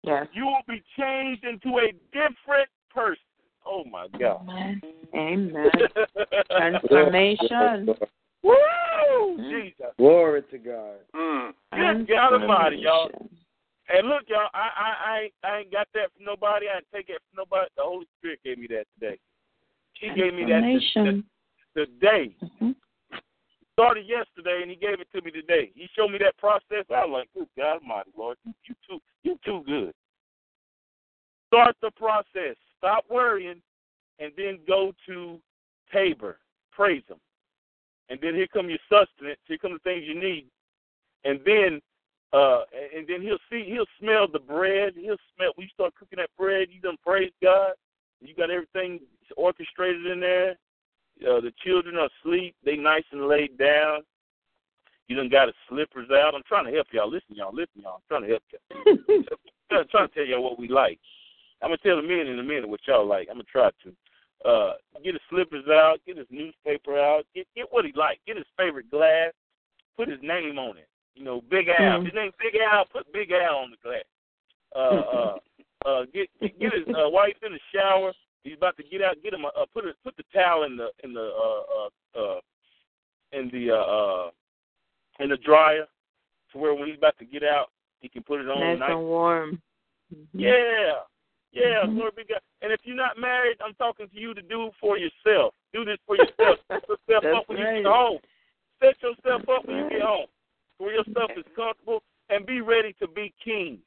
Yes. 0.03 0.27
You 0.35 0.47
will 0.47 0.63
be 0.69 0.83
changed 0.99 1.45
into 1.45 1.79
a 1.79 1.93
different 2.13 2.69
person. 2.95 3.23
Oh, 3.67 3.85
my 3.85 4.07
God. 4.19 4.43
Amen. 4.43 4.81
Amen. 5.15 5.71
Transformation. 6.51 7.89
Woo! 8.45 9.37
Jesus. 9.51 9.87
Glory 9.99 10.43
to 10.51 10.59
God. 10.59 10.97
Mm. 11.17 11.53
Good 11.73 12.09
God 12.09 12.35
Almighty, 12.35 12.77
y'all. 12.77 13.11
And 13.89 14.09
look, 14.09 14.23
y'all, 14.29 14.49
I, 14.55 14.69
I, 14.77 15.11
I, 15.13 15.21
ain't- 15.23 15.35
I 15.45 15.59
ain't 15.61 15.73
got 15.73 15.89
that 15.95 16.13
from 16.17 16.25
nobody. 16.25 16.67
I 16.69 16.77
didn't 16.81 16.93
take 16.95 17.09
it 17.09 17.21
from 17.29 17.45
nobody. 17.45 17.69
The 17.77 17.83
Holy 17.83 18.07
Spirit 18.19 18.41
gave 18.45 18.59
me 18.59 18.67
that 18.69 18.85
today. 18.99 19.19
He 20.01 20.09
gave 20.09 20.35
me 20.35 20.45
that 20.45 20.61
the, 20.61 20.81
Transformation. 20.93 21.25
the, 21.75 21.87
today. 21.87 22.37
Mm-hmm. 22.43 22.71
Started 23.73 24.07
yesterday, 24.07 24.61
and 24.63 24.71
he 24.71 24.77
gave 24.77 25.01
it 25.01 25.09
to 25.15 25.21
me 25.23 25.31
today. 25.31 25.71
He 25.75 25.89
showed 25.97 26.09
me 26.13 26.19
that 26.19 26.37
process. 26.39 26.87
I 26.95 27.05
was 27.05 27.25
like, 27.25 27.29
good 27.35 27.49
God 27.59 27.81
Almighty, 27.83 28.11
Lord, 28.17 28.37
you, 28.45 28.53
you 28.69 28.75
too, 28.89 29.01
you 29.23 29.39
too 29.45 29.63
good. 29.67 29.93
Start 31.49 31.77
the 31.83 31.91
process. 31.91 32.57
Stop 32.79 33.05
worrying, 33.11 33.61
and 34.19 34.33
then 34.37 34.59
go 34.69 34.93
to 35.09 35.39
Tabor. 35.93 36.39
Praise 36.73 37.03
him. 37.09 37.19
And 38.11 38.19
then 38.21 38.35
here 38.35 38.47
come 38.53 38.69
your 38.69 38.79
sustenance. 38.89 39.41
Here 39.47 39.59
come 39.59 39.73
the 39.73 39.79
things 39.81 40.05
you 40.07 40.19
need. 40.19 40.47
And 41.25 41.41
then 41.45 41.81
uh 42.33 42.63
and 42.95 43.07
then 43.07 43.23
he'll 43.23 43.39
see 43.51 43.65
he'll 43.67 43.87
smell 44.01 44.27
the 44.31 44.39
bread. 44.39 44.95
He'll 44.97 45.17
smell 45.37 45.53
when 45.55 45.67
you 45.67 45.71
start 45.73 45.95
cooking 45.95 46.19
that 46.19 46.31
bread, 46.39 46.69
you 46.71 46.81
done 46.81 46.97
praise 47.05 47.33
God. 47.43 47.73
You 48.21 48.35
got 48.35 48.51
everything 48.51 49.01
orchestrated 49.37 50.07
in 50.07 50.21
there. 50.21 50.53
Uh, 51.23 51.41
the 51.41 51.53
children 51.65 51.97
are 51.97 52.09
asleep, 52.21 52.55
they 52.65 52.77
nice 52.77 53.05
and 53.13 53.29
laid 53.29 53.57
down. 53.57 54.01
You 55.07 55.17
done 55.17 55.29
got 55.29 55.49
his 55.49 55.55
slippers 55.69 56.09
out. 56.11 56.35
I'm 56.35 56.43
trying 56.49 56.65
to 56.65 56.73
help 56.73 56.89
y'all. 56.93 57.11
Listen, 57.11 57.37
y'all, 57.37 57.55
listen, 57.55 57.83
y'all. 57.83 58.01
I'm 58.01 58.09
trying 58.09 58.23
to 58.23 58.29
help 58.29 58.43
y'all. 58.51 59.25
I'm 59.71 59.89
trying 59.89 60.09
to 60.09 60.15
tell 60.15 60.25
y'all 60.25 60.43
what 60.43 60.59
we 60.59 60.69
like. 60.69 60.99
I'm 61.63 61.69
gonna 61.69 61.79
tell 61.79 61.97
the 61.97 62.03
men 62.03 62.27
in 62.27 62.39
a 62.39 62.43
minute 62.43 62.69
what 62.69 62.81
y'all 62.87 63.07
like. 63.07 63.29
I'm 63.31 63.37
gonna 63.37 63.45
try 63.45 63.71
to. 63.85 63.93
Uh, 64.45 64.75
get 65.03 65.15
his 65.15 65.23
slippers 65.31 65.65
out, 65.71 65.97
get 66.07 66.19
his 66.19 66.27
newspaper 66.31 66.99
out, 66.99 67.25
get 67.35 67.47
get 67.57 67.67
what 67.71 67.85
he 67.85 67.93
like, 67.97 68.21
get 68.27 68.37
his 68.37 68.47
favorite 68.59 68.91
glass, 68.91 69.33
put 69.97 70.09
his 70.09 70.21
name 70.23 70.59
on 70.59 70.77
it. 70.77 70.89
You 71.15 71.25
know, 71.25 71.43
Big 71.51 71.69
Al. 71.69 72.01
Mm. 72.01 72.05
His 72.05 72.15
name 72.15 72.31
Big 72.39 72.61
Al. 72.61 72.85
Put 72.87 73.11
Big 73.13 73.31
Al 73.31 73.57
on 73.57 73.71
the 73.71 73.77
glass. 73.83 74.05
Uh, 74.75 74.79
uh, 74.79 75.37
uh, 75.87 76.05
get 76.13 76.29
get, 76.41 76.59
get 76.61 76.73
his 76.75 76.83
uh, 76.89 77.09
while 77.09 77.27
he's 77.27 77.37
in 77.45 77.53
the 77.53 77.61
shower. 77.75 78.13
He's 78.43 78.57
about 78.57 78.77
to 78.77 78.83
get 78.83 79.01
out. 79.01 79.17
Get 79.23 79.33
him 79.33 79.45
a 79.45 79.49
uh, 79.49 79.65
put 79.73 79.87
a, 79.87 79.93
put 80.05 80.17
the 80.17 80.25
towel 80.35 80.65
in 80.65 80.77
the 80.77 80.89
in 81.03 81.15
the 81.15 81.21
uh 81.21 82.21
uh, 82.21 82.37
uh 82.37 82.41
in 83.33 83.51
the 83.51 83.71
uh, 83.71 83.77
uh 83.77 84.31
in 85.21 85.31
the 85.31 85.39
dryer 85.39 85.87
to 86.53 86.59
where 86.59 86.75
when 86.75 86.89
he's 86.89 86.99
about 86.99 87.19
to 87.19 87.25
get 87.25 87.43
out, 87.43 87.69
he 88.01 88.09
can 88.09 88.23
put 88.23 88.41
it 88.41 88.49
on 88.49 88.61
Nice 88.61 88.79
nice 88.79 88.91
and 88.91 89.01
warm. 89.01 89.63
yeah. 90.35 90.93
Yeah, 91.55 91.87
Mhm. 91.87 91.95
glory 91.97 92.11
be 92.17 92.25
God. 92.25 92.41
And 92.63 92.73
if 92.73 92.81
you're 92.85 92.97
not 92.97 93.17
married, 93.17 93.57
I'm 93.61 93.75
talking 93.75 94.09
to 94.09 94.19
you 94.19 94.35
to 94.35 94.43
do 94.43 94.71
for 94.81 94.99
yourself. 94.99 95.55
Do 95.73 95.85
this 95.85 95.99
for 96.07 96.17
yourself. 96.17 96.59
Set 96.69 96.83
yourself 96.89 97.23
That's 97.23 97.37
up 97.37 97.49
when 97.49 97.59
you 97.59 97.65
get 97.65 97.85
home. 97.87 98.19
Set 98.81 99.03
yourself 99.03 99.49
up 99.49 99.65
when 99.67 99.77
you 99.77 99.89
get 99.91 100.03
home. 100.03 100.27
Where 100.79 100.95
your 100.95 101.05
stuff 101.11 101.31
is 101.37 101.45
comfortable 101.55 102.03
and 102.29 102.45
be 102.45 102.61
ready 102.61 102.93
to 102.95 103.07
be 103.07 103.33
king. 103.43 103.79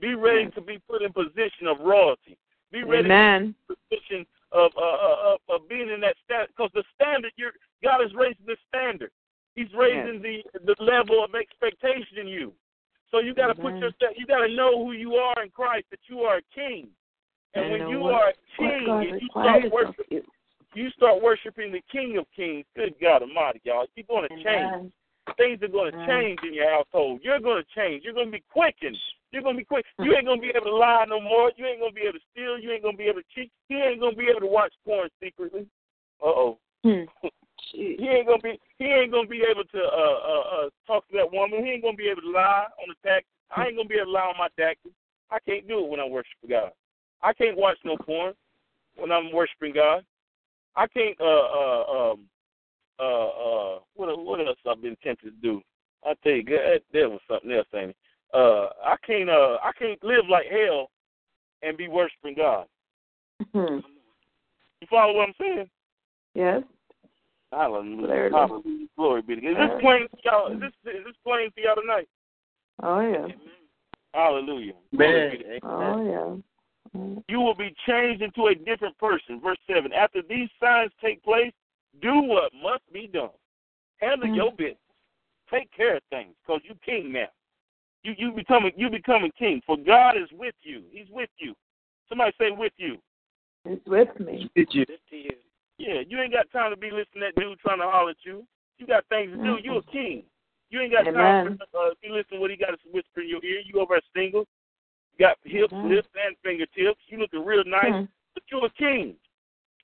Be 0.00 0.14
ready 0.16 0.44
Yes. 0.44 0.54
to 0.54 0.60
be 0.60 0.78
put 0.88 1.02
in 1.02 1.12
position 1.12 1.68
of 1.68 1.78
royalty. 1.80 2.36
Be 2.72 2.82
ready 2.82 3.04
Amen. 3.06 3.54
to 3.68 3.76
be 3.76 3.78
in 3.78 3.98
position 4.00 4.26
of 4.50 4.72
uh, 4.76 4.80
uh, 4.80 5.16
of, 5.34 5.40
of 5.48 5.68
being 5.68 5.88
in 5.88 6.00
that 6.00 6.16
standard. 6.24 6.48
Because 6.48 6.72
the 6.74 6.82
standard, 6.94 7.32
you're, 7.36 7.52
God 7.82 8.02
is 8.02 8.12
raising 8.14 8.46
the 8.46 8.56
standard. 8.68 9.12
He's 9.54 9.72
raising 9.72 10.20
the 10.20 10.42
the 10.64 10.74
level 10.82 11.22
of 11.22 11.34
expectation 11.36 12.18
in 12.18 12.26
you. 12.26 12.52
So 13.12 13.20
you 13.20 13.34
got 13.34 13.46
to 13.46 13.54
put 13.54 13.74
yourself. 13.76 14.16
You 14.16 14.26
got 14.26 14.40
to 14.44 14.48
know 14.52 14.84
who 14.84 14.90
you 14.92 15.14
are 15.14 15.40
in 15.44 15.50
Christ. 15.50 15.86
That 15.92 16.00
you 16.08 16.20
are 16.22 16.38
a 16.38 16.42
king. 16.52 16.88
And 17.54 17.64
And 17.64 17.72
when 17.72 17.88
you 17.88 18.00
what- 18.00 18.14
are 18.14 18.28
a 18.28 18.34
king, 18.58 19.20
you 19.20 19.28
start 19.30 19.70
worshiping, 19.70 20.06
you. 20.10 20.22
you 20.74 20.90
start 20.90 21.22
worshiping 21.22 21.72
the 21.72 21.82
King 21.90 22.18
of 22.18 22.26
Kings. 22.34 22.66
Good 22.76 22.94
God 23.00 23.22
Almighty, 23.22 23.60
y'all! 23.64 23.86
You're 23.94 24.06
going 24.06 24.28
to 24.28 24.42
change. 24.42 24.92
Things 25.38 25.62
are 25.62 25.68
going 25.68 25.92
to 25.92 26.06
change 26.06 26.38
in 26.42 26.52
your 26.52 26.70
household. 26.70 27.20
You're 27.22 27.40
going 27.40 27.62
to 27.62 27.68
change. 27.74 28.04
You're 28.04 28.12
going 28.12 28.26
to 28.26 28.32
be 28.32 28.44
quickened. 28.52 28.98
You're 29.32 29.42
going 29.42 29.56
to 29.56 29.60
be 29.60 29.64
quick. 29.64 29.86
You 29.98 30.14
ain't 30.14 30.26
going 30.26 30.38
to 30.38 30.46
be 30.46 30.52
able 30.54 30.66
to 30.66 30.76
lie 30.76 31.06
no 31.08 31.18
more. 31.18 31.50
You 31.56 31.64
ain't 31.66 31.80
going 31.80 31.92
to 31.92 31.94
be 31.94 32.02
able 32.02 32.18
to 32.18 32.24
steal. 32.30 32.58
You 32.58 32.72
ain't 32.72 32.82
going 32.82 32.94
to 32.94 32.98
be 32.98 33.08
able 33.08 33.22
to 33.22 33.26
cheat. 33.34 33.50
He 33.68 33.76
ain't 33.76 34.00
going 34.00 34.12
to 34.12 34.18
be 34.18 34.28
able 34.28 34.40
to 34.40 34.46
watch 34.46 34.74
porn 34.84 35.08
secretly. 35.22 35.66
Uh 36.22 36.26
oh. 36.26 36.58
Hmm. 36.84 37.04
He 37.72 38.06
ain't 38.08 38.26
gonna 38.26 38.38
be. 38.40 38.58
He 38.78 38.84
ain't 38.84 39.10
gonna 39.10 39.26
be 39.26 39.42
able 39.50 39.64
to 39.64 39.82
uh, 39.82 40.18
uh, 40.28 40.44
uh, 40.54 40.68
talk 40.86 41.08
to 41.08 41.16
that 41.16 41.32
woman. 41.32 41.64
He 41.64 41.72
ain't 41.72 41.82
gonna 41.82 41.96
be 41.96 42.08
able 42.08 42.22
to 42.22 42.30
lie 42.30 42.66
on 42.80 42.88
the 42.88 43.08
tax. 43.08 43.24
I 43.50 43.66
ain't 43.66 43.76
gonna 43.76 43.88
be 43.88 43.96
able 43.96 44.06
to 44.06 44.12
lie 44.12 44.30
on 44.30 44.38
my 44.38 44.48
taxes. 44.58 44.92
I 45.30 45.38
can't 45.40 45.66
do 45.66 45.82
it 45.84 45.90
when 45.90 45.98
I'm 45.98 46.10
worshiping 46.10 46.50
God. 46.50 46.70
I 47.24 47.32
can't 47.32 47.56
watch 47.56 47.78
no 47.84 47.96
porn 47.96 48.34
when 48.96 49.10
I'm 49.10 49.32
worshiping 49.32 49.72
God. 49.74 50.04
I 50.76 50.86
can't. 50.86 51.18
Uh, 51.18 51.24
uh, 51.24 52.12
um, 52.12 52.20
uh, 53.00 53.28
uh, 53.28 53.78
what 53.94 54.24
what 54.24 54.40
else 54.40 54.58
I've 54.68 54.82
been 54.82 54.96
tempted 55.02 55.24
to 55.24 55.42
do? 55.42 55.62
I 56.04 56.12
tell 56.22 56.32
you, 56.32 56.44
God, 56.44 56.80
there 56.92 57.08
was 57.08 57.20
something 57.28 57.50
else, 57.50 57.66
ain't 57.74 57.90
it? 57.90 57.96
Uh, 58.34 58.68
I 58.84 58.96
can't. 59.06 59.30
Uh, 59.30 59.56
I 59.62 59.70
can't 59.78 60.02
live 60.04 60.24
like 60.28 60.46
hell 60.50 60.90
and 61.62 61.78
be 61.78 61.88
worshiping 61.88 62.34
God. 62.36 62.66
Hmm. 63.52 63.78
You 64.80 64.86
follow 64.90 65.14
what 65.14 65.28
I'm 65.28 65.34
saying? 65.40 65.70
Yes. 66.34 66.62
Hallelujah. 67.50 68.06
Clearly. 68.06 68.32
Hallelujah. 68.32 68.86
Glory 68.96 69.22
be 69.22 69.36
to 69.36 69.40
God. 69.40 69.50
Is 69.50 69.56
this 69.56 69.62
Alright. 69.62 69.80
plain 69.80 70.06
for 70.10 70.18
y'all? 70.24 70.52
Is 70.52 70.60
this 70.60 70.94
is 70.94 71.04
this 71.06 71.14
plain 71.24 71.50
for 71.54 71.60
y'all 71.60 71.76
tonight? 71.80 72.08
Oh 72.82 73.00
yeah. 73.00 73.28
Hallelujah. 74.12 74.74
Glory 74.94 75.30
be 75.30 75.44
to 75.44 75.48
Man. 75.48 75.60
Oh 75.62 76.04
yeah. 76.04 76.53
Mm. 76.96 77.22
You 77.28 77.40
will 77.40 77.54
be 77.54 77.74
changed 77.86 78.22
into 78.22 78.46
a 78.46 78.54
different 78.54 78.96
person. 78.98 79.40
Verse 79.40 79.58
7. 79.66 79.92
After 79.92 80.22
these 80.22 80.48
signs 80.60 80.92
take 81.02 81.22
place, 81.22 81.52
do 82.00 82.20
what 82.20 82.52
must 82.62 82.82
be 82.92 83.06
done. 83.06 83.30
Handle 83.98 84.28
Mm. 84.28 84.36
your 84.36 84.52
business. 84.52 84.78
Take 85.50 85.70
care 85.72 85.96
of 85.96 86.02
things 86.10 86.34
because 86.42 86.62
you 86.64 86.74
king 86.84 87.12
now. 87.12 87.28
You 88.02 88.14
you 88.18 88.32
becoming 88.32 88.72
you 88.76 88.90
becoming 88.90 89.30
king. 89.38 89.62
For 89.66 89.76
God 89.76 90.16
is 90.16 90.30
with 90.32 90.54
you. 90.62 90.84
He's 90.90 91.08
with 91.10 91.30
you. 91.38 91.54
Somebody 92.08 92.32
say 92.38 92.50
with 92.50 92.72
you. 92.76 93.00
It's 93.64 93.86
with 93.86 94.18
me. 94.20 94.50
Did 94.54 94.68
you? 94.72 94.84
Yeah, 95.78 96.00
you 96.06 96.20
ain't 96.20 96.32
got 96.32 96.50
time 96.50 96.70
to 96.70 96.76
be 96.76 96.90
listening 96.90 97.14
to 97.14 97.20
that 97.20 97.40
dude 97.40 97.58
trying 97.60 97.80
to 97.80 97.88
holler 97.90 98.10
at 98.10 98.16
you. 98.24 98.46
You 98.78 98.86
got 98.86 99.06
things 99.08 99.30
to 99.32 99.36
do. 99.42 99.58
You 99.62 99.76
a 99.78 99.82
king. 99.84 100.24
You 100.70 100.80
ain't 100.80 100.92
got 100.92 101.04
time 101.04 101.58
to 101.58 101.78
uh, 101.78 101.90
you 102.02 102.12
listen 102.12 102.34
to 102.34 102.40
what 102.40 102.50
he 102.50 102.56
got 102.56 102.70
to 102.70 102.78
whisper 102.92 103.20
in 103.20 103.28
your 103.28 103.44
ear. 103.44 103.60
You 103.64 103.80
over 103.80 103.94
there 103.94 104.02
single. 104.14 104.46
Got 105.18 105.38
hips, 105.44 105.72
Mhm. 105.72 105.90
lips, 105.90 106.08
and 106.14 106.36
fingertips. 106.42 107.00
You 107.06 107.18
looking 107.18 107.44
real 107.44 107.64
nice, 107.64 107.92
Hmm. 107.94 108.04
but 108.34 108.42
you 108.50 108.58
a 108.60 108.70
king. 108.70 109.16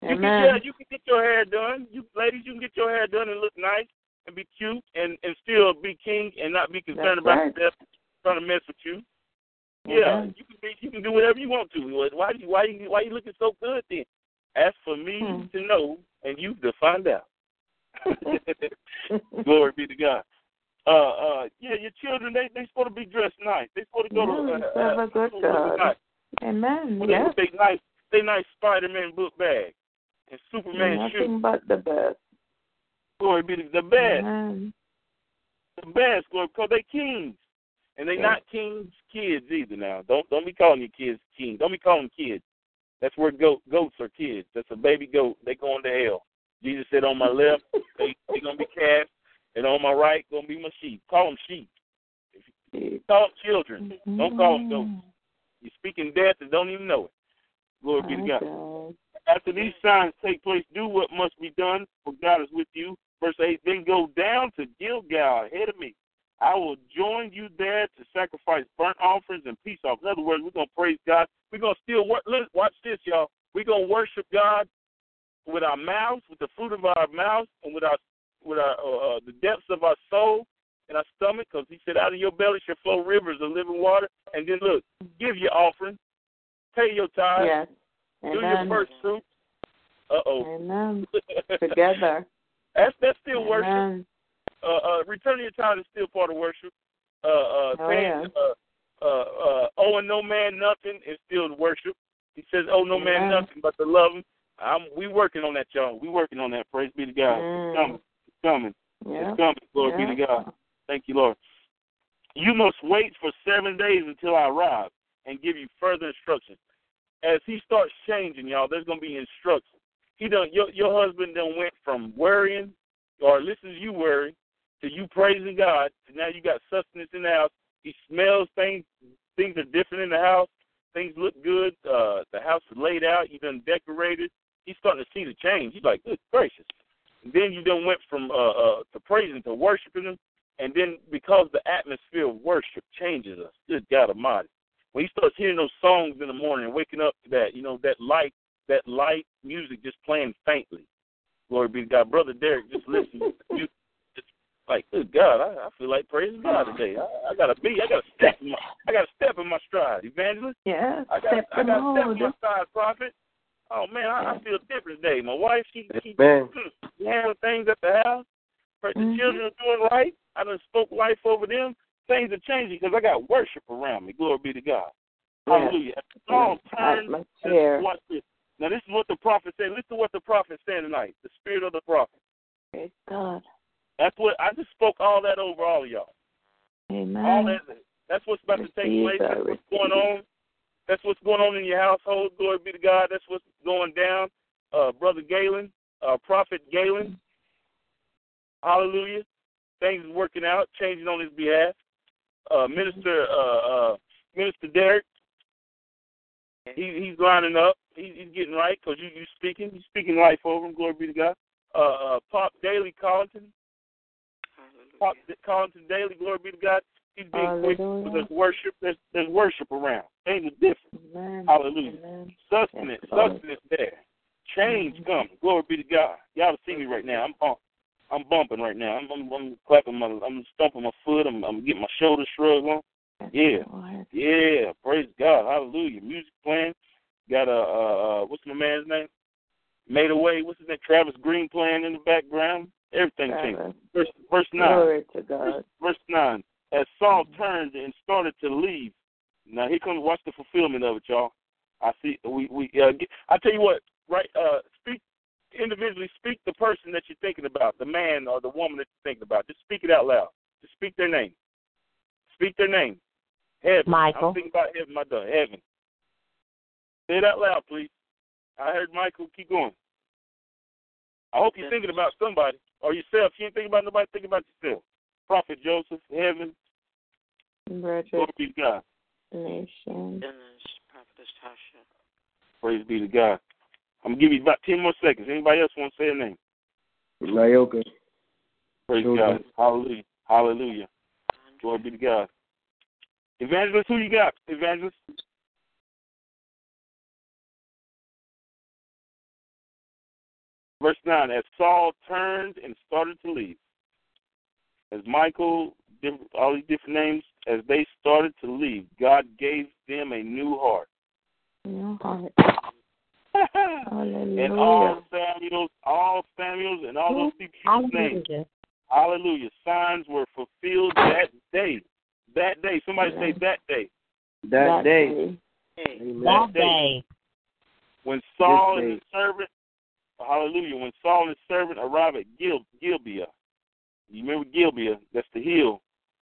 You 0.03 0.17
can, 0.17 0.25
yeah, 0.25 0.57
you 0.57 0.73
can 0.73 0.87
get 0.91 1.03
your 1.07 1.23
hair 1.23 1.45
done. 1.45 1.87
You 1.91 2.05
ladies, 2.17 2.47
you 2.47 2.53
can 2.53 2.61
get 2.61 2.77
your 2.77 2.91
hair 2.91 3.07
done 3.07 3.29
and 3.29 3.39
look 3.41 3.57
nice 3.57 3.87
and 4.27 4.35
be 4.35 4.47
cute 4.57 4.83
and 4.95 5.19
and 5.23 5.37
still 5.43 5.75
be 5.75 5.95
king 6.03 6.33
and 6.41 6.53
not 6.53 6.73
be 6.73 6.81
concerned 6.81 7.19
That's 7.19 7.21
about 7.21 7.39
right. 7.39 7.55
the 7.55 7.71
trying 8.23 8.41
to 8.41 8.47
mess 8.47 8.67
with 8.67 8.77
you. 8.83 9.03
Yeah, 9.87 10.25
you 10.25 10.45
can 10.45 10.57
be, 10.61 10.75
you 10.81 10.91
can 10.91 11.03
do 11.03 11.13
whatever 11.13 11.39
you 11.39 11.49
want 11.49 11.71
to. 11.73 12.09
Why 12.13 12.31
you 12.33 12.49
why 12.49 12.65
you 12.65 12.91
why 12.91 13.03
you 13.03 13.11
looking 13.11 13.35
so 13.39 13.57
good 13.63 13.85
then? 13.91 14.05
Ask 14.57 14.75
for 14.85 14.97
me 14.97 15.21
Hmm. 15.21 15.47
to 15.53 15.67
know 15.67 15.99
and 16.23 16.39
you 16.39 16.55
to 16.57 16.73
find 16.81 17.07
out. 17.07 17.27
Glory 19.45 19.73
be 19.77 19.87
to 19.87 19.95
God. 19.95 20.25
Uh 20.87 20.91
uh 20.91 21.49
yeah, 21.61 21.75
your 21.75 21.91
children 22.03 22.33
they 22.33 22.49
they 22.55 22.67
supposed 22.67 22.89
to 22.89 22.95
be 22.95 23.05
dressed 23.05 23.35
nice. 23.45 23.69
They 23.75 23.83
supposed 23.83 24.09
to 24.09 24.15
go 24.15 24.27
to 24.27 24.33
Yeah, 24.49 24.57
uh, 24.57 24.75
serve 24.75 24.99
a 24.99 25.13
good 25.13 25.31
school 25.31 25.43
God. 25.43 25.77
nice. 25.79 25.97
Amen. 26.43 26.99
Well, 26.99 27.07
they 27.07 27.15
Yes. 27.15 27.35
they 27.37 27.51
nice 27.57 27.81
they 28.13 28.23
nice 28.23 28.45
Spider 28.57 28.89
Man 28.89 29.15
book 29.15 29.37
bag 29.39 29.75
and 30.31 30.41
Superman 30.51 31.11
shoes. 31.11 31.21
Nothing 31.21 31.41
but 31.41 31.69
the 31.69 31.77
best. 31.77 32.17
Glory 33.19 33.43
be 33.43 33.57
to 33.57 33.63
the 33.65 33.83
best. 33.83 34.25
Amen. 34.25 34.73
The 35.83 35.91
best, 35.93 36.29
glory, 36.31 36.49
because 36.49 36.69
they 36.71 36.83
kings. 36.91 37.35
And 37.97 38.09
they 38.09 38.15
Yes. 38.15 38.23
not 38.23 38.47
kings 38.51 38.91
kids 39.13 39.45
either 39.51 39.77
now. 39.77 40.03
Don't 40.09 40.29
don't 40.31 40.47
be 40.47 40.55
calling 40.55 40.81
your 40.81 40.89
kids 40.89 41.21
kings. 41.37 41.59
Don't 41.59 41.73
be 41.73 41.79
calling 41.79 42.05
them 42.05 42.11
kids. 42.17 42.43
That's 43.03 43.17
where 43.17 43.31
goat 43.31 43.61
goats 43.71 43.97
are 44.01 44.09
kids. 44.09 44.49
That's 44.55 44.71
a 44.71 44.77
baby 44.77 45.07
goat. 45.07 45.37
They 45.45 45.55
going 45.55 45.83
to 45.83 46.05
hell. 46.05 46.23
Jesus 46.63 46.87
said 46.91 47.05
on 47.05 47.19
my 47.19 47.29
left, 47.29 47.63
they 47.99 48.15
they 48.33 48.41
gonna 48.41 48.57
be 48.57 48.67
cast, 48.67 49.11
and 49.57 49.67
on 49.67 49.83
my 49.83 49.93
right 49.93 50.25
gonna 50.31 50.47
be 50.47 50.61
my 50.61 50.71
sheep. 50.81 51.03
Call 51.09 51.27
them 51.27 51.37
sheep. 51.49 51.69
Call 53.09 53.27
them 53.27 53.31
children. 53.45 53.93
Don't 54.07 54.37
call 54.37 54.59
them 54.59 54.69
goats. 54.69 54.89
Mm-hmm. 54.89 55.09
You're 55.63 55.73
speaking 55.77 56.13
death 56.15 56.37
and 56.41 56.51
don't 56.51 56.71
even 56.71 56.87
know 56.87 57.07
it. 57.07 57.11
Glory 57.83 58.03
be 58.03 58.17
to 58.17 58.29
God. 58.29 58.95
After 59.27 59.53
these 59.53 59.73
signs 59.83 60.13
take 60.25 60.43
place, 60.43 60.65
do 60.75 60.87
what 60.87 61.09
must 61.13 61.39
be 61.41 61.53
done, 61.57 61.87
for 62.05 62.13
God 62.23 62.43
is 62.43 62.49
with 62.53 62.69
you. 62.73 62.97
Verse 63.21 63.37
8, 63.39 63.61
then 63.65 63.85
go 63.87 64.09
down 64.17 64.51
to 64.57 64.67
Gilgal 64.81 65.47
ahead 65.47 65.69
of 65.69 65.79
me. 65.79 65.95
I 66.41 66.55
will 66.55 66.77
join 66.97 67.31
you 67.33 67.49
there 67.59 67.87
to 67.87 68.05
sacrifice 68.15 68.65
burnt 68.79 68.97
offerings 68.99 69.43
and 69.45 69.59
peace 69.63 69.79
offerings. 69.85 70.03
In 70.05 70.09
other 70.09 70.23
words, 70.23 70.43
we're 70.43 70.53
going 70.53 70.67
to 70.67 70.75
praise 70.77 70.99
God. 71.07 71.27
We're 71.53 71.59
going 71.59 71.75
to 71.75 71.81
still 71.83 72.09
work. 72.09 72.23
Look, 72.27 72.49
watch 72.55 72.73
this, 72.83 72.99
y'all. 73.05 73.31
We're 73.55 73.65
going 73.65 73.87
to 73.87 73.93
worship 73.93 74.25
God 74.33 74.67
with 75.47 75.63
our 75.63 75.77
mouths, 75.77 76.23
with 76.31 76.39
the 76.39 76.49
fruit 76.57 76.73
of 76.73 76.85
our 76.85 77.07
mouths, 77.15 77.49
and 77.63 77.75
with 77.75 77.85
our 77.85 77.99
with 78.45 78.59
our 78.59 78.77
uh, 78.79 79.17
uh, 79.17 79.21
the 79.25 79.33
depths 79.43 79.67
of 79.71 79.83
our 79.83 79.97
soul 80.09 80.47
and 80.89 80.97
our 80.97 81.05
stomach, 81.17 81.47
because 81.51 81.67
He 81.69 81.79
said, 81.85 81.97
"Out 81.97 82.13
of 82.13 82.19
your 82.19 82.33
belly 82.33 82.59
shall 82.67 82.77
flow 82.83 83.05
rivers 83.05 83.39
of 83.41 83.51
living 83.53 83.81
water." 83.81 84.09
And 84.35 84.49
then 84.49 84.59
look, 84.63 84.83
give 85.19 85.37
your 85.37 85.53
offering, 85.53 85.99
pay 86.75 86.93
your 86.95 87.09
tithe, 87.09 87.47
Yes. 87.47 87.69
do 88.23 88.41
your 88.41 88.45
Amen. 88.45 88.69
first 88.69 88.93
fruit. 89.01 89.23
Uh 90.11 90.21
oh. 90.27 90.45
Amen. 90.57 91.07
Together. 91.61 92.27
That's 92.75 92.95
that's 93.01 93.19
still 93.23 93.45
worship. 93.45 93.69
Amen. 93.69 94.07
Uh, 94.63 94.77
uh, 94.77 95.05
returning 95.07 95.43
your 95.43 95.53
tithe 95.53 95.79
is 95.79 95.87
still 95.91 96.07
part 96.09 96.31
of 96.31 96.37
worship. 96.37 96.73
Uh, 97.25 97.29
uh, 97.29 97.77
Oh, 97.79 97.89
saying, 97.89 98.27
uh, 98.37 99.05
uh, 99.05 99.07
uh, 99.07 99.69
owing 99.79 100.07
no 100.07 100.23
man 100.23 100.59
nothing 100.59 101.01
is 101.07 101.19
still 101.27 101.55
worship. 101.57 101.97
He 102.35 102.45
says, 102.51 102.65
"Oh 102.71 102.83
no 102.83 102.99
man 102.99 103.31
nothing 103.31 103.61
but 103.63 103.77
to 103.79 103.85
love 103.85 104.13
him." 104.13 104.25
I'm, 104.59 104.83
we 104.97 105.07
working 105.07 105.43
on 105.43 105.55
that, 105.55 105.67
y'all. 105.73 105.99
We 105.99 106.09
working 106.09 106.39
on 106.39 106.51
that. 106.51 106.71
Praise 106.71 106.91
be 106.97 107.07
to 107.07 107.13
God. 107.13 107.41
Mm. 107.41 108.01
Coming. 108.43 108.69
It's 108.69 108.75
coming. 109.05 109.21
Yeah. 109.23 109.31
It's 109.31 109.37
coming. 109.37 109.55
Glory 109.73 110.07
be 110.07 110.17
to 110.17 110.27
God. 110.27 110.53
Thank 110.87 111.05
you, 111.07 111.15
Lord. 111.15 111.37
You 112.35 112.55
must 112.55 112.77
wait 112.83 113.13
for 113.21 113.33
seven 113.47 113.77
days 113.77 114.03
until 114.07 114.37
I 114.37 114.49
arrive 114.49 114.91
and 115.27 115.43
give 115.43 115.57
you 115.57 115.67
further 115.79 116.09
instructions. 116.09 116.59
As 117.23 117.41
he 117.45 117.61
starts 117.67 117.93
changing, 118.09 118.49
y'all, 118.49 118.69
there's 118.69 118.85
gonna 118.85 119.01
be 119.01 119.17
instructions. 119.17 119.81
He 120.17 120.29
done 120.29 120.49
your 120.53 120.71
your 120.71 121.07
husband 121.07 121.35
done 121.35 121.57
went 121.57 121.75
from 121.85 122.13
worrying 122.17 122.73
or 123.21 123.41
listening 123.41 123.75
to 123.75 123.81
you 123.81 123.93
worry 123.93 124.35
to 124.81 124.91
you 124.91 125.07
praising 125.11 125.57
God. 125.57 125.91
To 126.07 126.17
now 126.17 126.29
you 126.29 126.41
got 126.41 126.61
sustenance 126.71 127.11
in 127.13 127.23
the 127.23 127.31
house. 127.31 127.51
He 127.83 127.95
smells 128.09 128.49
things. 128.55 128.85
Things 129.37 129.57
are 129.57 129.65
different 129.65 130.05
in 130.05 130.11
the 130.11 130.19
house. 130.19 130.49
Things 130.95 131.13
look 131.17 131.35
good. 131.45 131.75
Uh, 131.85 132.25
the 132.33 132.41
house 132.41 132.63
is 132.71 132.77
laid 132.77 133.05
out. 133.05 133.31
You 133.31 133.39
done 133.39 133.63
decorated. 133.67 134.31
He's 134.65 134.77
starting 134.79 135.05
to 135.05 135.11
see 135.15 135.25
the 135.25 135.35
change. 135.35 135.75
He's 135.75 135.85
like, 135.85 136.03
good 136.05 136.19
gracious. 136.33 136.65
Then 137.25 137.53
you 137.53 137.63
done 137.63 137.85
went 137.85 138.01
from 138.09 138.31
uh, 138.31 138.51
uh, 138.51 138.83
to 138.93 139.01
praising 139.01 139.43
to 139.43 139.55
worshiping 139.55 140.05
him, 140.05 140.19
and 140.59 140.73
then 140.75 140.99
because 141.11 141.49
the 141.53 141.61
atmosphere 141.71 142.29
of 142.29 142.37
worship 142.37 142.85
changes 142.99 143.39
us. 143.39 143.53
Good 143.69 143.87
God 143.91 144.09
Almighty. 144.09 144.49
When 144.93 145.05
he 145.05 145.11
starts 145.17 145.37
hearing 145.37 145.57
those 145.57 145.71
songs 145.81 146.17
in 146.21 146.27
the 146.27 146.35
morning 146.35 146.67
and 146.67 146.75
waking 146.75 147.01
up 147.01 147.15
to 147.25 147.31
that, 147.31 147.55
you 147.55 147.63
know, 147.63 147.79
that 147.83 148.01
light, 148.01 148.35
that 148.69 148.87
light 148.89 149.27
music 149.45 149.83
just 149.85 149.97
playing 150.05 150.35
faintly. 150.45 150.85
Glory 151.49 151.69
be 151.69 151.83
to 151.83 151.87
God. 151.87 152.11
Brother 152.11 152.33
Derek, 152.33 152.71
just 152.71 152.89
listen. 152.89 153.21
you, 153.51 153.69
it's 154.17 154.27
like, 154.69 154.85
good 154.93 155.13
God, 155.13 155.41
I, 155.41 155.67
I 155.67 155.69
feel 155.79 155.91
like 155.91 156.09
praising 156.09 156.43
God 156.43 156.65
today. 156.65 156.97
I, 156.99 157.33
I 157.33 157.35
gotta 157.37 157.55
be, 157.61 157.77
I 157.83 157.89
gotta 157.89 158.07
step 158.17 158.39
in 158.41 158.51
my, 158.51 158.59
I 158.89 158.93
gotta 158.93 159.09
step 159.17 159.39
in 159.39 159.49
my 159.49 159.59
stride, 159.67 160.05
evangelist. 160.05 160.59
Yes. 160.65 161.07
I 161.11 161.21
got, 161.21 161.33
Step 161.33 161.49
I 161.53 161.63
got 161.63 161.77
to 161.77 162.01
step 162.01 162.17
in 162.17 162.19
my 162.19 162.33
stride, 162.39 162.67
prophet. 162.73 163.15
Oh 163.71 163.87
man, 163.93 164.07
I, 164.07 164.35
I 164.35 164.39
feel 164.43 164.59
different 164.69 165.01
today. 165.03 165.21
My 165.21 165.35
wife, 165.35 165.63
she, 165.73 165.89
she, 166.03 166.17
Amen. 166.19 166.49
handling 167.05 167.37
things 167.41 167.69
at 167.71 167.79
the 167.83 168.03
house. 168.05 168.27
The 168.83 168.93
Mhm. 168.95 169.17
children 169.17 169.45
are 169.45 169.65
doing 169.65 169.89
right. 169.91 170.15
I 170.37 170.45
done 170.45 170.59
spoke 170.69 170.91
life 170.91 171.19
over 171.25 171.47
them. 171.47 171.77
Things 172.09 172.33
are 172.33 172.39
changing 172.39 172.79
because 172.81 172.95
I 172.97 173.01
got 173.01 173.29
worship 173.29 173.63
around 173.69 174.07
me. 174.07 174.13
Glory 174.13 174.39
be 174.43 174.53
to 174.55 174.61
God. 174.61 174.91
Hallelujah. 175.47 175.95
The 176.15 176.21
song 176.29 176.59
watch 177.83 178.01
this. 178.09 178.23
Now 178.59 178.69
this 178.69 178.83
is 178.87 178.93
what 178.93 179.07
the 179.09 179.17
prophet 179.17 179.55
said. 179.57 179.71
Listen 179.71 179.85
to 179.91 179.97
what 179.97 180.13
the 180.13 180.21
prophet 180.21 180.61
said 180.67 180.81
tonight. 180.81 181.15
The 181.23 181.31
spirit 181.41 181.63
of 181.63 181.73
the 181.73 181.81
prophet. 181.83 182.21
Praise 182.73 182.91
God. 183.09 183.43
That's 183.99 184.17
what 184.19 184.35
I 184.41 184.53
just 184.55 184.71
spoke 184.71 184.97
all 184.99 185.23
that 185.23 185.39
over 185.39 185.65
all 185.65 185.85
of 185.85 185.91
y'all. 185.91 186.15
Amen. 186.91 187.25
All 187.25 187.45
that 187.45 187.61
that's 188.09 188.27
what's 188.27 188.43
about 188.43 188.57
to 188.59 188.69
take 188.75 188.91
place. 189.05 189.19
That's 189.21 189.41
what's 189.45 189.63
going 189.71 189.93
on. 189.93 190.23
That's 190.91 191.05
what's 191.05 191.23
going 191.25 191.41
on 191.41 191.57
in 191.57 191.65
your 191.65 191.79
household. 191.79 192.33
Glory 192.37 192.59
be 192.65 192.73
to 192.73 192.79
God. 192.79 193.07
That's 193.13 193.23
what's 193.29 193.45
going 193.65 193.93
down. 193.95 194.27
Uh, 194.73 194.91
Brother 194.91 195.21
Galen, 195.23 195.71
uh, 196.03 196.17
Prophet 196.27 196.63
Galen. 196.73 197.17
Hallelujah. 198.65 199.23
Things 199.79 200.05
is 200.05 200.11
working 200.11 200.45
out, 200.45 200.69
changing 200.81 201.07
on 201.07 201.21
his 201.21 201.31
behalf. 201.37 201.75
Uh, 202.51 202.67
Minister 202.67 203.29
uh, 203.31 203.93
uh, 203.93 203.97
Minister 204.37 204.67
Derek, 204.67 205.05
he, 206.75 207.07
he's 207.09 207.19
lining 207.21 207.57
up. 207.57 207.77
He, 207.95 208.13
he's 208.17 208.35
getting 208.35 208.55
right 208.55 208.77
because 208.85 208.99
you 209.01 209.11
you 209.15 209.27
speaking. 209.37 209.71
You 209.73 209.81
speaking 209.91 210.17
life 210.17 210.41
over 210.45 210.67
him. 210.67 210.75
Glory 210.75 210.95
be 210.99 211.07
to 211.07 211.13
God. 211.13 211.35
Uh, 211.73 212.17
uh, 212.17 212.21
Pop 212.33 212.53
Daly 212.65 212.93
Collington. 213.01 213.47
Pop 214.99 215.15
Collington 215.47 215.89
Daly. 215.89 216.17
Glory 216.19 216.39
be 216.43 216.51
to 216.51 216.57
God. 216.57 216.83
He's 217.21 217.33
being 217.33 217.63
quick 217.63 217.79
Hallelujah. 217.79 218.11
with 218.11 218.15
his 218.23 218.31
worship. 218.31 218.75
There's, 218.81 218.97
there's 219.13 219.29
worship 219.29 219.71
around. 219.71 220.05
Things 220.25 220.47
are 220.47 220.51
different. 220.51 221.15
Amen. 221.15 221.45
Hallelujah. 221.47 221.93
Amen. 222.03 222.33
Sustenance, 222.49 223.01
Yes, 223.03 223.33
sustenance 223.33 223.61
there. 223.69 223.93
Change 224.57 225.05
coming. 225.05 225.29
Glory 225.43 225.63
be 225.69 225.77
to 225.77 225.83
God. 225.83 226.17
Y'all 226.35 226.57
see 226.67 226.77
me 226.77 226.85
right 226.87 227.05
now. 227.05 227.25
I'm 227.25 227.55
I'm 228.11 228.25
bumping 228.29 228.61
right 228.61 228.77
now. 228.77 228.99
I'm, 228.99 229.09
I'm, 229.13 229.33
I'm 229.33 229.57
clapping 229.69 229.99
my, 229.99 230.07
I'm 230.07 230.45
stomping 230.55 230.83
my 230.83 230.91
foot. 231.05 231.27
I'm, 231.27 231.45
I'm 231.45 231.65
getting 231.65 231.83
my 231.83 231.89
shoulder 232.01 232.25
shrug 232.35 232.65
on. 232.65 232.81
Yeah, 233.33 233.59
yeah. 234.13 234.73
Praise 234.83 235.07
God. 235.19 235.45
Hallelujah. 235.45 236.01
Music 236.01 236.33
playing. 236.43 236.73
Got 237.31 237.49
a, 237.49 237.53
uh, 237.53 238.23
uh, 238.23 238.27
what's 238.27 238.43
my 238.47 238.55
man's 238.55 238.89
name? 238.89 239.07
Made 239.89 240.11
away. 240.11 240.43
What's 240.43 240.59
his 240.59 240.69
name? 240.69 240.79
Travis 240.85 241.15
Greene 241.21 241.49
playing 241.51 241.85
in 241.85 241.93
the 241.93 241.99
background. 242.01 242.69
Everything 242.93 243.31
changed. 243.43 243.77
Verse, 243.95 244.09
verse 244.31 244.47
nine. 244.53 244.69
Glory 244.75 245.05
to 245.13 245.23
Verse, 245.23 245.29
God. 245.29 245.65
verse 245.81 245.97
9. 246.09 246.43
As 246.73 246.87
Saul 246.99 247.25
turned 247.37 247.75
and 247.75 247.93
started 248.03 248.35
to 248.41 248.55
leave. 248.55 248.93
Now, 249.51 249.69
here 249.69 249.81
comes, 249.81 250.01
watch 250.03 250.21
the 250.25 250.33
fulfillment 250.33 250.85
of 250.85 250.99
it, 250.99 251.03
y'all. 251.09 251.33
I 251.83 251.93
see, 252.03 252.19
we, 252.25 252.47
we, 252.51 252.71
uh, 252.81 252.93
get, 252.93 253.09
I 253.29 253.39
tell 253.39 253.53
you 253.53 253.61
what, 253.61 253.83
right, 254.09 254.29
uh, 254.39 254.59
speak, 254.81 255.01
individually 255.59 256.09
speak 256.17 256.39
the 256.47 256.53
person 256.53 256.93
that 256.93 257.05
you're 257.09 257.17
thinking 257.21 257.47
about, 257.47 257.77
the 257.79 257.87
man 257.87 258.29
or 258.29 258.41
the 258.41 258.51
woman 258.51 258.79
that 258.79 258.87
you're 258.87 259.11
thinking 259.11 259.25
about. 259.25 259.47
Just 259.47 259.61
speak 259.61 259.83
it 259.83 259.91
out 259.91 260.07
loud. 260.07 260.29
Just 260.63 260.75
speak 260.75 260.95
their 260.97 261.09
name. 261.09 261.33
Speak 262.35 262.57
their 262.57 262.69
name. 262.69 262.97
Heaven. 263.63 263.85
Michael. 263.87 264.29
I'm 264.29 264.35
thinking 264.35 264.53
about 264.53 264.69
heaven, 264.77 264.95
my 264.95 265.05
dog. 265.05 265.27
Heaven. 265.27 265.61
Say 267.09 267.19
it 267.19 267.25
out 267.25 267.41
loud, 267.41 267.63
please. 267.69 267.91
I 268.59 268.73
heard 268.73 268.89
Michael. 268.95 269.27
Keep 269.37 269.51
going. 269.51 269.73
I 271.33 271.39
hope 271.39 271.55
you're 271.57 271.71
thinking 271.71 271.91
about 271.91 272.13
somebody 272.19 272.59
or 272.81 272.95
yourself. 272.95 273.33
You 273.39 273.47
ain't 273.47 273.55
thinking 273.55 273.71
about 273.71 273.85
nobody. 273.85 274.07
Think 274.13 274.25
about 274.27 274.45
yourself. 274.63 274.83
Prophet 275.29 275.59
Joseph, 275.63 276.01
Heaven, 276.11 276.53
Bridget 277.71 278.11
glory 278.11 278.31
be 278.37 278.47
to 278.49 278.53
God. 278.61 278.83
Nation. 279.33 280.19
Dennis, 280.19 280.63
Prophetess 280.91 281.31
Tasha. 281.45 281.83
Praise 282.61 282.85
be 282.89 282.99
to 283.01 283.09
God. 283.09 283.39
I'm 284.05 284.13
gonna 284.13 284.21
give 284.21 284.33
you 284.33 284.43
about 284.43 284.59
ten 284.67 284.81
more 284.81 284.95
seconds. 285.03 285.29
Anybody 285.31 285.61
else 285.61 285.71
want 285.77 285.93
to 285.97 286.03
say 286.03 286.09
a 286.09 286.15
name? 286.15 286.37
Nyoka. 287.23 287.83
Praise 288.89 289.05
Children. 289.05 289.17
God. 289.17 289.45
Hallelujah. 289.57 290.03
Hallelujah. 290.27 290.89
Glory 291.61 291.79
be 291.79 291.91
to 291.91 291.97
God. 291.97 292.29
Evangelist, 293.39 293.89
who 293.89 293.99
you 293.99 294.11
got? 294.11 294.35
Evangelist. 294.49 294.97
Verse 300.83 300.97
9 301.05 301.31
As 301.31 301.45
Saul 301.57 301.93
turned 302.09 302.57
and 302.65 302.75
started 302.87 303.17
to 303.25 303.33
leave, 303.33 303.57
as 304.93 305.01
Michael, 305.07 305.77
all 306.35 306.55
these 306.55 306.65
different 306.69 306.95
names, 306.95 307.23
as 307.47 307.61
they 307.69 307.87
started 308.01 308.33
to 308.43 308.51
leave, 308.51 308.87
God 309.01 309.25
gave 309.39 309.67
them 309.89 310.13
a 310.13 310.23
new 310.23 310.59
heart. 310.59 310.89
New 311.65 311.99
heart. 312.01 312.33
and 313.55 314.53
all 314.53 315.03
Samuels, 315.11 315.71
all 315.85 316.25
Samuels, 316.37 316.85
and 316.87 316.99
all 316.99 317.15
those 317.15 317.33
people's 317.39 317.91
names. 317.93 318.27
Hallelujah. 318.89 319.51
Signs 319.65 320.07
were 320.09 320.25
fulfilled 320.35 320.93
that 320.97 321.29
day. 321.53 321.81
That 322.35 322.61
day. 322.63 322.83
Somebody 322.85 323.13
say 323.13 323.33
that 323.41 323.59
day. 323.69 323.89
That, 324.51 324.83
day. 324.85 325.39
That 325.77 326.51
day. 326.53 327.05
When 328.03 328.21
Saul 328.37 328.79
and 328.79 328.93
his 328.93 329.01
servant, 329.13 329.49
hallelujah, 330.19 330.77
when 330.77 330.93
Saul 331.03 331.23
and 331.23 331.31
his 331.31 331.39
servant 331.49 331.79
arrived 331.79 332.17
at 332.17 332.25
Gil, 332.39 332.61
Gibeah, 332.81 333.27
you 334.09 334.25
remember 334.25 334.49
Gibeah? 334.53 334.99
That's 335.15 335.27
the 335.35 335.43
hill. 335.43 335.81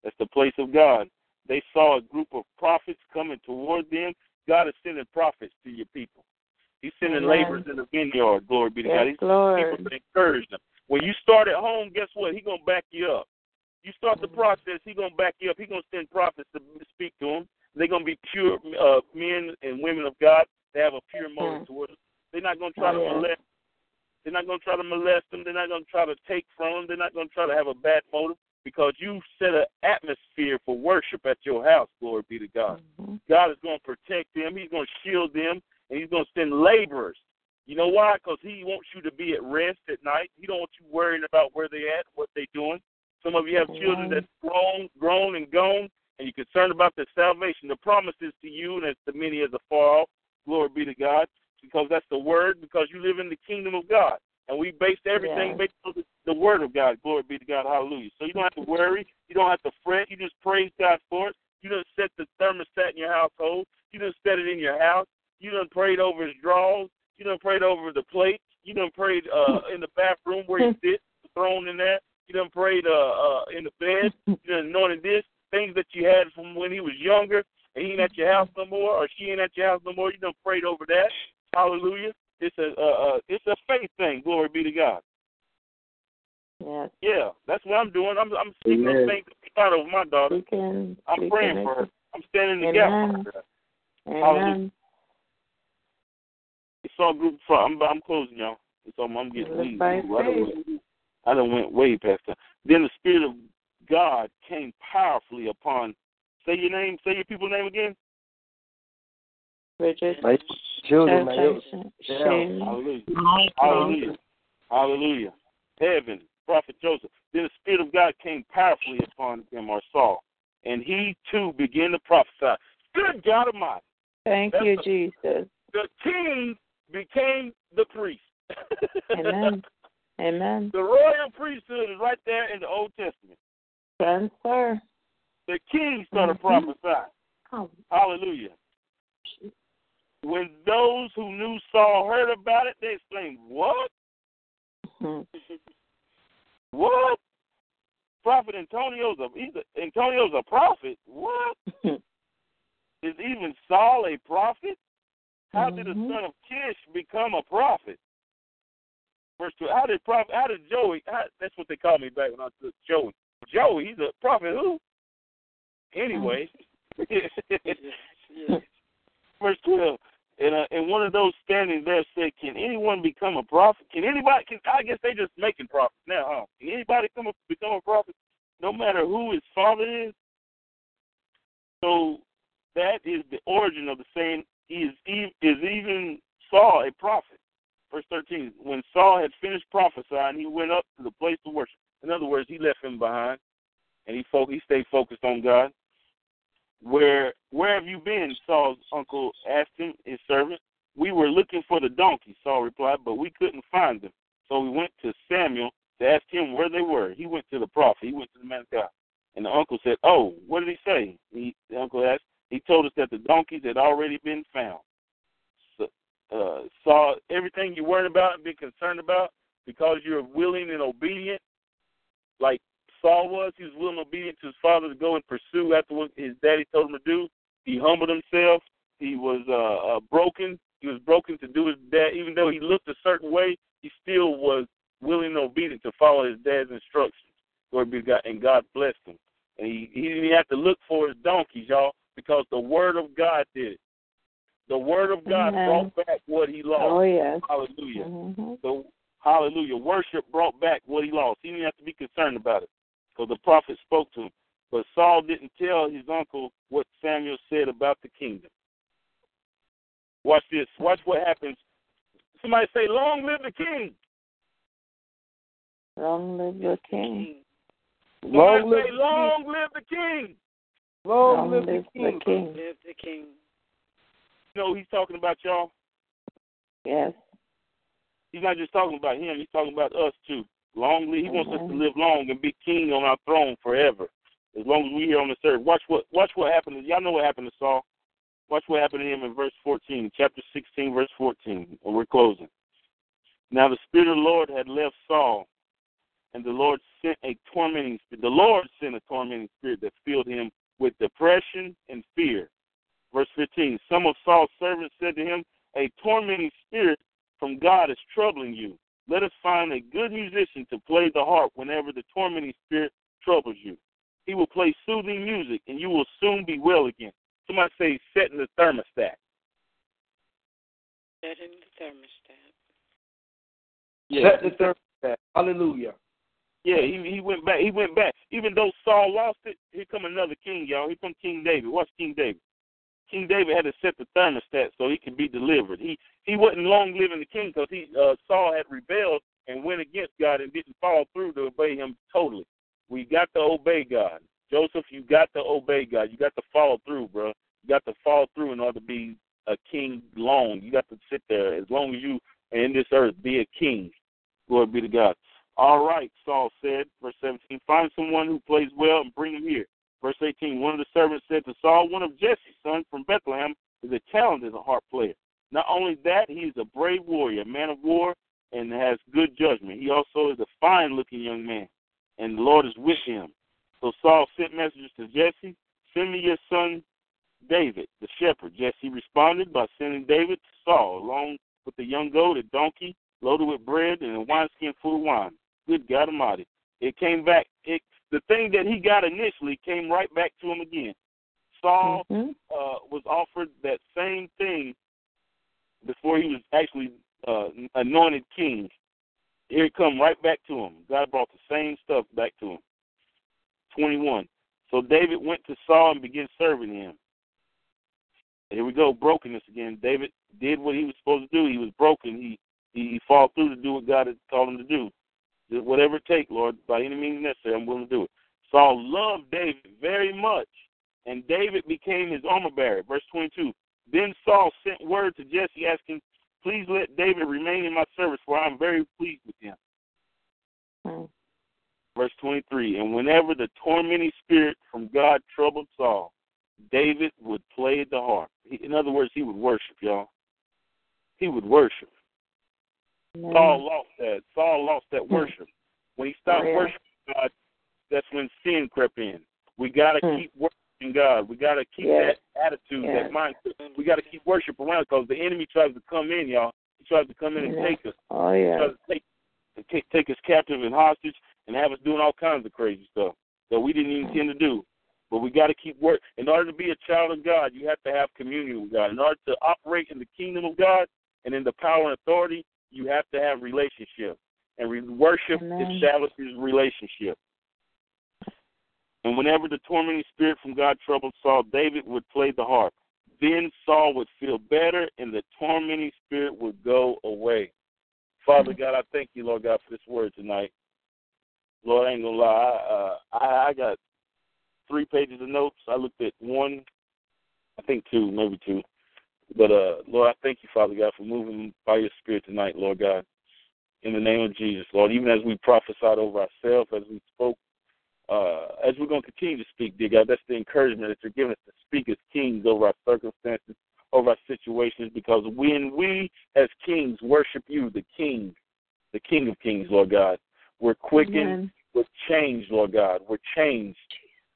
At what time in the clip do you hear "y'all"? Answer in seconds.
98.39-98.59, 241.68-241.93, 275.44-275.70, 286.86-287.01, 330.66-330.89, 439.81-440.09, 456.28-456.52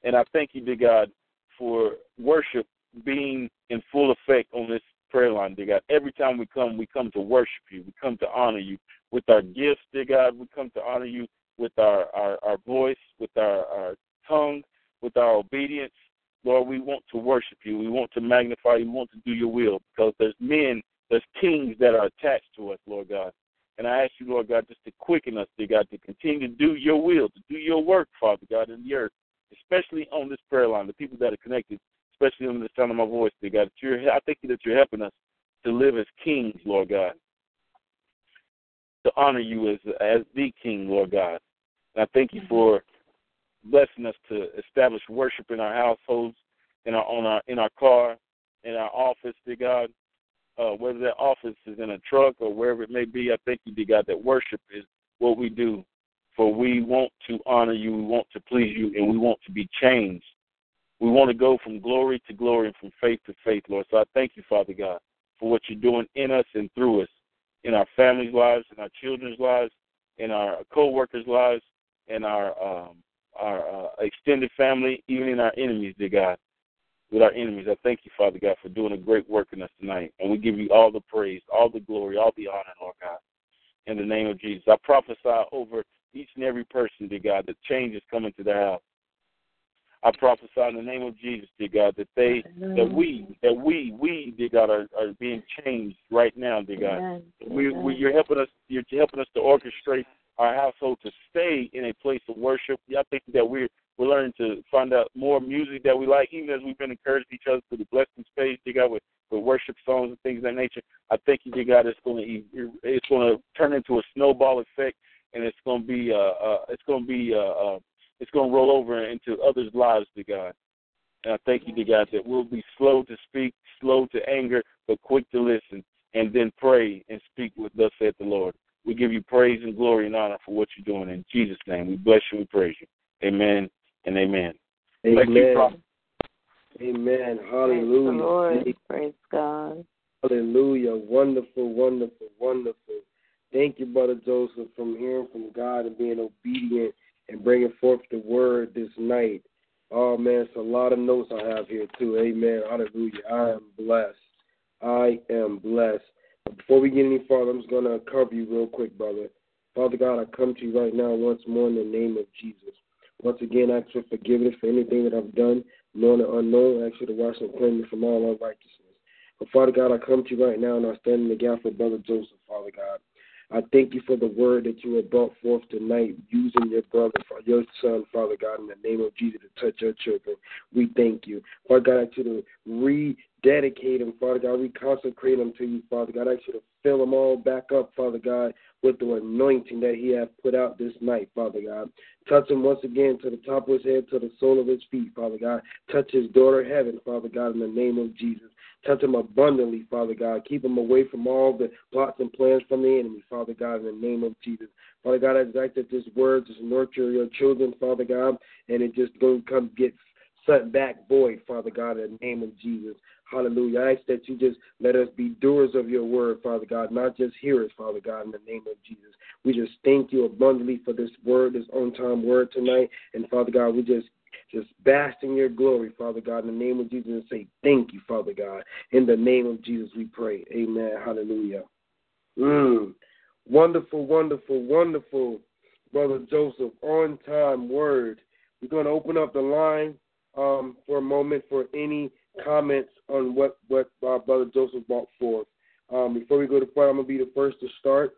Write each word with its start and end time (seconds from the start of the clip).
And 0.03 0.15
I 0.15 0.23
thank 0.33 0.51
you, 0.53 0.61
dear 0.61 0.75
God, 0.75 1.11
for 1.57 1.93
worship 2.19 2.67
being 3.05 3.49
in 3.69 3.81
full 3.91 4.11
effect 4.11 4.49
on 4.53 4.69
this 4.69 4.81
prayer 5.09 5.31
line, 5.31 5.55
dear 5.55 5.65
God. 5.65 5.81
Every 5.89 6.11
time 6.13 6.37
we 6.37 6.45
come, 6.45 6.77
we 6.77 6.87
come 6.87 7.11
to 7.11 7.21
worship 7.21 7.63
you. 7.69 7.83
We 7.85 7.93
come 8.01 8.17
to 8.17 8.27
honor 8.29 8.59
you 8.59 8.77
with 9.11 9.23
our 9.29 9.41
gifts, 9.41 9.81
dear 9.93 10.05
God. 10.05 10.37
We 10.37 10.47
come 10.53 10.71
to 10.75 10.81
honor 10.81 11.05
you 11.05 11.27
with 11.57 11.77
our, 11.77 12.07
our, 12.15 12.39
our 12.43 12.57
voice, 12.65 12.97
with 13.19 13.31
our, 13.37 13.65
our 13.65 13.95
tongue, 14.27 14.63
with 15.01 15.17
our 15.17 15.35
obedience. 15.35 15.93
Lord, 16.43 16.67
we 16.67 16.79
want 16.79 17.03
to 17.11 17.17
worship 17.17 17.59
you. 17.63 17.77
We 17.77 17.89
want 17.89 18.11
to 18.13 18.21
magnify 18.21 18.77
you. 18.77 18.85
We 18.85 18.91
want 18.91 19.11
to 19.11 19.19
do 19.25 19.33
your 19.33 19.51
will 19.51 19.79
because 19.95 20.13
there's 20.17 20.33
men, 20.39 20.81
there's 21.09 21.23
kings 21.39 21.75
that 21.79 21.93
are 21.93 22.07
attached 22.07 22.47
to 22.55 22.71
us, 22.71 22.79
Lord 22.87 23.09
God. 23.09 23.31
And 23.77 23.87
I 23.87 24.03
ask 24.03 24.11
you, 24.19 24.27
Lord 24.27 24.47
God, 24.47 24.65
just 24.67 24.83
to 24.85 24.91
quicken 24.99 25.37
us, 25.37 25.47
dear 25.57 25.67
God, 25.67 25.87
to 25.91 25.97
continue 25.99 26.39
to 26.39 26.47
do 26.47 26.75
your 26.75 27.01
will, 27.01 27.29
to 27.29 27.39
do 27.49 27.57
your 27.57 27.83
work, 27.83 28.07
Father 28.19 28.45
God, 28.49 28.69
in 28.69 28.83
the 28.83 28.93
earth, 28.93 29.11
especially 29.53 30.07
on 30.11 30.29
this 30.29 30.39
prayer 30.49 30.67
line, 30.67 30.87
the 30.87 30.93
people 30.93 31.17
that 31.19 31.33
are 31.33 31.37
connected, 31.37 31.79
especially 32.21 32.47
on 32.47 32.59
the 32.59 32.69
sound 32.75 32.91
of 32.91 32.97
my 32.97 33.05
voice, 33.05 33.31
dear 33.41 33.49
God. 33.49 33.71
You're, 33.81 34.11
I 34.11 34.19
thank 34.25 34.39
you 34.41 34.49
that 34.49 34.59
you're 34.65 34.77
helping 34.77 35.01
us 35.01 35.11
to 35.65 35.71
live 35.71 35.97
as 35.97 36.05
kings, 36.23 36.59
Lord 36.65 36.89
God, 36.89 37.13
to 39.05 39.11
honor 39.15 39.39
you 39.39 39.71
as 39.71 39.79
as 39.99 40.21
the 40.35 40.53
King, 40.61 40.87
Lord 40.89 41.11
God. 41.11 41.39
And 41.95 42.03
I 42.03 42.07
thank 42.13 42.33
you 42.33 42.41
for 42.47 42.83
blessing 43.65 44.05
us 44.05 44.15
to 44.29 44.47
establish 44.57 45.01
worship 45.09 45.51
in 45.51 45.59
our 45.59 45.73
households, 45.73 46.37
in 46.85 46.93
our 46.93 47.05
on 47.05 47.25
our 47.25 47.41
in 47.47 47.59
our 47.59 47.69
car, 47.79 48.17
in 48.63 48.75
our 48.75 48.89
office, 48.89 49.35
dear 49.45 49.55
God. 49.55 49.89
Uh, 50.57 50.75
whether 50.75 50.99
that 50.99 51.15
office 51.17 51.55
is 51.65 51.79
in 51.79 51.91
a 51.91 51.97
truck 51.99 52.35
or 52.39 52.53
wherever 52.53 52.83
it 52.83 52.91
may 52.91 53.05
be, 53.05 53.31
I 53.31 53.37
thank 53.45 53.61
you, 53.63 53.73
dear 53.73 53.85
God, 53.85 54.05
that 54.07 54.23
worship 54.23 54.59
is 54.75 54.83
what 55.19 55.37
we 55.37 55.49
do. 55.49 55.83
For 56.35 56.53
we 56.53 56.81
want 56.81 57.11
to 57.27 57.39
honor 57.45 57.73
you, 57.73 57.95
we 57.95 58.03
want 58.03 58.27
to 58.33 58.39
please 58.41 58.75
you, 58.77 58.91
and 58.95 59.09
we 59.09 59.17
want 59.17 59.39
to 59.45 59.51
be 59.51 59.67
changed. 59.81 60.25
We 61.01 61.09
want 61.09 61.29
to 61.29 61.33
go 61.33 61.57
from 61.63 61.79
glory 61.79 62.21
to 62.27 62.33
glory 62.33 62.67
and 62.67 62.75
from 62.77 62.91
faith 63.01 63.19
to 63.25 63.33
faith, 63.43 63.63
Lord. 63.67 63.87
So 63.89 63.97
I 63.97 64.03
thank 64.13 64.33
you, 64.35 64.43
Father 64.47 64.73
God, 64.73 64.99
for 65.39 65.49
what 65.49 65.63
you're 65.67 65.79
doing 65.79 66.05
in 66.13 66.29
us 66.29 66.45
and 66.53 66.69
through 66.75 67.01
us, 67.01 67.09
in 67.63 67.73
our 67.73 67.87
families' 67.95 68.33
lives, 68.33 68.65
in 68.71 68.81
our 68.81 68.89
children's 69.01 69.39
lives, 69.39 69.71
in 70.19 70.29
our 70.29 70.59
co-workers' 70.71 71.25
lives, 71.25 71.63
in 72.07 72.23
our 72.23 72.49
um, 72.63 72.97
our 73.39 73.67
uh, 73.67 73.87
extended 73.99 74.51
family, 74.55 75.03
even 75.07 75.27
in 75.29 75.39
our 75.39 75.53
enemies, 75.57 75.95
dear 75.97 76.09
God. 76.09 76.37
With 77.11 77.23
our 77.23 77.31
enemies, 77.31 77.67
I 77.69 77.75
thank 77.83 78.01
you, 78.03 78.11
Father 78.17 78.39
God, 78.39 78.55
for 78.61 78.69
doing 78.69 78.93
a 78.93 78.97
great 78.97 79.27
work 79.29 79.47
in 79.53 79.61
us 79.61 79.69
tonight. 79.79 80.13
And 80.19 80.29
we 80.29 80.37
give 80.37 80.57
you 80.57 80.69
all 80.69 80.91
the 80.91 81.01
praise, 81.01 81.41
all 81.51 81.69
the 81.69 81.79
glory, 81.79 82.17
all 82.17 82.31
the 82.37 82.47
honor, 82.47 82.73
Lord 82.79 82.95
God. 83.01 83.17
In 83.87 83.97
the 83.97 84.05
name 84.05 84.27
of 84.27 84.39
Jesus, 84.39 84.63
I 84.67 84.75
prophesy 84.83 85.17
over 85.51 85.83
each 86.13 86.29
and 86.35 86.43
every 86.43 86.63
person, 86.65 87.07
dear 87.07 87.19
God, 87.19 87.45
that 87.47 87.61
change 87.63 87.95
is 87.95 88.03
coming 88.11 88.33
to 88.37 88.43
their 88.43 88.61
house. 88.61 88.81
I 90.03 90.11
prophesy 90.17 90.49
in 90.57 90.75
the 90.75 90.81
name 90.81 91.03
of 91.03 91.17
Jesus, 91.19 91.47
dear 91.59 91.67
God, 91.67 91.93
that 91.97 92.07
they, 92.15 92.43
that 92.75 92.91
we, 92.91 93.37
that 93.43 93.53
we, 93.53 93.95
we, 93.99 94.33
dear 94.37 94.49
God, 94.49 94.69
are, 94.69 94.87
are 94.97 95.13
being 95.19 95.43
changed 95.63 95.97
right 96.09 96.35
now, 96.35 96.61
dear 96.61 96.79
God. 96.79 97.23
We, 97.47 97.71
we, 97.71 97.95
you're 97.95 98.13
helping 98.13 98.39
us, 98.39 98.47
you're 98.67 98.83
helping 98.91 99.19
us 99.19 99.27
to 99.35 99.41
orchestrate 99.41 100.05
our 100.39 100.55
household 100.55 100.97
to 101.03 101.11
stay 101.29 101.69
in 101.73 101.85
a 101.85 101.93
place 101.93 102.21
of 102.27 102.37
worship. 102.37 102.79
I 102.97 103.03
think 103.11 103.23
that 103.33 103.47
we're 103.47 103.67
we're 103.97 104.07
learning 104.07 104.33
to 104.37 104.63
find 104.71 104.93
out 104.93 105.11
more 105.13 105.39
music 105.39 105.83
that 105.83 105.95
we 105.95 106.07
like, 106.07 106.29
even 106.31 106.49
as 106.49 106.61
we've 106.65 106.77
been 106.77 106.89
encouraging 106.89 107.27
each 107.33 107.43
other 107.47 107.61
to 107.69 107.77
the 107.77 107.85
blessing 107.91 108.25
space, 108.31 108.57
dear 108.65 108.73
God, 108.73 108.91
with, 108.91 109.03
with 109.29 109.43
worship 109.43 109.75
songs 109.85 110.09
and 110.09 110.19
things 110.21 110.37
of 110.37 110.43
that 110.43 110.55
nature. 110.55 110.81
I 111.11 111.17
think, 111.17 111.41
dear 111.53 111.63
God, 111.63 111.85
it's 111.85 111.99
going 112.03 112.43
to 112.53 112.71
it's 112.81 113.07
going 113.07 113.35
to 113.35 113.43
turn 113.55 113.73
into 113.73 113.99
a 113.99 114.01
snowball 114.15 114.59
effect, 114.59 114.97
and 115.33 115.43
it's 115.43 115.57
going 115.65 115.81
to 115.81 115.87
be 115.87 116.11
uh, 116.11 116.17
uh 116.17 116.65
it's 116.69 116.81
going 116.87 117.03
to 117.03 117.07
be 117.07 117.33
uh, 117.35 117.37
uh 117.37 117.79
it's 118.21 118.31
going 118.31 118.49
to 118.49 118.55
roll 118.55 118.71
over 118.71 119.03
into 119.09 119.41
others' 119.41 119.71
lives, 119.73 120.05
dear 120.15 120.23
God. 120.27 120.53
And 121.25 121.33
I 121.33 121.37
thank 121.45 121.63
you, 121.65 121.73
dear 121.73 121.97
God, 121.97 122.09
that 122.13 122.25
we'll 122.25 122.43
be 122.43 122.63
slow 122.77 123.03
to 123.03 123.17
speak, 123.27 123.53
slow 123.81 124.07
to 124.13 124.29
anger, 124.29 124.63
but 124.87 125.01
quick 125.01 125.29
to 125.31 125.41
listen, 125.41 125.83
and 126.13 126.31
then 126.31 126.51
pray 126.57 127.03
and 127.09 127.19
speak 127.31 127.51
with 127.57 127.73
thus 127.75 127.91
saith 127.99 128.15
the 128.19 128.25
Lord. 128.25 128.55
We 128.85 128.93
give 128.93 129.11
you 129.11 129.21
praise 129.21 129.59
and 129.63 129.75
glory 129.75 130.05
and 130.05 130.15
honor 130.15 130.37
for 130.45 130.55
what 130.55 130.67
you're 130.77 130.85
doing. 130.85 131.13
In 131.13 131.25
Jesus' 131.31 131.57
name, 131.67 131.87
we 131.87 131.95
bless 131.95 132.21
you 132.31 132.39
and 132.39 132.49
praise 132.49 132.75
you. 132.79 132.87
Amen 133.27 133.69
and 134.05 134.17
amen. 134.17 134.53
Amen. 135.05 135.27
You, 136.79 136.89
amen. 136.89 137.39
Hallelujah. 137.49 138.11
Praise, 138.11 138.19
Lord. 138.19 138.75
praise 138.87 139.13
God. 139.31 139.85
Hallelujah. 140.21 140.95
Wonderful, 140.95 141.73
wonderful, 141.73 142.27
wonderful. 142.39 142.75
Thank 143.51 143.79
you, 143.79 143.87
Brother 143.87 144.15
Joseph, 144.25 144.67
from 144.75 144.97
hearing 144.97 145.27
from 145.31 145.51
God 145.53 145.85
and 145.85 145.97
being 145.97 146.19
obedient 146.19 146.93
and 147.29 147.43
bringing 147.43 147.73
forth 147.79 148.01
the 148.09 148.19
word 148.19 148.73
this 148.73 148.89
night. 148.97 149.43
Oh, 149.91 150.17
man, 150.17 150.41
it's 150.47 150.55
a 150.55 150.59
lot 150.59 150.93
of 150.93 150.99
notes 150.99 151.31
I 151.31 151.47
have 151.55 151.67
here, 151.67 151.87
too. 151.99 152.17
Amen. 152.17 152.61
Hallelujah. 152.69 153.19
I 153.29 153.49
am 153.51 153.61
blessed. 153.77 154.17
I 154.81 155.19
am 155.29 155.57
blessed. 155.57 156.03
Before 156.57 156.79
we 156.79 156.89
get 156.89 157.05
any 157.05 157.25
farther, 157.27 157.51
I'm 157.51 157.59
just 157.59 157.69
to 157.69 158.01
cover 158.09 158.33
you 158.33 158.47
real 158.49 158.67
quick, 158.67 158.97
brother. 158.97 159.27
Father 159.75 159.97
God, 159.97 160.19
I 160.19 160.25
come 160.25 160.53
to 160.55 160.61
you 160.65 160.81
right 160.81 160.93
now 160.93 161.11
once 161.11 161.41
more 161.47 161.67
in 161.67 161.75
the 161.75 161.83
name 161.83 162.17
of 162.17 162.25
Jesus. 162.39 162.75
Once 163.21 163.37
again, 163.41 163.69
I 163.71 163.77
ask 163.77 163.91
for 163.91 164.03
forgiveness 164.09 164.55
for 164.59 164.67
anything 164.67 165.03
that 165.05 165.13
I've 165.13 165.35
done, 165.35 165.63
known 165.93 166.21
or 166.21 166.39
unknown. 166.39 166.83
I 166.83 166.87
ask 166.87 166.99
you 166.99 167.07
to 167.07 167.13
wash 167.13 167.35
and 167.39 167.51
cleanse 167.57 167.83
me 167.83 167.87
from 167.89 168.03
all 168.03 168.31
unrighteousness. 168.31 168.97
But 169.39 169.49
Father 169.49 169.71
God, 169.71 169.93
I 169.93 169.97
come 169.97 170.23
to 170.23 170.35
you 170.35 170.45
right 170.45 170.59
now 170.59 170.77
and 170.77 170.85
I 170.85 170.95
stand 170.97 171.21
in 171.23 171.29
the 171.29 171.35
gap 171.35 171.61
for 171.61 171.71
Brother 171.71 171.99
Joseph, 172.05 172.37
Father 172.47 172.71
God. 172.75 172.99
I 173.53 173.61
thank 173.73 173.93
you 173.93 174.01
for 174.07 174.15
the 174.15 174.27
word 174.27 174.63
that 174.63 174.83
you 174.83 174.95
have 174.95 175.09
brought 175.09 175.33
forth 175.41 175.67
tonight, 175.69 176.15
using 176.29 176.69
your 176.69 176.83
brother, 176.83 177.19
your 177.43 177.63
son, 177.81 178.05
Father 178.13 178.37
God, 178.39 178.59
in 178.61 178.67
the 178.67 178.75
name 178.87 179.01
of 179.01 179.13
Jesus, 179.15 179.41
to 179.41 179.65
touch 179.65 179.81
your 179.81 179.93
children. 179.93 180.37
We 180.73 180.89
thank 180.95 181.27
you. 181.27 181.41
Father 181.67 181.81
God, 181.81 181.97
I 181.97 182.03
ask 182.03 182.17
you 182.17 182.23
to 182.23 182.43
rededicate 183.43 183.99
them, 183.99 184.13
Father 184.19 184.39
God, 184.39 184.59
reconsecrate 184.59 185.37
them 185.37 185.53
to 185.57 185.65
you, 185.65 185.83
Father 185.89 186.11
God. 186.11 186.27
I 186.27 186.33
ask 186.33 186.41
you 186.47 186.53
to 186.53 186.61
fill 186.83 186.99
them 186.99 187.13
all 187.13 187.37
back 187.37 187.71
up, 187.73 187.91
Father 187.95 188.19
God, 188.19 188.53
with 188.83 188.99
the 188.99 189.13
anointing 189.15 189.79
that 189.81 189.95
he 189.95 190.09
has 190.09 190.27
put 190.41 190.55
out 190.55 190.77
this 190.77 190.93
night, 191.01 191.29
Father 191.35 191.61
God. 191.65 191.89
Touch 192.27 192.49
him 192.49 192.63
once 192.63 192.79
again 192.83 193.17
to 193.23 193.29
the 193.29 193.37
top 193.37 193.67
of 193.67 193.75
his 193.75 193.83
head, 193.83 194.05
to 194.09 194.19
the 194.19 194.31
sole 194.39 194.59
of 194.59 194.67
his 194.67 194.81
feet, 194.89 195.11
Father 195.15 195.37
God. 195.39 195.61
Touch 195.91 196.11
his 196.11 196.29
daughter, 196.31 196.63
heaven, 196.63 196.99
Father 197.05 197.29
God, 197.29 197.53
in 197.53 197.59
the 197.59 197.67
name 197.67 197.97
of 197.97 198.15
Jesus. 198.15 198.49
Touch 198.85 199.01
them 199.01 199.13
abundantly, 199.13 199.85
Father 199.91 200.15
God. 200.15 200.43
Keep 200.47 200.63
them 200.63 200.77
away 200.77 201.07
from 201.07 201.27
all 201.27 201.55
the 201.55 201.71
plots 201.91 202.19
and 202.19 202.33
plans 202.33 202.63
from 202.67 202.81
the 202.81 202.99
enemy, 202.99 203.23
Father 203.29 203.53
God, 203.53 203.75
in 203.75 203.85
the 203.85 204.07
name 204.07 204.23
of 204.23 204.33
Jesus. 204.43 204.67
Father 205.03 205.19
God, 205.19 205.35
I 205.35 205.41
ask 205.41 205.75
that 205.75 205.91
this 205.91 206.03
word 206.15 206.47
just 206.47 206.61
nurture 206.61 207.11
your 207.11 207.27
children, 207.37 207.73
Father 207.79 208.05
God, 208.05 208.37
and 208.69 208.81
it 208.81 208.95
just 208.95 209.17
don't 209.19 209.47
come 209.47 209.69
get 209.77 209.93
sent 210.45 210.71
back 210.71 211.07
void, 211.07 211.41
Father 211.47 211.69
God, 211.69 211.97
in 211.97 212.17
the 212.19 212.25
name 212.25 212.43
of 212.43 212.57
Jesus. 212.59 212.95
Hallelujah. 213.29 213.79
I 213.79 213.91
ask 213.93 214.05
that 214.07 214.27
you 214.27 214.37
just 214.37 214.57
let 214.79 214.95
us 214.95 215.07
be 215.15 215.29
doers 215.29 215.71
of 215.73 215.89
your 215.89 216.03
word, 216.03 216.39
Father 216.43 216.65
God, 216.65 216.91
not 216.91 217.15
just 217.15 217.33
hearers, 217.39 217.71
Father 217.77 218.01
God, 218.03 218.25
in 218.25 218.31
the 218.31 218.41
name 218.45 218.63
of 218.69 218.75
Jesus. 218.85 219.13
We 219.43 219.53
just 219.53 219.71
thank 219.85 220.11
you 220.11 220.25
abundantly 220.25 220.81
for 220.83 220.93
this 220.93 221.09
word, 221.23 221.53
this 221.53 221.63
on 221.73 221.93
time 221.93 222.25
word 222.25 222.51
tonight. 222.51 222.89
And 223.13 223.27
Father 223.29 223.51
God, 223.51 223.69
we 223.69 223.83
just 223.83 224.07
just 224.51 224.67
bask 224.83 225.17
in 225.23 225.35
your 225.35 225.49
glory, 225.49 225.91
Father 225.97 226.19
God, 226.19 226.39
in 226.39 226.47
the 226.47 226.65
name 226.65 226.79
of 226.79 226.89
Jesus, 226.89 227.09
and 227.09 227.23
say 227.29 227.47
thank 227.63 227.93
you, 227.93 228.01
Father 228.05 228.33
God. 228.33 228.63
In 228.91 229.05
the 229.05 229.15
name 229.15 229.45
of 229.47 229.61
Jesus, 229.63 229.89
we 229.95 230.05
pray. 230.05 230.43
Amen. 230.53 230.91
Hallelujah. 231.03 231.63
Mm. 232.37 232.93
Wonderful, 233.49 234.05
wonderful, 234.05 234.61
wonderful, 234.61 235.39
Brother 235.93 236.19
Joseph. 236.29 236.73
On 236.81 237.17
time 237.25 237.69
word. 237.69 238.19
We're 238.61 238.67
going 238.67 238.85
to 238.85 238.91
open 238.91 239.17
up 239.17 239.33
the 239.33 239.41
line 239.41 239.95
um, 240.37 240.77
for 240.85 240.97
a 240.97 241.01
moment 241.01 241.43
for 241.49 241.65
any 241.73 242.11
comments 242.43 242.91
on 243.07 243.35
what, 243.35 243.57
what 243.67 243.89
uh, 244.07 244.19
Brother 244.19 244.49
Joseph 244.53 244.87
brought 244.87 245.09
forth. 245.19 245.47
Um, 245.93 246.13
before 246.13 246.37
we 246.37 246.47
go 246.47 246.59
to 246.59 246.65
prayer, 246.65 246.89
I'm 246.89 246.95
going 246.95 247.07
to 247.07 247.17
be 247.17 247.17
the 247.17 247.31
first 247.35 247.59
to 247.59 247.67
start. 247.79 248.13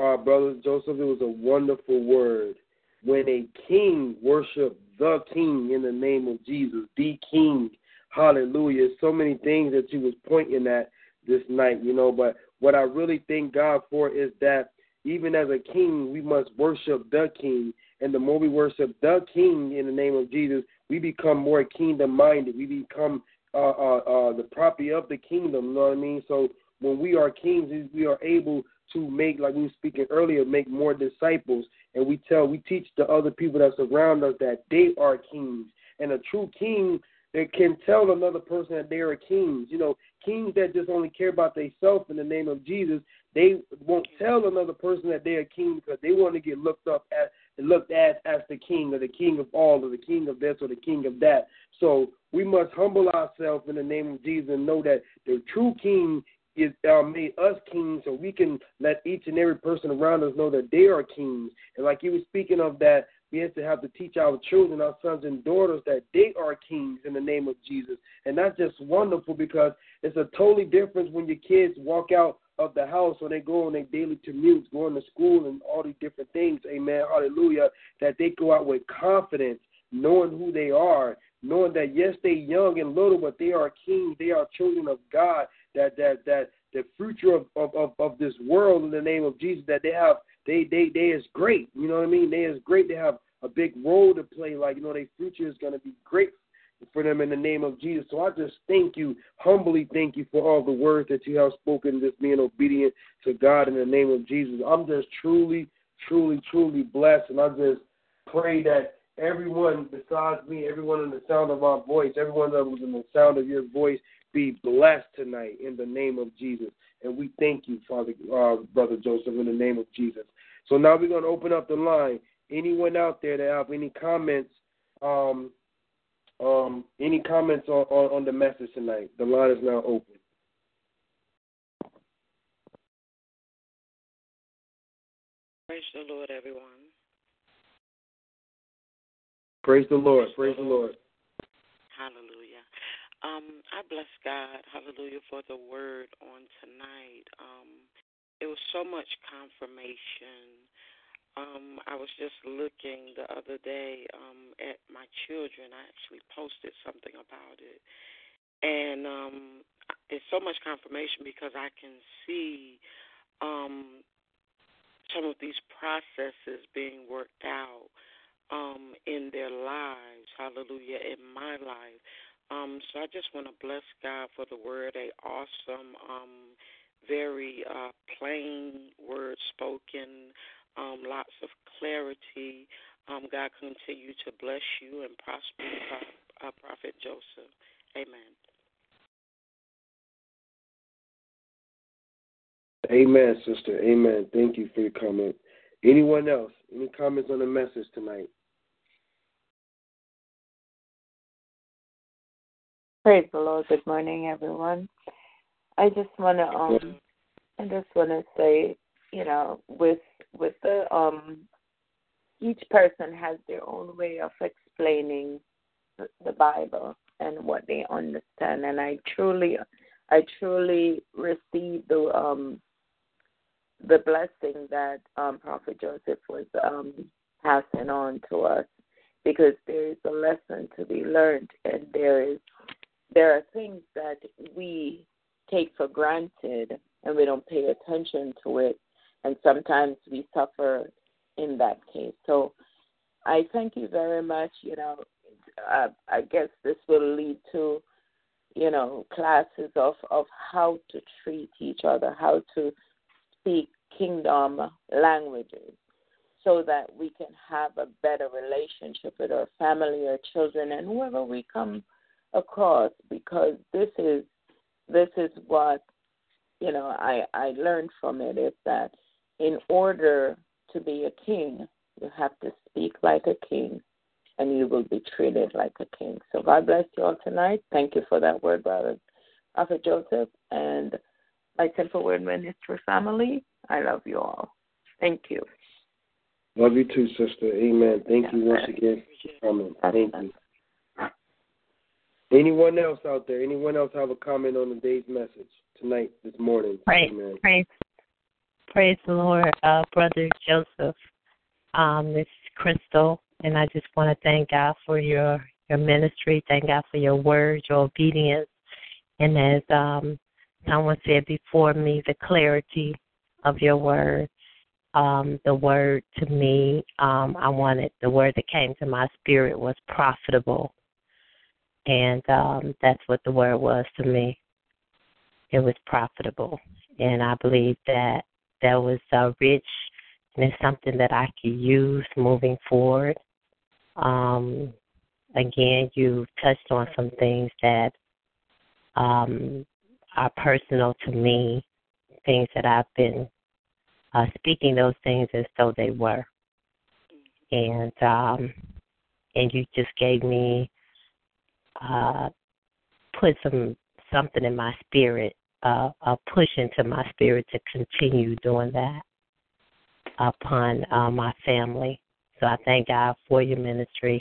Uh, 0.00 0.16
Brother 0.16 0.54
Joseph, 0.64 0.98
it 0.98 1.04
was 1.04 1.18
a 1.20 1.26
wonderful 1.26 2.04
word. 2.04 2.56
When 3.04 3.28
a 3.28 3.46
king 3.68 4.16
worship 4.22 4.80
the 4.98 5.22
King 5.32 5.70
in 5.72 5.82
the 5.82 5.92
name 5.92 6.28
of 6.28 6.44
Jesus, 6.44 6.84
the 6.96 7.18
King. 7.30 7.70
Hallelujah. 8.08 8.88
So 9.00 9.12
many 9.12 9.34
things 9.34 9.72
that 9.72 9.92
you 9.92 10.00
was 10.00 10.14
pointing 10.26 10.66
at 10.66 10.90
this 11.26 11.42
night, 11.48 11.82
you 11.82 11.92
know, 11.92 12.12
but 12.12 12.36
what 12.60 12.74
I 12.74 12.82
really 12.82 13.22
thank 13.28 13.52
God 13.52 13.82
for 13.90 14.08
is 14.08 14.30
that 14.40 14.70
even 15.04 15.34
as 15.34 15.48
a 15.50 15.58
king, 15.72 16.12
we 16.12 16.20
must 16.20 16.50
worship 16.56 17.10
the 17.10 17.30
King. 17.40 17.72
And 18.00 18.12
the 18.12 18.18
more 18.18 18.38
we 18.38 18.48
worship 18.48 18.94
the 19.00 19.24
King 19.32 19.76
in 19.76 19.86
the 19.86 19.92
name 19.92 20.14
of 20.14 20.30
Jesus, 20.30 20.62
we 20.88 20.98
become 20.98 21.38
more 21.38 21.64
kingdom 21.64 22.10
minded. 22.10 22.56
We 22.56 22.66
become 22.66 23.22
uh, 23.54 23.70
uh, 23.70 23.96
uh, 23.98 24.36
the 24.36 24.46
property 24.52 24.92
of 24.92 25.08
the 25.08 25.16
kingdom. 25.16 25.66
You 25.66 25.74
know 25.74 25.80
what 25.80 25.92
I 25.92 25.96
mean? 25.96 26.22
So 26.28 26.48
when 26.80 26.98
we 26.98 27.16
are 27.16 27.30
kings, 27.30 27.88
we 27.94 28.06
are 28.06 28.22
able 28.22 28.62
to 28.92 29.10
make, 29.10 29.40
like 29.40 29.54
we 29.54 29.62
were 29.62 29.70
speaking 29.70 30.06
earlier, 30.10 30.44
make 30.44 30.68
more 30.68 30.94
disciples. 30.94 31.64
And 31.94 32.06
we 32.06 32.20
tell, 32.28 32.46
we 32.46 32.58
teach 32.58 32.86
the 32.96 33.06
other 33.06 33.30
people 33.30 33.58
that 33.60 33.72
surround 33.76 34.22
us 34.24 34.34
that 34.40 34.64
they 34.70 34.90
are 35.00 35.16
kings. 35.16 35.66
And 35.98 36.12
a 36.12 36.18
true 36.30 36.50
king 36.58 37.00
that 37.32 37.52
can 37.52 37.76
tell 37.86 38.12
another 38.12 38.38
person 38.38 38.76
that 38.76 38.90
they 38.90 39.00
are 39.00 39.16
kings. 39.16 39.68
You 39.70 39.78
know, 39.78 39.96
kings 40.24 40.54
that 40.54 40.74
just 40.74 40.90
only 40.90 41.10
care 41.10 41.30
about 41.30 41.54
themselves 41.54 42.06
in 42.10 42.16
the 42.16 42.24
name 42.24 42.48
of 42.48 42.64
Jesus, 42.64 43.00
they 43.34 43.56
won't 43.86 44.06
tell 44.18 44.46
another 44.46 44.72
person 44.72 45.10
that 45.10 45.24
they 45.24 45.36
are 45.36 45.44
king 45.44 45.76
because 45.76 45.98
they 46.02 46.12
want 46.12 46.34
to 46.34 46.40
get 46.40 46.58
looked 46.58 46.88
up 46.88 47.04
at 47.12 47.32
looked 47.58 47.90
at 47.90 48.20
as 48.24 48.40
the 48.48 48.56
king 48.56 48.92
or 48.92 48.98
the 48.98 49.08
king 49.08 49.38
of 49.38 49.46
all 49.52 49.84
or 49.84 49.90
the 49.90 49.96
king 49.96 50.28
of 50.28 50.40
this 50.40 50.56
or 50.60 50.68
the 50.68 50.76
king 50.76 51.06
of 51.06 51.20
that. 51.20 51.48
So 51.80 52.08
we 52.32 52.44
must 52.44 52.72
humble 52.72 53.08
ourselves 53.08 53.64
in 53.68 53.76
the 53.76 53.82
name 53.82 54.12
of 54.12 54.22
Jesus 54.24 54.50
and 54.50 54.66
know 54.66 54.82
that 54.82 55.02
the 55.26 55.42
true 55.52 55.74
king 55.82 56.22
is 56.56 56.72
uh, 56.90 57.02
made 57.02 57.38
us 57.38 57.56
kings 57.70 58.02
so 58.04 58.12
we 58.12 58.32
can 58.32 58.58
let 58.80 59.02
each 59.04 59.24
and 59.26 59.38
every 59.38 59.56
person 59.56 59.90
around 59.90 60.24
us 60.24 60.32
know 60.36 60.50
that 60.50 60.70
they 60.72 60.86
are 60.86 61.02
kings. 61.02 61.52
And 61.76 61.84
like 61.84 62.02
you 62.02 62.12
were 62.12 62.18
speaking 62.28 62.60
of 62.60 62.78
that, 62.78 63.08
we 63.32 63.38
have 63.38 63.54
to 63.56 63.62
have 63.62 63.82
to 63.82 63.88
teach 63.88 64.16
our 64.16 64.38
children, 64.48 64.80
our 64.80 64.96
sons 65.02 65.24
and 65.24 65.44
daughters, 65.44 65.82
that 65.84 66.02
they 66.14 66.32
are 66.40 66.58
kings 66.68 67.00
in 67.04 67.12
the 67.12 67.20
name 67.20 67.48
of 67.48 67.56
Jesus. 67.66 67.96
And 68.24 68.38
that's 68.38 68.56
just 68.56 68.80
wonderful 68.80 69.34
because 69.34 69.72
it's 70.02 70.16
a 70.16 70.28
totally 70.36 70.64
difference 70.64 71.10
when 71.10 71.26
your 71.26 71.36
kids 71.36 71.74
walk 71.76 72.12
out 72.12 72.38
of 72.58 72.74
the 72.74 72.86
house 72.86 73.16
when 73.20 73.30
they 73.30 73.40
go 73.40 73.66
on 73.66 73.72
their 73.72 73.84
daily 73.84 74.18
commutes, 74.26 74.70
going 74.72 74.94
to 74.94 75.02
school 75.12 75.48
and 75.48 75.60
all 75.62 75.82
these 75.82 75.94
different 76.00 76.32
things. 76.32 76.60
Amen. 76.70 77.02
Hallelujah. 77.08 77.68
That 78.00 78.16
they 78.18 78.30
go 78.30 78.54
out 78.54 78.66
with 78.66 78.82
confidence, 78.86 79.60
knowing 79.92 80.30
who 80.30 80.52
they 80.52 80.70
are, 80.70 81.16
knowing 81.42 81.72
that 81.74 81.94
yes, 81.94 82.14
they're 82.22 82.32
young 82.32 82.80
and 82.80 82.94
little, 82.94 83.18
but 83.18 83.38
they 83.38 83.52
are 83.52 83.72
kings, 83.84 84.16
they 84.18 84.30
are 84.30 84.48
children 84.56 84.88
of 84.88 84.98
God, 85.12 85.46
that 85.74 85.96
that 85.96 86.24
that 86.24 86.50
the 86.72 86.84
future 86.96 87.34
of, 87.34 87.46
of, 87.56 87.74
of, 87.74 87.92
of 87.98 88.18
this 88.18 88.34
world 88.46 88.84
in 88.84 88.90
the 88.90 89.00
name 89.00 89.24
of 89.24 89.38
Jesus, 89.38 89.64
that 89.66 89.82
they 89.82 89.92
have 89.92 90.16
they 90.46 90.64
they 90.70 90.90
they 90.92 91.08
is 91.08 91.24
great. 91.32 91.68
You 91.74 91.88
know 91.88 91.96
what 91.96 92.04
I 92.04 92.10
mean? 92.10 92.30
They 92.30 92.44
is 92.44 92.60
great. 92.64 92.88
They 92.88 92.94
have 92.94 93.18
a 93.42 93.48
big 93.48 93.74
role 93.84 94.14
to 94.14 94.22
play. 94.22 94.56
Like 94.56 94.76
you 94.76 94.82
know, 94.82 94.92
their 94.92 95.06
future 95.16 95.48
is 95.48 95.56
gonna 95.60 95.78
be 95.78 95.92
great 96.04 96.30
for 96.92 97.02
them 97.02 97.20
in 97.20 97.30
the 97.30 97.36
name 97.36 97.64
of 97.64 97.80
Jesus. 97.80 98.04
So 98.10 98.24
I 98.24 98.30
just 98.30 98.54
thank 98.68 98.96
you, 98.96 99.16
humbly 99.36 99.88
thank 99.92 100.16
you 100.16 100.26
for 100.30 100.42
all 100.42 100.64
the 100.64 100.72
words 100.72 101.08
that 101.08 101.26
you 101.26 101.36
have 101.38 101.52
spoken, 101.60 102.00
just 102.00 102.20
being 102.20 102.40
obedient 102.40 102.94
to 103.24 103.34
God 103.34 103.68
in 103.68 103.74
the 103.74 103.86
name 103.86 104.10
of 104.10 104.26
Jesus. 104.26 104.60
I'm 104.66 104.86
just 104.86 105.08
truly, 105.20 105.68
truly, 106.08 106.40
truly 106.50 106.82
blessed, 106.82 107.30
and 107.30 107.40
I 107.40 107.48
just 107.50 107.80
pray 108.26 108.62
that 108.64 108.96
everyone 109.18 109.88
besides 109.90 110.46
me, 110.48 110.66
everyone 110.66 111.04
in 111.04 111.10
the 111.10 111.22
sound 111.28 111.50
of 111.50 111.60
my 111.60 111.80
voice, 111.86 112.12
everyone 112.16 112.52
that 112.52 112.64
was 112.64 112.80
in 112.82 112.92
the 112.92 113.04
sound 113.14 113.38
of 113.38 113.48
your 113.48 113.66
voice, 113.68 113.98
be 114.32 114.58
blessed 114.62 115.06
tonight 115.14 115.56
in 115.64 115.76
the 115.76 115.86
name 115.86 116.18
of 116.18 116.28
Jesus. 116.36 116.68
And 117.02 117.16
we 117.16 117.30
thank 117.38 117.68
you, 117.68 117.78
Father, 117.88 118.12
uh, 118.32 118.56
Brother 118.74 118.96
Joseph, 118.96 119.28
in 119.28 119.46
the 119.46 119.52
name 119.52 119.78
of 119.78 119.86
Jesus. 119.94 120.24
So 120.68 120.76
now 120.76 120.96
we're 120.96 121.08
going 121.08 121.22
to 121.22 121.28
open 121.28 121.52
up 121.52 121.68
the 121.68 121.76
line. 121.76 122.18
Anyone 122.50 122.96
out 122.96 123.22
there 123.22 123.36
that 123.36 123.48
have 123.48 123.72
any 123.72 123.90
comments, 123.90 124.50
um, 125.02 125.50
um, 126.40 126.84
any 127.00 127.20
comments 127.20 127.68
on, 127.68 127.84
on, 127.90 128.12
on 128.12 128.24
the 128.24 128.32
message 128.32 128.72
tonight? 128.74 129.10
The 129.18 129.24
line 129.24 129.50
is 129.50 129.58
now 129.62 129.82
open. 129.86 130.14
Praise 135.68 135.82
the 135.94 136.12
Lord, 136.12 136.30
everyone. 136.30 136.62
Praise 139.64 139.86
the 139.90 139.96
Lord. 139.96 140.28
Praise 140.36 140.54
the 140.56 140.62
Lord. 140.62 140.92
Hallelujah. 141.90 142.62
Um, 143.24 143.64
I 143.74 143.82
bless 143.88 144.06
God, 144.22 144.62
hallelujah, 144.70 145.18
for 145.26 145.42
the 145.48 145.56
word 145.56 146.06
on 146.22 146.46
tonight. 146.62 147.26
Um, 147.40 147.82
it 148.38 148.46
was 148.46 148.60
so 148.70 148.84
much 148.84 149.08
confirmation. 149.26 150.60
Um, 151.36 151.80
I 151.86 151.94
was 151.96 152.08
just 152.18 152.36
looking 152.48 153.12
the 153.12 153.28
other 153.28 153.60
day 153.62 154.06
um, 154.16 154.56
at 154.56 154.80
my 154.88 155.04
children. 155.28 155.68
I 155.72 155.84
actually 155.84 156.24
posted 156.32 156.72
something 156.80 157.12
about 157.12 157.60
it. 157.60 157.80
And 158.64 159.06
um, 159.06 159.36
it's 160.08 160.24
so 160.32 160.40
much 160.40 160.56
confirmation 160.64 161.22
because 161.24 161.52
I 161.52 161.68
can 161.76 162.00
see 162.24 162.80
um, 163.44 164.00
some 165.14 165.28
of 165.28 165.36
these 165.40 165.60
processes 165.76 166.64
being 166.74 167.04
worked 167.04 167.44
out 167.44 167.92
um, 168.50 168.94
in 169.06 169.30
their 169.32 169.50
lives. 169.50 170.28
Hallelujah. 170.38 171.04
In 171.04 171.20
my 171.34 171.60
life. 171.60 172.00
Um, 172.50 172.78
so 172.92 173.00
I 173.00 173.06
just 173.12 173.28
want 173.34 173.46
to 173.46 173.54
bless 173.60 173.82
God 174.02 174.28
for 174.36 174.46
the 174.48 174.56
word, 174.56 174.94
a 174.94 175.10
awesome, 175.26 175.98
um, 176.08 176.54
very 177.08 177.64
uh, 177.68 177.90
plain 178.18 178.94
word 179.02 179.36
spoken, 179.52 180.30
um, 180.76 181.02
lots 181.06 181.32
of 181.42 181.48
clarity. 181.78 182.66
Um, 183.08 183.26
God 183.30 183.50
continue 183.60 184.12
to 184.24 184.32
bless 184.40 184.62
you 184.82 185.02
and 185.02 185.16
prosper 185.18 185.62
you, 185.62 186.48
uh, 186.48 186.50
Prophet 186.60 186.94
Joseph. 187.02 187.50
Amen. 187.96 188.34
Amen, 192.90 193.42
sister. 193.44 193.80
Amen. 193.80 194.26
Thank 194.32 194.56
you 194.56 194.68
for 194.74 194.80
your 194.80 194.90
comment. 194.90 195.34
Anyone 195.84 196.28
else? 196.28 196.52
Any 196.74 196.88
comments 196.88 197.30
on 197.32 197.38
the 197.38 197.46
message 197.46 197.86
tonight? 197.94 198.28
Praise 203.04 203.28
the 203.32 203.38
Lord. 203.38 203.66
Good 203.68 203.86
morning, 203.86 204.26
everyone. 204.26 204.88
I 205.78 205.88
just 205.90 206.08
want 206.18 206.38
to 206.38 206.44
um, 206.44 206.96
I 207.58 207.64
just 207.64 207.86
want 207.94 208.10
to 208.10 208.22
say, 208.36 208.76
you 209.16 209.24
know, 209.24 209.60
with 209.66 209.98
with 210.34 210.52
the 210.62 210.84
um, 210.94 211.38
each 212.42 212.62
person 212.70 213.14
has 213.14 213.38
their 213.48 213.66
own 213.66 213.96
way 213.96 214.20
of 214.20 214.30
explaining 214.42 215.40
the 216.22 216.32
Bible 216.32 216.94
and 217.18 217.42
what 217.42 217.66
they 217.66 217.86
understand, 217.88 218.66
and 218.66 218.78
I 218.78 218.98
truly, 219.14 219.56
I 220.10 220.22
truly 220.38 221.02
receive 221.16 221.88
the 221.88 222.12
um, 222.14 222.60
the 223.88 224.00
blessing 224.00 224.68
that 224.68 225.00
um, 225.16 225.38
Prophet 225.38 225.80
Joseph 225.80 226.18
was 226.28 226.44
um, 226.62 226.92
passing 227.42 227.88
on 227.88 228.20
to 228.28 228.42
us, 228.42 228.66
because 229.24 229.54
there 229.66 229.92
is 229.92 229.96
a 230.04 230.10
lesson 230.10 230.68
to 230.76 230.84
be 230.84 231.04
learned, 231.06 231.50
and 231.64 231.86
there 231.94 232.20
is 232.20 232.38
there 233.14 233.32
are 233.32 233.44
things 233.54 233.80
that 233.94 234.18
we 234.54 235.06
take 235.50 235.72
for 235.74 235.88
granted 235.88 236.78
and 237.04 237.16
we 237.16 237.24
don't 237.24 237.46
pay 237.46 237.66
attention 237.66 238.34
to 238.42 238.58
it, 238.58 238.78
and 239.24 239.36
sometimes 239.42 239.96
we 240.10 240.26
suffer 240.32 240.90
in 241.36 241.58
that 241.58 241.80
case. 241.92 242.14
So 242.26 242.52
I 243.24 243.42
thank 243.52 243.76
you 243.76 243.88
very 243.88 244.22
much. 244.22 244.50
You 244.62 244.76
know, 244.76 244.96
uh, 245.70 245.88
I 246.08 246.22
guess 246.22 246.48
this 246.62 246.76
will 246.88 247.16
lead 247.16 247.38
to, 247.52 247.82
you 248.54 248.70
know, 248.70 249.06
classes 249.12 249.70
of 249.74 249.94
of 250.10 250.26
how 250.52 250.78
to 250.90 251.00
treat 251.22 251.50
each 251.60 251.80
other, 251.84 252.16
how 252.18 252.42
to 252.54 252.72
speak 253.40 253.68
kingdom 253.96 254.60
languages, 254.92 255.72
so 256.44 256.62
that 256.66 256.86
we 256.96 257.10
can 257.10 257.28
have 257.48 257.72
a 257.78 257.88
better 258.02 258.28
relationship 258.28 259.14
with 259.18 259.32
our 259.32 259.48
family, 259.58 260.06
our 260.06 260.18
children, 260.32 260.72
and 260.72 260.86
whoever 260.86 261.24
we 261.24 261.44
come 261.52 261.82
across. 262.32 262.92
Because 263.10 263.54
this 263.72 263.90
is 263.98 264.22
this 264.88 265.08
is 265.16 265.30
what 265.46 265.82
you 266.60 266.72
know 266.72 266.94
I 266.98 267.24
I 267.34 267.54
learned 267.56 267.90
from 268.00 268.20
it 268.20 268.38
is 268.38 268.54
that 268.64 268.92
in 269.38 269.58
order 269.68 270.36
to 270.72 270.80
be 270.80 271.04
a 271.04 271.24
king, 271.24 271.66
you 272.00 272.10
have 272.16 272.38
to 272.42 272.52
speak 272.68 272.92
like 273.02 273.26
a 273.26 273.46
king, 273.48 273.80
and 274.38 274.58
you 274.58 274.66
will 274.66 274.84
be 274.84 275.02
treated 275.16 275.52
like 275.54 275.72
a 275.80 275.96
king. 275.96 276.18
So 276.32 276.42
God 276.42 276.66
bless 276.66 276.84
you 276.96 277.04
all 277.04 277.16
tonight. 277.24 277.62
Thank 277.72 277.94
you 277.94 278.02
for 278.08 278.20
that 278.20 278.42
word, 278.42 278.62
brother 278.62 278.96
Prophet 279.54 279.82
Joseph, 279.84 280.28
and 280.50 280.98
my 281.56 281.68
simple 281.76 282.04
word 282.04 282.22
ministry 282.22 282.78
family. 282.84 283.42
I 283.70 283.82
love 283.82 284.02
you 284.04 284.18
all. 284.18 284.54
Thank 285.00 285.22
you. 285.30 285.42
Love 286.56 286.74
you 286.74 286.84
too, 286.84 287.08
sister. 287.08 287.52
Amen. 287.54 288.02
Thank 288.06 288.32
you 288.32 288.44
once 288.44 288.62
again 288.68 289.02
for 289.40 289.48
coming. 289.48 289.74
Thank 289.82 290.14
you. 290.14 290.32
Anyone 292.32 292.78
else 292.78 292.98
out 293.06 293.26
there? 293.26 293.42
Anyone 293.42 293.76
else 293.76 293.92
have 293.94 294.10
a 294.10 294.16
comment 294.16 294.56
on 294.56 294.70
the 294.70 294.74
day's 294.74 295.04
message 295.06 295.48
tonight, 295.80 296.10
this 296.24 296.34
morning? 296.38 296.78
Praise, 296.84 297.10
Amen. 297.12 297.36
praise, 297.40 297.66
praise 298.68 298.98
the 299.06 299.14
Lord, 299.14 299.52
uh, 299.62 299.84
brother 299.92 300.28
Joseph. 300.46 300.96
Um, 301.74 302.12
this 302.12 302.22
is 302.22 302.52
Crystal, 302.56 303.20
and 303.44 303.56
I 303.56 303.66
just 303.72 303.86
want 303.96 304.10
to 304.10 304.22
thank 304.22 304.50
God 304.50 304.74
for 304.84 304.98
your 304.98 305.44
your 305.68 305.78
ministry. 305.78 306.44
Thank 306.48 306.68
God 306.68 306.82
for 306.90 306.96
your 306.98 307.16
word, 307.16 307.62
your 307.68 307.78
obedience, 307.78 308.48
and 309.18 309.36
as 309.36 309.62
um, 309.70 310.18
someone 310.68 310.96
said 311.06 311.24
before 311.26 311.74
me, 311.74 312.02
the 312.06 312.14
clarity 312.22 312.94
of 313.44 313.58
your 313.58 313.76
word. 313.76 314.28
Um, 314.94 315.38
the 315.44 315.54
word 315.54 316.04
to 316.18 316.26
me, 316.26 316.82
um, 317.00 317.36
I 317.38 317.50
wanted 317.50 317.92
the 318.00 318.08
word 318.08 318.32
that 318.36 318.48
came 318.48 318.74
to 318.78 318.86
my 318.86 319.06
spirit 319.20 319.58
was 319.58 319.74
profitable 319.88 320.72
and 321.86 322.22
um, 322.28 322.74
that's 322.82 323.02
what 323.06 323.20
the 323.24 323.30
word 323.30 323.58
was 323.58 323.84
to 323.96 324.04
me. 324.04 324.38
It 325.52 325.60
was 325.60 325.74
profitable, 325.86 326.58
and 326.98 327.22
I 327.22 327.36
believe 327.40 327.76
that 327.86 328.22
that 328.62 328.74
was 328.74 328.98
uh, 329.12 329.32
rich, 329.40 329.66
and 330.34 330.44
it's 330.44 330.62
something 330.62 330.96
that 330.98 331.12
I 331.12 331.26
could 331.40 331.58
use 331.58 332.06
moving 332.16 332.56
forward. 332.68 333.16
Um, 333.96 334.72
again, 335.34 335.90
you 335.94 336.26
touched 336.42 336.70
on 336.70 336.86
some 336.96 337.10
things 337.18 337.50
that 337.62 337.92
um, 338.96 339.64
are 340.16 340.30
personal 340.36 340.94
to 341.04 341.12
me, 341.12 341.64
things 342.24 342.48
that 342.54 342.64
I've 342.66 342.92
been 342.96 343.28
uh, 344.14 344.26
speaking 344.38 344.74
those 344.74 344.94
things 345.04 345.28
as 345.34 345.44
though 345.58 345.72
they 345.76 345.90
were, 345.90 346.24
and 347.52 347.92
um, 348.02 348.52
and 349.34 349.52
you 349.52 349.66
just 349.74 349.90
gave 349.98 350.22
me 350.22 350.70
uh, 351.82 352.30
put 353.20 353.36
some 353.42 353.76
something 354.12 354.44
in 354.44 354.56
my 354.56 354.74
spirit, 354.84 355.34
uh, 355.66 355.90
a 356.02 356.16
push 356.32 356.48
into 356.56 356.84
my 356.84 357.04
spirit 357.10 357.44
to 357.50 357.58
continue 357.72 358.36
doing 358.36 358.70
that 358.72 359.00
upon 360.20 360.84
uh, 360.92 361.10
my 361.10 361.32
family. 361.44 362.00
So 362.38 362.46
I 362.46 362.56
thank 362.64 362.86
God 362.86 363.16
for 363.28 363.42
your 363.42 363.58
ministry. 363.58 364.20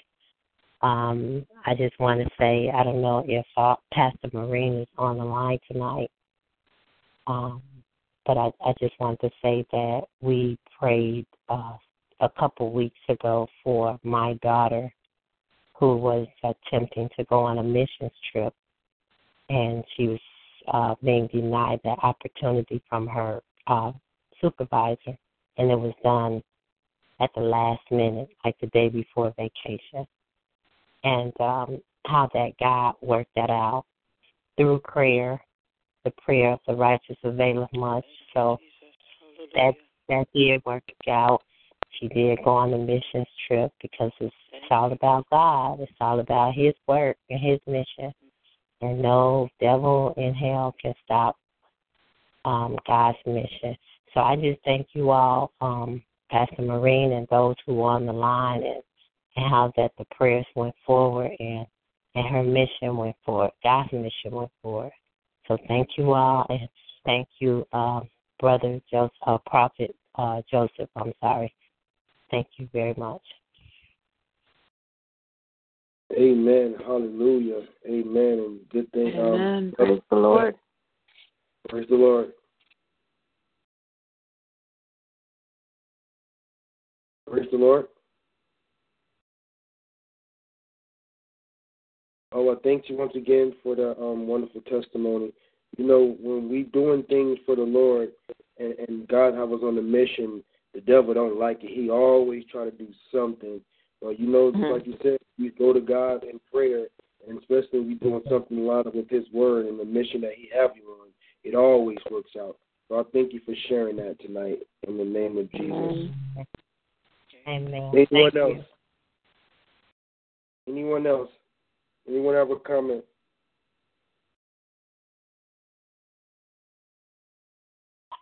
Um, 0.82 1.46
I 1.66 1.76
just 1.76 1.98
want 2.00 2.22
to 2.22 2.30
say 2.40 2.72
I 2.74 2.84
don't 2.84 3.02
know 3.02 3.24
if 3.28 3.46
uh, 3.58 3.76
Pastor 3.94 4.30
Marine 4.34 4.82
is 4.82 4.88
on 4.98 5.18
the 5.18 5.24
line 5.24 5.60
tonight, 5.72 6.10
um, 7.28 7.62
but 8.26 8.38
I, 8.38 8.52
I 8.66 8.74
just 8.80 9.00
want 9.00 9.20
to 9.22 9.30
say 9.42 9.66
that 9.72 10.02
we 10.22 10.58
prayed 10.80 11.28
uh, 11.50 11.74
a 12.22 12.30
couple 12.40 12.72
weeks 12.72 13.00
ago 13.08 13.48
for 13.64 14.00
my 14.04 14.34
daughter 14.42 14.92
who 15.78 15.98
was 15.98 16.28
attempting 16.44 17.10
to 17.18 17.24
go 17.26 17.42
on 17.42 17.60
a 17.60 17.64
missions 17.64 18.12
trip, 18.32 18.54
and 19.50 19.84
she 19.96 20.08
was 20.08 20.20
uh, 20.68 20.96
being 21.04 21.28
denied 21.28 21.80
that 21.84 22.00
opportunity 22.04 22.82
from 22.90 23.08
her 23.08 23.42
uh, 23.68 23.92
supervisor. 24.42 25.18
and 25.58 25.72
it 25.72 25.80
was 25.80 25.94
done 26.04 26.44
at 27.20 27.30
the 27.36 27.42
last 27.42 27.82
minute, 27.92 28.30
like 28.44 28.56
the 28.60 28.68
day 28.68 28.90
before 28.90 29.34
vacation. 29.38 30.06
And 31.04 31.34
um, 31.40 31.82
how 32.06 32.30
that 32.34 32.52
God 32.60 32.96
worked 33.02 33.34
that 33.36 33.50
out 33.50 33.86
through 34.58 34.80
prayer. 34.80 35.42
The 36.04 36.12
prayer 36.24 36.54
of 36.54 36.60
the 36.68 36.76
righteous 36.76 37.18
availeth 37.24 37.74
much. 37.74 38.06
So 38.34 38.60
that 39.56 39.74
that 40.10 40.28
did 40.34 40.64
work 40.66 40.84
out. 41.10 41.42
She 42.00 42.08
did 42.10 42.40
go 42.44 42.52
on 42.52 42.72
the 42.72 42.78
missions 42.78 43.28
trip 43.48 43.72
because 43.82 44.12
it's, 44.20 44.36
it's 44.52 44.66
all 44.70 44.92
about 44.92 45.26
God. 45.32 45.80
It's 45.80 45.92
all 46.02 46.20
about 46.20 46.54
His 46.54 46.74
work 46.88 47.18
and 47.30 47.40
His 47.40 47.60
mission. 47.66 48.14
And 48.82 49.02
no 49.02 49.50
devil 49.60 50.14
in 50.18 50.34
hell 50.34 50.76
can 50.82 50.94
stop 51.04 51.38
um, 52.44 52.78
God's 52.88 53.18
mission. 53.26 53.76
So 54.14 54.20
I 54.22 54.36
just 54.36 54.60
thank 54.64 54.88
you 54.94 55.12
all, 55.12 55.52
um, 55.62 56.04
Pastor 56.30 56.62
Marine, 56.62 57.14
and 57.14 57.28
those 57.30 57.56
who 57.66 57.76
were 57.76 57.90
on 57.90 58.06
the 58.06 58.14
line, 58.14 58.64
and, 58.64 58.82
and 59.36 59.50
how 59.50 59.72
that 59.78 59.92
the 59.98 60.06
prayers 60.16 60.46
went 60.56 60.76
forward 60.86 61.32
and 61.40 61.66
and 62.16 62.26
her 62.28 62.44
mission 62.44 62.96
went 62.96 63.16
forward. 63.26 63.52
God's 63.62 63.92
mission 63.92 64.32
went 64.32 64.52
forward. 64.62 64.92
So 65.48 65.58
thank 65.68 65.90
you 65.98 66.14
all, 66.14 66.46
and 66.50 66.68
thank 67.06 67.28
you, 67.40 67.68
um, 67.74 68.10
Brother 68.40 68.80
Joseph, 68.90 69.12
uh, 69.28 69.38
Prophet 69.46 69.96
uh, 70.16 70.42
Joseph. 70.50 70.90
I'm 70.96 71.14
sorry. 71.20 71.54
Thank 72.32 72.48
you 72.58 72.68
very 72.74 72.94
much. 72.98 73.22
Amen. 76.14 76.76
Hallelujah. 76.86 77.62
Amen. 77.88 78.40
And 78.40 78.60
good 78.70 78.92
thing. 78.92 79.20
Um, 79.20 79.26
Amen. 79.26 79.74
Um, 79.80 79.86
Praise 79.86 80.02
the 80.10 80.16
Lord. 80.16 80.56
Praise 81.70 81.88
the 81.90 81.96
Lord. 81.96 82.32
Praise 87.30 87.48
the 87.52 87.58
Lord. 87.58 87.88
Oh, 92.32 92.52
I 92.52 92.56
thank 92.64 92.90
you 92.90 92.98
once 92.98 93.14
again 93.16 93.54
for 93.64 93.76
the 93.76 93.98
um, 94.00 94.28
wonderful 94.28 94.62
testimony. 94.62 95.32
You 95.78 95.88
know, 95.88 96.18
when 96.20 96.50
we 96.50 96.64
doing 96.64 97.04
things 97.04 97.40
for 97.46 97.56
the 97.56 97.64
Lord 97.64 98.10
and, 98.60 98.74
and 98.74 99.08
God 99.08 99.34
have 99.34 99.52
us 99.52 99.62
on 99.64 99.78
a 99.78 99.82
mission, 99.82 100.44
the 100.74 100.82
devil 100.82 101.14
don't 101.14 101.40
like 101.40 101.64
it. 101.64 101.72
He 101.74 101.90
always 101.90 102.44
try 102.52 102.66
to 102.66 102.72
do 102.72 102.88
something. 103.12 103.62
But 104.06 104.20
you 104.20 104.28
know, 104.28 104.52
mm-hmm. 104.52 104.72
like 104.72 104.86
you 104.86 104.96
said, 105.02 105.18
we 105.40 105.50
go 105.50 105.74
to 105.74 105.82
God 105.82 106.24
in 106.26 106.40
prayer, 106.54 106.86
and 107.28 107.40
especially 107.40 107.80
we 107.80 107.96
doing 107.96 108.22
something 108.30 108.56
a 108.56 108.62
lot 108.62 108.94
with 108.94 109.10
His 109.10 109.24
Word 109.34 109.66
and 109.66 109.80
the 109.80 109.84
mission 109.84 110.22
that 110.22 110.34
He 110.38 110.48
have 110.56 110.72
you 110.76 110.84
on. 111.02 111.08
It 111.44 111.56
always 111.56 111.98
works 112.12 112.30
out. 112.40 112.56
So 112.88 113.00
I 113.00 113.04
thank 113.12 113.34
you 113.34 113.42
for 113.44 113.56
sharing 113.68 113.96
that 113.96 114.20
tonight 114.20 114.60
in 114.88 115.00
the 115.00 115.04
name 115.04 115.40
of 115.40 115.52
Jesus. 115.52 116.12
Amen. 117.48 117.92
Anyone 117.96 118.06
thank 118.12 118.36
else? 118.36 118.54
You. 120.68 120.72
Anyone 120.72 121.08
else? 121.08 121.30
Anyone 122.08 122.36
have 122.36 122.52
a 122.52 122.58
comment? 122.58 123.04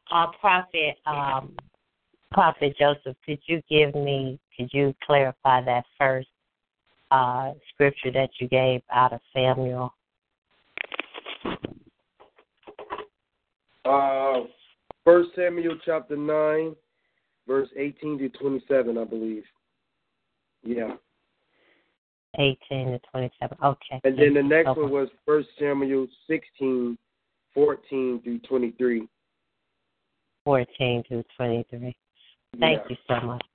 Uh, 0.10 0.28
Prophet, 0.40 0.96
um, 1.06 1.52
Prophet 2.32 2.74
Joseph, 2.80 3.18
could 3.26 3.40
you 3.48 3.62
give 3.70 3.94
me, 3.96 4.40
could 4.58 4.70
you 4.72 4.94
clarify 5.06 5.64
that 5.64 5.84
first 6.00 6.28
uh, 7.12 7.52
scripture 7.74 8.12
that 8.12 8.30
you 8.40 8.48
gave 8.48 8.82
out 8.92 9.14
of 9.14 9.20
Samuel? 9.34 9.94
Uh, 13.86 14.48
First 15.04 15.32
Samuel 15.36 15.78
chapter 15.86 16.16
nine, 16.16 16.76
verse 17.48 17.68
eighteen 17.78 18.18
to 18.20 18.30
twenty-seven, 18.30 18.98
I 18.98 19.04
believe. 19.04 19.44
Yeah. 20.64 20.94
18 22.40 22.58
to 22.70 23.00
27. 23.12 23.58
Okay. 23.64 24.02
And 24.04 24.18
then 24.18 24.34
the 24.34 24.42
next 24.42 24.70
okay. 24.70 24.82
one 24.82 24.90
was 24.90 25.10
First 25.26 25.50
Samuel 25.60 26.08
16, 26.28 26.98
14 27.54 28.22
through 28.24 28.40
23. 28.40 29.08
14 30.46 31.04
through 31.08 31.24
23. 31.38 31.96
Thank 32.60 32.80
yeah. 32.80 32.80
you 32.90 32.96
so 33.08 33.26
much. 33.26 33.46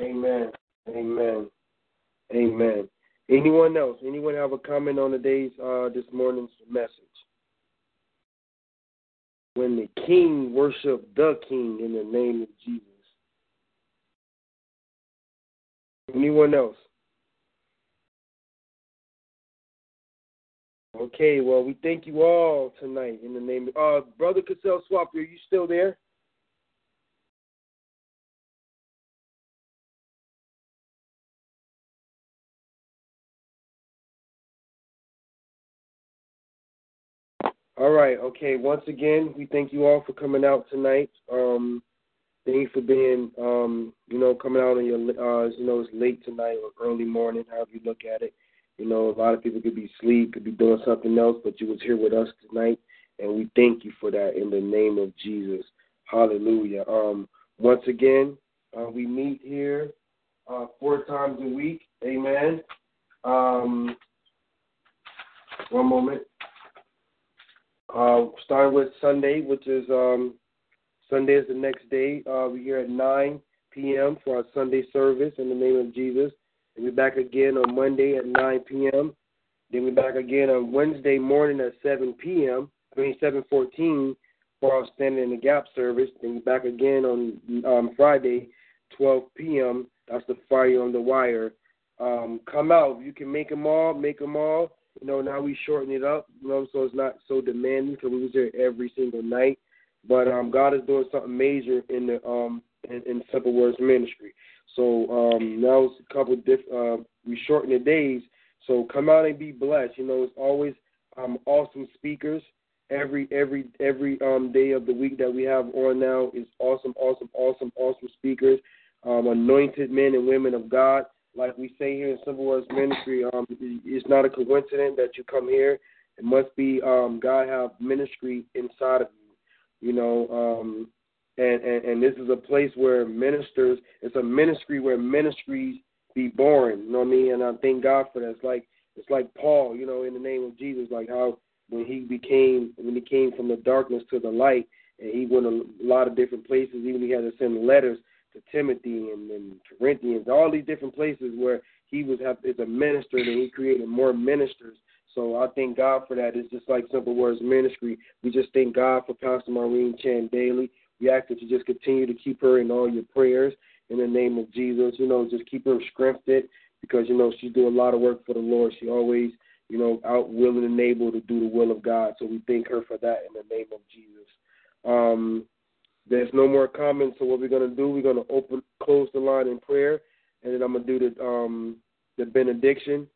Amen. 0.00 0.50
Amen. 0.88 1.50
Amen. 2.34 2.88
Anyone 3.30 3.76
else? 3.76 3.98
Anyone 4.06 4.34
have 4.34 4.52
a 4.52 4.58
comment 4.58 4.98
on 4.98 5.10
the 5.10 5.18
day's 5.18 5.50
uh, 5.62 5.88
this 5.88 6.04
morning's 6.12 6.50
message? 6.70 6.90
When 9.54 9.76
the 9.76 9.88
king 10.06 10.54
worshiped 10.54 11.14
the 11.16 11.38
king 11.48 11.80
in 11.82 11.92
the 11.94 12.04
name 12.04 12.42
of 12.42 12.48
Jesus. 12.64 12.84
Anyone 16.14 16.54
else? 16.54 16.76
Okay, 20.98 21.40
well, 21.40 21.62
we 21.62 21.76
thank 21.82 22.06
you 22.06 22.22
all 22.22 22.74
tonight 22.80 23.20
in 23.24 23.34
the 23.34 23.40
name 23.40 23.68
of 23.76 24.02
uh, 24.02 24.06
Brother 24.18 24.42
Cassell 24.42 24.82
Swap. 24.88 25.14
Are 25.14 25.20
you 25.20 25.38
still 25.46 25.66
there? 25.66 25.96
All 37.78 37.90
right. 37.90 38.18
Okay. 38.18 38.56
Once 38.56 38.82
again, 38.88 39.32
we 39.36 39.46
thank 39.46 39.72
you 39.72 39.86
all 39.86 40.02
for 40.06 40.12
coming 40.12 40.44
out 40.44 40.66
tonight. 40.70 41.10
Um, 41.32 41.82
Thank 42.48 42.62
you 42.62 42.68
for 42.72 42.80
being, 42.80 43.30
um, 43.38 43.92
you 44.06 44.18
know, 44.18 44.34
coming 44.34 44.62
out 44.62 44.78
on 44.78 44.86
your, 44.86 44.96
uh, 44.96 45.48
you 45.50 45.66
know, 45.66 45.80
it's 45.80 45.90
late 45.92 46.24
tonight 46.24 46.56
or 46.62 46.70
early 46.82 47.04
morning, 47.04 47.44
however 47.50 47.72
you 47.74 47.80
look 47.84 48.06
at 48.06 48.22
it. 48.22 48.32
You 48.78 48.88
know, 48.88 49.10
a 49.10 49.18
lot 49.20 49.34
of 49.34 49.42
people 49.42 49.60
could 49.60 49.74
be 49.74 49.90
asleep, 50.00 50.32
could 50.32 50.44
be 50.44 50.52
doing 50.52 50.80
something 50.86 51.18
else, 51.18 51.36
but 51.44 51.60
you 51.60 51.66
was 51.66 51.82
here 51.82 51.98
with 51.98 52.14
us 52.14 52.28
tonight, 52.48 52.78
and 53.18 53.34
we 53.34 53.50
thank 53.54 53.84
you 53.84 53.92
for 54.00 54.10
that 54.12 54.34
in 54.34 54.48
the 54.48 54.62
name 54.62 54.96
of 54.96 55.14
Jesus. 55.18 55.62
Hallelujah. 56.04 56.84
Um, 56.88 57.28
once 57.58 57.82
again, 57.86 58.38
uh, 58.74 58.88
we 58.88 59.06
meet 59.06 59.42
here 59.44 59.90
uh, 60.50 60.68
four 60.80 61.04
times 61.04 61.38
a 61.42 61.48
week. 61.54 61.82
Amen. 62.02 62.62
Um, 63.24 63.94
one 65.68 65.86
moment. 65.86 66.22
Uh, 67.94 68.26
starting 68.44 68.74
with 68.74 68.88
Sunday, 69.00 69.40
which 69.40 69.66
is 69.66 69.88
um, 69.88 70.34
Sunday 71.08 71.34
is 71.34 71.48
the 71.48 71.54
next 71.54 71.88
day. 71.90 72.22
Uh, 72.26 72.48
we're 72.50 72.62
here 72.62 72.78
at 72.78 72.90
9 72.90 73.40
p.m. 73.70 74.18
for 74.24 74.36
our 74.36 74.44
Sunday 74.52 74.84
service 74.92 75.32
in 75.38 75.48
the 75.48 75.54
name 75.54 75.76
of 75.76 75.94
Jesus. 75.94 76.32
And 76.76 76.84
we're 76.84 76.92
back 76.92 77.16
again 77.16 77.56
on 77.56 77.74
Monday 77.74 78.16
at 78.16 78.26
9 78.26 78.60
p.m. 78.60 79.14
Then 79.70 79.84
we're 79.84 79.94
back 79.94 80.16
again 80.16 80.50
on 80.50 80.72
Wednesday 80.72 81.18
morning 81.18 81.60
at 81.60 81.72
7 81.82 82.14
p.m. 82.14 82.70
I 82.96 83.00
mean 83.00 83.18
7:14 83.20 84.16
for 84.60 84.74
our 84.74 84.86
standing 84.94 85.22
in 85.24 85.30
the 85.30 85.36
gap 85.36 85.66
service. 85.74 86.10
Then 86.20 86.34
we're 86.34 86.58
back 86.58 86.64
again 86.66 87.04
on 87.04 87.40
um, 87.64 87.90
Friday, 87.96 88.48
12 88.96 89.22
p.m. 89.34 89.86
That's 90.10 90.26
the 90.26 90.36
fire 90.48 90.82
on 90.82 90.92
the 90.92 91.00
wire. 91.00 91.52
Um, 92.00 92.40
come 92.50 92.72
out. 92.72 93.00
You 93.00 93.12
can 93.12 93.30
make 93.30 93.48
them 93.48 93.66
all, 93.66 93.94
make 93.94 94.18
them 94.18 94.36
all. 94.36 94.72
You 95.00 95.06
know, 95.06 95.20
now 95.20 95.40
we 95.40 95.56
shorten 95.66 95.92
it 95.92 96.04
up, 96.04 96.26
you 96.42 96.48
know, 96.48 96.66
so 96.72 96.82
it's 96.82 96.94
not 96.94 97.16
so 97.28 97.40
demanding 97.40 97.94
because 97.94 98.10
we 98.10 98.22
was 98.22 98.32
there 98.32 98.54
every 98.56 98.92
single 98.96 99.22
night. 99.22 99.58
But 100.08 100.28
um, 100.28 100.50
God 100.50 100.74
is 100.74 100.80
doing 100.86 101.04
something 101.12 101.36
major 101.36 101.82
in 101.88 102.06
the 102.06 102.26
um 102.26 102.62
in, 102.88 103.02
in 103.06 103.22
Simple 103.32 103.52
Words 103.52 103.76
Ministry. 103.80 104.34
So 104.74 105.06
um, 105.10 105.60
now 105.60 105.84
it's 105.84 106.04
a 106.08 106.14
couple 106.14 106.36
diff. 106.36 106.60
Uh, 106.72 107.02
we 107.26 107.38
shorten 107.46 107.70
the 107.72 107.78
days. 107.78 108.22
So 108.66 108.86
come 108.92 109.08
out 109.08 109.26
and 109.26 109.38
be 109.38 109.52
blessed. 109.52 109.98
You 109.98 110.06
know, 110.06 110.22
it's 110.22 110.32
always 110.36 110.74
um 111.16 111.38
awesome 111.46 111.88
speakers 111.94 112.42
every 112.90 113.28
every 113.30 113.66
every 113.80 114.20
um 114.20 114.52
day 114.52 114.72
of 114.72 114.86
the 114.86 114.92
week 114.92 115.18
that 115.18 115.32
we 115.32 115.42
have 115.44 115.66
on 115.74 116.00
now 116.00 116.30
is 116.34 116.46
awesome, 116.58 116.94
awesome, 116.96 117.28
awesome, 117.34 117.72
awesome 117.76 118.08
speakers, 118.14 118.58
um, 119.04 119.26
anointed 119.26 119.90
men 119.90 120.14
and 120.14 120.26
women 120.26 120.54
of 120.54 120.68
God. 120.68 121.04
Like 121.36 121.56
we 121.56 121.68
say 121.78 121.94
here 121.94 122.10
in 122.10 122.18
Simple 122.24 122.44
Words 122.44 122.66
Ministry, 122.70 123.24
um, 123.24 123.46
it's 123.48 124.08
not 124.08 124.24
a 124.24 124.30
coincidence 124.30 124.96
that 124.96 125.16
you 125.16 125.24
come 125.24 125.48
here. 125.48 125.78
It 126.16 126.24
must 126.24 126.54
be 126.56 126.82
um, 126.82 127.20
God 127.22 127.48
have 127.48 127.70
ministry 127.80 128.44
inside 128.54 129.02
of 129.02 129.08
you 129.12 129.28
you 129.80 129.92
know, 129.92 130.28
um, 130.60 130.88
and, 131.36 131.62
and 131.62 131.84
and 131.84 132.02
this 132.02 132.14
is 132.14 132.30
a 132.30 132.36
place 132.36 132.72
where 132.74 133.06
ministers. 133.06 133.78
It's 134.02 134.16
a 134.16 134.22
ministry 134.22 134.80
where 134.80 134.98
ministries 134.98 135.76
be 136.14 136.28
born. 136.28 136.84
You 136.84 136.92
know 136.92 136.98
what 137.00 137.08
I 137.08 137.10
mean? 137.10 137.32
And 137.32 137.44
I 137.44 137.52
thank 137.60 137.82
God 137.82 138.06
for 138.12 138.20
that. 138.20 138.30
It's 138.30 138.44
like 138.44 138.66
it's 138.96 139.08
like 139.08 139.32
Paul, 139.34 139.76
you 139.76 139.86
know, 139.86 140.02
in 140.02 140.14
the 140.14 140.20
name 140.20 140.44
of 140.44 140.58
Jesus, 140.58 140.88
like 140.90 141.08
how 141.08 141.38
when 141.70 141.84
he 141.84 142.00
became 142.00 142.72
when 142.76 142.94
he 142.94 143.00
came 143.00 143.32
from 143.36 143.48
the 143.48 143.56
darkness 143.56 144.02
to 144.10 144.18
the 144.18 144.28
light, 144.28 144.66
and 144.98 145.12
he 145.14 145.26
went 145.26 145.46
a 145.46 145.64
lot 145.80 146.08
of 146.08 146.16
different 146.16 146.46
places. 146.46 146.76
Even 146.84 147.02
he 147.02 147.10
had 147.10 147.20
to 147.20 147.32
send 147.38 147.66
letters 147.66 147.98
to 148.32 148.42
Timothy 148.52 149.10
and, 149.10 149.30
and 149.30 149.56
Corinthians, 149.78 150.26
all 150.28 150.50
these 150.50 150.66
different 150.66 150.94
places 150.94 151.32
where 151.34 151.60
he 151.86 152.04
was 152.04 152.18
is 152.44 152.58
a 152.58 152.66
minister, 152.66 153.16
and 153.16 153.26
he 153.26 153.50
created 153.50 153.88
more 153.88 154.12
ministers 154.12 154.76
so 155.18 155.36
I 155.36 155.48
thank 155.48 155.76
God 155.76 156.02
for 156.06 156.14
that. 156.14 156.36
It's 156.36 156.48
just 156.50 156.68
like 156.68 156.84
Simple 156.92 157.16
Words 157.16 157.40
Ministry. 157.42 157.98
We 158.22 158.30
just 158.30 158.50
thank 158.54 158.76
God 158.76 159.02
for 159.04 159.14
Pastor 159.14 159.50
Maureen 159.50 159.96
Chan 160.00 160.28
Daly. 160.30 160.70
We 161.00 161.10
ask 161.10 161.26
that 161.26 161.42
you 161.42 161.48
just 161.48 161.66
continue 161.66 162.06
to 162.06 162.14
keep 162.14 162.40
her 162.40 162.60
in 162.60 162.70
all 162.70 162.88
your 162.88 163.02
prayers 163.02 163.52
in 163.90 163.98
the 163.98 164.06
name 164.06 164.38
of 164.38 164.52
Jesus. 164.52 164.94
You 164.96 165.08
know, 165.08 165.28
just 165.28 165.50
keep 165.50 165.64
her 165.64 165.78
strengthened 165.92 166.44
because, 166.82 167.06
you 167.08 167.18
know, 167.18 167.32
she's 167.40 167.52
doing 167.52 167.74
a 167.74 167.76
lot 167.76 167.94
of 167.94 168.00
work 168.00 168.24
for 168.26 168.34
the 168.34 168.38
Lord. 168.38 168.72
She 168.78 168.88
always, 168.88 169.32
you 169.68 169.76
know, 169.76 170.00
out 170.04 170.30
willing 170.30 170.64
and 170.64 170.80
able 170.80 171.10
to 171.10 171.20
do 171.22 171.40
the 171.40 171.48
will 171.48 171.72
of 171.72 171.82
God. 171.82 172.14
So 172.20 172.26
we 172.26 172.40
thank 172.46 172.68
her 172.68 172.82
for 172.86 172.96
that 172.98 173.24
in 173.26 173.34
the 173.34 173.54
name 173.54 173.66
of 173.72 173.80
Jesus. 173.92 174.28
Um, 174.84 175.46
there's 176.08 176.30
no 176.32 176.48
more 176.48 176.68
comments. 176.68 177.16
So 177.18 177.24
what 177.24 177.40
we're 177.40 177.48
gonna 177.48 177.68
do, 177.68 177.88
we're 177.88 178.02
gonna 178.02 178.26
open, 178.30 178.62
close 178.82 179.08
the 179.12 179.20
line 179.20 179.48
in 179.48 179.58
prayer, 179.58 180.00
and 180.42 180.52
then 180.54 180.62
I'm 180.62 180.72
gonna 180.72 180.84
do 180.84 180.98
the 180.98 181.24
um, 181.24 181.76
the 182.16 182.26
benediction 182.26 183.06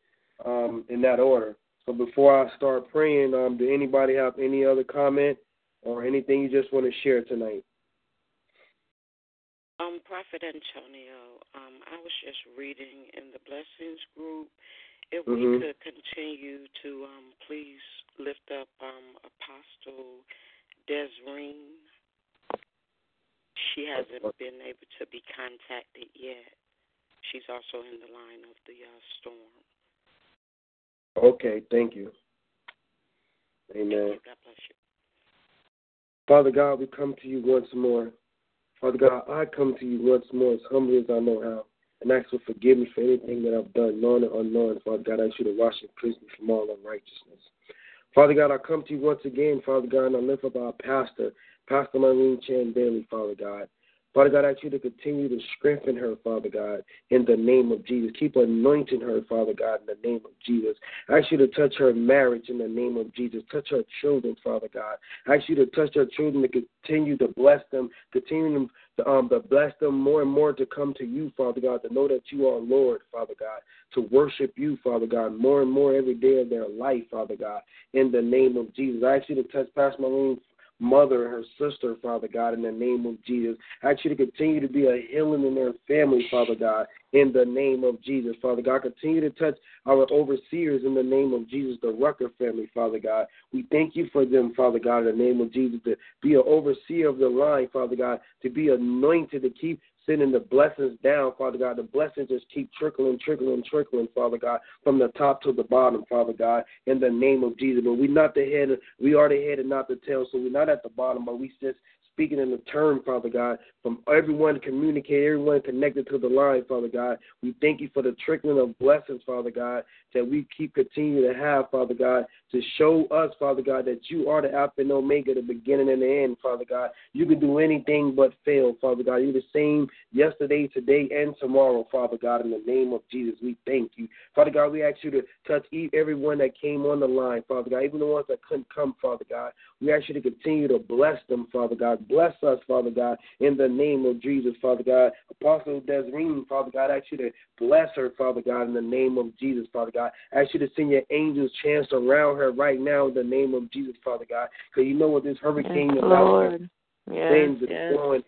um, 0.45 0.85
in 0.89 1.01
that 1.01 1.19
order. 1.19 1.55
So 1.85 1.93
before 1.93 2.45
I 2.45 2.55
start 2.55 2.89
praying, 2.91 3.33
um, 3.33 3.57
do 3.57 3.71
anybody 3.73 4.15
have 4.15 4.39
any 4.39 4.65
other 4.65 4.83
comment 4.83 5.37
or 5.81 6.05
anything 6.05 6.41
you 6.41 6.49
just 6.49 6.73
want 6.73 6.85
to 6.85 6.91
share 7.01 7.23
tonight? 7.23 7.63
Um, 9.79 9.99
Prophet 10.05 10.45
Antonio, 10.45 11.43
um, 11.55 11.81
I 11.91 11.99
was 11.99 12.13
just 12.23 12.39
reading 12.57 13.09
in 13.17 13.33
the 13.33 13.39
Blessings 13.43 13.99
group. 14.15 14.47
If 15.11 15.27
we 15.27 15.43
Mhm. 15.43 15.59
could 15.59 15.79
continue 15.81 16.67
to 16.81 17.05
um, 17.05 17.33
please 17.45 17.81
lift 18.17 18.49
up 18.51 18.69
um, 18.79 19.17
Apostle 19.25 20.23
Desreen. 20.87 21.75
She 23.71 23.87
hasn't 23.87 24.23
been 24.39 24.59
able 24.61 24.87
to 24.99 25.05
be 25.11 25.21
contacted 25.31 26.09
yet. 26.15 26.51
She's 27.31 27.47
also 27.47 27.85
in 27.85 27.99
the 28.03 28.11
line 28.11 28.43
of 28.49 28.57
the 28.67 28.83
uh, 28.83 28.99
storm. 29.19 29.53
Okay, 31.15 31.61
thank 31.71 31.95
you. 31.95 32.11
Amen. 33.75 34.19
God 34.25 34.37
bless 34.43 34.57
you. 34.69 34.75
Father 36.27 36.51
God, 36.51 36.79
we 36.79 36.87
come 36.87 37.15
to 37.21 37.27
you 37.27 37.41
once 37.45 37.67
more. 37.73 38.11
Father 38.79 38.97
God, 38.97 39.23
I 39.29 39.45
come 39.45 39.75
to 39.79 39.85
you 39.85 39.99
once 40.01 40.25
more 40.33 40.53
as 40.53 40.59
humbly 40.69 40.97
as 40.97 41.05
I 41.09 41.19
know 41.19 41.41
how, 41.41 41.65
and 42.01 42.11
ask 42.11 42.29
for 42.29 42.39
forgiveness 42.45 42.89
for 42.93 43.01
anything 43.01 43.43
that 43.43 43.55
I've 43.57 43.73
done, 43.73 44.01
known 44.01 44.23
and 44.23 44.33
unknown. 44.33 44.79
Father 44.83 45.03
God, 45.03 45.21
I 45.21 45.27
ask 45.27 45.39
you 45.39 45.45
to 45.45 45.55
wash 45.57 45.75
and 45.81 45.89
cleanse 45.99 46.15
me 46.21 46.27
from 46.37 46.49
all 46.49 46.63
unrighteousness. 46.63 47.39
Father 48.13 48.33
God, 48.33 48.51
I 48.51 48.57
come 48.57 48.83
to 48.83 48.93
you 48.93 48.99
once 48.99 49.21
again, 49.25 49.61
Father 49.65 49.87
God, 49.87 50.07
and 50.07 50.15
I 50.17 50.19
lift 50.19 50.45
up 50.45 50.55
our 50.55 50.73
pastor, 50.73 51.33
Pastor 51.67 51.97
Marlene 51.97 52.41
Chan 52.43 52.73
Daly, 52.73 53.07
Father 53.09 53.35
God. 53.35 53.67
Father 54.13 54.29
God, 54.29 54.45
I 54.45 54.51
ask 54.51 54.61
you 54.61 54.69
to 54.69 54.77
continue 54.77 55.27
to 55.27 55.39
strengthen 55.57 55.97
her, 55.97 56.15
Father 56.23 56.49
God, 56.49 56.83
in 57.09 57.25
the 57.25 57.35
name 57.35 57.71
of 57.71 57.83
Jesus. 57.83 58.11
Keep 58.19 58.35
anointing 58.35 59.01
her, 59.01 59.21
Father 59.27 59.53
God, 59.55 59.79
in 59.81 59.87
the 59.87 60.07
name 60.07 60.21
of 60.23 60.31
Jesus. 60.45 60.77
I 61.09 61.17
ask 61.17 61.31
you 61.31 61.37
to 61.39 61.47
touch 61.47 61.73
her 61.79 61.95
marriage 61.95 62.49
in 62.49 62.59
the 62.59 62.67
name 62.67 62.95
of 62.97 63.11
Jesus. 63.15 63.41
Touch 63.51 63.69
her 63.71 63.81
children, 64.01 64.35
Father 64.43 64.69
God. 64.71 64.97
I 65.27 65.37
ask 65.37 65.49
you 65.49 65.55
to 65.55 65.65
touch 65.67 65.95
her 65.95 66.05
children 66.05 66.43
to 66.43 66.65
continue 66.83 67.17
to 67.17 67.29
bless 67.29 67.61
them, 67.71 67.89
continue 68.11 68.69
to, 68.97 69.07
um, 69.07 69.29
to 69.29 69.39
bless 69.39 69.73
them 69.79 69.99
more 69.99 70.21
and 70.21 70.31
more 70.31 70.53
to 70.53 70.65
come 70.65 70.93
to 70.95 71.05
you, 71.05 71.31
Father 71.35 71.61
God, 71.61 71.81
to 71.83 71.93
know 71.93 72.07
that 72.07 72.21
you 72.29 72.47
are 72.47 72.59
Lord, 72.59 73.01
Father 73.11 73.33
God, 73.39 73.59
to 73.93 74.01
worship 74.11 74.53
you, 74.55 74.77
Father 74.83 75.07
God, 75.07 75.37
more 75.37 75.61
and 75.61 75.71
more 75.71 75.95
every 75.95 76.15
day 76.15 76.41
of 76.41 76.49
their 76.49 76.67
life, 76.67 77.03
Father 77.09 77.35
God, 77.35 77.61
in 77.93 78.11
the 78.11 78.21
name 78.21 78.57
of 78.57 78.73
Jesus. 78.75 79.03
I 79.05 79.17
ask 79.17 79.29
you 79.29 79.35
to 79.35 79.43
touch 79.43 79.67
Pastor 79.75 80.01
Marlene's 80.01 80.41
mother 80.83 81.29
her 81.29 81.43
sister, 81.57 81.95
Father 82.01 82.27
God, 82.27 82.53
in 82.53 82.61
the 82.61 82.71
name 82.71 83.05
of 83.05 83.23
Jesus. 83.23 83.55
I 83.81 83.91
ask 83.91 84.03
you 84.03 84.09
to 84.09 84.15
continue 84.15 84.59
to 84.59 84.67
be 84.67 84.85
a 84.85 85.07
healing 85.09 85.45
in 85.45 85.55
their 85.55 85.71
family, 85.87 86.27
Father 86.29 86.55
God, 86.55 86.87
in 87.13 87.31
the 87.31 87.45
name 87.45 87.83
of 87.83 88.01
Jesus, 88.03 88.35
Father 88.41 88.61
God. 88.61 88.81
Continue 88.81 89.21
to 89.21 89.29
touch 89.29 89.55
our 89.85 90.05
overseers 90.11 90.81
in 90.85 90.93
the 90.93 91.01
name 91.01 91.33
of 91.33 91.49
Jesus, 91.49 91.77
the 91.81 91.91
Rucker 91.91 92.29
family, 92.37 92.69
Father 92.73 92.99
God. 92.99 93.27
We 93.53 93.65
thank 93.71 93.95
you 93.95 94.09
for 94.11 94.25
them, 94.25 94.53
Father 94.55 94.79
God, 94.79 95.07
in 95.07 95.17
the 95.17 95.23
name 95.23 95.39
of 95.39 95.53
Jesus, 95.53 95.79
to 95.85 95.95
be 96.21 96.35
an 96.35 96.43
overseer 96.45 97.07
of 97.07 97.17
the 97.17 97.29
line, 97.29 97.69
Father 97.71 97.95
God, 97.95 98.19
to 98.41 98.49
be 98.49 98.69
anointed, 98.69 99.41
to 99.43 99.49
keep 99.49 99.79
sending 100.05 100.31
the 100.31 100.39
blessings 100.39 100.97
down, 101.03 101.33
Father 101.37 101.57
God. 101.57 101.77
The 101.77 101.83
blessings 101.83 102.29
just 102.29 102.45
keep 102.53 102.71
trickling, 102.73 103.19
trickling, 103.23 103.63
trickling, 103.69 104.07
Father 104.13 104.37
God, 104.37 104.59
from 104.83 104.99
the 104.99 105.09
top 105.09 105.41
to 105.43 105.51
the 105.51 105.63
bottom, 105.63 106.03
Father 106.09 106.33
God, 106.33 106.63
in 106.85 106.99
the 106.99 107.09
name 107.09 107.43
of 107.43 107.57
Jesus. 107.57 107.83
But 107.83 107.93
we're 107.93 108.09
not 108.09 108.35
the 108.35 108.49
head, 108.51 108.77
we 109.01 109.13
are 109.15 109.29
the 109.29 109.41
head 109.49 109.59
and 109.59 109.69
not 109.69 109.87
the 109.87 109.99
tail, 110.05 110.25
so 110.31 110.37
we're 110.37 110.49
not 110.49 110.69
at 110.69 110.83
the 110.83 110.89
bottom, 110.89 111.25
but 111.25 111.39
we 111.39 111.51
just 111.61 111.79
speaking 112.13 112.39
in 112.39 112.51
the 112.51 112.57
term, 112.71 113.01
Father 113.05 113.29
God, 113.29 113.57
from 113.81 113.99
everyone 114.07 114.59
communicate, 114.59 115.25
everyone 115.25 115.61
connected 115.61 116.07
to 116.09 116.17
the 116.17 116.27
line, 116.27 116.63
Father 116.69 116.87
God. 116.87 117.17
We 117.41 117.55
thank 117.59 117.81
you 117.81 117.89
for 117.93 118.03
the 118.03 118.15
trickling 118.23 118.59
of 118.59 118.77
blessings, 118.79 119.21
Father 119.25 119.51
God, 119.51 119.83
that 120.13 120.25
we 120.25 120.47
keep 120.55 120.75
continuing 120.75 121.33
to 121.33 121.37
have, 121.37 121.69
Father 121.71 121.95
God, 121.95 122.25
to 122.51 122.61
show 122.77 123.05
us, 123.07 123.33
Father 123.39 123.63
God, 123.63 123.85
that 123.85 124.01
you 124.09 124.29
are 124.29 124.41
the 124.41 124.53
Alpha 124.53 124.81
and 124.81 124.91
Omega, 124.91 125.33
the 125.33 125.41
beginning 125.41 125.89
and 125.89 126.01
the 126.01 126.23
end, 126.23 126.37
Father 126.41 126.65
God. 126.69 126.91
You 127.13 127.25
can 127.25 127.39
do 127.39 127.57
anything 127.57 128.13
but 128.15 128.33
fail, 128.45 128.75
Father 128.79 129.03
God. 129.03 129.17
You're 129.17 129.33
the 129.33 129.41
same 129.51 129.87
yesterday, 130.11 130.67
today, 130.67 131.09
and 131.11 131.33
tomorrow, 131.39 131.87
Father 131.91 132.17
God, 132.17 132.41
in 132.41 132.51
the 132.51 132.61
name 132.65 132.93
of 132.93 133.01
Jesus. 133.11 133.35
We 133.41 133.57
thank 133.65 133.91
you. 133.95 134.07
Father 134.35 134.51
God, 134.51 134.71
we 134.71 134.83
ask 134.83 134.97
you 135.01 135.11
to 135.11 135.23
touch 135.47 135.65
everyone 135.93 136.37
that 136.37 136.59
came 136.59 136.85
on 136.85 136.99
the 136.99 137.07
line, 137.07 137.43
Father 137.47 137.71
God, 137.71 137.83
even 137.83 137.99
the 137.99 138.05
ones 138.05 138.27
that 138.29 138.43
couldn't 138.47 138.67
come, 138.73 138.95
Father 139.01 139.25
God. 139.29 139.51
We 139.81 139.91
ask 139.91 140.07
you 140.07 140.13
to 140.13 140.21
continue 140.21 140.67
to 140.67 140.79
bless 140.79 141.17
them, 141.27 141.47
Father 141.51 141.75
God. 141.75 142.02
Bless 142.07 142.33
us, 142.43 142.59
Father 142.67 142.89
God, 142.89 143.17
in 143.39 143.57
the 143.57 143.67
name 143.67 144.05
of 144.05 144.21
Jesus, 144.21 144.53
Father 144.61 144.83
God. 144.83 145.11
Apostle 145.31 145.81
Desreen, 145.81 146.47
Father 146.47 146.71
God, 146.71 146.91
I 146.91 146.97
ask 146.97 147.05
you 147.11 147.17
to 147.17 147.31
bless 147.59 147.89
her, 147.95 148.11
Father 148.17 148.41
God, 148.41 148.63
in 148.63 148.73
the 148.73 148.81
name 148.81 149.17
of 149.17 149.37
Jesus, 149.37 149.67
Father 149.71 149.91
God. 149.91 150.11
I 150.33 150.41
ask 150.41 150.53
you 150.53 150.59
to 150.59 150.69
send 150.75 150.91
your 150.91 151.03
angels 151.09 151.51
chance 151.63 151.87
around 151.91 152.37
her 152.37 152.51
right 152.51 152.79
now 152.79 153.07
in 153.07 153.13
the 153.13 153.23
name 153.23 153.53
of 153.53 153.71
Jesus, 153.71 153.95
Father 154.03 154.25
God. 154.29 154.47
Because 154.69 154.87
you 154.87 154.95
know 154.95 155.07
what 155.07 155.23
this 155.23 155.37
hurricane 155.39 155.89
Yes, 155.95 155.97
is 155.97 156.03
out 156.03 156.25
Lord. 156.25 156.69
Yes, 157.11 157.31
things 157.31 157.59
yes. 157.69 157.93
going. 157.93 158.23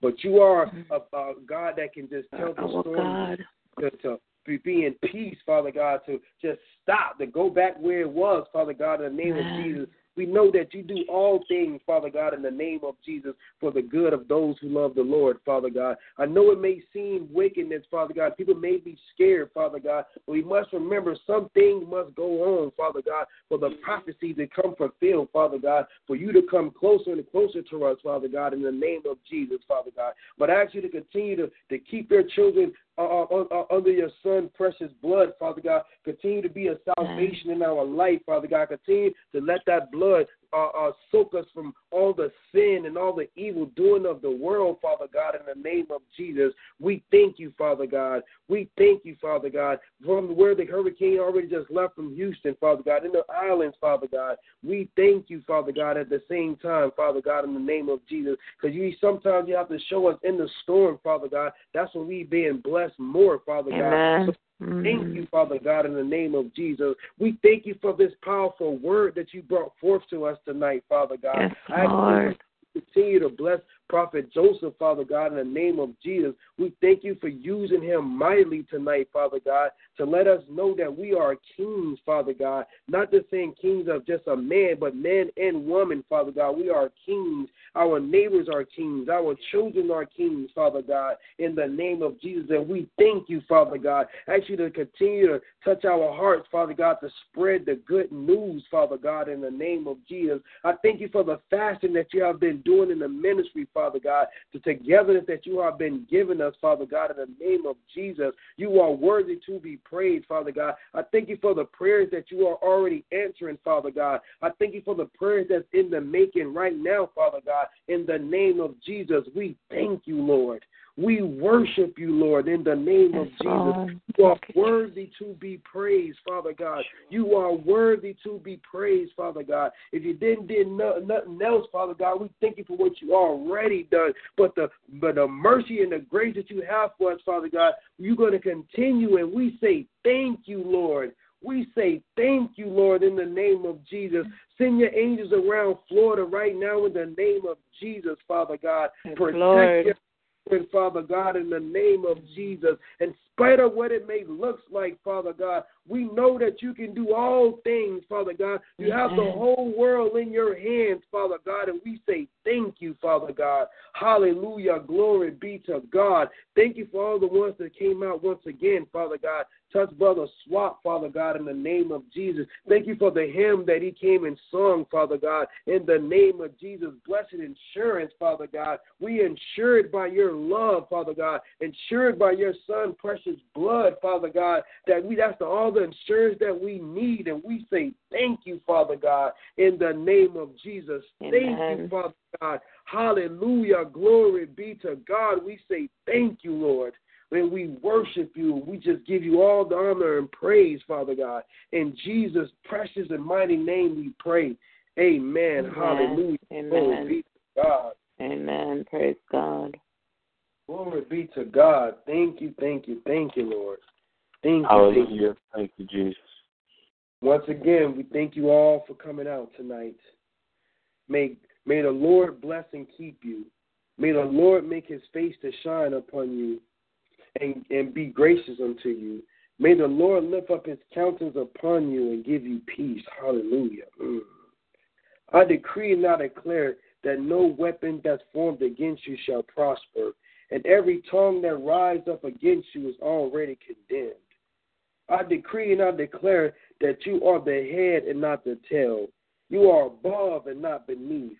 But 0.00 0.22
you 0.22 0.38
are 0.38 0.66
mm-hmm. 0.66 0.92
a, 0.92 1.16
a 1.16 1.34
God 1.46 1.74
that 1.76 1.92
can 1.92 2.08
just 2.08 2.28
tell 2.36 2.54
the 2.54 2.62
Oh, 2.62 2.82
storm 2.82 3.36
to, 3.80 3.90
to 3.90 4.20
be, 4.64 4.86
in 4.86 4.94
peace, 5.10 5.36
Father 5.44 5.70
God, 5.70 6.00
to 6.06 6.20
just 6.40 6.58
stop, 6.82 7.18
to 7.18 7.26
go 7.26 7.50
back 7.50 7.78
where 7.78 8.00
it 8.00 8.10
was, 8.10 8.46
Father 8.52 8.72
God, 8.72 9.02
in 9.02 9.16
the 9.16 9.22
name 9.22 9.36
Amen. 9.36 9.46
of 9.46 9.64
Jesus. 9.64 9.88
We 10.18 10.26
know 10.26 10.50
that 10.50 10.74
you 10.74 10.82
do 10.82 11.04
all 11.08 11.44
things, 11.46 11.80
Father 11.86 12.10
God, 12.10 12.34
in 12.34 12.42
the 12.42 12.50
name 12.50 12.80
of 12.82 12.96
Jesus, 13.06 13.34
for 13.60 13.70
the 13.70 13.80
good 13.80 14.12
of 14.12 14.26
those 14.26 14.56
who 14.60 14.68
love 14.68 14.96
the 14.96 15.00
Lord, 15.00 15.38
Father 15.46 15.70
God. 15.70 15.96
I 16.18 16.26
know 16.26 16.50
it 16.50 16.60
may 16.60 16.82
seem 16.92 17.28
wickedness, 17.32 17.84
Father 17.88 18.12
God. 18.12 18.36
People 18.36 18.56
may 18.56 18.78
be 18.78 18.98
scared, 19.14 19.50
Father 19.54 19.78
God, 19.78 20.06
but 20.26 20.32
we 20.32 20.42
must 20.42 20.72
remember 20.72 21.16
some 21.24 21.48
things 21.54 21.84
must 21.88 22.16
go 22.16 22.64
on, 22.64 22.72
Father 22.76 23.00
God, 23.00 23.26
for 23.48 23.58
the 23.58 23.76
prophecy 23.84 24.34
to 24.34 24.48
come 24.48 24.74
fulfilled, 24.74 25.28
Father 25.32 25.58
God, 25.58 25.86
for 26.08 26.16
you 26.16 26.32
to 26.32 26.42
come 26.50 26.72
closer 26.72 27.12
and 27.12 27.30
closer 27.30 27.62
to 27.62 27.84
us, 27.84 27.98
Father 28.02 28.26
God, 28.26 28.54
in 28.54 28.60
the 28.60 28.72
name 28.72 29.02
of 29.08 29.18
Jesus, 29.30 29.58
Father 29.68 29.92
God. 29.94 30.14
But 30.36 30.50
I 30.50 30.64
ask 30.64 30.74
you 30.74 30.80
to 30.80 30.88
continue 30.88 31.36
to, 31.36 31.50
to 31.70 31.78
keep 31.78 32.10
your 32.10 32.24
children 32.24 32.72
uh, 32.98 33.22
uh, 33.22 33.44
uh, 33.52 33.64
under 33.70 33.90
your 33.90 34.10
Son, 34.22 34.50
precious 34.54 34.90
blood, 35.00 35.32
Father 35.38 35.60
God. 35.60 35.82
Continue 36.04 36.42
to 36.42 36.48
be 36.48 36.68
a 36.68 36.76
salvation 36.96 37.50
in 37.50 37.62
our 37.62 37.84
life, 37.84 38.20
Father 38.26 38.48
God. 38.48 38.68
Continue 38.68 39.12
to 39.32 39.40
let 39.40 39.60
that 39.66 39.92
blood 39.92 40.26
uh, 40.52 40.68
uh, 40.68 40.92
soak 41.10 41.34
us 41.34 41.46
from 41.52 41.74
all 41.90 42.12
the 42.12 42.30
sin 42.52 42.84
and 42.86 42.96
all 42.96 43.14
the 43.14 43.28
evil 43.36 43.66
doing 43.76 44.06
of 44.06 44.22
the 44.22 44.30
world, 44.30 44.78
Father 44.80 45.06
God, 45.12 45.34
in 45.34 45.42
the 45.46 45.68
name 45.68 45.86
of 45.90 46.00
Jesus. 46.16 46.52
We 46.80 47.02
thank 47.10 47.38
you, 47.38 47.52
Father 47.58 47.86
God. 47.86 48.22
We 48.48 48.68
thank 48.78 49.04
you, 49.04 49.16
Father 49.20 49.50
God, 49.50 49.78
from 50.04 50.36
where 50.36 50.54
the 50.54 50.64
hurricane 50.64 51.18
already 51.18 51.48
just 51.48 51.70
left 51.70 51.96
from 51.96 52.14
Houston, 52.14 52.56
Father 52.60 52.82
God, 52.82 53.04
in 53.04 53.12
the 53.12 53.24
islands, 53.32 53.76
Father 53.80 54.06
God. 54.10 54.36
We 54.66 54.88
thank 54.96 55.28
you, 55.28 55.42
Father 55.46 55.72
God, 55.72 55.96
at 55.96 56.08
the 56.08 56.22
same 56.28 56.56
time, 56.56 56.90
Father 56.96 57.20
God, 57.20 57.44
in 57.44 57.54
the 57.54 57.60
name 57.60 57.88
of 57.88 58.00
Jesus, 58.08 58.36
because 58.60 58.74
you 58.74 58.94
sometimes 59.00 59.48
you 59.48 59.56
have 59.56 59.68
to 59.68 59.78
show 59.88 60.06
us 60.08 60.18
in 60.22 60.38
the 60.38 60.48
storm, 60.62 60.98
Father 61.02 61.28
God. 61.28 61.52
That's 61.74 61.94
when 61.94 62.06
we 62.06 62.24
being 62.24 62.60
blessed 62.60 62.98
more, 62.98 63.40
Father 63.44 63.70
God. 63.70 63.80
Amen. 63.80 64.34
Thank 64.60 64.72
mm-hmm. 64.72 65.12
you, 65.14 65.26
Father 65.30 65.58
God, 65.62 65.86
in 65.86 65.94
the 65.94 66.02
name 66.02 66.34
of 66.34 66.52
Jesus. 66.52 66.94
We 67.18 67.38
thank 67.42 67.64
you 67.64 67.76
for 67.80 67.94
this 67.96 68.12
powerful 68.24 68.76
word 68.78 69.14
that 69.14 69.32
you 69.32 69.40
brought 69.40 69.72
forth 69.80 70.02
to 70.10 70.24
us 70.24 70.36
tonight, 70.44 70.82
Father 70.88 71.16
God. 71.16 71.36
Yes, 71.38 71.54
I 71.68 71.72
ask 71.72 71.82
you 71.82 71.88
to 71.88 71.94
Lord. 71.94 72.38
continue 72.72 73.20
to 73.20 73.28
bless 73.28 73.60
Prophet 73.88 74.32
Joseph, 74.32 74.74
Father 74.78 75.04
God, 75.04 75.32
in 75.32 75.38
the 75.38 75.44
name 75.44 75.78
of 75.78 75.90
Jesus. 76.02 76.34
We 76.58 76.72
thank 76.80 77.04
you 77.04 77.16
for 77.20 77.28
using 77.28 77.82
him 77.82 78.18
mightily 78.18 78.64
tonight, 78.70 79.08
Father 79.12 79.40
God, 79.44 79.70
to 79.96 80.04
let 80.04 80.26
us 80.26 80.42
know 80.50 80.74
that 80.76 80.94
we 80.94 81.14
are 81.14 81.36
kings, 81.56 81.98
Father 82.04 82.34
God. 82.34 82.66
Not 82.86 83.10
just 83.10 83.30
saying 83.30 83.54
kings 83.60 83.88
of 83.88 84.06
just 84.06 84.26
a 84.26 84.36
man, 84.36 84.76
but 84.78 84.94
man 84.94 85.30
and 85.36 85.66
woman, 85.66 86.04
Father 86.08 86.32
God. 86.32 86.58
We 86.58 86.70
are 86.70 86.90
kings. 87.06 87.48
Our 87.74 88.00
neighbors 88.00 88.48
are 88.52 88.64
kings. 88.64 89.08
Our 89.08 89.34
children 89.50 89.90
are 89.90 90.04
kings, 90.04 90.50
Father 90.54 90.82
God, 90.82 91.16
in 91.38 91.54
the 91.54 91.66
name 91.66 92.02
of 92.02 92.20
Jesus. 92.20 92.50
And 92.50 92.68
we 92.68 92.88
thank 92.98 93.28
you, 93.28 93.40
Father 93.48 93.78
God. 93.78 94.06
Ask 94.26 94.48
you 94.48 94.56
to 94.56 94.70
continue 94.70 95.28
to 95.28 95.40
touch 95.64 95.84
our 95.84 96.14
hearts, 96.14 96.46
Father 96.50 96.74
God, 96.74 96.96
to 97.00 97.08
spread 97.30 97.64
the 97.66 97.80
good 97.86 98.10
news, 98.12 98.64
Father 98.70 98.96
God, 98.96 99.28
in 99.28 99.40
the 99.40 99.50
name 99.50 99.86
of 99.86 99.96
Jesus. 100.08 100.40
I 100.64 100.74
thank 100.82 101.00
you 101.00 101.08
for 101.08 101.24
the 101.24 101.40
fasting 101.50 101.92
that 101.94 102.12
you 102.12 102.22
have 102.22 102.40
been 102.40 102.60
doing 102.62 102.90
in 102.90 102.98
the 102.98 103.08
ministry, 103.08 103.66
Father 103.78 104.00
God, 104.00 104.26
the 104.52 104.58
togetherness 104.58 105.22
that 105.28 105.46
you 105.46 105.60
have 105.60 105.78
been 105.78 106.04
giving 106.10 106.40
us, 106.40 106.52
Father 106.60 106.84
God, 106.84 107.12
in 107.12 107.16
the 107.16 107.44
name 107.46 107.64
of 107.64 107.76
Jesus. 107.94 108.32
You 108.56 108.80
are 108.80 108.90
worthy 108.90 109.38
to 109.46 109.60
be 109.60 109.76
praised, 109.76 110.26
Father 110.26 110.50
God. 110.50 110.74
I 110.94 111.02
thank 111.12 111.28
you 111.28 111.38
for 111.40 111.54
the 111.54 111.64
prayers 111.64 112.08
that 112.10 112.32
you 112.32 112.48
are 112.48 112.56
already 112.56 113.04
answering, 113.12 113.56
Father 113.62 113.92
God. 113.92 114.18
I 114.42 114.50
thank 114.58 114.74
you 114.74 114.82
for 114.84 114.96
the 114.96 115.04
prayers 115.04 115.46
that's 115.48 115.64
in 115.72 115.90
the 115.90 116.00
making 116.00 116.52
right 116.52 116.76
now, 116.76 117.08
Father 117.14 117.38
God. 117.46 117.66
In 117.86 118.04
the 118.04 118.18
name 118.18 118.58
of 118.58 118.74
Jesus, 118.84 119.22
we 119.32 119.54
thank 119.70 120.02
you, 120.06 120.20
Lord. 120.20 120.64
We 120.98 121.22
worship 121.22 121.96
you, 121.96 122.12
Lord, 122.12 122.48
in 122.48 122.64
the 122.64 122.74
name 122.74 123.14
of 123.14 123.28
Jesus. 123.40 124.00
You 124.18 124.24
are 124.24 124.36
worthy 124.56 125.08
to 125.20 125.26
be 125.40 125.58
praised, 125.58 126.18
Father 126.26 126.52
God. 126.52 126.82
You 127.08 127.36
are 127.36 127.52
worthy 127.52 128.16
to 128.24 128.40
be 128.40 128.60
praised, 128.68 129.12
Father 129.16 129.44
God. 129.44 129.70
If 129.92 130.02
you 130.02 130.14
didn't 130.14 130.48
do 130.48 130.64
nothing 131.06 131.38
else, 131.40 131.68
Father 131.70 131.94
God, 131.94 132.20
we 132.20 132.30
thank 132.40 132.58
you 132.58 132.64
for 132.64 132.76
what 132.76 133.00
you 133.00 133.14
already 133.14 133.84
done. 133.92 134.12
But 134.36 134.56
the 134.56 134.70
but 134.94 135.14
the 135.14 135.28
mercy 135.28 135.82
and 135.82 135.92
the 135.92 136.00
grace 136.00 136.34
that 136.34 136.50
you 136.50 136.64
have 136.68 136.90
for 136.98 137.12
us, 137.12 137.20
Father 137.24 137.48
God, 137.48 137.74
you're 137.98 138.16
going 138.16 138.32
to 138.32 138.40
continue, 138.40 139.18
and 139.18 139.32
we 139.32 139.56
say 139.60 139.86
thank 140.02 140.40
you, 140.46 140.64
Lord. 140.64 141.12
We 141.44 141.68
say 141.76 142.02
thank 142.16 142.52
you, 142.56 142.66
Lord, 142.66 143.04
in 143.04 143.14
the 143.14 143.24
name 143.24 143.64
of 143.64 143.78
Jesus. 143.86 144.26
Send 144.56 144.80
your 144.80 144.92
angels 144.92 145.32
around 145.32 145.76
Florida 145.88 146.24
right 146.24 146.56
now 146.56 146.86
in 146.86 146.92
the 146.92 147.14
name 147.16 147.42
of 147.48 147.58
Jesus, 147.78 148.16
Father 148.26 148.58
God. 148.60 148.90
Protect 149.14 149.36
Lord. 149.36 149.86
your 149.86 149.94
Father 150.72 151.02
God, 151.02 151.36
in 151.36 151.50
the 151.50 151.60
name 151.60 152.04
of 152.04 152.18
Jesus. 152.34 152.76
In 153.00 153.14
spite 153.32 153.60
of 153.60 153.74
what 153.74 153.92
it 153.92 154.06
may 154.06 154.24
look 154.26 154.60
like, 154.70 154.98
Father 155.04 155.32
God, 155.32 155.64
we 155.86 156.04
know 156.04 156.38
that 156.38 156.60
you 156.60 156.74
can 156.74 156.94
do 156.94 157.14
all 157.14 157.60
things, 157.64 158.02
Father 158.08 158.32
God. 158.32 158.60
You 158.78 158.90
have 158.92 159.10
the 159.10 159.30
whole 159.32 159.72
world 159.76 160.16
in 160.16 160.32
your 160.32 160.58
hands, 160.58 161.02
Father 161.10 161.36
God, 161.44 161.68
and 161.68 161.80
we 161.84 162.00
say 162.06 162.28
thank 162.44 162.76
you, 162.80 162.96
Father 163.00 163.32
God. 163.32 163.68
Hallelujah. 163.94 164.80
Glory 164.86 165.30
be 165.30 165.62
to 165.66 165.82
God. 165.92 166.28
Thank 166.56 166.76
you 166.76 166.88
for 166.90 167.06
all 167.06 167.20
the 167.20 167.26
ones 167.26 167.54
that 167.58 167.78
came 167.78 168.02
out 168.02 168.22
once 168.22 168.40
again, 168.46 168.86
Father 168.92 169.18
God. 169.18 169.44
Touch 169.72 169.90
Brother 169.98 170.26
Swap, 170.44 170.82
Father 170.82 171.08
God, 171.08 171.36
in 171.36 171.44
the 171.44 171.52
name 171.52 171.92
of 171.92 172.02
Jesus. 172.12 172.46
Thank 172.68 172.86
you 172.86 172.96
for 172.96 173.10
the 173.10 173.26
hymn 173.26 173.64
that 173.66 173.82
he 173.82 173.90
came 173.90 174.24
and 174.24 174.38
sung, 174.50 174.86
Father 174.90 175.18
God, 175.18 175.46
in 175.66 175.84
the 175.86 175.98
name 175.98 176.40
of 176.40 176.58
Jesus. 176.58 176.88
Blessed 177.06 177.34
insurance, 177.34 178.12
Father 178.18 178.46
God. 178.46 178.78
We 179.00 179.24
insured 179.24 179.92
by 179.92 180.06
your 180.06 180.32
love, 180.32 180.88
Father 180.88 181.14
God, 181.14 181.40
insured 181.60 182.18
by 182.18 182.32
your 182.32 182.54
Son, 182.66 182.94
precious 182.98 183.36
blood, 183.54 183.94
Father 184.00 184.28
God, 184.28 184.62
that 184.86 185.04
we 185.04 185.16
that's 185.16 185.38
the, 185.38 185.44
all 185.44 185.72
the 185.72 185.84
insurance 185.84 186.38
that 186.40 186.58
we 186.58 186.78
need, 186.78 187.28
and 187.28 187.42
we 187.44 187.66
say 187.70 187.92
thank 188.10 188.40
you, 188.44 188.60
Father 188.66 188.96
God, 188.96 189.32
in 189.56 189.78
the 189.78 189.92
name 189.92 190.36
of 190.36 190.50
Jesus. 190.62 191.02
Thank 191.20 191.80
you, 191.80 191.88
Father 191.90 192.14
God. 192.40 192.60
Hallelujah. 192.84 193.84
Glory 193.92 194.46
be 194.46 194.78
to 194.82 194.96
God. 195.06 195.44
We 195.44 195.58
say 195.70 195.88
thank 196.06 196.38
you, 196.42 196.54
Lord. 196.54 196.94
When 197.30 197.50
we 197.50 197.68
worship 197.82 198.32
you, 198.34 198.62
we 198.66 198.78
just 198.78 199.06
give 199.06 199.22
you 199.22 199.42
all 199.42 199.64
the 199.64 199.76
honor 199.76 200.18
and 200.18 200.30
praise, 200.32 200.80
Father 200.88 201.14
God. 201.14 201.42
In 201.72 201.94
Jesus' 202.04 202.48
precious 202.64 203.08
and 203.10 203.24
mighty 203.24 203.56
name 203.56 203.96
we 203.96 204.12
pray. 204.18 204.56
Amen. 204.98 205.66
Amen. 205.66 205.72
Hallelujah. 205.74 206.38
Amen. 206.52 206.70
Glory 206.70 207.08
be 207.08 207.22
to 207.22 207.62
God. 207.62 207.92
Amen. 208.20 208.84
Praise 208.88 209.16
God. 209.30 209.76
Glory 210.66 211.02
be 211.08 211.28
to 211.34 211.44
God. 211.44 211.96
Thank 212.06 212.40
you, 212.40 212.54
thank 212.58 212.88
you, 212.88 213.00
thank 213.06 213.36
you, 213.36 213.50
Lord. 213.50 213.78
Thank 214.42 214.62
you. 214.62 214.68
Thank 214.68 214.96
you. 214.96 215.04
Hallelujah. 215.04 215.34
Thank 215.54 215.72
you, 215.76 215.86
Jesus. 215.86 216.16
Once 217.20 217.44
again, 217.48 217.96
we 217.96 218.04
thank 218.12 218.36
you 218.36 218.50
all 218.50 218.84
for 218.86 218.94
coming 218.94 219.26
out 219.26 219.50
tonight. 219.56 219.96
May 221.08 221.36
may 221.66 221.82
the 221.82 221.90
Lord 221.90 222.40
bless 222.40 222.64
and 222.72 222.86
keep 222.96 223.20
you. 223.22 223.44
May 223.98 224.12
the 224.12 224.20
Lord 224.20 224.68
make 224.68 224.86
his 224.86 225.02
face 225.12 225.34
to 225.42 225.50
shine 225.64 225.94
upon 225.94 226.30
you 226.30 226.60
and, 227.40 227.64
and 227.70 227.94
be 227.94 228.06
gracious 228.06 228.58
unto 228.62 228.88
you. 228.88 229.22
May 229.58 229.74
the 229.74 229.86
Lord 229.86 230.24
lift 230.24 230.50
up 230.50 230.66
his 230.66 230.78
countenance 230.94 231.36
upon 231.36 231.90
you 231.90 232.12
and 232.12 232.24
give 232.24 232.44
you 232.44 232.60
peace. 232.74 233.02
Hallelujah. 233.20 233.84
Mm. 234.00 234.20
I 235.32 235.44
decree 235.44 235.92
and 235.92 236.06
I 236.06 236.16
declare 236.16 236.76
that 237.04 237.20
no 237.20 237.54
weapon 237.58 238.00
that's 238.02 238.22
formed 238.32 238.62
against 238.62 239.06
you 239.06 239.16
shall 239.24 239.42
prosper, 239.42 240.12
and 240.50 240.64
every 240.66 241.02
tongue 241.10 241.42
that 241.42 241.56
rises 241.56 242.08
up 242.08 242.24
against 242.24 242.68
you 242.72 242.88
is 242.88 242.94
already 243.00 243.58
condemned. 243.66 244.14
I 245.08 245.22
decree 245.22 245.72
and 245.72 245.82
I 245.82 245.90
declare 245.90 246.54
that 246.80 247.04
you 247.06 247.24
are 247.24 247.42
the 247.42 247.70
head 247.72 248.08
and 248.08 248.20
not 248.20 248.44
the 248.44 248.58
tail. 248.70 249.06
You 249.48 249.70
are 249.70 249.86
above 249.86 250.46
and 250.46 250.60
not 250.60 250.86
beneath. 250.86 251.38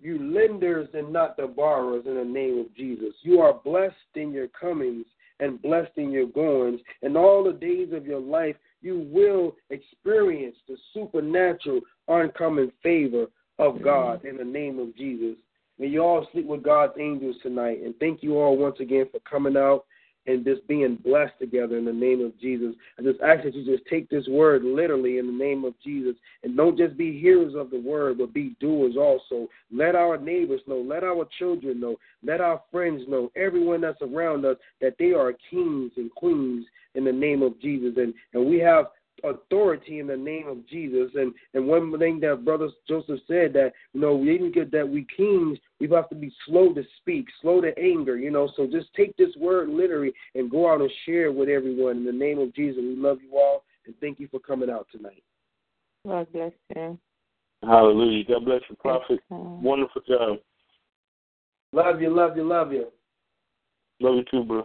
You 0.00 0.18
lenders 0.32 0.88
and 0.94 1.12
not 1.12 1.36
the 1.36 1.46
borrowers 1.46 2.04
in 2.06 2.14
the 2.14 2.24
name 2.24 2.58
of 2.58 2.74
Jesus. 2.74 3.14
You 3.22 3.40
are 3.40 3.54
blessed 3.64 3.94
in 4.14 4.32
your 4.32 4.48
comings 4.48 5.06
and 5.40 5.60
blessed 5.62 5.92
in 5.96 6.10
your 6.10 6.26
goings. 6.26 6.80
And 7.02 7.16
all 7.16 7.44
the 7.44 7.52
days 7.52 7.88
of 7.92 8.06
your 8.06 8.20
life, 8.20 8.56
you 8.82 9.06
will 9.10 9.56
experience 9.70 10.56
the 10.68 10.76
supernatural, 10.92 11.80
uncommon 12.08 12.70
favor 12.82 13.26
of 13.58 13.82
God 13.82 14.24
in 14.24 14.36
the 14.36 14.44
name 14.44 14.78
of 14.78 14.96
Jesus. 14.96 15.36
May 15.78 15.88
you 15.88 16.02
all 16.02 16.26
sleep 16.32 16.46
with 16.46 16.62
God's 16.62 16.94
angels 17.00 17.36
tonight. 17.42 17.80
And 17.82 17.94
thank 17.98 18.22
you 18.22 18.38
all 18.38 18.56
once 18.56 18.76
again 18.80 19.06
for 19.10 19.20
coming 19.20 19.56
out 19.56 19.84
and 20.26 20.44
just 20.44 20.66
being 20.66 20.96
blessed 21.04 21.34
together 21.38 21.76
in 21.76 21.84
the 21.84 21.92
name 21.92 22.24
of 22.24 22.38
Jesus. 22.40 22.74
I 22.98 23.02
just 23.02 23.20
ask 23.20 23.44
that 23.44 23.54
you 23.54 23.64
just 23.64 23.88
take 23.88 24.08
this 24.08 24.26
word 24.28 24.64
literally 24.64 25.18
in 25.18 25.26
the 25.26 25.32
name 25.32 25.64
of 25.64 25.74
Jesus 25.84 26.14
and 26.42 26.56
don't 26.56 26.78
just 26.78 26.96
be 26.96 27.18
hearers 27.18 27.54
of 27.54 27.70
the 27.70 27.80
word, 27.80 28.18
but 28.18 28.32
be 28.32 28.56
doers 28.60 28.96
also. 28.96 29.48
Let 29.72 29.94
our 29.94 30.16
neighbors 30.16 30.60
know, 30.66 30.78
let 30.78 31.04
our 31.04 31.26
children 31.38 31.80
know, 31.80 31.96
let 32.22 32.40
our 32.40 32.62
friends 32.70 33.02
know, 33.08 33.30
everyone 33.36 33.80
that's 33.80 34.00
around 34.02 34.44
us 34.44 34.56
that 34.80 34.96
they 34.98 35.12
are 35.12 35.34
kings 35.50 35.92
and 35.96 36.10
queens 36.14 36.64
in 36.94 37.04
the 37.04 37.12
name 37.12 37.42
of 37.42 37.60
Jesus. 37.60 37.94
And, 37.96 38.14
and 38.32 38.46
we 38.46 38.58
have 38.58 38.86
authority 39.24 39.98
in 39.98 40.06
the 40.06 40.16
name 40.16 40.46
of 40.48 40.66
Jesus. 40.68 41.10
And 41.14 41.32
and 41.54 41.66
one 41.66 41.98
thing 41.98 42.20
that 42.20 42.44
Brother 42.44 42.68
Joseph 42.88 43.20
said 43.26 43.52
that 43.54 43.72
you 43.92 44.00
know 44.00 44.14
we 44.14 44.26
didn't 44.26 44.54
get 44.54 44.70
that 44.72 44.88
we 44.88 45.06
kings 45.16 45.58
we 45.80 45.88
have 45.90 46.08
to 46.10 46.14
be 46.14 46.32
slow 46.46 46.72
to 46.72 46.82
speak, 46.98 47.26
slow 47.42 47.60
to 47.60 47.76
anger. 47.78 48.16
You 48.16 48.30
know, 48.30 48.50
so 48.56 48.66
just 48.66 48.92
take 48.94 49.16
this 49.16 49.34
word 49.36 49.68
literally 49.68 50.12
and 50.34 50.50
go 50.50 50.70
out 50.70 50.80
and 50.80 50.90
share 51.04 51.26
it 51.26 51.34
with 51.34 51.48
everyone 51.48 51.98
in 51.98 52.04
the 52.04 52.12
name 52.12 52.38
of 52.38 52.54
Jesus. 52.54 52.82
We 52.82 52.96
love 52.96 53.18
you 53.22 53.36
all 53.36 53.64
and 53.86 53.94
thank 54.00 54.20
you 54.20 54.28
for 54.28 54.40
coming 54.40 54.70
out 54.70 54.86
tonight. 54.90 55.22
God 56.06 56.26
bless 56.32 56.52
you. 56.74 56.98
Hallelujah. 57.62 58.24
God 58.28 58.44
bless 58.44 58.60
you, 58.68 58.76
Prophet. 58.76 59.20
Wonderful 59.30 60.02
job. 60.06 60.38
Love 61.72 62.00
you, 62.00 62.14
love 62.14 62.36
you, 62.36 62.44
love 62.44 62.72
you. 62.72 62.88
Love 64.00 64.16
you 64.16 64.24
too, 64.30 64.44
bro. 64.44 64.64